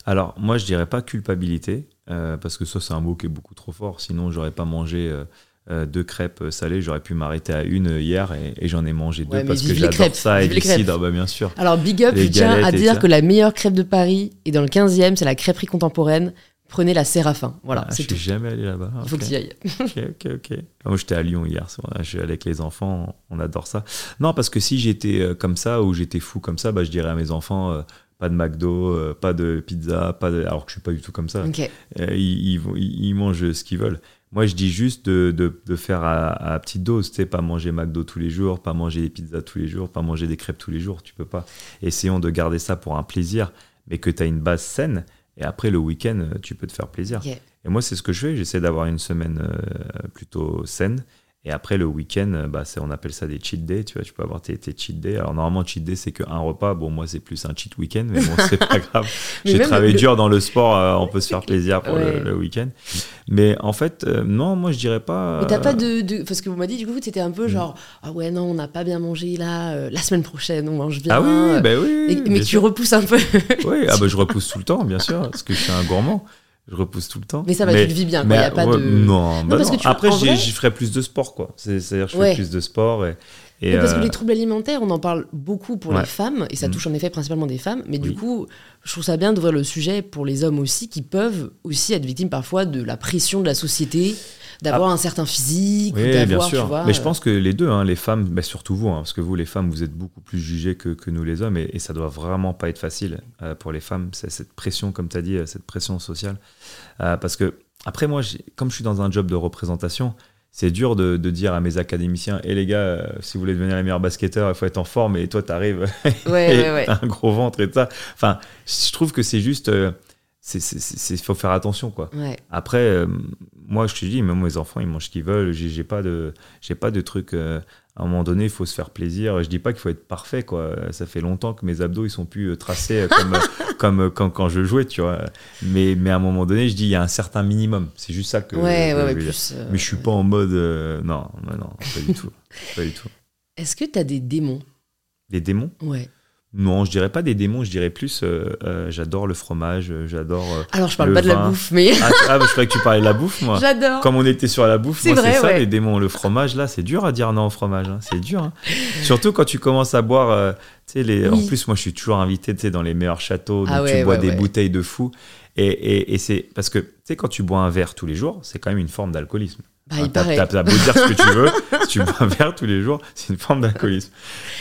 Alors, 0.05 0.33
moi, 0.39 0.57
je 0.57 0.65
dirais 0.65 0.85
pas 0.85 1.01
culpabilité, 1.01 1.89
euh, 2.09 2.37
parce 2.37 2.57
que 2.57 2.65
ça, 2.65 2.79
c'est 2.79 2.93
un 2.93 3.01
mot 3.01 3.15
qui 3.15 3.25
est 3.25 3.29
beaucoup 3.29 3.53
trop 3.53 3.71
fort. 3.71 3.99
Sinon, 3.99 4.31
j'aurais 4.31 4.51
pas 4.51 4.65
mangé 4.65 5.11
euh, 5.69 5.85
deux 5.85 6.03
crêpes 6.03 6.43
salées. 6.49 6.81
J'aurais 6.81 7.01
pu 7.01 7.13
m'arrêter 7.13 7.53
à 7.53 7.63
une 7.63 7.97
hier 7.99 8.31
et, 8.33 8.53
et 8.57 8.67
j'en 8.67 8.85
ai 8.85 8.93
mangé 8.93 9.25
deux 9.25 9.37
Ouais, 9.37 9.43
parce 9.43 9.61
que 9.61 9.73
j'adore 9.73 10.15
ça 10.15 10.41
et 10.41 10.47
les 10.47 10.61
cidre, 10.61 10.97
bah, 10.97 11.11
bien 11.11 11.27
sûr. 11.27 11.51
Alors, 11.57 11.77
big 11.77 12.03
up, 12.03 12.15
je 12.15 12.27
tiens 12.27 12.63
à 12.63 12.71
dire 12.71 12.97
que 12.97 13.07
la 13.07 13.21
meilleure 13.21 13.53
crêpe 13.53 13.73
de 13.73 13.83
Paris 13.83 14.31
est 14.45 14.51
dans 14.51 14.61
le 14.61 14.67
15e, 14.67 15.15
c'est 15.15 15.25
la 15.25 15.35
crêperie 15.35 15.67
contemporaine. 15.67 16.33
Prenez 16.71 16.93
la 16.95 17.03
Séraphin. 17.05 17.59
Voilà, 17.63 17.85
Ah, 17.87 17.91
c'est 17.91 18.03
je 18.03 18.07
tout. 18.07 18.15
suis 18.15 18.23
jamais 18.23 18.49
allé 18.49 18.63
là-bas. 18.63 18.91
Il 19.03 19.09
faut 19.09 19.17
que 19.17 19.23
tu 19.25 19.31
y 19.31 19.35
ailles. 19.35 19.53
Ok, 19.79 19.97
ok, 20.25 20.31
ok. 20.35 20.57
Moi, 20.85 20.97
j'étais 20.97 21.15
à 21.15 21.21
Lyon 21.21 21.45
hier. 21.45 21.67
vrai, 21.83 21.99
Je 22.03 22.09
suis 22.09 22.17
allé 22.17 22.29
avec 22.29 22.45
les 22.45 22.61
enfants. 22.61 23.15
On 23.29 23.39
adore 23.39 23.67
ça. 23.67 23.83
Non, 24.19 24.33
parce 24.33 24.49
que 24.49 24.59
si 24.59 24.79
j'étais 24.79 25.19
euh, 25.21 25.35
comme 25.35 25.57
ça 25.57 25.83
ou 25.83 25.93
j'étais 25.93 26.19
fou 26.19 26.39
comme 26.39 26.57
ça, 26.57 26.71
bah, 26.71 26.83
je 26.83 26.89
dirais 26.89 27.09
à 27.09 27.15
mes 27.15 27.29
enfants 27.31 27.71
euh, 27.71 27.81
pas 28.17 28.29
de 28.29 28.35
McDo, 28.35 28.89
euh, 28.95 29.13
pas 29.19 29.33
de 29.33 29.63
pizza, 29.65 30.13
pas 30.13 30.31
de... 30.31 30.41
alors 30.45 30.65
que 30.65 30.71
je 30.71 30.75
suis 30.75 30.81
pas 30.81 30.91
du 30.91 31.01
tout 31.01 31.11
comme 31.11 31.29
ça. 31.29 31.43
Ok. 31.45 31.59
Euh, 31.99 32.15
ils, 32.15 33.13
mangent 33.15 33.51
ce 33.51 33.63
qu'ils 33.63 33.77
veulent. 33.77 33.99
Moi, 34.31 34.45
je 34.45 34.55
dis 34.55 34.71
juste 34.71 35.05
de, 35.09 35.31
de- 35.35 35.61
de 35.65 35.75
faire 35.75 36.03
à, 36.03 36.29
à 36.53 36.57
petite 36.59 36.83
dose, 36.83 37.09
tu 37.09 37.17
sais, 37.17 37.25
pas 37.25 37.41
manger 37.41 37.73
McDo 37.73 38.03
tous 38.05 38.19
les 38.19 38.29
jours, 38.29 38.61
pas 38.61 38.73
manger 38.73 39.01
des 39.01 39.09
pizzas 39.09 39.41
tous 39.41 39.59
les 39.59 39.67
jours, 39.67 39.89
pas 39.89 40.01
manger 40.01 40.25
des 40.27 40.37
crêpes 40.37 40.57
tous 40.57 40.71
les 40.71 40.79
jours, 40.79 41.03
tu 41.03 41.13
peux 41.13 41.25
pas. 41.25 41.45
Essayons 41.81 42.19
de 42.19 42.29
garder 42.29 42.57
ça 42.59 42.77
pour 42.77 42.95
un 42.97 43.03
plaisir, 43.03 43.51
mais 43.89 43.97
que 43.97 44.09
tu 44.09 44.23
as 44.23 44.27
une 44.27 44.39
base 44.39 44.61
saine, 44.61 45.03
et 45.41 45.43
après 45.43 45.71
le 45.71 45.79
week-end, 45.79 46.19
euh, 46.19 46.37
tu 46.41 46.55
peux 46.55 46.67
te 46.67 46.71
faire 46.71 46.87
plaisir. 46.87 47.21
Et 47.25 47.69
moi, 47.69 47.81
c'est 47.81 47.95
ce 47.95 48.03
que 48.03 48.13
je 48.13 48.27
fais, 48.27 48.35
j'essaie 48.35 48.61
d'avoir 48.61 48.85
une 48.85 48.99
semaine 48.99 49.39
euh, 49.41 50.07
plutôt 50.13 50.65
saine, 50.65 51.03
et 51.43 51.49
après 51.51 51.77
le 51.77 51.85
week-end, 51.85 52.31
euh, 52.35 52.47
bah, 52.47 52.63
on 52.79 52.91
appelle 52.91 53.13
ça 53.13 53.25
des 53.25 53.39
cheat 53.41 53.65
days, 53.65 53.83
tu 53.83 53.95
vois, 53.95 54.03
tu 54.03 54.13
peux 54.13 54.21
avoir 54.21 54.41
tes, 54.41 54.55
tes 54.57 54.75
cheat 54.77 54.99
days. 54.99 55.15
Alors 55.17 55.33
normalement, 55.33 55.65
cheat 55.65 55.83
day, 55.83 55.95
c'est 55.95 56.11
qu'un 56.11 56.37
repas, 56.37 56.75
bon, 56.75 56.91
moi, 56.91 57.07
c'est 57.07 57.19
plus 57.19 57.43
un 57.45 57.53
cheat 57.55 57.75
week-end, 57.79 58.05
mais 58.07 58.19
bon, 58.19 58.31
c'est 58.47 58.57
pas 58.57 58.77
grave. 58.93 59.07
J'ai 59.43 59.57
travaillé 59.59 59.93
le- 59.93 59.97
dur 59.97 60.15
dans 60.15 60.27
le 60.27 60.39
sport, 60.39 60.75
euh, 60.75 60.93
on 60.95 61.07
peut 61.07 61.19
se 61.19 61.29
faire 61.29 61.41
plaisir 61.45 61.81
pour 61.81 61.95
Ouais. 61.95 62.19
le, 62.19 62.25
le 62.31 62.35
week-end. 62.37 62.67
Mais 63.27 63.55
en 63.59 63.73
fait, 63.73 64.03
euh, 64.05 64.23
non, 64.23 64.55
moi 64.55 64.71
je 64.71 64.77
dirais 64.77 64.99
pas. 64.99 65.39
Mais 65.41 65.47
t'as 65.47 65.59
pas 65.59 65.73
de, 65.73 66.01
de- 66.01 66.23
Parce 66.23 66.41
que 66.41 66.49
vous 66.49 66.55
m'avez 66.55 66.73
dit, 66.73 66.77
du 66.77 66.85
coup, 66.85 66.93
c'était 67.01 67.19
un 67.21 67.31
peu 67.31 67.45
Mm. 67.45 67.49
genre 67.49 67.75
Ah 68.03 68.11
ouais, 68.11 68.29
non, 68.29 68.43
on 68.43 68.53
n'a 68.53 68.67
pas 68.67 68.83
bien 68.83 68.99
mangé 68.99 69.35
là, 69.37 69.89
la 69.89 70.01
semaine 70.01 70.21
prochaine, 70.23 70.69
on 70.69 70.77
mange 70.77 71.01
bien. 71.01 71.15
Ah 71.15 71.21
oui, 71.21 71.27
oui, 71.55 71.61
bah 71.61 71.69
oui. 71.81 72.13
et- 72.25 72.29
mais 72.29 72.39
tu 72.41 72.45
sûr. 72.45 72.61
repousses 72.61 72.93
un 72.93 73.01
peu. 73.01 73.17
Oui, 73.65 73.85
ah 73.89 73.95
bah, 73.99 74.07
je 74.07 74.15
repousse 74.21 74.47
tout 74.49 74.59
le 74.59 74.63
temps, 74.65 74.83
bien 74.83 74.99
sûr, 74.99 75.21
parce 75.21 75.41
que 75.41 75.53
je 75.53 75.59
suis 75.59 75.71
un 75.71 75.83
gourmand. 75.85 76.23
Je 76.71 76.75
repousse 76.77 77.09
tout 77.09 77.19
le 77.19 77.25
temps. 77.25 77.43
Mais 77.45 77.53
ça 77.53 77.65
va, 77.65 77.73
tu 77.73 77.79
le 77.85 77.93
vis 77.93 78.05
bien, 78.05 78.21
quoi. 78.21 78.29
Mais, 78.29 78.37
a 78.37 78.49
pas 78.51 78.65
ouais, 78.65 78.77
de. 78.77 78.81
Non, 78.81 79.43
bah 79.43 79.57
parce 79.57 79.69
non. 79.69 79.75
que 79.75 79.81
tu 79.81 79.87
après 79.87 80.09
j'y 80.11 80.51
ferai 80.51 80.71
plus 80.71 80.91
de 80.91 81.01
sport, 81.01 81.35
quoi. 81.35 81.49
C'est- 81.57 81.79
C'est-à-dire 81.81 82.07
je 82.07 82.17
fais 82.17 82.33
plus 82.35 82.49
de 82.49 82.59
sport 82.61 83.05
et. 83.05 83.15
parce 83.77 83.93
que 83.93 83.99
euh, 83.99 84.01
les 84.03 84.09
troubles 84.09 84.31
alimentaires, 84.31 84.79
on 84.81 84.89
en 84.89 84.97
parle 84.97 85.27
beaucoup 85.33 85.75
pour 85.77 85.91
Ouais. 85.91 85.99
les 85.99 86.05
femmes, 86.07 86.47
et 86.49 86.55
ça 86.55 86.67
Mm. 86.67 86.71
touche 86.71 86.87
en 86.87 86.93
effet 86.93 87.09
principalement 87.09 87.45
des 87.45 87.57
femmes. 87.57 87.83
Mais 87.87 87.97
du 87.99 88.13
coup, 88.13 88.47
je 88.83 88.91
trouve 88.93 89.03
ça 89.03 89.17
bien 89.17 89.33
d'ouvrir 89.33 89.51
le 89.51 89.63
sujet 89.65 90.01
pour 90.01 90.25
les 90.25 90.43
hommes 90.45 90.59
aussi, 90.59 90.87
qui 90.87 91.01
peuvent 91.01 91.51
aussi 91.63 91.93
être 91.93 92.05
victimes 92.05 92.29
parfois 92.29 92.63
de 92.65 92.81
la 92.81 92.95
pression 92.97 93.41
de 93.41 93.45
la 93.45 93.53
société, 93.53 94.15
d'avoir 94.61 94.89
un 94.91 94.97
certain 94.97 95.25
physique, 95.25 95.95
ou 95.95 95.99
Ah. 95.99 96.03
Oui, 96.03 96.25
bien 96.25 96.39
sûr. 96.41 96.61
tu 96.61 96.67
vois. 96.67 96.83
mais 96.85 96.93
je 96.93 96.99
euh, 96.99 97.03
pense 97.03 97.19
que 97.19 97.29
les 97.29 97.53
deux, 97.53 97.69
hein, 97.69 97.83
les 97.83 97.95
femmes, 97.95 98.25
bah, 98.25 98.41
surtout 98.41 98.75
vous, 98.75 98.89
hein, 98.89 98.97
parce 98.97 99.13
que 99.13 99.21
vous, 99.21 99.35
les 99.35 99.45
femmes, 99.45 99.69
vous 99.69 99.81
êtes 99.83 99.93
beaucoup 99.93 100.21
plus 100.21 100.39
jugées 100.39 100.75
que, 100.75 100.89
que 100.89 101.09
nous, 101.09 101.23
les 101.23 101.41
hommes, 101.41 101.57
et, 101.57 101.69
et 101.73 101.79
ça 101.79 101.93
doit 101.93 102.07
vraiment 102.09 102.53
pas 102.53 102.69
être 102.69 102.77
facile 102.79 103.21
euh, 103.41 103.55
pour 103.55 103.71
les 103.71 103.79
femmes, 103.79 104.09
c'est 104.13 104.29
cette 104.29 104.53
pression, 104.53 104.91
comme 104.91 105.07
tu 105.09 105.17
as 105.17 105.21
dit, 105.21 105.37
euh, 105.37 105.45
cette 105.45 105.63
pression 105.63 105.97
sociale. 105.99 106.37
Euh, 107.01 107.17
parce 107.17 107.35
que, 107.35 107.55
après, 107.85 108.05
moi, 108.07 108.21
comme 108.55 108.69
je 108.69 108.75
suis 108.75 108.83
dans 108.83 109.01
un 109.01 109.09
job 109.09 109.27
de 109.27 109.35
représentation, 109.35 110.13
c'est 110.53 110.69
dur 110.69 110.95
de, 110.97 111.15
de 111.17 111.29
dire 111.31 111.53
à 111.53 111.61
mes 111.61 111.77
académiciens, 111.77 112.41
hé 112.43 112.53
les 112.53 112.65
gars, 112.65 112.77
euh, 112.77 113.07
si 113.21 113.35
vous 113.37 113.39
voulez 113.39 113.53
devenir 113.53 113.77
les 113.77 113.83
meilleurs 113.83 114.01
basketteurs, 114.01 114.49
il 114.49 114.53
faut 114.55 114.65
être 114.65 114.77
en 114.77 114.83
forme, 114.83 115.15
et 115.17 115.27
toi, 115.29 115.41
tu 115.41 115.51
arrives 115.51 115.89
Ouais, 116.27 116.55
et 116.55 116.59
ouais, 116.61 116.71
ouais. 116.73 116.85
t'as 116.85 116.99
un 117.01 117.07
gros 117.07 117.31
ventre 117.31 117.61
et 117.61 117.67
tout 117.67 117.75
ça. 117.75 117.87
Enfin, 118.13 118.37
je 118.67 118.91
trouve 118.91 119.11
que 119.13 119.23
c'est 119.23 119.39
juste. 119.39 119.69
euh, 119.69 119.91
c'est- 120.43 121.17
faut 121.23 121.35
faire 121.35 121.51
attention, 121.51 121.89
quoi. 121.91 122.09
Après, 122.49 122.79
euh, 122.79 123.05
moi, 123.71 123.87
je 123.87 123.95
te 123.95 124.05
dis, 124.05 124.21
même 124.21 124.39
mes 124.43 124.57
enfants, 124.57 124.79
ils 124.81 124.85
mangent 124.87 125.05
ce 125.05 125.09
qu'ils 125.09 125.23
veulent. 125.23 125.51
J'ai 125.53 125.83
pas 125.83 126.03
de, 126.03 126.33
j'ai 126.61 126.75
pas 126.75 126.91
de 126.91 127.01
truc. 127.01 127.33
euh, 127.33 127.59
à 127.97 128.03
un 128.03 128.05
moment 128.05 128.23
donné, 128.23 128.45
il 128.45 128.49
faut 128.49 128.65
se 128.65 128.73
faire 128.73 128.89
plaisir. 128.89 129.43
Je 129.43 129.49
dis 129.49 129.59
pas 129.59 129.73
qu'il 129.73 129.81
faut 129.81 129.89
être 129.89 130.07
parfait, 130.07 130.43
quoi. 130.43 130.75
Ça 130.91 131.05
fait 131.05 131.19
longtemps 131.19 131.53
que 131.53 131.65
mes 131.65 131.81
abdos, 131.81 132.05
ils 132.05 132.09
sont 132.09 132.25
plus 132.25 132.51
euh, 132.51 132.55
tracés 132.55 133.01
euh, 133.01 133.07
comme, 133.09 133.33
euh, 133.33 133.39
comme 133.79 133.99
euh, 133.99 134.09
quand, 134.09 134.29
quand 134.29 134.47
je 134.49 134.63
jouais, 134.63 134.85
tu 134.85 135.01
vois. 135.01 135.25
Mais, 135.61 135.95
mais 135.95 136.09
à 136.09 136.15
un 136.15 136.19
moment 136.19 136.45
donné, 136.45 136.69
je 136.69 136.75
dis, 136.75 136.83
il 136.85 136.89
y 136.89 136.95
a 136.95 137.01
un 137.01 137.07
certain 137.07 137.43
minimum. 137.43 137.89
C'est 137.95 138.13
juste 138.13 138.29
ça 138.31 138.41
que. 138.41 138.55
ouais, 138.55 138.91
que 138.93 139.03
ouais, 139.03 139.09
je 139.09 139.13
plus. 139.25 139.53
euh, 139.55 139.67
Mais 139.71 139.77
je 139.77 139.83
suis 139.83 139.97
pas 139.97 140.11
en 140.11 140.23
mode. 140.23 140.51
euh, 140.53 141.01
non, 141.01 141.27
non, 141.43 141.57
non, 141.57 141.69
pas 141.79 141.99
du 142.05 142.13
tout. 142.13 142.31
Pas 142.75 142.83
du 142.83 142.91
tout. 142.91 143.09
Est-ce 143.57 143.75
que 143.75 143.85
t'as 143.85 144.03
des 144.05 144.19
démons? 144.21 144.61
Des 145.29 145.41
démons? 145.41 145.71
Ouais. 145.81 146.09
Non, 146.53 146.83
je 146.83 146.91
dirais 146.91 147.07
pas 147.07 147.21
des 147.21 147.33
démons, 147.33 147.63
je 147.63 147.71
dirais 147.71 147.89
plus. 147.89 148.23
euh, 148.23 148.57
euh, 148.65 148.91
j'adore 148.91 149.25
le 149.25 149.33
fromage, 149.33 149.89
euh, 149.89 150.05
j'adore. 150.05 150.43
euh, 150.53 150.63
Alors, 150.73 150.89
je 150.89 150.97
parle 150.97 151.09
Le 151.09 151.15
pas 151.15 151.21
de 151.21 151.27
la 151.29 151.47
bouffe, 151.47 151.71
mais 151.71 151.91
Ah, 152.01 152.09
ah, 152.27 152.39
bah, 152.39 152.45
je 152.45 152.51
croyais 152.51 152.67
que 152.67 152.73
tu 152.73 152.79
parlais 152.83 152.99
de 152.99 153.05
la 153.05 153.13
bouffe, 153.13 153.41
moi. 153.41 153.57
j'adore. 153.61 154.01
Comme 154.01 154.17
on 154.17 154.25
était 154.25 154.49
sur 154.49 154.67
la 154.67 154.77
bouffe, 154.77 154.99
C'est 154.99 155.13
moi, 155.13 155.21
vrai, 155.21 155.31
c'est 155.33 155.39
ça 155.39 155.47
ouais. 155.47 155.59
les 155.59 155.65
démons. 155.65 155.97
Le 155.97 156.09
fromage, 156.09 156.55
là, 156.57 156.67
c'est 156.67 156.83
dur 156.83 157.05
à 157.05 157.13
dire 157.13 157.31
non 157.31 157.45
au 157.45 157.49
fromage. 157.49 157.87
hein. 157.87 157.99
C'est 158.01 158.19
dur. 158.19 158.43
hein. 158.43 158.53
Surtout 159.01 159.31
quand 159.31 159.45
tu 159.45 159.59
commences 159.59 159.93
à 159.93 160.01
boire. 160.01 160.55
tu 160.87 160.93
sais, 160.93 161.03
les... 161.03 161.29
En 161.29 161.41
plus, 161.47 161.67
moi, 161.67 161.75
je 161.77 161.81
suis 161.81 161.93
toujours 161.93 162.17
invité 162.17 162.53
tu 162.53 162.61
sais, 162.61 162.69
dans 162.71 162.81
les 162.81 162.93
meilleurs 162.93 163.21
châteaux. 163.21 163.65
Donc, 163.65 163.69
Ah 163.73 163.81
ouais, 163.83 163.99
tu 163.99 164.03
bois 164.03 164.15
ouais, 164.15 164.19
des 164.19 164.31
bouteilles 164.31 164.69
de 164.69 164.81
fou. 164.81 165.11
Et, 165.55 165.67
et, 165.67 166.13
et 166.13 166.17
c'est 166.17 166.49
parce 166.53 166.69
que, 166.69 166.79
tu 166.79 166.87
sais, 167.05 167.15
quand 167.15 167.27
tu 167.29 167.43
bois 167.43 167.59
un 167.59 167.69
verre 167.69 167.95
tous 167.95 168.05
les 168.05 168.15
jours, 168.15 168.39
c'est 168.43 168.59
quand 168.59 168.71
même 168.71 168.77
une 168.79 168.87
forme 168.89 169.13
d'alcoolisme. 169.13 169.61
Enfin, 169.91 170.03
il 170.03 170.11
t'as-. 170.11 170.23
T'as 170.23 170.47
t'as 170.47 170.63
beau 170.63 170.71
dire 170.71 170.93
ce 170.93 171.13
que 171.13 171.13
tu 171.13 171.29
veux, 171.35 171.49
si 171.83 171.87
tu 171.87 171.99
bois 171.99 172.13
un 172.19 172.27
verre 172.27 172.55
tous 172.55 172.65
les 172.65 172.81
jours, 172.81 173.01
c'est 173.15 173.33
une 173.33 173.39
forme 173.39 173.61
d'alcoolisme. 173.61 174.11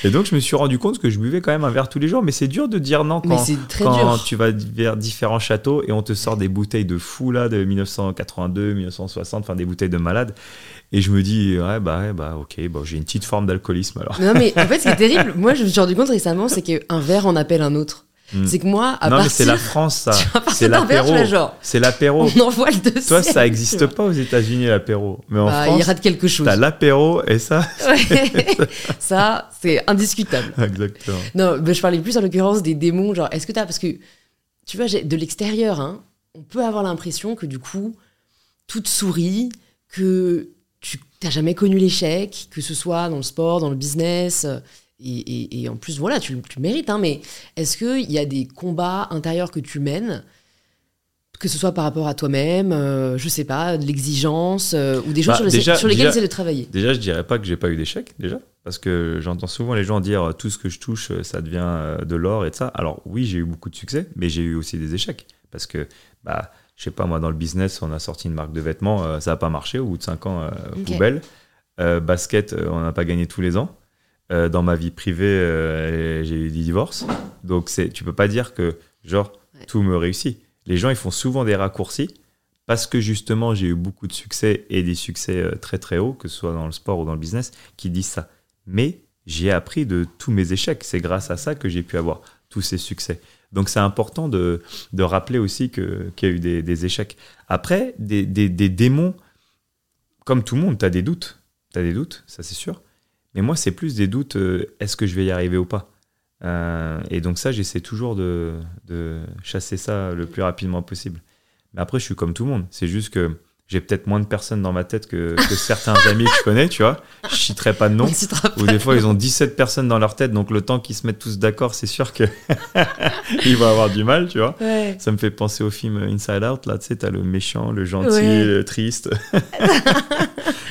Et 0.04 0.10
donc, 0.10 0.26
je 0.26 0.34
me 0.34 0.40
suis 0.40 0.56
rendu 0.56 0.78
compte 0.78 0.98
que 0.98 1.10
je 1.10 1.18
buvais 1.18 1.40
quand 1.40 1.52
même 1.52 1.64
un 1.64 1.70
verre 1.70 1.88
tous 1.88 1.98
les 1.98 2.08
jours, 2.08 2.22
mais 2.22 2.32
c'est 2.32 2.48
dur 2.48 2.68
de 2.68 2.78
dire 2.78 3.04
non 3.04 3.20
quand, 3.20 4.18
tu 4.24 4.36
vas 4.36 4.50
vers 4.50 4.96
différents 4.96 5.38
châteaux 5.38 5.82
et 5.86 5.92
on 5.92 6.02
te 6.02 6.14
sort 6.14 6.36
des 6.36 6.48
bouteilles 6.48 6.84
de 6.84 6.98
fou 6.98 7.30
là, 7.30 7.48
de 7.48 7.64
1982, 7.64 8.74
1960, 8.74 9.44
enfin 9.44 9.54
des 9.54 9.64
bouteilles 9.64 9.88
de 9.88 9.98
malades. 9.98 10.34
Et 10.92 11.00
je 11.02 11.10
me 11.12 11.22
dis, 11.22 11.56
ouais, 11.58 11.78
bah, 11.78 12.00
ouais, 12.00 12.12
bah 12.12 12.36
ok, 12.40 12.68
bon, 12.68 12.84
j'ai 12.84 12.96
une 12.96 13.04
petite 13.04 13.24
forme 13.24 13.46
d'alcoolisme 13.46 14.00
alors. 14.00 14.20
Non, 14.20 14.32
mais 14.34 14.52
en 14.56 14.66
fait, 14.66 14.78
ce 14.78 14.82
qui 14.84 14.88
est 14.88 14.96
terrible, 15.14 15.34
moi, 15.36 15.54
je 15.54 15.62
me 15.62 15.68
suis 15.68 15.80
rendu 15.80 15.94
compte 15.94 16.08
récemment, 16.08 16.48
c'est 16.48 16.62
qu'un 16.62 17.00
verre 17.00 17.26
en 17.26 17.36
appelle 17.36 17.62
un 17.62 17.74
autre. 17.74 18.06
Hmm. 18.32 18.46
C'est 18.46 18.58
que 18.60 18.66
moi, 18.66 18.96
à 19.00 19.10
non, 19.10 19.16
mais 19.16 19.22
partir, 19.22 19.36
c'est 19.36 19.44
la 19.44 19.56
France, 19.70 19.96
ça. 19.96 20.12
C'est 20.52 20.68
l'apéro. 20.68 21.12
C'est 21.62 21.80
l'apéro. 21.80 22.28
on 22.36 22.40
envoie 22.40 22.70
le 22.70 22.76
deuxième. 22.76 23.02
Toi, 23.04 23.22
ça 23.24 23.42
n'existe 23.42 23.86
pas 23.86 24.04
aux 24.04 24.12
États-Unis, 24.12 24.66
l'apéro. 24.66 25.20
Mais 25.28 25.40
en 25.40 25.46
Bah, 25.46 25.64
il 25.66 25.70
France, 25.72 25.84
rate 25.86 26.00
quelque 26.00 26.28
chose. 26.28 26.44
t'as 26.46 26.56
l'apéro 26.56 27.22
et 27.26 27.38
ça. 27.38 27.66
Ouais. 27.86 28.46
ça, 28.98 29.50
c'est 29.60 29.82
indiscutable. 29.90 30.52
Exactement. 30.62 31.18
Non, 31.34 31.58
mais 31.60 31.74
je 31.74 31.80
parlais 31.82 31.98
plus 31.98 32.16
en 32.16 32.20
l'occurrence 32.20 32.62
des 32.62 32.74
démons. 32.74 33.14
Genre, 33.14 33.28
est-ce 33.32 33.46
que 33.46 33.52
t'as. 33.52 33.64
Parce 33.64 33.78
que, 33.78 33.96
tu 34.66 34.76
vois, 34.76 34.86
de 34.86 35.16
l'extérieur, 35.16 35.80
hein, 35.80 36.00
on 36.34 36.42
peut 36.42 36.64
avoir 36.64 36.82
l'impression 36.84 37.34
que 37.34 37.46
du 37.46 37.58
coup, 37.58 37.96
tout 38.68 38.80
te 38.80 38.88
sourit, 38.88 39.48
que 39.88 40.50
tu 40.80 41.00
n'as 41.24 41.30
jamais 41.30 41.54
connu 41.54 41.78
l'échec, 41.78 42.46
que 42.50 42.60
ce 42.60 42.74
soit 42.74 43.08
dans 43.08 43.16
le 43.16 43.22
sport, 43.22 43.60
dans 43.60 43.70
le 43.70 43.76
business. 43.76 44.46
Et, 45.02 45.18
et- 45.18 45.62
et 45.62 45.68
en 45.68 45.76
plus, 45.76 45.98
voilà, 45.98 46.20
tu, 46.20 46.36
tu 46.48 46.56
le 46.58 46.62
mérites. 46.62 46.90
hein, 46.90 46.98
mais 46.98 47.20
est-ce 47.56 47.76
qu'il 47.76 48.10
y 48.10 48.18
a 48.18 48.24
des 48.26 48.46
combats 48.46 49.08
intérieurs 49.10 49.50
que 49.50 49.60
tu 49.60 49.80
mènes 49.80 50.24
que 51.38 51.48
ce 51.48 51.56
soit 51.56 51.72
par 51.72 51.84
rapport 51.84 52.06
à 52.06 52.12
toi-même, 52.12 52.70
euh, 52.70 53.16
je 53.16 53.26
sais 53.30 53.44
pas, 53.44 53.78
de 53.78 53.86
l'exigence, 53.86 54.74
euh, 54.74 55.00
ou 55.08 55.14
des 55.14 55.22
choses 55.22 55.28
Bah, 55.32 55.36
sur, 55.36 55.44
les- 55.46 55.50
déjà- 55.52 55.74
sur 55.74 55.88
lesquelles 55.88 56.00
déjà- 56.08 56.12
tu 56.12 56.18
essaies 56.18 56.26
de 56.26 56.30
travailler? 56.30 56.68
Déjà, 56.70 56.92
je 56.92 56.98
dirais 56.98 57.26
pas 57.26 57.38
que 57.38 57.46
j'ai 57.46 57.56
pas 57.56 57.70
eu 57.70 57.76
d'échec, 57.76 58.12
déjà. 58.18 58.38
Parce 58.62 58.76
que 58.76 59.20
j'entends 59.22 59.46
souvent 59.46 59.72
les 59.72 59.82
gens 59.84 60.00
dire 60.00 60.34
tout 60.36 60.50
ce 60.50 60.58
que 60.58 60.68
je 60.68 60.78
touche, 60.78 61.10
ça 61.22 61.40
devient 61.40 61.62
euh, 61.64 62.04
de 62.04 62.14
l'or 62.14 62.44
et 62.44 62.50
de 62.50 62.54
ça. 62.54 62.66
Alors, 62.68 63.00
oui, 63.06 63.24
j'ai 63.24 63.38
eu 63.38 63.44
beaucoup 63.46 63.70
de 63.70 63.74
succès, 63.74 64.06
mais 64.16 64.28
j'ai 64.28 64.42
eu 64.42 64.54
aussi 64.54 64.76
des 64.76 64.94
échecs. 64.94 65.26
Parce 65.50 65.66
que, 65.66 65.88
bah, 66.24 66.52
je 66.76 66.84
sais 66.84 66.90
pas, 66.90 67.06
moi, 67.06 67.20
dans 67.20 67.30
le 67.30 67.36
business, 67.36 67.80
on 67.80 67.90
a 67.90 67.98
sorti 67.98 68.28
une 68.28 68.34
marque 68.34 68.52
de 68.52 68.60
vêtements, 68.60 69.02
euh, 69.04 69.20
ça 69.20 69.30
n'a 69.30 69.36
pas 69.38 69.48
marché. 69.48 69.78
Au 69.78 69.86
bout 69.86 69.96
de 69.96 70.02
5 70.02 70.26
ans, 70.26 70.50
poubelle. 70.84 71.22
Basket, 71.78 72.54
on 72.70 72.80
n'a 72.80 72.92
pas 72.92 73.06
gagné 73.06 73.26
tous 73.26 73.40
les 73.40 73.56
ans. 73.56 73.74
Euh, 74.30 74.48
dans 74.48 74.62
ma 74.62 74.76
vie 74.76 74.90
privée, 74.92 75.24
euh, 75.26 76.22
j'ai 76.22 76.36
eu 76.36 76.50
des 76.50 76.62
divorces. 76.62 77.04
Donc, 77.42 77.68
c'est, 77.68 77.88
tu 77.88 78.04
peux 78.04 78.12
pas 78.12 78.28
dire 78.28 78.54
que, 78.54 78.76
genre, 79.04 79.32
Ouais. 79.58 79.66
tout 79.66 79.82
me 79.82 79.96
réussit. 79.96 80.40
Les 80.66 80.76
gens, 80.76 80.88
ils 80.90 80.96
font 80.96 81.10
souvent 81.10 81.44
des 81.44 81.56
raccourcis 81.56 82.14
parce 82.66 82.86
que 82.86 83.00
justement, 83.00 83.54
j'ai 83.54 83.66
eu 83.68 83.74
beaucoup 83.74 84.06
de 84.06 84.12
succès 84.12 84.64
et 84.70 84.82
des 84.84 84.94
succès 84.94 85.36
euh, 85.42 85.56
très 85.56 85.78
très 85.78 85.98
hauts, 85.98 86.12
que 86.12 86.28
ce 86.28 86.36
soit 86.36 86.52
dans 86.52 86.66
le 86.66 86.72
sport 86.72 87.00
ou 87.00 87.04
dans 87.04 87.14
le 87.14 87.18
business, 87.18 87.50
qui 87.76 87.90
disent 87.90 88.06
ça. 88.06 88.28
Mais 88.66 89.00
j'ai 89.26 89.50
appris 89.50 89.84
de 89.86 90.06
tous 90.18 90.30
mes 90.30 90.52
échecs. 90.52 90.84
C'est 90.84 91.00
grâce 91.00 91.30
à 91.32 91.36
ça 91.36 91.54
que 91.56 91.68
j'ai 91.68 91.82
pu 91.82 91.96
avoir 91.96 92.20
tous 92.48 92.60
ces 92.62 92.78
succès. 92.78 93.20
Donc 93.52 93.68
c'est 93.68 93.80
important 93.80 94.28
de, 94.28 94.62
de 94.92 95.02
rappeler 95.02 95.38
aussi 95.40 95.70
que- 95.70 96.10
qu'il 96.14 96.28
y 96.28 96.32
a 96.32 96.34
eu 96.36 96.38
des, 96.38 96.62
des 96.62 96.84
échecs. 96.84 97.16
Après, 97.48 97.94
des, 97.98 98.24
des- 98.24 98.48
des 98.48 98.68
démons, 98.68 99.14
comme 100.24 100.44
tout 100.44 100.54
le 100.54 100.60
monde, 100.62 100.78
tu 100.78 100.84
as 100.84 100.90
des 100.90 101.02
doutes. 101.02 101.40
Tu 101.72 101.78
as 101.80 101.82
des 101.82 101.92
doutes, 101.92 102.22
ça 102.28 102.42
c'est 102.44 102.54
sûr. 102.54 102.82
Mais 103.34 103.42
moi, 103.42 103.56
c'est 103.56 103.70
plus 103.72 103.94
des 103.94 104.06
doutes, 104.08 104.36
euh, 104.36 104.74
est-ce 104.80 104.96
que 104.96 105.06
je 105.06 105.14
vais 105.14 105.24
y 105.24 105.30
arriver 105.30 105.56
ou 105.56 105.66
pas 105.66 105.90
Euh, 106.42 107.00
Et 107.10 107.20
donc 107.20 107.38
ça, 107.38 107.52
j'essaie 107.52 107.80
toujours 107.80 108.16
de, 108.16 108.60
de 108.86 109.20
chasser 109.42 109.76
ça 109.76 110.12
le 110.14 110.26
plus 110.26 110.42
rapidement 110.42 110.82
possible. 110.82 111.20
Mais 111.74 111.80
après, 111.80 111.98
je 112.00 112.04
suis 112.06 112.16
comme 112.16 112.34
tout 112.34 112.44
le 112.44 112.50
monde. 112.50 112.66
C'est 112.70 112.88
juste 112.88 113.10
que 113.10 113.38
j'ai 113.70 113.80
peut-être 113.80 114.08
moins 114.08 114.18
de 114.18 114.26
personnes 114.26 114.62
dans 114.62 114.72
ma 114.72 114.82
tête 114.82 115.06
que, 115.06 115.36
que 115.36 115.54
certains 115.54 115.94
amis 116.10 116.24
que 116.24 116.30
je 116.40 116.42
connais, 116.42 116.68
tu 116.68 116.82
vois. 116.82 117.00
Je 117.30 117.36
citerai 117.36 117.72
pas 117.72 117.88
de 117.88 117.94
nom. 117.94 118.06
Ne. 118.56 118.62
Ou 118.62 118.66
des 118.66 118.78
fois, 118.80 118.96
ils 118.96 119.06
ont 119.06 119.14
17 119.14 119.54
personnes 119.54 119.86
dans 119.86 119.98
leur 119.98 120.16
tête, 120.16 120.32
donc 120.32 120.50
le 120.50 120.60
temps 120.60 120.80
qu'ils 120.80 120.96
se 120.96 121.06
mettent 121.06 121.18
tous 121.20 121.38
d'accord, 121.38 121.74
c'est 121.74 121.86
sûr 121.86 122.12
que 122.12 122.24
ils 123.46 123.56
vont 123.56 123.66
avoir 123.68 123.90
du 123.90 124.02
mal, 124.02 124.28
tu 124.28 124.38
vois. 124.38 124.56
Ouais. 124.60 124.96
Ça 124.98 125.12
me 125.12 125.16
fait 125.16 125.30
penser 125.30 125.62
au 125.62 125.70
film 125.70 125.98
Inside 126.02 126.42
Out, 126.42 126.66
là, 126.66 126.78
tu 126.78 126.86
sais, 126.86 126.96
t'as 126.96 127.10
le 127.10 127.22
méchant, 127.22 127.70
le 127.70 127.84
gentil, 127.84 128.08
Ouais. 128.16 128.44
le 128.44 128.64
triste. 128.64 129.10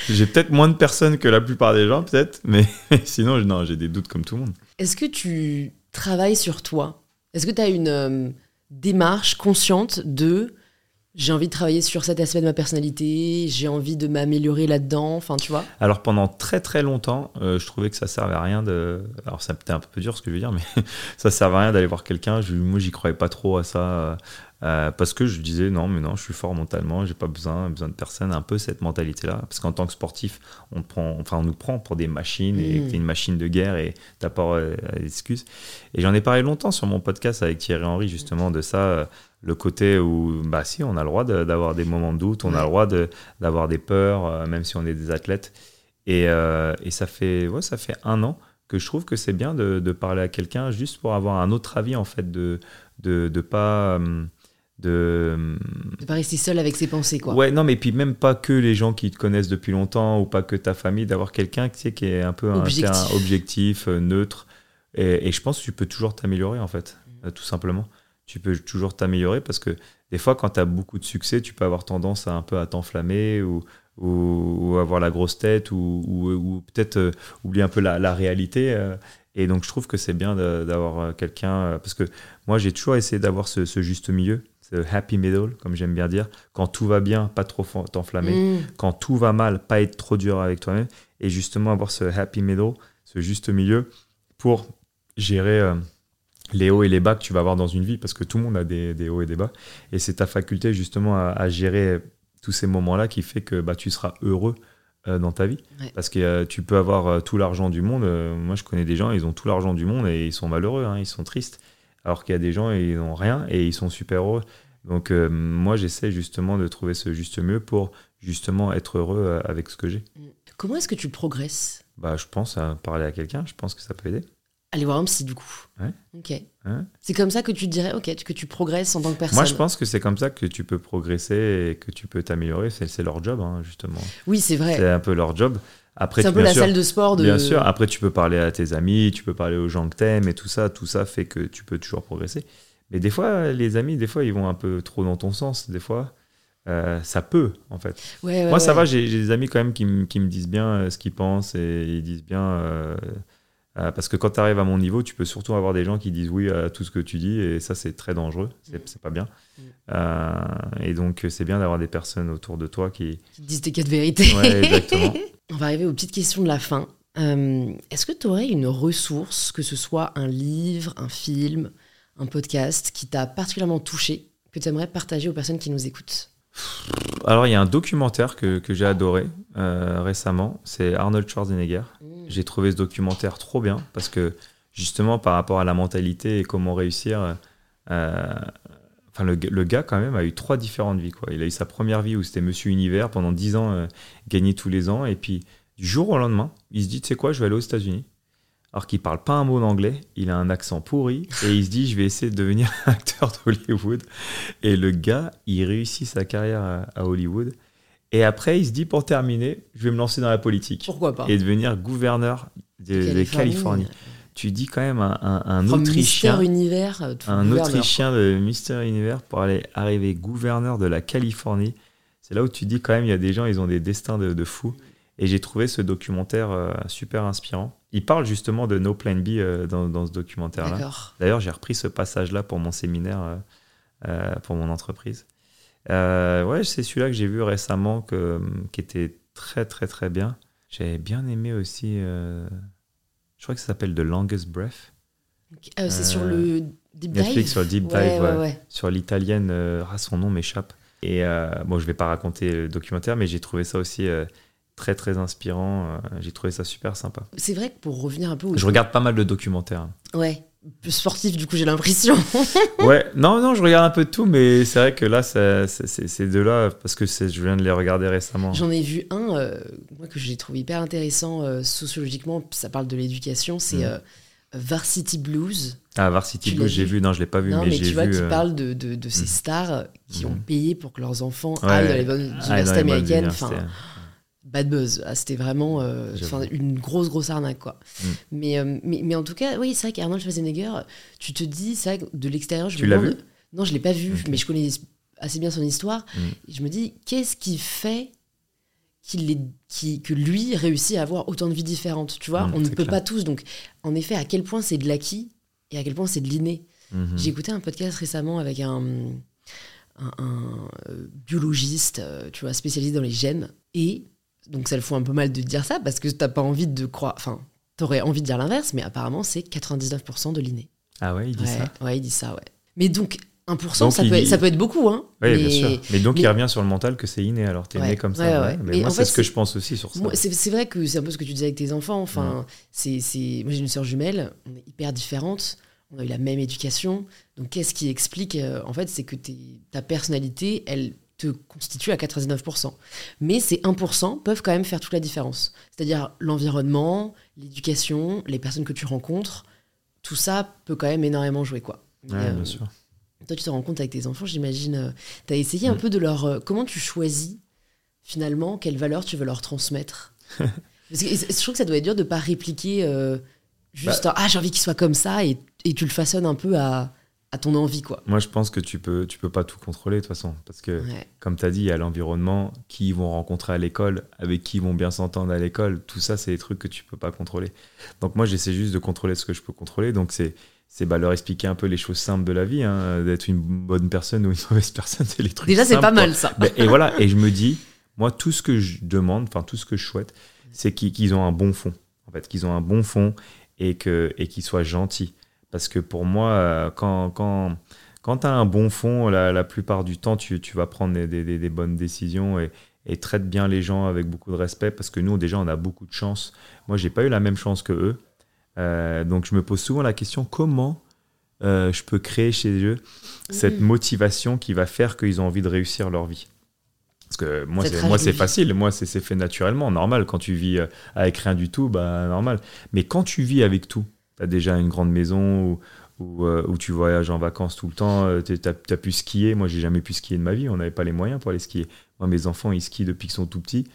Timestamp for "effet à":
303.96-304.26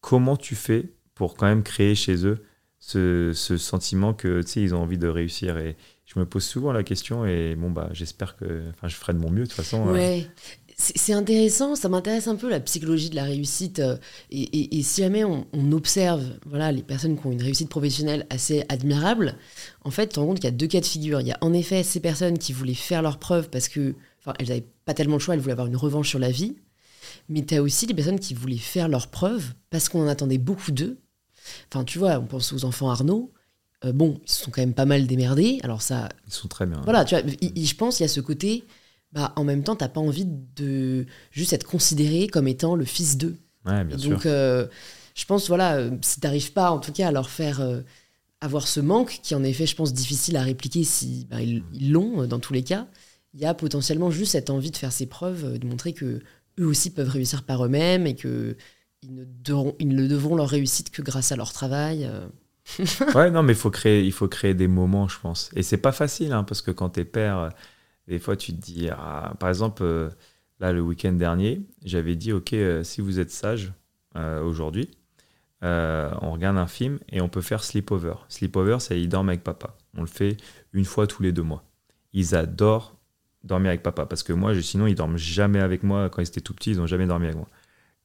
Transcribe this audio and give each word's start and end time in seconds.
Comment 0.00 0.36
tu 0.36 0.54
fais 0.54 0.92
pour 1.14 1.34
quand 1.34 1.46
même 1.46 1.62
créer 1.62 1.94
chez 1.94 2.26
eux 2.26 2.44
ce, 2.78 3.32
ce 3.34 3.56
sentiment 3.56 4.14
que, 4.14 4.42
ils 4.56 4.74
ont 4.74 4.82
envie 4.82 4.98
de 4.98 5.08
réussir? 5.08 5.58
Et, 5.58 5.76
je 6.14 6.20
me 6.20 6.26
pose 6.26 6.44
souvent 6.44 6.72
la 6.72 6.82
question 6.82 7.24
et 7.24 7.54
bon 7.56 7.70
bah 7.70 7.88
j'espère 7.92 8.36
que 8.36 8.68
enfin 8.70 8.88
je 8.88 8.96
ferai 8.96 9.14
de 9.14 9.18
mon 9.18 9.30
mieux 9.30 9.44
de 9.44 9.46
toute 9.46 9.54
façon 9.54 9.88
euh. 9.88 10.20
C'est 10.36 10.61
c'est 10.76 11.12
intéressant, 11.12 11.76
ça 11.76 11.88
m'intéresse 11.88 12.26
un 12.28 12.36
peu 12.36 12.48
la 12.48 12.60
psychologie 12.60 13.10
de 13.10 13.14
la 13.16 13.24
réussite. 13.24 13.78
euh, 13.78 13.96
Et, 14.30 14.42
et- 14.42 14.78
et 14.78 14.82
si 14.82 15.00
jamais 15.02 15.24
on, 15.24 15.46
on 15.52 15.72
observe 15.72 16.22
voilà, 16.46 16.72
les 16.72 16.82
personnes 16.82 17.18
qui 17.18 17.26
ont 17.26 17.32
une 17.32 17.42
réussite 17.42 17.68
professionnelle 17.68 18.26
assez 18.30 18.64
admirable, 18.68 19.36
en 19.84 19.90
fait, 19.90 20.08
tu 20.08 20.14
te 20.14 20.20
rends 20.20 20.26
compte 20.26 20.36
qu'il 20.38 20.44
y 20.46 20.48
a 20.48 20.50
deux 20.56 20.66
cas 20.66 20.80
de 20.80 20.86
figure. 20.86 21.20
Il 21.20 21.26
y 21.28 21.32
a 21.32 21.38
en 21.40 21.52
effet 21.52 21.82
ces 21.82 22.00
personnes 22.00 22.38
qui 22.38 22.52
voulaient 22.52 22.74
faire 22.74 23.02
leurs 23.02 23.18
preuves 23.18 23.48
parce 23.50 23.68
que, 23.68 23.94
enfin, 24.20 24.34
elles 24.38 24.48
n'avaient 24.48 24.66
pas 24.84 24.94
tellement 24.94 25.16
le 25.16 25.20
choix, 25.20 25.34
elles 25.34 25.40
voulaient 25.40 25.52
avoir 25.52 25.66
une 25.68 25.76
revanche 25.76 26.08
sur 26.08 26.18
la 26.18 26.30
vie. 26.30 26.56
Mais 27.28 27.44
tu 27.44 27.54
as 27.54 27.62
aussi 27.62 27.86
les 27.86 27.94
personnes 27.94 28.18
qui 28.20 28.34
voulaient 28.34 28.56
faire 28.56 28.88
leurs 28.88 29.08
preuves 29.08 29.54
parce 29.70 29.88
qu'on 29.88 30.02
en 30.02 30.08
attendait 30.08 30.38
beaucoup 30.38 30.72
d'eux. 30.72 30.98
Enfin, 31.72 31.84
tu 31.84 31.98
vois, 31.98 32.18
on 32.18 32.26
pense 32.26 32.52
aux 32.52 32.64
enfants 32.64 32.90
Arnaud. 32.90 33.32
Euh, 33.84 33.92
bon, 33.92 34.20
ils 34.24 34.30
se 34.30 34.44
sont 34.44 34.50
quand 34.52 34.62
même 34.62 34.74
pas 34.74 34.84
mal 34.86 35.06
démerdés. 35.06 35.58
Alors 35.64 35.82
ça, 35.82 36.08
ils 36.26 36.32
sont 36.32 36.48
très 36.48 36.66
bien 36.66 36.80
voilà, 36.84 37.04
tu 37.04 37.16
vois, 37.16 37.24
il- 37.40 37.52
il- 37.56 37.66
je 37.66 37.74
pense 37.74 37.96
qu'il 37.96 38.04
y 38.04 38.08
a 38.08 38.08
ce 38.08 38.20
côté, 38.20 38.64
bah, 39.12 39.32
en 39.36 39.44
même 39.44 39.62
temps, 39.62 39.76
t'as 39.76 39.88
pas 39.88 40.00
envie 40.00 40.26
de 40.26 41.06
juste 41.30 41.52
être 41.52 41.66
considéré 41.66 42.28
comme 42.28 42.48
étant 42.48 42.74
le 42.74 42.84
fils 42.84 43.16
d'eux. 43.18 43.36
ouais 43.66 43.84
bien 43.84 43.96
Et 43.96 44.00
sûr 44.00 44.10
Donc, 44.10 44.26
euh, 44.26 44.66
je 45.14 45.24
pense, 45.26 45.48
voilà, 45.48 45.76
euh, 45.76 45.90
si 46.00 46.20
t'arrives 46.20 46.52
pas, 46.52 46.70
en 46.70 46.78
tout 46.78 46.92
cas, 46.92 47.08
à 47.08 47.12
leur 47.12 47.28
faire 47.28 47.60
euh, 47.60 47.80
avoir 48.40 48.66
ce 48.66 48.80
manque, 48.80 49.20
qui 49.22 49.34
en 49.34 49.42
effet, 49.44 49.66
je 49.66 49.76
pense, 49.76 49.92
difficile 49.92 50.36
à 50.36 50.42
répliquer 50.42 50.82
si 50.84 51.26
bah, 51.30 51.42
ils 51.42 51.62
ils 51.74 51.92
l'ont, 51.92 52.26
dans 52.26 52.38
tous 52.38 52.54
les 52.54 52.62
cas, 52.62 52.86
il 53.34 53.40
y 53.40 53.44
a 53.44 53.52
potentiellement 53.54 54.10
juste 54.10 54.32
cette 54.32 54.50
envie 54.50 54.70
de 54.70 54.76
faire 54.76 54.92
ses 54.92 55.06
preuves, 55.06 55.58
de 55.58 55.66
montrer 55.66 55.92
que 55.92 56.20
eux 56.58 56.66
aussi 56.66 56.90
peuvent 56.90 57.08
réussir 57.08 57.44
par 57.44 57.64
eux-mêmes 57.64 58.06
et 58.06 58.14
que 58.14 58.56
ils 59.02 59.14
ne, 59.14 59.24
devront, 59.24 59.74
ils 59.78 59.88
ne 59.88 60.06
devront 60.06 60.36
leur 60.36 60.48
réussite 60.48 60.90
que 60.90 61.02
grâce 61.02 61.32
à 61.32 61.36
leur 61.36 61.52
travail. 61.52 62.08
ouais 63.14 63.30
non 63.30 63.42
mais 63.42 63.54
il 63.54 63.58
faut 63.58 63.70
créer 63.70 64.04
il 64.04 64.12
faut 64.12 64.28
créer 64.28 64.54
des 64.54 64.68
moments 64.68 65.08
je 65.08 65.18
pense 65.18 65.50
et 65.56 65.64
c'est 65.64 65.78
pas 65.78 65.90
facile 65.90 66.32
hein, 66.32 66.44
parce 66.44 66.62
que 66.62 66.70
quand 66.70 66.90
t'es 66.90 67.04
père 67.04 67.50
des 68.12 68.18
fois 68.18 68.36
tu 68.36 68.52
te 68.52 68.60
dis 68.60 68.90
ah, 68.90 69.32
par 69.40 69.48
exemple 69.48 69.82
euh, 69.82 70.10
là 70.60 70.70
le 70.72 70.82
week-end 70.82 71.12
dernier 71.12 71.62
j'avais 71.82 72.14
dit 72.14 72.32
ok 72.34 72.52
euh, 72.52 72.84
si 72.84 73.00
vous 73.00 73.18
êtes 73.20 73.30
sage 73.30 73.72
euh, 74.16 74.42
aujourd'hui 74.42 74.90
on 75.62 76.32
regarde 76.32 76.58
un 76.58 76.66
film 76.66 76.98
et 77.08 77.20
on 77.20 77.28
peut 77.28 77.40
faire 77.40 77.62
sleepover. 77.62 78.14
Sleepover 78.28 78.78
c'est 78.80 79.00
ils 79.00 79.08
dorment 79.08 79.28
avec 79.28 79.44
papa. 79.44 79.76
On 79.96 80.00
le 80.00 80.08
fait 80.08 80.36
une 80.72 80.84
fois 80.84 81.06
tous 81.06 81.22
les 81.22 81.30
deux 81.30 81.44
mois. 81.44 81.62
Ils 82.12 82.34
adorent 82.34 82.96
dormir 83.44 83.68
avec 83.68 83.82
papa 83.84 84.04
parce 84.06 84.24
que 84.24 84.32
moi 84.32 84.54
je- 84.54 84.60
sinon 84.60 84.88
ils 84.88 84.96
dorment 84.96 85.16
jamais 85.16 85.60
avec 85.60 85.84
moi. 85.84 86.10
Quand 86.10 86.20
ils 86.20 86.26
étaient 86.28 86.40
tout 86.40 86.52
petits 86.52 86.72
ils 86.72 86.80
ont 86.80 86.88
jamais 86.88 87.06
dormi 87.06 87.26
avec 87.26 87.36
moi. 87.36 87.48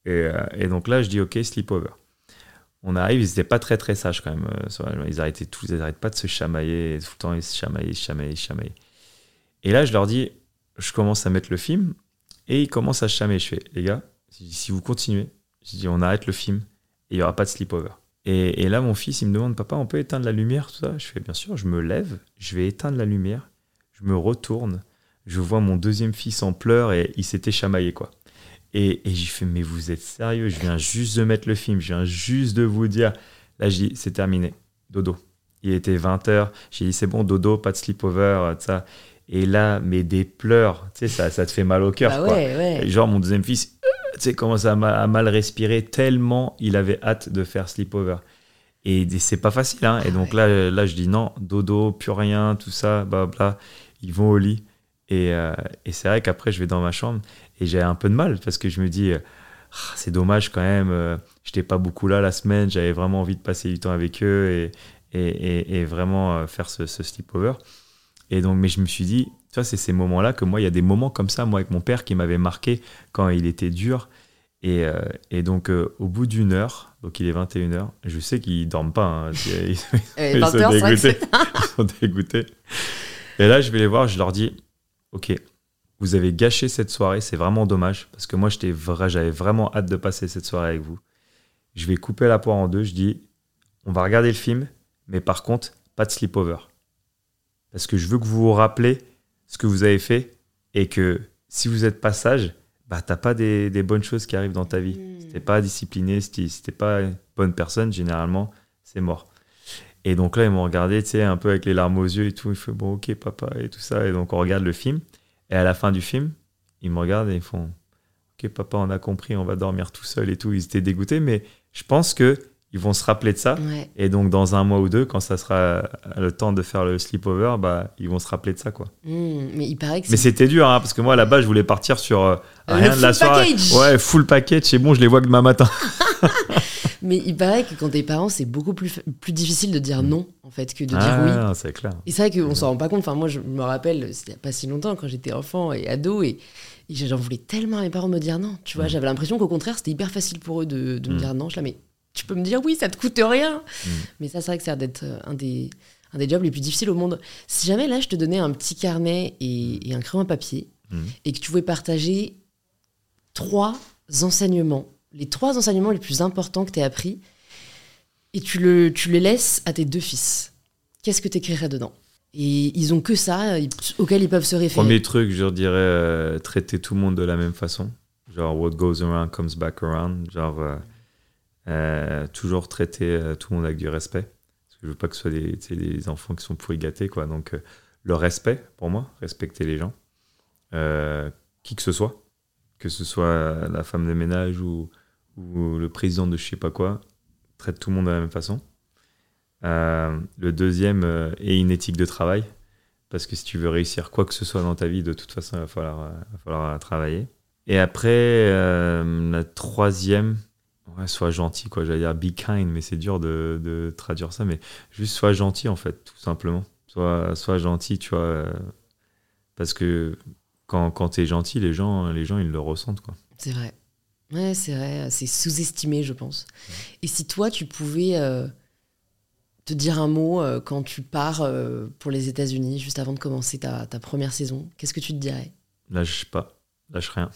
Et, 0.05 0.67
donc 0.67 0.87
là 0.87 1.01
je 1.01 1.09
dis 1.09 1.19
ok 1.19 1.39
sleepover. 1.43 1.89
On 2.83 2.95
arrive, 2.95 3.21
ils 3.21 3.27
n'étaient 3.27 3.43
pas 3.43 3.59
très 3.59 3.77
très 3.77 3.95
sages 3.95 4.21
quand 4.21 4.31
même. 4.35 4.47
Ils 5.07 5.19
arrêtaient 5.19 5.47
ils 5.69 5.81
arrêtent 5.81 5.97
pas 5.99 6.09
de 6.11 6.15
se 6.15 6.27
chamailler, 6.27 6.99
tout 7.01 7.11
le 7.15 7.17
temps 7.17 7.33
ils 7.33 7.43
se 7.43 7.55
chamaillaient, 7.57 7.93
se 7.93 8.03
chamaillaient, 8.05 8.35
chamaillaient. 8.35 8.75
Et 9.63 9.71
là, 9.71 9.85
je 9.85 9.93
leur 9.93 10.07
dis, 10.07 10.31
je 10.77 10.91
commence 10.93 11.25
à 11.25 11.29
mettre 11.29 11.49
le 11.51 11.57
film 11.57 11.93
et 12.47 12.61
ils 12.61 12.69
commencent 12.69 13.03
à 13.03 13.07
se 13.07 13.15
chamailler. 13.15 13.39
Je 13.39 13.47
fais, 13.47 13.59
les 13.73 13.83
gars, 13.83 14.03
si 14.29 14.71
vous 14.71 14.81
continuez, 14.81 15.29
je 15.65 15.77
dis, 15.77 15.87
on 15.87 16.01
arrête 16.01 16.25
le 16.25 16.33
film 16.33 16.61
et 17.09 17.15
il 17.15 17.17
y 17.19 17.21
aura 17.21 17.35
pas 17.35 17.43
de 17.43 17.49
sleepover. 17.49 17.89
Et, 18.25 18.63
et 18.63 18.69
là, 18.69 18.81
mon 18.81 18.93
fils, 18.93 19.21
il 19.21 19.29
me 19.29 19.33
demande, 19.33 19.55
papa, 19.55 19.75
on 19.75 19.85
peut 19.85 19.99
éteindre 19.99 20.25
la 20.25 20.31
lumière, 20.31 20.67
tout 20.67 20.79
ça? 20.79 20.97
Je 20.97 21.05
fais, 21.05 21.19
bien 21.19 21.33
sûr, 21.33 21.55
je 21.55 21.67
me 21.67 21.79
lève, 21.79 22.19
je 22.37 22.55
vais 22.55 22.67
éteindre 22.67 22.97
la 22.97 23.05
lumière, 23.05 23.49
je 23.93 24.03
me 24.03 24.15
retourne, 24.15 24.83
je 25.25 25.39
vois 25.39 25.61
mon 25.61 25.77
deuxième 25.77 26.13
fils 26.13 26.43
en 26.43 26.53
pleurs 26.53 26.91
et 26.91 27.13
il 27.15 27.23
s'était 27.23 27.51
chamaillé, 27.51 27.93
quoi. 27.93 28.11
Et, 28.73 29.09
et 29.09 29.15
j'ai 29.15 29.27
fait, 29.27 29.45
mais 29.45 29.61
vous 29.61 29.91
êtes 29.91 30.01
sérieux? 30.01 30.49
Je 30.49 30.59
viens 30.59 30.77
juste 30.77 31.17
de 31.17 31.23
mettre 31.23 31.47
le 31.47 31.55
film, 31.55 31.79
je 31.79 31.87
viens 31.87 32.05
juste 32.05 32.55
de 32.55 32.63
vous 32.63 32.87
dire. 32.87 33.13
Là, 33.59 33.69
je 33.69 33.77
dis, 33.77 33.91
c'est 33.95 34.11
terminé. 34.11 34.53
Dodo. 34.89 35.15
Il 35.63 35.71
était 35.71 35.97
20h. 35.97 36.51
J'ai 36.69 36.85
dit, 36.85 36.93
c'est 36.93 37.07
bon, 37.07 37.23
dodo, 37.23 37.57
pas 37.57 37.71
de 37.71 37.77
sleepover, 37.77 38.21
euh, 38.21 38.55
tout 38.55 38.61
ça. 38.65 38.85
Et 39.29 39.45
là, 39.45 39.79
mais 39.81 40.03
des 40.03 40.23
pleurs, 40.25 40.89
tu 40.93 40.99
sais, 40.99 41.07
ça, 41.09 41.29
ça 41.29 41.45
te 41.45 41.51
fait 41.51 41.63
mal 41.65 41.83
au 41.83 41.91
cœur, 41.91 42.11
Bah 42.11 42.21
quoi. 42.23 42.33
ouais, 42.35 42.55
ouais. 42.55 42.85
Et 42.85 42.89
genre, 42.89 43.07
mon 43.07 43.19
deuxième 43.19 43.43
fils, 43.43 43.77
euh, 43.85 43.87
tu 44.15 44.21
sais, 44.21 44.33
commence 44.33 44.65
à, 44.65 44.75
ma- 44.75 44.97
à 45.01 45.07
mal 45.07 45.27
respirer 45.27 45.83
tellement 45.85 46.55
il 46.59 46.75
avait 46.77 46.99
hâte 47.03 47.29
de 47.29 47.43
faire 47.43 47.67
sleepover. 47.69 48.17
Et 48.85 49.07
c'est 49.19 49.37
pas 49.41 49.51
facile, 49.51 49.85
hein. 49.85 50.01
Et 50.05 50.09
Ah 50.09 50.11
donc 50.11 50.33
ouais. 50.33 50.37
là, 50.37 50.71
là, 50.71 50.85
je 50.85 50.95
dis 50.95 51.07
non, 51.07 51.33
dodo, 51.41 51.91
plus 51.91 52.11
rien, 52.11 52.55
tout 52.55 52.69
ça, 52.71 53.03
bla 53.05 53.25
bla. 53.25 53.57
Ils 54.01 54.13
vont 54.13 54.29
au 54.29 54.37
lit. 54.37 54.63
Et, 55.09 55.33
euh, 55.33 55.53
et 55.85 55.91
c'est 55.91 56.07
vrai 56.09 56.21
qu'après, 56.21 56.51
je 56.51 56.59
vais 56.59 56.67
dans 56.67 56.81
ma 56.81 56.91
chambre 56.91 57.21
et 57.59 57.65
j'ai 57.65 57.81
un 57.81 57.95
peu 57.95 58.09
de 58.09 58.13
mal 58.15 58.39
parce 58.39 58.57
que 58.57 58.69
je 58.69 58.81
me 58.81 58.89
dis, 58.89 59.11
euh, 59.13 59.19
Ah, 59.73 59.93
c'est 59.95 60.11
dommage 60.11 60.49
quand 60.51 60.61
même, 60.61 60.89
euh, 60.91 61.17
j'étais 61.43 61.63
pas 61.63 61.77
beaucoup 61.77 62.07
là 62.07 62.21
la 62.21 62.31
semaine, 62.31 62.69
j'avais 62.71 62.93
vraiment 62.93 63.21
envie 63.21 63.35
de 63.35 63.41
passer 63.41 63.69
du 63.69 63.79
temps 63.79 63.91
avec 63.91 64.23
eux 64.23 64.49
et, 64.51 64.71
et, 65.17 65.27
et- 65.27 65.79
et 65.81 65.85
vraiment 65.85 66.37
euh, 66.37 66.47
faire 66.47 66.69
ce, 66.69 66.85
ce 66.85 67.03
sleepover. 67.03 67.53
Et 68.29 68.41
donc, 68.41 68.57
mais 68.57 68.67
je 68.67 68.81
me 68.81 68.85
suis 68.85 69.05
dit, 69.05 69.27
vois, 69.53 69.63
c'est 69.63 69.77
ces 69.77 69.93
moments-là 69.93 70.33
que 70.33 70.45
moi, 70.45 70.59
il 70.61 70.63
y 70.63 70.67
a 70.67 70.71
des 70.71 70.81
moments 70.81 71.09
comme 71.09 71.29
ça, 71.29 71.45
moi, 71.45 71.59
avec 71.59 71.71
mon 71.71 71.81
père, 71.81 72.03
qui 72.03 72.15
m'avaient 72.15 72.37
marqué 72.37 72.81
quand 73.11 73.29
il 73.29 73.45
était 73.45 73.69
dur. 73.69 74.09
Et, 74.63 74.85
euh, 74.85 74.99
et 75.31 75.43
donc, 75.43 75.69
euh, 75.69 75.95
au 75.99 76.07
bout 76.07 76.25
d'une 76.25 76.51
heure, 76.51 76.95
donc 77.03 77.19
il 77.19 77.27
est 77.27 77.31
21h, 77.31 77.89
je 78.03 78.19
sais 78.19 78.39
qu'ils 78.39 78.67
dorment 78.67 78.91
pas. 78.93 79.05
hein, 79.05 79.31
ils, 79.31 79.71
ils- 79.71 79.79
ils 80.33 80.39
20 80.39 80.51
sont 80.51 80.57
dégoûtés. 80.71 81.19
Ils 81.55 81.63
sont 81.75 81.87
dégoûtés. 82.01 82.45
Et 83.39 83.47
là, 83.47 83.61
je 83.61 83.71
vais 83.71 83.79
les 83.79 83.87
voir, 83.87 84.07
je 84.07 84.17
leur 84.17 84.31
dis, 84.31 84.57
OK, 85.11 85.33
vous 85.99 86.15
avez 86.15 86.33
gâché 86.33 86.67
cette 86.69 86.89
soirée, 86.89 87.21
c'est 87.21 87.37
vraiment 87.37 87.65
dommage, 87.65 88.07
parce 88.11 88.27
que 88.27 88.35
moi, 88.35 88.49
j'étais 88.49 88.71
vrai, 88.71 89.09
j'avais 89.09 89.31
vraiment 89.31 89.73
hâte 89.75 89.89
de 89.89 89.95
passer 89.95 90.27
cette 90.27 90.45
soirée 90.45 90.69
avec 90.69 90.81
vous. 90.81 90.99
Je 91.75 91.85
vais 91.85 91.95
couper 91.97 92.27
la 92.27 92.39
poire 92.39 92.57
en 92.57 92.67
deux, 92.67 92.83
je 92.83 92.93
dis, 92.93 93.21
on 93.85 93.91
va 93.91 94.03
regarder 94.03 94.29
le 94.29 94.33
film, 94.33 94.67
mais 95.07 95.21
par 95.21 95.43
contre, 95.43 95.71
pas 95.95 96.05
de 96.05 96.11
sleepover. 96.11 96.57
Parce 97.71 97.87
que 97.87 97.97
je 97.97 98.07
veux 98.07 98.17
que 98.17 98.25
vous 98.25 98.41
vous 98.41 98.53
rappelez 98.53 98.99
ce 99.45 99.57
que 99.57 99.67
vous 99.67 99.83
avez 99.83 99.99
fait, 99.99 100.37
et 100.73 100.87
que 100.87 101.21
si 101.47 101.67
vous 101.67 101.85
êtes 101.85 102.01
pas 102.01 102.13
sage, 102.13 102.53
bah, 102.87 103.01
t'as 103.01 103.17
pas 103.17 103.33
des, 103.33 103.69
des 103.69 103.83
bonnes 103.83 104.03
choses 104.03 104.25
qui 104.25 104.35
arrivent 104.35 104.53
dans 104.53 104.65
ta 104.65 104.79
vie. 104.79 104.97
Mm. 104.97 105.21
Si 105.21 105.27
t'es 105.27 105.39
pas 105.39 105.61
discipliné, 105.61 106.21
si 106.21 106.61
t'es 106.63 106.71
pas 106.71 107.01
une 107.01 107.15
bonne 107.35 107.53
personne, 107.53 107.91
généralement, 107.91 108.51
c'est 108.83 109.01
mort. 109.01 109.27
Et 110.03 110.15
donc 110.15 110.37
là, 110.37 110.45
ils 110.45 110.51
m'ont 110.51 110.63
regardé, 110.63 111.03
tu 111.03 111.09
sais, 111.09 111.23
un 111.23 111.37
peu 111.37 111.49
avec 111.49 111.65
les 111.65 111.73
larmes 111.73 111.97
aux 111.97 112.05
yeux 112.05 112.27
et 112.27 112.31
tout. 112.31 112.49
Il 112.49 112.55
fait 112.55 112.71
bon, 112.71 112.93
ok, 112.93 113.13
papa, 113.15 113.49
et 113.59 113.69
tout 113.69 113.79
ça. 113.79 114.07
Et 114.07 114.11
donc, 114.11 114.31
on 114.31 114.37
regarde 114.37 114.63
le 114.63 114.71
film. 114.71 114.99
Et 115.49 115.55
à 115.55 115.63
la 115.63 115.73
fin 115.73 115.91
du 115.91 116.01
film, 116.01 116.31
ils 116.81 116.91
me 116.91 116.99
regardent 116.99 117.29
et 117.29 117.35
ils 117.35 117.41
font 117.41 117.69
Ok, 118.39 118.49
papa, 118.51 118.77
on 118.77 118.89
a 118.91 118.99
compris, 118.99 119.35
on 119.35 119.43
va 119.43 119.55
dormir 119.55 119.91
tout 119.91 120.03
seul 120.03 120.29
et 120.29 120.37
tout. 120.37 120.53
Ils 120.53 120.63
étaient 120.63 120.81
dégoûtés, 120.81 121.19
mais 121.19 121.43
je 121.71 121.83
pense 121.83 122.13
que 122.13 122.37
ils 122.73 122.79
vont 122.79 122.93
se 122.93 123.03
rappeler 123.03 123.31
de 123.33 123.37
ça. 123.37 123.55
Ouais. 123.55 123.89
Et 123.95 124.09
donc, 124.09 124.29
dans 124.29 124.55
un 124.55 124.63
mois 124.63 124.79
ou 124.79 124.89
deux, 124.89 125.05
quand 125.05 125.19
ça 125.21 125.37
sera 125.37 125.83
le 126.17 126.31
temps 126.31 126.51
de 126.53 126.61
faire 126.61 126.83
le 126.85 126.99
sleepover, 126.99 127.55
bah, 127.59 127.93
ils 127.97 128.09
vont 128.09 128.19
se 128.19 128.27
rappeler 128.27 128.53
de 128.53 128.59
ça, 128.59 128.71
quoi. 128.71 128.87
Mm, 129.05 129.47
mais 129.55 129.67
il 129.67 129.75
paraît 129.77 130.01
que 130.01 130.07
Mais 130.11 130.17
c'était 130.17 130.47
dur, 130.47 130.67
hein, 130.67 130.79
parce 130.79 130.93
que 130.93 131.01
moi, 131.01 131.15
là-bas, 131.15 131.41
je 131.41 131.47
voulais 131.47 131.63
partir 131.63 131.97
sur 131.99 132.21
euh, 132.21 132.35
Euh, 132.69 132.75
rien 132.75 132.89
le 132.91 132.97
de 132.97 133.01
la 133.01 133.13
full 133.13 133.27
soirée. 133.27 133.45
package. 133.51 133.73
Ouais, 133.73 133.97
full 133.97 134.25
package. 134.25 134.63
C'est 134.65 134.79
bon, 134.79 134.93
je 134.93 134.99
les 134.99 135.07
vois 135.07 135.21
que 135.21 135.27
demain 135.27 135.41
matin. 135.41 135.69
Mais 137.01 137.21
il 137.25 137.37
paraît 137.37 137.63
que 137.63 137.75
quand 137.75 137.89
t'es 137.89 138.03
parent, 138.03 138.27
c'est 138.27 138.45
beaucoup 138.45 138.73
plus, 138.73 138.99
plus 139.21 139.31
difficile 139.31 139.71
de 139.71 139.79
dire 139.79 140.01
non, 140.03 140.25
en 140.43 140.49
fait, 140.49 140.73
que 140.73 140.83
de 140.83 140.89
dire 140.89 140.97
Ah, 140.99 141.21
oui. 141.23 141.31
non, 141.31 141.53
c'est 141.53 141.71
clair. 141.71 141.93
Et 142.05 142.11
c'est 142.11 142.27
vrai 142.27 142.31
qu'on 142.41 142.55
s'en 142.55 142.69
rend 142.69 142.77
pas 142.77 142.89
compte. 142.89 142.99
Enfin, 142.99 143.13
moi, 143.15 143.27
je 143.27 143.39
me 143.39 143.61
rappelle, 143.61 144.13
c'était 144.13 144.31
il 144.31 144.35
y 144.35 144.37
a 144.37 144.39
pas 144.39 144.51
si 144.51 144.67
longtemps, 144.67 144.95
quand 144.95 145.07
j'étais 145.07 145.31
enfant 145.31 145.71
et 145.73 145.87
ado, 145.87 146.23
et, 146.23 146.39
j'en 146.89 147.15
voulais 147.17 147.37
tellement 147.37 147.77
à 147.77 147.81
mes 147.81 147.89
parents 147.89 148.09
de 148.09 148.15
me 148.15 148.19
dire 148.19 148.39
non. 148.39 148.55
Tu 148.63 148.77
vois, 148.77 148.87
Mm. 148.87 148.89
j'avais 148.89 149.05
l'impression 149.05 149.37
qu'au 149.37 149.47
contraire, 149.47 149.77
c'était 149.77 149.91
hyper 149.91 150.09
facile 150.09 150.39
pour 150.39 150.63
eux 150.63 150.65
de, 150.65 150.97
de 150.97 151.13
me 151.13 151.19
dire 151.19 151.33
non. 151.33 151.49
Je 151.49 151.55
là, 151.57 151.61
mais 151.61 151.77
tu 152.17 152.25
peux 152.25 152.35
me 152.35 152.43
dire 152.43 152.59
oui, 152.65 152.75
ça 152.75 152.89
te 152.89 152.97
coûte 152.97 153.19
rien. 153.23 153.57
Mm. 153.85 153.89
Mais 154.19 154.27
ça, 154.27 154.41
c'est 154.41 154.47
vrai 154.51 154.57
que 154.57 154.63
ça 154.63 154.71
a 154.73 154.75
l'air 154.75 154.87
d'être 154.87 155.03
euh, 155.03 155.19
un 155.25 155.33
des, 155.33 155.69
un 156.13 156.17
des 156.17 156.27
jobs 156.27 156.43
les 156.43 156.51
plus 156.51 156.59
difficiles 156.61 156.89
au 156.89 156.95
monde. 156.95 157.19
Si 157.47 157.67
jamais 157.67 157.87
là, 157.87 157.99
je 157.99 158.07
te 158.07 158.15
donnais 158.15 158.39
un 158.39 158.51
petit 158.51 158.75
carnet 158.75 159.35
et, 159.39 159.89
et 159.89 159.93
un 159.93 159.99
crayon 160.01 160.23
à 160.23 160.25
papier, 160.25 160.67
Mm. 160.89 161.03
et 161.25 161.33
que 161.33 161.39
tu 161.39 161.49
pouvais 161.51 161.61
partager 161.61 162.37
trois 163.33 163.77
enseignements, 164.21 164.85
les 165.11 165.27
trois 165.27 165.57
enseignements 165.57 165.91
les 165.91 165.99
plus 165.99 166.21
importants 166.21 166.63
que 166.65 166.71
tu 166.71 166.79
as 166.79 166.85
appris, 166.85 167.19
et 168.33 168.39
tu, 168.39 168.59
le, 168.59 168.91
tu 168.93 169.11
les 169.11 169.19
laisses 169.19 169.61
à 169.65 169.73
tes 169.73 169.83
deux 169.85 169.99
fils, 169.99 170.53
qu'est-ce 171.03 171.21
que 171.21 171.27
tu 171.27 171.37
écrirais 171.39 171.69
dedans? 171.69 171.91
Et 172.33 172.77
ils 172.77 172.93
ont 172.93 173.01
que 173.01 173.15
ça 173.15 173.57
ils- 173.59 173.69
auquel 173.97 174.21
ils 174.23 174.29
peuvent 174.29 174.45
se 174.45 174.55
référer. 174.55 174.81
Premier 174.81 175.01
truc, 175.01 175.31
je 175.31 175.45
dirais 175.49 175.73
euh, 175.75 176.39
traiter 176.39 176.79
tout 176.79 176.93
le 176.95 177.01
monde 177.01 177.15
de 177.15 177.23
la 177.23 177.35
même 177.35 177.53
façon. 177.53 177.89
Genre, 178.35 178.55
what 178.57 178.71
goes 178.71 179.01
around 179.01 179.31
comes 179.31 179.55
back 179.57 179.81
around. 179.83 180.29
Genre, 180.31 180.59
euh, 180.59 180.75
euh, 181.67 182.27
toujours 182.27 182.69
traiter 182.69 183.11
euh, 183.11 183.35
tout 183.35 183.51
le 183.51 183.57
monde 183.57 183.65
avec 183.65 183.77
du 183.77 183.89
respect. 183.89 184.23
Parce 184.23 184.75
que 184.75 184.81
je 184.83 184.87
veux 184.87 184.95
pas 184.95 185.07
que 185.07 185.15
ce 185.15 185.21
soit 185.21 185.31
des, 185.31 186.09
enfants 186.09 186.35
qui 186.35 186.43
sont 186.43 186.55
pourris 186.55 186.77
gâtés, 186.77 187.09
quoi. 187.09 187.25
Donc, 187.25 187.53
euh, 187.53 187.61
le 188.03 188.15
respect, 188.15 188.63
pour 188.77 188.89
moi, 188.89 189.11
respecter 189.19 189.65
les 189.65 189.77
gens. 189.77 189.93
Euh, 190.73 191.29
qui 191.63 191.75
que 191.75 191.81
ce 191.81 191.91
soit. 191.91 192.23
Que 192.79 192.89
ce 192.89 193.03
soit 193.03 193.67
la 193.69 193.83
femme 193.83 194.07
de 194.07 194.13
ménage 194.13 194.61
ou, 194.61 194.89
le 195.37 195.87
président 195.87 196.25
de 196.25 196.37
je 196.37 196.49
sais 196.49 196.55
pas 196.55 196.71
quoi. 196.71 197.01
Traite 197.57 197.79
tout 197.79 197.89
le 197.89 197.95
monde 197.95 198.05
de 198.05 198.11
la 198.11 198.19
même 198.19 198.31
façon. 198.31 198.61
Le 199.61 200.51
deuxième 200.51 201.03
est 201.39 201.59
une 201.59 201.71
éthique 201.71 201.97
de 201.97 202.05
travail. 202.05 202.43
Parce 203.09 203.27
que 203.27 203.35
si 203.35 203.43
tu 203.43 203.57
veux 203.57 203.69
réussir 203.69 204.11
quoi 204.11 204.25
que 204.25 204.33
ce 204.33 204.45
soit 204.45 204.61
dans 204.61 204.75
ta 204.75 204.87
vie, 204.87 205.03
de 205.03 205.13
toute 205.13 205.31
façon, 205.31 205.57
il 205.57 205.61
va 205.61 205.67
falloir, 205.67 205.97
va 205.97 206.37
falloir 206.43 206.79
travailler. 206.79 207.27
Et 207.67 207.77
après, 207.77 208.51
la 208.51 209.43
troisième, 209.43 210.37
ouais, 210.97 211.07
sois 211.07 211.31
gentil, 211.31 211.69
quoi. 211.69 211.85
J'allais 211.85 211.99
dire 211.99 212.15
be 212.15 212.33
kind, 212.33 212.69
mais 212.69 212.81
c'est 212.81 212.97
dur 212.97 213.19
de, 213.19 213.59
de 213.63 213.93
traduire 213.95 214.33
ça. 214.33 214.45
Mais 214.45 214.59
juste 214.91 215.13
sois 215.15 215.33
gentil, 215.33 215.67
en 215.67 215.75
fait, 215.75 216.03
tout 216.03 216.17
simplement. 216.17 216.63
Sois, 216.87 217.35
sois 217.35 217.57
gentil, 217.57 217.99
tu 217.99 218.09
vois. 218.09 218.19
euh, 218.19 218.53
parce 219.55 219.73
que 219.73 220.17
quand, 220.67 220.91
quand 220.91 221.09
tu 221.09 221.21
es 221.21 221.25
gentil, 221.25 221.59
les 221.59 221.73
gens, 221.73 222.11
les 222.11 222.25
gens, 222.25 222.37
ils 222.37 222.49
le 222.51 222.59
ressentent, 222.59 223.01
quoi. 223.01 223.15
C'est 223.37 223.51
vrai. 223.51 223.73
Ouais, 224.31 224.53
c'est 224.53 224.75
vrai. 224.75 225.09
C'est 225.09 225.25
sous-estimé, 225.27 226.03
je 226.03 226.13
pense. 226.13 226.45
Et 227.01 227.07
si 227.07 227.25
toi, 227.25 227.49
tu 227.49 227.65
pouvais 227.65 228.17
euh, 228.17 228.47
te 229.65 229.73
dire 229.73 229.99
un 229.99 230.07
mot 230.07 230.41
euh, 230.41 230.59
quand 230.59 230.83
tu 230.83 231.01
pars 231.01 231.41
euh, 231.41 231.87
pour 231.99 232.11
les 232.11 232.27
États-Unis, 232.27 232.79
juste 232.79 232.99
avant 232.99 233.13
de 233.13 233.19
commencer 233.19 233.59
ta, 233.59 233.85
ta 233.85 233.99
première 233.99 234.33
saison, 234.33 234.69
qu'est-ce 234.77 234.93
que 234.93 234.99
tu 234.99 235.13
te 235.13 235.17
dirais? 235.17 235.53
Lâche 235.89 236.25
pas, 236.25 236.59
lâche 236.89 237.09
rien. 237.09 237.29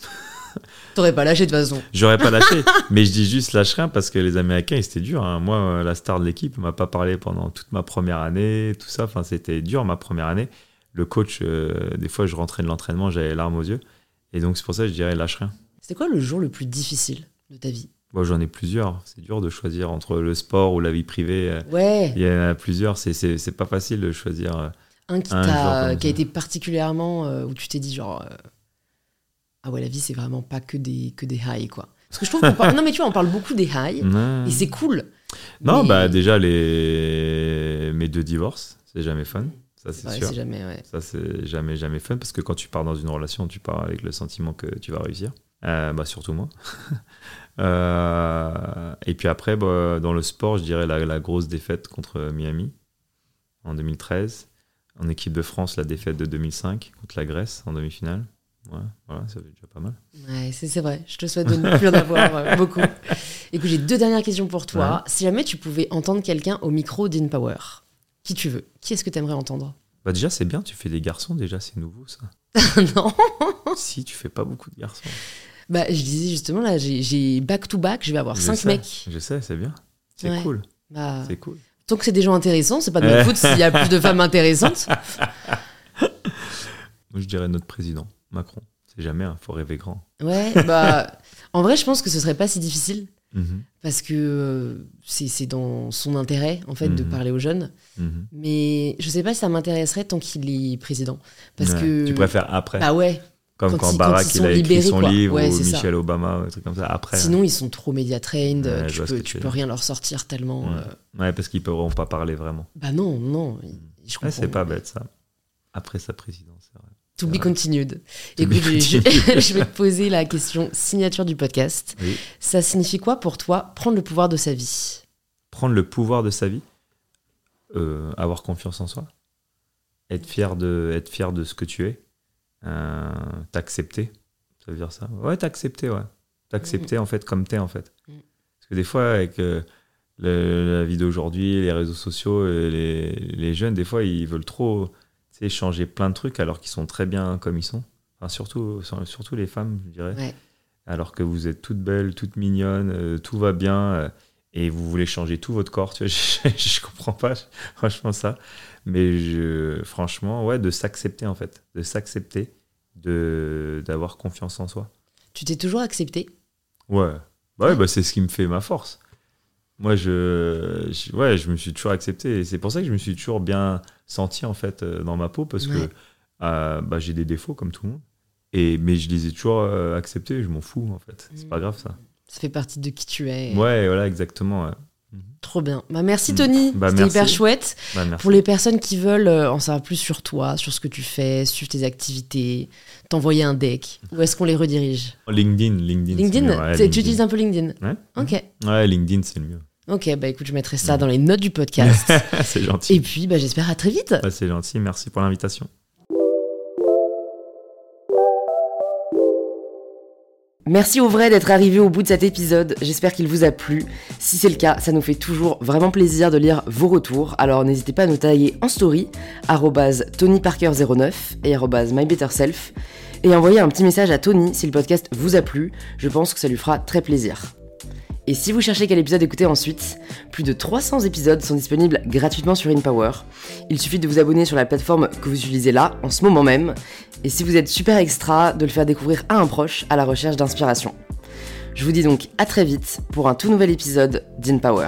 T'aurais 0.95 1.13
pas 1.13 1.23
lâché 1.23 1.45
de 1.45 1.51
toute 1.51 1.59
façon. 1.59 1.81
J'aurais 1.93 2.17
pas 2.17 2.29
lâché, 2.31 2.63
mais 2.89 3.05
je 3.05 3.11
dis 3.11 3.25
juste 3.29 3.53
lâche 3.53 3.73
rien 3.73 3.87
parce 3.87 4.09
que 4.09 4.19
les 4.19 4.37
Américains, 4.37 4.81
c'était 4.81 4.99
dur. 5.01 5.23
hein. 5.23 5.39
Moi, 5.39 5.55
euh, 5.57 5.83
la 5.83 5.95
star 5.95 6.19
de 6.19 6.25
l'équipe 6.25 6.57
m'a 6.57 6.71
pas 6.73 6.87
parlé 6.87 7.17
pendant 7.17 7.49
toute 7.49 7.71
ma 7.71 7.83
première 7.83 8.17
année, 8.19 8.73
tout 8.79 8.87
ça. 8.89 9.03
Enfin, 9.05 9.23
c'était 9.23 9.61
dur 9.61 9.85
ma 9.85 9.97
première 9.97 10.27
année. 10.27 10.47
Le 10.93 11.05
coach, 11.05 11.39
euh, 11.41 11.95
des 11.97 12.09
fois, 12.09 12.25
je 12.27 12.35
rentrais 12.35 12.63
de 12.63 12.67
l'entraînement, 12.67 13.09
j'avais 13.09 13.29
les 13.29 13.35
larmes 13.35 13.55
aux 13.55 13.63
yeux. 13.63 13.79
Et 14.33 14.39
donc, 14.39 14.57
c'est 14.57 14.65
pour 14.65 14.75
ça 14.75 14.83
que 14.83 14.89
je 14.89 14.93
dirais 14.93 15.15
lâche 15.15 15.37
rien. 15.37 15.51
C'était 15.81 15.95
quoi 15.95 16.07
le 16.07 16.19
jour 16.19 16.39
le 16.39 16.49
plus 16.49 16.65
difficile 16.65 17.27
de 17.49 17.57
ta 17.57 17.69
vie? 17.69 17.89
Moi, 18.13 18.25
j'en 18.25 18.41
ai 18.41 18.47
plusieurs. 18.47 19.01
C'est 19.05 19.21
dur 19.21 19.39
de 19.39 19.49
choisir 19.49 19.89
entre 19.89 20.17
le 20.17 20.35
sport 20.35 20.73
ou 20.73 20.81
la 20.81 20.91
vie 20.91 21.03
privée. 21.03 21.59
Ouais, 21.71 22.11
Il 22.17 22.21
y 22.21 22.27
en 22.27 22.41
a 22.49 22.55
plusieurs. 22.55 22.97
C'est- 22.97 23.51
pas 23.55 23.65
facile 23.65 24.01
de 24.01 24.11
choisir. 24.11 24.57
euh. 24.57 24.67
un 25.07 25.21
qui, 25.21 25.33
Un 25.33 25.87
comme 25.89 25.97
qui 25.97 26.07
a 26.07 26.09
été 26.09 26.25
particulièrement 26.25 27.25
euh, 27.25 27.45
où 27.45 27.53
tu 27.53 27.67
t'es 27.69 27.79
dit 27.79 27.93
genre 27.95 28.21
euh, 28.21 28.35
ah 29.63 29.71
ouais 29.71 29.81
la 29.81 29.87
vie 29.87 29.99
c'est 29.99 30.13
vraiment 30.13 30.41
pas 30.41 30.59
que 30.59 30.77
des 30.77 31.13
que 31.15 31.25
des 31.25 31.39
highs 31.39 31.67
quoi. 31.69 31.89
Parce 32.09 32.19
que 32.19 32.25
je 32.25 32.31
trouve 32.31 32.41
qu'on 32.41 32.53
parle 32.53 32.75
non 32.77 32.83
mais 32.83 32.91
tu 32.91 32.97
vois 32.97 33.07
on 33.07 33.11
parle 33.11 33.29
beaucoup 33.29 33.53
des 33.53 33.69
highs 33.71 34.03
et 34.47 34.51
c'est 34.51 34.69
cool. 34.69 35.05
Non, 35.61 35.83
Mais- 35.83 35.87
bah 35.89 36.07
déjà, 36.09 36.37
les... 36.37 37.91
mes 37.93 38.09
deux 38.09 38.23
divorces, 38.23 38.77
c'est 38.85 39.01
jamais 39.01 39.23
fun. 39.23 39.45
Ça, 39.77 39.93
c'est 39.93 40.07
Ouais, 40.09 40.17
sûr. 40.17 40.33
jamais 40.33 40.63
ouais. 40.65 40.83
Ça, 40.83 40.99
c'est 40.99 41.45
jamais, 41.47 41.75
jamais 41.77 41.99
fun 41.99 42.17
parce 42.17 42.33
que 42.33 42.41
quand 42.41 42.53
tu 42.53 42.67
pars 42.67 42.83
dans 42.83 42.95
une 42.95 43.07
relation, 43.09 43.47
tu 43.47 43.59
pars 43.59 43.81
avec 43.83 44.01
le 44.03 44.11
sentiment 44.11 44.51
que 44.53 44.77
tu 44.79 44.91
vas 44.91 44.99
réussir. 44.99 45.31
Euh, 45.63 45.93
bah, 45.93 46.05
surtout 46.05 46.33
moi. 46.33 46.49
Euh, 47.59 48.95
et 49.05 49.13
puis 49.13 49.27
après, 49.27 49.55
bah, 49.55 49.99
dans 49.99 50.13
le 50.13 50.21
sport, 50.21 50.57
je 50.57 50.63
dirais 50.63 50.87
la, 50.87 50.99
la 51.05 51.19
grosse 51.19 51.47
défaite 51.47 51.87
contre 51.87 52.31
Miami 52.31 52.71
en 53.63 53.73
2013. 53.73 54.47
En 54.99 55.09
équipe 55.09 55.33
de 55.33 55.41
France, 55.41 55.77
la 55.77 55.83
défaite 55.83 56.17
de 56.17 56.25
2005 56.25 56.91
contre 56.99 57.17
la 57.17 57.25
Grèce 57.25 57.63
en 57.65 57.73
demi-finale. 57.73 58.25
Ouais, 58.71 58.77
voilà, 59.07 59.27
ça 59.27 59.35
fait 59.41 59.49
déjà 59.49 59.67
pas 59.73 59.79
mal. 59.81 59.93
Ouais, 60.29 60.51
c'est 60.53 60.79
vrai. 60.79 61.03
Je 61.05 61.17
te 61.17 61.25
souhaite 61.27 61.47
de 61.47 61.55
ne 61.55 61.77
plus 61.77 61.89
en 61.89 61.93
avoir 61.93 62.35
euh, 62.37 62.55
beaucoup. 62.57 62.79
Écoute, 63.51 63.69
j'ai 63.69 63.77
deux 63.77 63.97
dernières 63.97 64.23
questions 64.23 64.47
pour 64.47 64.65
toi. 64.65 64.95
Ouais. 64.95 65.01
Si 65.07 65.25
jamais 65.25 65.43
tu 65.43 65.57
pouvais 65.57 65.87
entendre 65.91 66.21
quelqu'un 66.21 66.57
au 66.61 66.69
micro 66.71 67.09
d'InPower, 67.09 67.57
qui 68.23 68.33
tu 68.33 68.47
veux? 68.49 68.65
Qui 68.79 68.93
est-ce 68.93 69.03
que 69.03 69.09
tu 69.09 69.19
aimerais 69.19 69.33
entendre? 69.33 69.75
Bah 70.05 70.13
déjà, 70.13 70.29
c'est 70.29 70.45
bien, 70.45 70.61
tu 70.61 70.73
fais 70.73 70.87
des 70.89 71.01
garçons, 71.01 71.35
déjà, 71.35 71.59
c'est 71.59 71.77
nouveau 71.77 72.05
ça. 72.07 72.19
Non. 72.95 73.13
si, 73.75 74.03
tu 74.05 74.15
fais 74.15 74.29
pas 74.29 74.45
beaucoup 74.45 74.69
de 74.71 74.75
garçons. 74.79 75.03
Bah, 75.69 75.85
je 75.89 76.01
disais 76.01 76.29
justement 76.29 76.61
là, 76.61 76.77
j'ai- 76.77 77.01
j'ai 77.03 77.39
back 77.41 77.67
to 77.67 77.77
back, 77.77 78.01
je 78.05 78.11
vais 78.11 78.17
avoir 78.17 78.35
Je 78.35 78.41
cinq 78.41 78.55
sais, 78.55 78.67
mecs. 78.67 79.05
Je 79.09 79.19
sais, 79.19 79.41
c'est 79.41 79.55
bien. 79.55 79.73
C'est 80.15 80.29
Ouais. 80.29 80.41
cool. 80.43 80.61
Bah, 80.89 81.23
C'est 81.27 81.37
cool. 81.37 81.57
tant 81.87 81.97
que 81.97 82.05
c'est 82.05 82.11
des 82.11 82.21
gens 82.21 82.33
intéressants, 82.33 82.79
c'est 82.81 82.91
pas 82.91 83.01
de 83.01 83.07
ma 83.07 83.23
faute 83.25 83.37
s'il 83.37 83.57
y 83.57 83.63
a 83.63 83.71
plus 83.71 83.89
de 83.89 83.99
femmes 83.99 84.19
intéressantes. 84.21 84.87
Moi, 85.99 87.19
je 87.21 87.25
dirais 87.25 87.47
notre 87.47 87.65
président, 87.65 88.07
Macron. 88.31 88.61
C'est 88.93 89.01
jamais, 89.03 89.25
il 89.25 89.37
faut 89.39 89.53
rêver 89.53 89.77
grand. 89.77 90.03
Ouais, 90.21 90.51
bah, 90.67 91.17
en 91.53 91.61
vrai, 91.61 91.77
je 91.77 91.85
pense 91.85 92.01
que 92.01 92.09
ce 92.09 92.19
serait 92.19 92.35
pas 92.35 92.47
si 92.47 92.59
difficile 92.59 93.07
Mhm, 93.33 93.63
parce 93.81 94.01
que 94.01 94.13
euh, 94.13 94.89
c'est 95.05 95.45
dans 95.45 95.89
son 95.91 96.17
intérêt 96.17 96.59
en 96.67 96.75
fait 96.75 96.89
de 96.89 97.03
Mhm. 97.03 97.09
parler 97.09 97.31
aux 97.31 97.39
jeunes. 97.39 97.71
mhm. 97.97 98.27
Mais 98.33 98.97
je 98.99 99.09
sais 99.09 99.23
pas 99.23 99.33
si 99.33 99.39
ça 99.39 99.47
m'intéresserait 99.47 100.03
tant 100.03 100.19
qu'il 100.19 100.49
est 100.73 100.75
président. 100.75 101.17
Parce 101.55 101.71
Ouais. 101.71 101.79
que. 101.79 102.05
Tu 102.07 102.13
préfères 102.13 102.53
après 102.53 102.79
Bah 102.79 102.93
ouais. 102.93 103.21
Comme 103.55 103.77
quand 103.77 103.93
Barack 103.93 104.25
quand 104.25 104.31
il 104.35 104.45
a 104.45 104.49
écrit 104.51 104.61
libérés, 104.63 104.81
son 104.81 104.99
quoi. 104.99 105.09
livre 105.11 105.35
Ouais, 105.35 105.47
ou 105.49 105.57
ça. 105.63 105.63
Michelle 105.77 105.95
Obama 105.95 106.39
ou 106.39 106.41
un 106.41 106.49
truc 106.49 106.63
comme 106.65 106.75
ça. 106.75 106.87
Après, 106.87 107.15
Sinon, 107.15 107.41
ils 107.43 107.49
sont 107.51 107.69
trop 107.69 107.93
média 107.93 108.19
trained. 108.19 108.65
Ouais, 108.65 108.87
tu 108.87 109.01
peux, 109.03 109.21
tu 109.21 109.37
peux 109.39 109.47
rien 109.47 109.65
leur 109.67 109.81
sortir 109.83 110.25
tellement. 110.27 110.63
Ouais. 110.63 110.79
euh, 110.79 111.19
ouais, 111.21 111.31
parce 111.31 111.47
qu'ils 111.47 111.61
pourront 111.63 111.89
pas 111.91 112.07
parler 112.07 112.35
vraiment. 112.35 112.65
Bah 112.75 112.91
non, 112.91 113.17
non. 113.17 113.59
Je 114.05 114.15
comprends. 114.17 114.31
C'est 114.31 114.47
pas 114.49 114.65
bête 114.65 114.87
ça. 114.87 115.03
Après 115.73 115.99
sa 115.99 116.11
présidence, 116.11 116.69
c'est 116.73 116.77
vrai. 116.81 116.90
To 117.21 117.27
be 117.27 117.37
vrai. 117.37 117.39
continued. 117.39 118.01
To 118.37 118.45
be 118.45 118.53
Écoute, 118.53 118.81
je, 118.81 119.53
vais 119.53 119.65
te 119.65 119.75
poser 119.75 120.09
la 120.09 120.25
question 120.25 120.69
signature 120.73 121.23
du 121.23 121.35
podcast. 121.35 121.95
Oui. 122.01 122.17
Ça 122.39 122.61
signifie 122.61 122.97
quoi 122.97 123.19
pour 123.19 123.37
toi 123.37 123.71
prendre 123.75 123.95
le 123.95 124.01
pouvoir 124.01 124.27
de 124.27 124.37
sa 124.37 124.53
vie? 124.53 125.03
Prendre 125.51 125.75
le 125.75 125.87
pouvoir 125.87 126.23
de 126.23 126.29
sa 126.29 126.47
vie, 126.47 126.61
euh, 127.75 128.11
avoir 128.17 128.41
confiance 128.41 128.81
en 128.81 128.87
soi, 128.87 129.05
être 130.09 130.25
fier 130.25 130.55
de, 130.55 130.91
être 130.95 131.09
fier 131.09 131.31
de 131.31 131.43
ce 131.43 131.53
que 131.53 131.65
tu 131.65 131.85
es, 131.85 132.01
euh, 132.65 133.11
t'accepter? 133.51 134.11
Ça 134.65 134.71
veut 134.71 134.77
dire 134.77 134.91
ça? 134.91 135.09
Ouais, 135.21 135.37
t'accepter, 135.37 135.89
ouais. 135.89 136.01
T'accepter 136.49 136.97
en 136.97 137.05
fait 137.05 137.23
comme 137.23 137.45
t'es 137.47 137.59
en 137.59 137.67
fait. 137.67 137.93
Mm. 138.07 138.13
Parce 138.59 138.67
que 138.69 138.75
des 138.75 138.83
fois, 138.83 139.11
avec 139.11 139.39
euh, 139.39 139.61
le- 140.17 140.79
la 140.79 140.85
vie 140.85 140.97
d'aujourd'hui, 140.97 141.61
les 141.61 141.71
réseaux 141.71 141.93
sociaux, 141.93 142.45
les, 142.45 143.11
les 143.11 143.53
jeunes, 143.53 143.73
des 143.73 143.85
fois, 143.85 144.03
ils 144.03 144.27
veulent 144.27 144.45
trop 144.45 144.91
sais, 145.45 145.49
changer 145.49 145.85
plein 145.85 146.09
de 146.09 146.13
trucs 146.15 146.39
alors 146.39 146.59
qu'ils 146.59 146.69
sont 146.71 146.85
très 146.85 147.05
bien 147.05 147.37
comme 147.37 147.57
ils 147.57 147.63
sont. 147.63 147.83
Enfin, 148.19 148.29
surtout, 148.29 148.81
surtout 149.05 149.35
les 149.35 149.47
femmes, 149.47 149.81
je 149.87 149.91
dirais. 149.91 150.15
Ouais. 150.15 150.35
Alors 150.87 151.11
que 151.11 151.23
vous 151.23 151.47
êtes 151.47 151.61
toutes 151.61 151.79
belles, 151.79 152.15
toutes 152.15 152.35
mignonnes, 152.35 152.91
euh, 152.91 153.17
tout 153.17 153.37
va 153.37 153.51
bien, 153.53 153.93
euh, 153.93 154.09
et 154.53 154.69
vous 154.69 154.89
voulez 154.89 155.05
changer 155.05 155.37
tout 155.39 155.53
votre 155.53 155.71
corps. 155.71 155.93
Tu 155.93 156.03
vois, 156.03 156.07
je, 156.45 156.49
je 156.57 156.81
comprends 156.81 157.13
pas, 157.13 157.33
franchement, 157.75 158.11
ça. 158.11 158.37
Mais 158.85 159.17
je, 159.19 159.81
franchement, 159.83 160.45
ouais, 160.45 160.59
de 160.59 160.69
s'accepter, 160.71 161.25
en 161.27 161.35
fait. 161.35 161.63
De 161.75 161.83
s'accepter, 161.83 162.53
de, 162.95 163.83
d'avoir 163.85 164.17
confiance 164.17 164.59
en 164.59 164.67
soi. 164.67 164.89
Tu 165.33 165.45
t'es 165.45 165.55
toujours 165.55 165.81
accepté? 165.81 166.29
Ouais. 166.89 167.13
Bah 167.57 167.67
ouais, 167.67 167.75
bah 167.75 167.87
c'est 167.87 168.03
ce 168.03 168.11
qui 168.13 168.21
me 168.21 168.27
fait 168.27 168.47
ma 168.47 168.59
force. 168.59 168.99
Moi, 169.79 169.95
je, 169.95 170.87
je- 170.91 171.15
ouais, 171.15 171.37
je 171.37 171.49
me 171.49 171.55
suis 171.55 171.73
toujours 171.73 171.91
accepté. 171.91 172.39
Et 172.39 172.43
c'est 172.43 172.57
pour 172.57 172.71
ça 172.71 172.81
que 172.81 172.87
je 172.87 172.91
me 172.91 172.97
suis 172.97 173.15
toujours 173.15 173.39
bien 173.39 173.81
senti, 174.11 174.45
en 174.45 174.53
fait, 174.53 174.83
euh, 174.83 175.03
dans 175.03 175.17
ma 175.17 175.29
peau, 175.29 175.45
parce 175.45 175.67
Ouais. 175.67 175.73
que 175.87 175.89
euh, 176.43 176.81
bah, 176.81 176.99
j'ai 176.99 177.13
des 177.13 177.25
défauts, 177.25 177.53
comme 177.53 177.71
tout 177.71 177.85
le 177.85 177.91
monde. 177.93 178.01
Et, 178.53 178.77
mais 178.77 178.95
je 178.97 179.09
les 179.09 179.27
ai 179.27 179.31
toujours 179.31 179.59
euh, 179.59 179.95
acceptés, 179.97 180.43
je 180.43 180.49
m'en 180.49 180.61
fous, 180.61 180.89
en 180.93 180.99
fait. 180.99 181.29
C'est 181.35 181.47
pas 181.47 181.59
grave, 181.59 181.77
ça. 181.77 181.97
Ça 182.27 182.39
fait 182.39 182.49
partie 182.49 182.79
de 182.79 182.89
qui 182.89 183.05
tu 183.05 183.29
es. 183.29 183.53
Ouais, 183.55 183.87
voilà, 183.87 184.07
exactement. 184.07 184.65
ouais. 184.65 184.71
Trop 185.41 185.61
bien. 185.61 185.83
Bah, 185.89 186.03
merci. 186.03 186.33
Tony. 186.35 186.71
Bah, 186.73 186.89
C'était 186.91 187.07
hyper 187.07 187.27
chouette. 187.27 187.75
Bah. 187.95 188.05
Pour 188.19 188.31
les 188.31 188.41
personnes 188.41 188.79
qui 188.79 188.95
veulent 188.95 189.27
en 189.27 189.59
savoir 189.59 189.81
plus 189.81 189.95
sur 189.97 190.21
toi, 190.21 190.55
sur 190.55 190.71
ce 190.71 190.79
que 190.79 190.87
tu 190.87 191.01
fais, 191.01 191.45
suivre 191.45 191.69
tes 191.69 191.83
activités, 191.83 192.69
t'envoyer 193.09 193.43
un 193.43 193.53
deck, 193.53 193.99
où 194.11 194.21
est-ce 194.21 194.35
qu'on 194.35 194.45
les 194.45 194.55
redirige? 194.55 195.15
LinkedIn, 195.27 195.75
LinkedIn. 195.77 196.15
LinkedIn, 196.17 196.47
ouais, 196.47 196.71
Tu- 196.71 196.77
Tu 196.77 196.83
LinkedIn. 196.83 196.99
utilises 197.01 197.21
un 197.21 197.27
peu 197.27 197.35
LinkedIn? 197.37 197.73
Ouais. 197.81 197.95
Ok. 198.15 198.43
Ouais, 198.65 198.87
LinkedIn, 198.87 199.21
c'est 199.23 199.39
le 199.39 199.45
mieux. 199.47 199.59
Ok, 199.87 200.15
bah 200.15 200.27
écoute, 200.27 200.45
je 200.45 200.53
mettrai 200.53 200.77
ça 200.77 200.97
dans 200.97 201.07
les 201.07 201.17
notes 201.17 201.39
du 201.39 201.49
podcast. 201.49 202.13
c'est 202.43 202.61
gentil. 202.61 202.93
Et 202.93 202.99
puis, 202.99 203.25
bah, 203.25 203.37
j'espère 203.37 203.69
à 203.69 203.75
très 203.75 203.89
vite. 203.89 204.13
Ouais, 204.23 204.29
c'est 204.29 204.47
gentil. 204.47 204.79
Merci 204.79 205.09
pour 205.09 205.21
l'invitation. 205.21 205.67
Merci 210.67 211.01
au 211.01 211.09
vrai 211.09 211.31
d'être 211.31 211.49
arrivé 211.49 211.79
au 211.79 211.89
bout 211.89 212.03
de 212.03 212.07
cet 212.07 212.21
épisode, 212.21 212.75
j'espère 212.81 213.13
qu'il 213.13 213.27
vous 213.27 213.43
a 213.43 213.51
plu. 213.51 213.83
Si 214.19 214.37
c'est 214.37 214.47
le 214.47 214.55
cas, 214.55 214.77
ça 214.79 214.91
nous 214.91 215.01
fait 215.01 215.15
toujours 215.15 215.57
vraiment 215.59 215.89
plaisir 215.89 216.29
de 216.29 216.37
lire 216.37 216.61
vos 216.67 216.87
retours, 216.87 217.33
alors 217.39 217.65
n'hésitez 217.65 217.93
pas 217.93 218.03
à 218.03 218.07
nous 218.07 218.15
tailler 218.15 218.55
en 218.61 218.69
story, 218.69 219.07
arrobase 219.47 220.05
tonyparker09 220.17 221.13
et 221.43 221.55
arrobase 221.55 221.91
mybetterself, 221.93 222.73
et 223.23 223.35
envoyer 223.35 223.59
un 223.59 223.67
petit 223.69 223.83
message 223.83 224.11
à 224.11 224.19
Tony 224.19 224.53
si 224.53 224.67
le 224.67 224.71
podcast 224.71 225.09
vous 225.11 225.35
a 225.35 225.41
plu, 225.41 225.71
je 225.97 226.07
pense 226.07 226.33
que 226.33 226.39
ça 226.39 226.47
lui 226.47 226.57
fera 226.57 226.77
très 226.77 227.01
plaisir. 227.01 227.55
Et 228.27 228.35
si 228.35 228.51
vous 228.51 228.61
cherchez 228.61 228.87
quel 228.87 228.99
épisode 228.99 229.23
écouter 229.23 229.47
ensuite, 229.47 229.97
plus 230.31 230.43
de 230.43 230.53
300 230.53 231.01
épisodes 231.01 231.41
sont 231.41 231.55
disponibles 231.55 232.01
gratuitement 232.05 232.53
sur 232.53 232.69
InPower. 232.69 233.11
Il 233.69 233.81
suffit 233.81 233.97
de 233.97 234.07
vous 234.07 234.19
abonner 234.19 234.45
sur 234.45 234.55
la 234.55 234.65
plateforme 234.65 235.09
que 235.09 235.27
vous 235.27 235.35
utilisez 235.35 235.71
là, 235.71 235.95
en 236.03 236.11
ce 236.11 236.23
moment 236.23 236.43
même, 236.43 236.75
et 237.23 237.29
si 237.29 237.43
vous 237.43 237.57
êtes 237.57 237.67
super 237.67 237.97
extra, 237.97 238.53
de 238.53 238.65
le 238.65 238.71
faire 238.71 238.85
découvrir 238.85 239.23
à 239.27 239.37
un 239.37 239.47
proche 239.47 239.85
à 239.89 239.95
la 239.95 240.05
recherche 240.05 240.35
d'inspiration. 240.35 240.93
Je 241.73 241.83
vous 241.83 241.91
dis 241.91 242.03
donc 242.03 242.27
à 242.37 242.45
très 242.45 242.63
vite 242.63 242.99
pour 243.11 243.27
un 243.27 243.33
tout 243.33 243.49
nouvel 243.49 243.71
épisode 243.71 244.23
d'InPower. 244.37 244.87